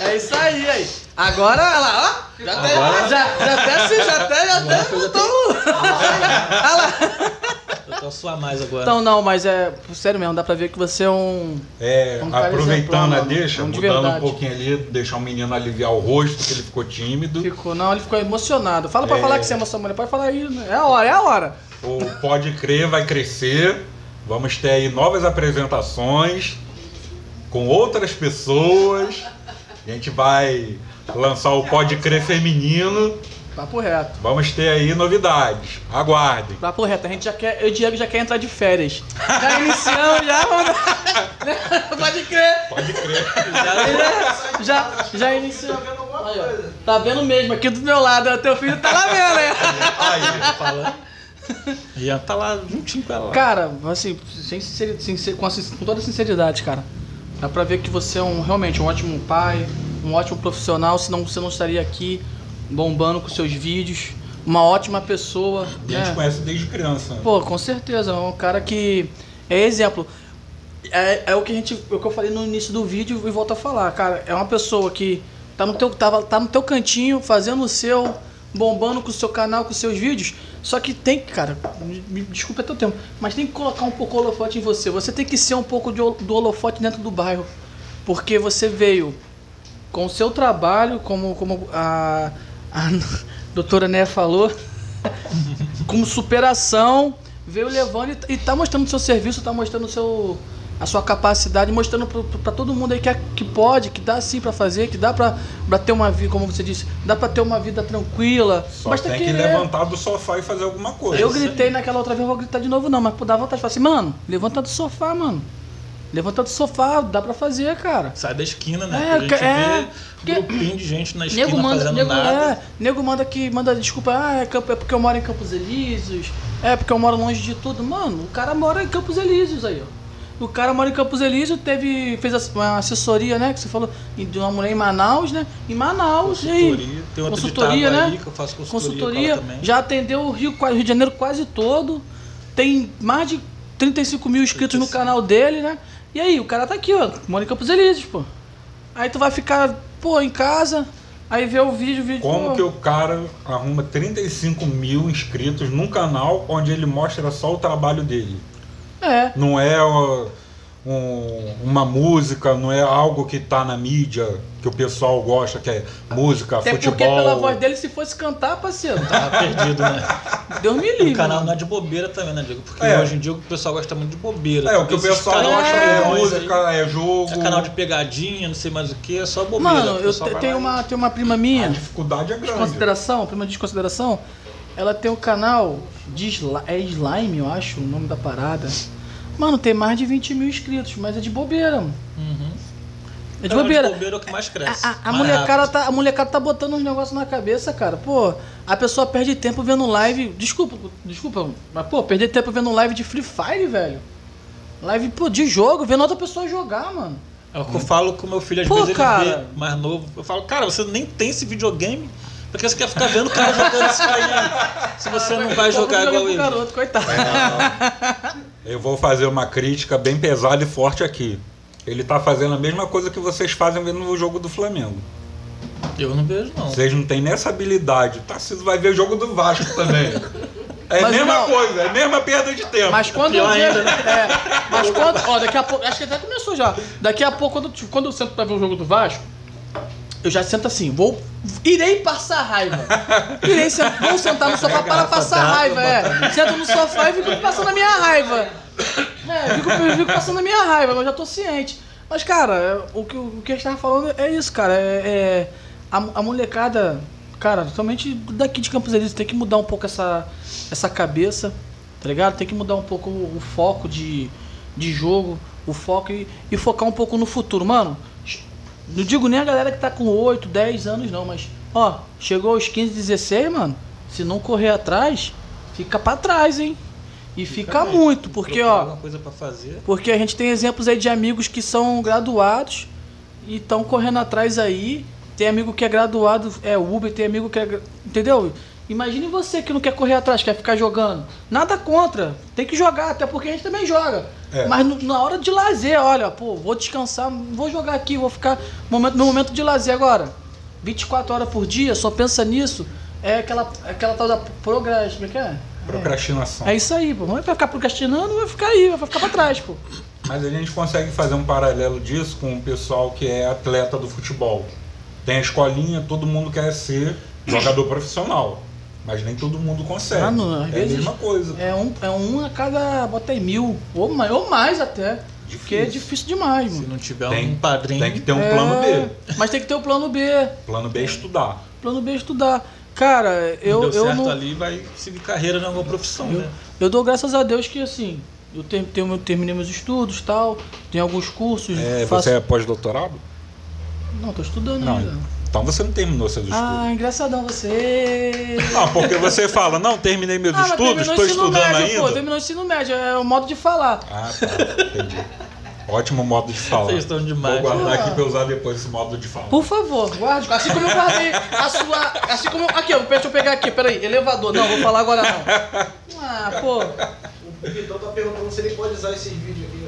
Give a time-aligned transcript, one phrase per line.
[0.00, 0.08] aê!
[0.10, 0.90] É isso aí, aí.
[1.16, 2.44] Agora, olha lá, ó.
[2.44, 5.54] Já até, Agora- já, já até se, já até, já Agora até foi- botou um-
[5.70, 6.92] Olha lá.
[7.00, 7.41] Eu tô
[8.08, 8.82] a suar mais agora.
[8.82, 11.56] Então, não, mas é, sério mesmo, dá pra ver que você é um...
[11.80, 14.20] é, Um aproveitando a deixa, mudando um verdade.
[14.20, 17.40] pouquinho ali, deixar o menino aliviar o rosto, que ele ficou tímido.
[17.42, 18.88] Ficou, não, ele ficou emocionado.
[18.88, 19.20] Fala pra É.
[19.20, 20.66] falar que você é emocionado, pode falar aí, né?
[20.70, 21.56] é a hora, é a hora.
[21.82, 23.82] O Pode Crer vai crescer.
[24.26, 26.56] Vamos ter aí novas apresentações
[27.50, 29.24] com outras pessoas.
[29.86, 30.76] A gente vai
[31.14, 33.14] lançar o Pode Crer feminino.
[33.54, 34.18] Papo reto.
[34.22, 35.78] Vamos ter aí novidades.
[35.92, 36.56] Aguardem.
[36.56, 39.02] Papo reto, a gente já quer, eu e o Diego já quer entrar de férias.
[39.40, 40.76] Já iniciamos, já vamos...
[41.98, 42.54] Pode crer.
[42.70, 43.26] Pode crer.
[43.52, 45.76] Já, já, já iniciou.
[45.76, 46.42] Tá vendo alguma Aí, ó.
[46.44, 46.72] coisa?
[46.86, 49.52] Tá vendo mesmo, aqui do meu lado, teu filho tá lá vendo, né?
[49.98, 50.94] Aí, Fala.
[51.96, 53.26] Ian tá lá juntinho com ela.
[53.26, 53.32] lá.
[53.32, 56.82] Cara, assim, sem sincer- sincer- com, com toda sinceridade, cara.
[57.40, 59.66] Dá pra ver que você é um, realmente um ótimo pai,
[60.04, 62.22] um ótimo profissional, senão você não estaria aqui
[62.72, 64.10] bombando com seus vídeos.
[64.44, 65.62] Uma ótima pessoa.
[65.62, 66.14] a gente né?
[66.14, 67.18] conhece desde criança.
[67.22, 69.08] Pô, com certeza, é um cara que
[69.48, 70.06] é exemplo.
[70.90, 73.20] É, é o que a gente, é o que eu falei no início do vídeo
[73.24, 75.22] e volto a falar, cara, é uma pessoa que
[75.56, 78.12] tá no teu tava, tá no teu cantinho, fazendo o seu,
[78.52, 80.34] bombando com o seu canal, com os seus vídeos.
[80.60, 83.90] Só que tem, que, cara, me, desculpa até o tempo, mas tem que colocar um
[83.90, 84.90] pouco o holofote em você.
[84.90, 87.46] Você tem que ser um pouco de, do holofote dentro do bairro.
[88.04, 89.14] Porque você veio
[89.92, 92.32] com o seu trabalho, como, como a,
[92.72, 92.90] a
[93.54, 94.50] doutora Né falou,
[95.86, 97.14] como superação,
[97.46, 100.38] veio levando e, e tá mostrando o seu serviço, tá mostrando seu,
[100.80, 104.40] a sua capacidade, mostrando para todo mundo aí que, é, que pode, que dá sim
[104.40, 107.60] para fazer, que dá para ter uma vida, como você disse, dá para ter uma
[107.60, 108.66] vida tranquila.
[108.72, 109.48] Só basta tem que querer.
[109.48, 111.22] levantar do sofá e fazer alguma coisa.
[111.22, 113.60] Eu gritei naquela outra vez, eu vou gritar de novo não, mas dá vontade de
[113.60, 115.42] falar assim, mano, levanta do sofá, mano.
[116.12, 118.12] Levanta do sofá, dá pra fazer, cara.
[118.14, 119.08] Sai da esquina, né?
[119.08, 119.88] É, a gente é,
[120.22, 122.52] vê um grupinho de gente na esquina manda, fazendo nego, nada.
[122.52, 126.26] é, nego manda que manda desculpa, ah, é, é porque eu moro em Campos Elíseos,
[126.62, 127.82] é porque eu moro longe de tudo.
[127.82, 130.02] Mano, o cara mora em Campos Elíseos aí, ó.
[130.44, 134.38] O cara mora em Campos Elíseos, teve fez uma assessoria, né, que você falou, de
[134.38, 135.46] uma mulher em Manaus, né?
[135.68, 136.62] Em Manaus, e aí?
[136.62, 137.02] Consultoria.
[137.14, 138.02] Tem outro Consultoria, né?
[138.02, 142.02] aí que eu faço consultoria, Consultoria, já atendeu o Rio, Rio de Janeiro quase todo.
[142.56, 143.40] Tem mais de
[143.78, 144.98] 35 mil inscritos no 35.
[144.98, 145.78] canal dele, né?
[146.14, 148.22] E aí, o cara tá aqui, ó, mora em Campos Elíseos, pô.
[148.94, 150.86] Aí tu vai ficar, pô, em casa,
[151.30, 152.20] aí vê o vídeo, o vídeo.
[152.20, 157.54] Como pô, que o cara arruma 35 mil inscritos num canal onde ele mostra só
[157.54, 158.38] o trabalho dele?
[159.00, 159.32] É.
[159.34, 160.26] Não é ó,
[160.84, 164.26] um- uma música, não é algo que tá na mídia,
[164.60, 166.92] que o pessoal gosta, que é música, Até futebol.
[166.96, 169.28] porque pela voz dele, se fosse cantar, parceiro, tá?
[169.30, 170.02] Tava perdido, né?
[170.60, 171.14] Deus me O livre.
[171.14, 171.46] canal mano.
[171.46, 172.62] não é de bobeira também, né, Diego?
[172.62, 173.00] Porque É.
[173.00, 174.70] hoje em dia o pessoal gosta muito de bobeira.
[174.70, 177.32] É, o que o pessoal canais gosta é chorões aí, música, é jogo.
[177.32, 179.62] É canal de pegadinha, não sei mais o que, é só bobeira.
[179.84, 182.46] Mano, O eu tenho uma, tenho uma prima A minha, dificuldade é grande.
[182.52, 184.18] desconsideração, prima de desconsideração,
[184.76, 185.78] ela tem um canal
[186.08, 188.68] de sli- é slime, eu acho, o nome da parada.
[189.38, 191.94] Mano, tem mais de 20 mil inscritos, mas é de bobeira, mano.
[192.18, 192.50] Uhum.
[193.42, 193.88] É de bobeira.
[193.88, 194.86] De bobeira é o que mais cresce.
[194.86, 195.72] A, a- a mais molecada rápido.
[195.72, 197.96] tá, a molecada tá botando uns negócios na cabeça, cara.
[197.96, 198.34] Pô,
[198.66, 200.28] a pessoa perde tempo vendo live.
[200.38, 203.98] Desculpa, desculpa, mas pô, perder tempo vendo live de Free Fire, velho.
[204.80, 207.18] Live, pô, de jogo, vendo outra pessoa jogar, mano.
[207.54, 209.24] É o que eu falo com meu filho, às Pô, vezes ele cara.
[209.24, 210.06] vê mais novo.
[210.16, 212.08] Eu falo, cara, você nem tem esse videogame.
[212.50, 214.22] Porque você quer ficar vendo o cara jogando isso aí.
[214.98, 216.36] Se você não vai jogar igual ele.
[216.36, 217.06] garoto, coitado.
[218.64, 221.38] Eu vou fazer uma crítica bem pesada e forte aqui.
[221.86, 224.96] Ele tá fazendo a mesma coisa que vocês fazem vendo o jogo do Flamengo.
[225.98, 226.68] Eu não vejo, não.
[226.70, 228.20] Vocês não têm nessa habilidade.
[228.20, 230.12] Tarcísio vai ver o jogo do Vasco também.
[230.88, 231.46] É a mesma não.
[231.46, 232.90] coisa, é a mesma perda de tempo.
[232.92, 233.78] Mas quando Pior eu vejo.
[233.78, 234.28] ainda, É,
[234.70, 235.20] mas quando.
[235.26, 235.84] Ó, daqui a pouco.
[235.86, 236.74] Acho que até começou já.
[237.00, 239.22] Daqui a pouco, quando, quando eu sento pra ver o jogo do Vasco,
[240.22, 241.20] eu já sento assim, vou.
[241.64, 242.84] Irei passar raiva.
[243.42, 243.68] Irei
[244.00, 246.30] vou sentar no sofá para passar raiva, é.
[246.30, 248.48] Sento no sofá e fico passando a minha raiva.
[249.28, 251.80] É, fico, eu fico passando a minha raiva, mas já tô ciente.
[252.08, 254.74] Mas, cara, é, o que, o que a gente tava falando é isso, cara.
[254.74, 255.50] É, é-
[255.90, 257.00] a, a molecada,
[257.38, 260.26] cara, somente daqui de Campos Elíseos tem que mudar um pouco essa,
[260.70, 261.52] essa cabeça,
[262.00, 262.36] tá ligado?
[262.36, 264.30] Tem que mudar um pouco o, o foco de,
[264.74, 267.64] de jogo, o foco e, e focar um pouco no futuro.
[267.64, 267.96] Mano,
[268.96, 272.54] não digo nem a galera que tá com 8, 10 anos não, mas, ó, chegou
[272.54, 273.76] aos 15, 16, mano,
[274.10, 275.32] se não correr atrás,
[275.74, 276.76] fica pra trás, hein?
[277.36, 277.94] E fica, bem.
[277.94, 278.96] muito, porque, ó,
[279.86, 282.86] porque a gente tem exemplos aí de amigos que são graduados
[283.46, 285.04] e estão correndo atrás aí.
[285.34, 287.80] Tem amigo que é graduado, é Uber, tem amigo que é.
[288.04, 288.52] Entendeu?
[288.86, 291.24] Imagine você que não quer correr atrás, quer ficar jogando.
[291.50, 292.34] Nada contra.
[292.54, 294.26] Tem que jogar, até porque a gente também joga.
[294.52, 294.66] É.
[294.66, 298.58] Mas no- na hora de lazer, olha, pô, vou descansar, vou jogar aqui, vou ficar.
[298.90, 300.28] Momento, meu momento de lazer agora.
[300.82, 302.86] 24 horas por dia, só pensa nisso.
[303.22, 305.14] É aquela, aquela tal da progress.
[305.14, 305.56] Como é que é?
[305.86, 306.66] Procrastinação.
[306.66, 307.24] É isso aí, pô.
[307.26, 309.74] Não vai ficar procrastinando, vai ficar aí, vai ficar pra trás, pô.
[310.28, 314.08] Mas a gente consegue fazer um paralelo disso com o pessoal que é atleta do
[314.08, 314.64] futebol.
[315.26, 317.16] Tem a escolinha, todo mundo quer ser
[317.46, 318.62] jogador profissional.
[319.04, 320.22] Mas nem todo mundo consegue.
[320.22, 321.60] Ah, não, às é vezes- a mesma coisa.
[321.60, 323.06] É um, é um a cada.
[323.08, 323.76] Bota aí mil.
[323.94, 325.20] Ou mais, ou mais até.
[325.50, 326.88] Porque é difícil demais, Se mano.
[326.92, 328.00] não tiver Tem- um padrinho.
[328.00, 329.34] Tem que ter um É, plano B.
[329.36, 330.20] Mas tem que ter o plano B.
[330.64, 331.62] Plano B é estudar.
[331.82, 332.64] Plano B é estudar.
[332.94, 334.30] Cara, eu, Deu eu certo não.
[334.30, 336.48] ali, vai seguir carreira em alguma profissão, Eu, né?
[336.80, 338.20] eu dou graças a Deus que assim.
[338.54, 340.56] Eu ter, tenho, terminei meus estudos tal.
[340.90, 341.78] Tenho alguns cursos.
[341.78, 343.14] É, faço- você é pós-doutorado?
[344.20, 344.96] Não, tô estudando Não.
[344.98, 345.14] ainda.
[345.52, 346.66] Então você não terminou seus estudos.
[346.66, 348.56] Ah, engraçadão você.
[348.72, 352.00] Não, porque você fala, não, terminei meus Ah, estudos, estou o ensino estudando médio, pô.
[352.06, 352.12] ainda.
[352.14, 352.94] Terminou o ensino médio.
[352.94, 354.00] É o modo de falar.
[354.10, 354.46] Ah, tá,
[354.96, 355.18] entendi.
[355.88, 356.84] Ótimo modo de falar.
[356.86, 357.60] Vocês estão demais.
[357.60, 357.94] Vou guardar Ah.
[358.02, 359.48] aqui pra usar depois esse modo de falar.
[359.48, 360.50] Por favor, guarde.
[360.50, 362.12] Assim como eu guardei a sua.
[362.30, 362.64] Assim como.
[362.70, 364.02] Aqui, ó, deixa eu pegar aqui, peraí.
[364.02, 364.54] Elevador.
[364.54, 365.86] Não, vou falar agora não.
[366.24, 366.78] Ah, pô.
[366.78, 369.81] O Vitão tá perguntando se ele pode usar esses vídeos aqui.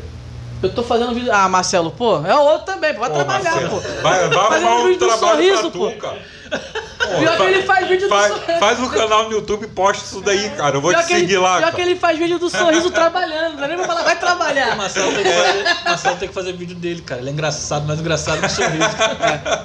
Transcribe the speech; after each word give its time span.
Eu 0.65 0.73
tô 0.75 0.83
fazendo 0.83 1.15
vídeo. 1.15 1.31
Ah, 1.33 1.49
Marcelo, 1.49 1.91
pô. 1.91 2.25
É 2.27 2.35
o 2.35 2.41
outro 2.41 2.67
também, 2.67 2.93
pô. 2.95 3.01
Vai 3.01 3.11
Pô, 3.11 3.15
trabalhar, 3.17 3.51
Marcelo, 3.53 3.71
pô. 3.71 3.81
Vai, 4.03 4.29
vai 4.29 4.31
Fazendo 4.49 4.67
arrumar 4.67 4.77
um 4.81 4.85
vídeo 4.85 4.99
do 5.01 5.07
trabalho 5.07 5.33
sorriso, 5.37 5.63
pra 5.63 5.71
pô. 5.71 5.91
tu, 5.91 5.97
cara. 5.99 6.19
Pior 7.19 7.37
que 7.37 7.43
ele 7.43 7.63
faz 7.63 7.87
vídeo 7.87 8.09
do 8.09 8.15
Faz, 8.15 8.29
sorriso. 8.33 8.59
faz 8.59 8.81
um 8.81 8.89
canal 8.89 9.25
no 9.25 9.33
YouTube 9.33 9.65
e 9.65 9.69
posta 9.69 10.05
isso 10.05 10.21
daí, 10.23 10.49
cara. 10.51 10.77
Eu 10.77 10.81
vou 10.81 10.91
Pior 10.91 11.03
te 11.03 11.07
que 11.09 11.13
ele- 11.13 11.21
seguir 11.21 11.37
lá. 11.39 11.57
Pior 11.59 11.61
cara. 11.61 11.73
que 11.75 11.81
ele 11.83 11.97
faz 11.97 12.19
vídeo 12.19 12.39
do 12.39 12.49
sorriso 12.49 12.91
trabalhando. 12.91 13.53
Não 13.53 13.61
dá 13.61 13.69
nem 13.69 13.77
pra 13.77 13.87
falar, 13.87 14.03
vai 14.05 14.19
trabalhar. 14.19 14.75
Marcelo 14.77 15.13
tem, 15.13 15.23
que 15.23 15.31
fazer, 15.31 15.65
Marcelo 15.85 16.17
tem 16.17 16.29
que 16.29 16.35
fazer 16.35 16.53
vídeo 16.55 16.75
dele, 16.77 17.03
cara. 17.03 17.21
Ele 17.21 17.29
é 17.31 17.33
engraçado, 17.33 17.87
mais 17.87 18.01
engraçado 18.01 18.41
que 18.41 18.47
o 18.47 18.51
sorriso. 18.51 18.89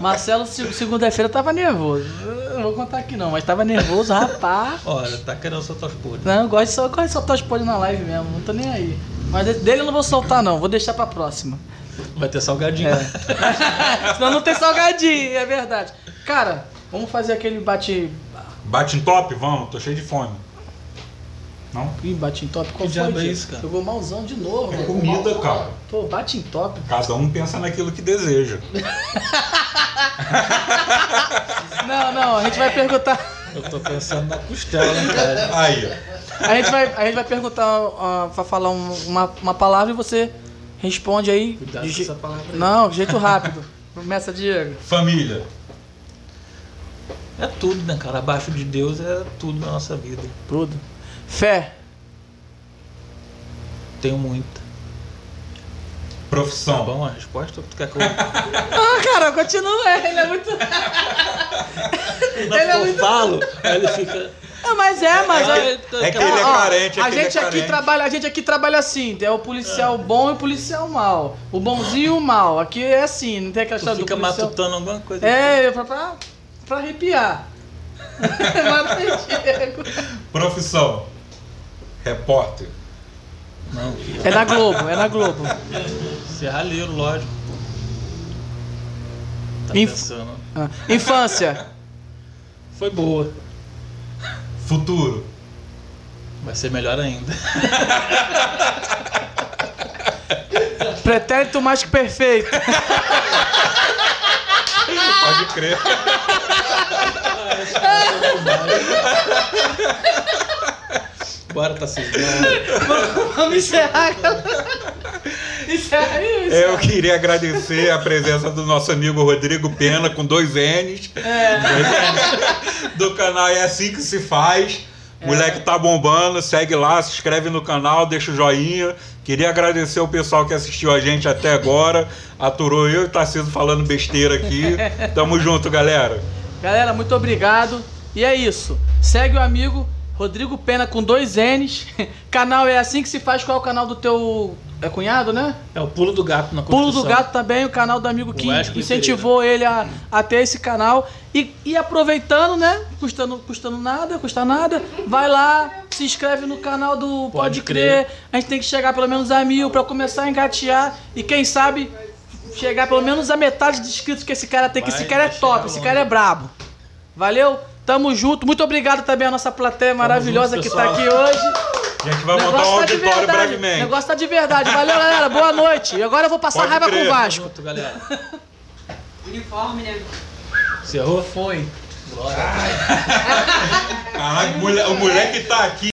Marcelo, 0.02 0.46
se- 0.46 0.74
segunda-feira, 0.74 1.30
tava 1.30 1.54
nervoso. 1.54 2.06
Eu 2.26 2.56
Não 2.56 2.64
vou 2.64 2.74
contar 2.74 2.98
aqui 2.98 3.16
não, 3.16 3.32
mas 3.32 3.44
tava 3.44 3.64
nervoso, 3.64 4.12
rapaz. 4.14 4.82
Olha, 4.86 5.18
tá 5.20 5.34
querendo 5.36 5.62
soltar 5.62 5.90
os 5.90 5.96
podres. 5.96 6.26
Não, 6.26 6.44
eu 6.44 6.50
gosto 6.50 6.66
de, 6.66 6.72
só, 6.74 6.84
eu 6.84 6.90
gosto 6.90 7.06
de 7.08 7.14
soltar 7.14 7.36
os 7.38 7.42
podres 7.42 7.66
na 7.66 7.78
live 7.78 8.04
mesmo, 8.04 8.26
não 8.34 8.42
tô 8.42 8.52
nem 8.52 8.70
aí. 8.70 8.98
Mas 9.30 9.62
dele 9.62 9.82
eu 9.82 9.86
não 9.86 9.94
vou 9.94 10.04
soltar 10.04 10.42
não, 10.42 10.60
vou 10.60 10.70
deixar 10.70 10.94
pra 10.94 11.06
próxima. 11.06 11.58
Vai 12.16 12.30
ter 12.30 12.42
salgadinho. 12.42 12.90
É. 12.90 12.96
Senão 14.16 14.32
não 14.32 14.42
tem 14.42 14.56
salgadinho, 14.56 15.38
é 15.38 15.46
verdade. 15.46 15.94
Cara, 16.26 16.66
vamos 16.92 17.10
fazer 17.10 17.34
aquele 17.34 17.60
bate. 17.60 18.10
Bate 18.66 18.98
em 18.98 19.02
top? 19.02 19.36
Vamos, 19.36 19.70
tô 19.70 19.80
cheio 19.80 19.96
de 19.96 20.02
fome. 20.02 20.36
Não? 21.74 21.94
Ih, 22.04 22.14
bate 22.16 22.46
em 22.46 22.48
top. 22.48 22.68
Qual 22.74 22.88
Que 22.88 22.94
foi, 22.94 23.04
diabo 23.04 23.20
é 23.20 23.26
isso, 23.26 23.48
cara? 23.48 23.62
Jogou 23.62 23.84
malzão 23.84 24.26
de 24.26 24.36
novo. 24.36 24.74
É 24.74 24.78
mano. 24.78 24.88
comida, 24.88 25.36
cara. 25.36 25.70
Tô, 25.90 26.04
bate 26.04 26.38
em 26.38 26.42
top. 26.42 26.80
Cada 26.88 27.14
um 27.14 27.30
pensa 27.30 27.60
naquilo 27.60 27.92
que 27.92 28.02
deseja. 28.02 28.58
Não, 31.88 32.12
não, 32.12 32.38
a 32.38 32.44
gente 32.44 32.60
vai 32.60 32.72
perguntar. 32.72 33.20
Eu 33.56 33.64
tô 33.64 33.80
pensando 33.80 34.28
na 34.28 34.38
costela, 34.38 34.94
né, 34.94 35.14
cara? 35.14 35.50
Aí, 35.60 35.92
A 36.40 36.56
gente 36.56 36.72
vai, 36.72 36.94
a 36.96 37.06
gente 37.06 37.16
vai 37.16 37.24
perguntar, 37.24 37.80
ó, 37.82 38.28
vai 38.28 38.46
falar 38.46 38.70
um- 38.70 38.94
uma, 39.08 39.26
uma 39.42 39.54
palavra 39.54 39.92
e 39.94 39.96
você 39.96 40.32
responde 40.80 41.30
aí. 41.30 41.58
Cuidado 41.58 41.88
de 41.88 41.94
com 41.96 42.02
essa 42.02 42.16
palavra 42.16 42.46
aí. 42.54 42.58
Não, 42.58 42.90
de 42.90 42.96
jeito 42.98 43.18
rápido. 43.18 43.64
Começa, 43.94 44.32
Diego. 44.32 44.76
família. 44.82 45.44
É 47.40 47.48
tudo, 47.48 47.82
né, 47.84 47.98
cara? 47.98 48.20
Abaixo 48.20 48.52
de 48.52 48.64
Deus 48.64 49.00
é 49.00 49.24
tudo 49.40 49.60
na 49.66 49.72
nossa 49.74 49.96
vida. 49.96 50.22
Tudo. 50.48 50.76
Fé. 51.28 51.74
Tenho 54.02 54.18
muita. 54.18 54.60
Tá 54.60 54.62
Profissão. 56.30 56.86
bom 56.86 57.04
a 57.06 57.10
resposta? 57.10 57.60
ou 57.60 57.66
Tu 57.70 57.76
quer 57.76 57.90
que 57.90 57.98
eu. 57.98 58.02
Ah, 58.06 59.02
cara, 59.04 59.32
continua. 59.32 59.90
Ele 59.98 60.20
é 60.20 60.28
muito. 60.28 60.50
Ele 62.36 62.54
é 62.56 62.76
eu 62.76 62.80
muito- 62.80 63.00
falo, 63.00 63.40
aí 63.64 63.76
ele 63.78 63.88
fica. 63.90 64.32
Ah, 64.64 64.76
mas 64.76 65.02
é, 65.02 65.26
mas 65.26 65.48
É 65.48 65.52
é. 65.74 65.78
que- 65.78 65.96
É 65.96 66.12
que 66.12 66.18
ele 66.18 66.40
é 66.40 66.46
Ó, 66.46 66.54
carente, 66.54 67.00
é 67.00 67.04
a 67.04 67.06
que 67.06 67.12
ele 67.16 67.22
é 67.22 67.24
gente 67.24 67.40
aqui 67.40 67.62
trabalha, 67.64 68.04
a 68.04 68.10
gente 68.10 68.26
aqui 68.26 68.42
trabalha 68.42 68.80
assim, 68.80 69.18
é 69.22 69.32
o 69.32 69.40
policial 69.40 69.98
bom 69.98 70.30
e 70.30 70.34
o 70.34 70.36
policial 70.36 70.88
mal. 70.90 71.38
O 71.52 71.60
bonzinho 71.60 72.06
e 72.06 72.10
o 72.10 72.20
mal. 72.20 72.60
Aqui 72.60 72.84
é 72.84 73.04
assim, 73.04 73.40
não 73.40 73.52
tem 73.52 73.64
aquela 73.64 73.78
história 73.78 73.98
do 74.00 74.04
fica 74.06 74.18
policial. 74.18 74.46
matutando 74.48 74.76
alguma 74.76 75.00
coisa. 75.00 75.26
É, 75.26 75.72
pra, 75.72 75.86
pra, 75.86 76.14
pra 76.68 76.78
arrepiar. 76.78 77.48
Profissão. 80.32 81.06
Repórter. 82.04 82.68
Não, 83.74 83.94
É 84.24 84.32
na 84.32 84.46
Globo, 84.46 84.90
é 84.90 84.96
na 84.96 85.08
Globo. 85.08 85.44
serralheiro, 86.40 86.92
lógico. 86.92 87.32
Tá 89.68 89.78
Inf- 89.78 89.92
pensando. 89.92 90.32
Ah, 90.56 90.68
Infância. 90.90 91.68
Foi 92.80 92.90
boa. 92.90 93.32
Futuro. 94.70 95.26
Vai 96.44 96.54
ser 96.54 96.70
melhor 96.70 97.00
ainda. 97.00 97.34
Pretérito 101.02 101.60
mais 101.60 101.82
que 101.82 101.90
perfeito. 101.90 102.52
Pode 105.26 105.46
crer. 105.56 105.76
Bora, 111.52 111.74
tá 111.74 111.88
cismando. 111.88 112.48
Vamos 113.36 113.58
encerrar. 113.58 114.16
Encerra 115.68 116.24
encerra. 116.24 116.52
Eu 116.52 116.78
queria 116.78 117.16
agradecer 117.16 117.90
a 117.90 117.98
presença 117.98 118.52
do 118.52 118.68
nosso 118.68 118.92
amigo 118.92 119.24
Rodrigo 119.24 119.72
Pena, 119.72 120.12
com 120.12 120.24
dois 120.24 120.54
N's. 120.54 121.10
Do 122.96 123.14
canal 123.16 123.48
É 123.48 123.64
Assim 123.64 123.92
Que 123.92 124.02
Se 124.02 124.20
Faz. 124.20 124.88
Moleque 125.26 125.60
tá 125.60 125.78
bombando, 125.78 126.42
segue 126.42 126.76
lá, 126.76 127.02
se 127.02 127.12
inscreve 127.12 127.50
no 127.50 127.62
canal, 127.62 128.06
deixa 128.06 128.32
o 128.32 128.36
joinha. 128.36 128.96
Queria 129.24 129.50
agradecer 129.50 130.00
o 130.00 130.08
pessoal 130.08 130.46
que 130.46 130.54
assistiu 130.54 130.92
a 130.92 131.00
gente 131.00 131.28
até 131.28 131.54
agora. 131.54 132.08
Aturou 132.40 132.90
eu 132.90 133.04
e 133.04 133.10
Tarcísio 133.10 133.52
falando 133.52 133.86
besteira 133.86 134.36
aqui. 134.36 134.78
Tamo 135.14 135.40
junto, 135.40 135.70
galera. 135.70 136.24
Galera, 136.62 136.94
muito 136.94 137.14
obrigado. 137.14 137.84
E 138.16 138.24
é 138.24 138.34
isso. 138.34 138.80
Segue 139.02 139.36
o 139.36 139.42
amigo 139.42 139.88
Rodrigo 140.16 140.58
Pena 140.58 140.88
com 140.88 141.04
dois 141.04 141.36
N's. 141.36 141.88
Canal 142.32 142.68
é 142.68 142.78
assim 142.78 143.04
que 143.04 143.10
se 143.10 143.20
faz. 143.20 143.44
Qual 143.44 143.58
é 143.58 143.60
o 143.60 143.64
canal 143.64 143.86
do 143.86 143.96
teu 143.96 144.58
é 144.82 144.90
cunhado, 144.90 145.34
né? 145.34 145.56
É 145.76 145.82
o 145.82 145.88
pulo 145.88 146.14
do 146.14 146.24
gato 146.24 146.56
na 146.56 146.62
Pulo 146.62 146.92
do 146.92 147.04
Gato 147.04 147.34
também, 147.34 147.66
o 147.66 147.70
canal 147.70 148.00
do 148.00 148.08
amigo 148.08 148.34
que 148.34 148.48
incentivou 148.76 149.44
ele 149.44 149.66
a, 149.66 149.88
a 150.12 150.24
ter 150.24 150.38
esse 150.38 150.60
canal. 150.60 151.10
E, 151.34 151.54
e 151.66 151.76
aproveitando, 151.76 152.56
né? 152.56 152.86
Custando, 153.00 153.38
custando 153.40 153.78
nada, 153.78 154.18
custa 154.18 154.46
nada. 154.46 154.82
Vai 155.06 155.28
lá, 155.28 155.70
se 155.92 156.04
inscreve 156.04 156.46
no 156.46 156.58
canal 156.58 156.96
do 156.96 157.30
Pode, 157.30 157.32
Pode 157.32 157.62
crer. 157.62 158.06
Crer. 158.06 158.18
A 158.32 158.38
gente 158.38 158.48
tem 158.48 158.60
que 158.60 158.66
chegar 158.66 158.94
pelo 158.94 159.08
menos 159.08 159.32
a 159.32 159.44
mil 159.44 159.70
pra 159.70 159.84
começar 159.84 160.24
a 160.24 160.30
engatear. 160.30 160.98
E 161.16 161.24
quem 161.24 161.44
sabe 161.44 161.92
chegar 162.56 162.88
pelo 162.88 163.02
menos 163.02 163.30
a 163.30 163.38
metade 163.38 163.82
de 163.82 163.88
inscritos 163.88 164.24
que 164.24 164.32
esse 164.32 164.48
cara 164.48 164.70
tem, 164.70 164.82
que 164.82 164.90
Vai, 164.90 165.00
esse 165.00 165.10
cara 165.10 165.26
é 165.26 165.30
top, 165.30 165.68
esse 165.68 165.82
cara 165.82 166.00
é 166.00 166.06
brabo. 166.06 166.50
Valeu? 167.16 167.60
Tamo 167.86 168.16
junto. 168.16 168.46
Muito 168.46 168.64
obrigado 168.64 169.04
também 169.04 169.28
à 169.28 169.32
nossa 169.32 169.52
plateia 169.52 169.94
maravilhosa 169.94 170.56
junto, 170.56 170.70
que 170.70 170.76
tá 170.76 170.92
aqui 170.92 171.08
hoje. 171.08 171.89
A 172.02 172.10
gente 172.12 172.24
vai 172.26 172.36
O 172.36 172.42
montar 172.42 172.48
um 172.50 172.52
negócio 172.52 172.80
tá 172.80 172.86
de 172.86 172.94
auditório 172.94 173.18
verdade. 173.28 173.38
O 173.44 173.48
brevemente. 173.48 173.80
negócio 173.82 174.08
tá 174.08 174.16
de 174.16 174.28
verdade. 174.28 174.72
Valeu, 174.72 174.96
galera. 174.98 175.30
Boa 175.30 175.52
noite. 175.52 175.96
E 175.98 176.04
agora 176.04 176.26
eu 176.26 176.30
vou 176.30 176.40
passar 176.40 176.60
Pode 176.60 176.70
raiva 176.72 176.86
com 176.86 176.92
crer. 176.92 177.06
o 177.08 177.10
Vasco. 177.10 177.44
Junto, 177.44 177.62
galera. 177.62 177.96
Uniforme, 179.28 179.84
né? 179.84 180.02
Encerrou? 180.82 181.22
Foi. 181.24 181.68
Caraca, 184.14 184.56
o 184.56 184.60
mole- 184.60 184.82
o 184.84 184.96
moleque 184.96 185.42
tá 185.42 185.66
aqui. 185.66 185.88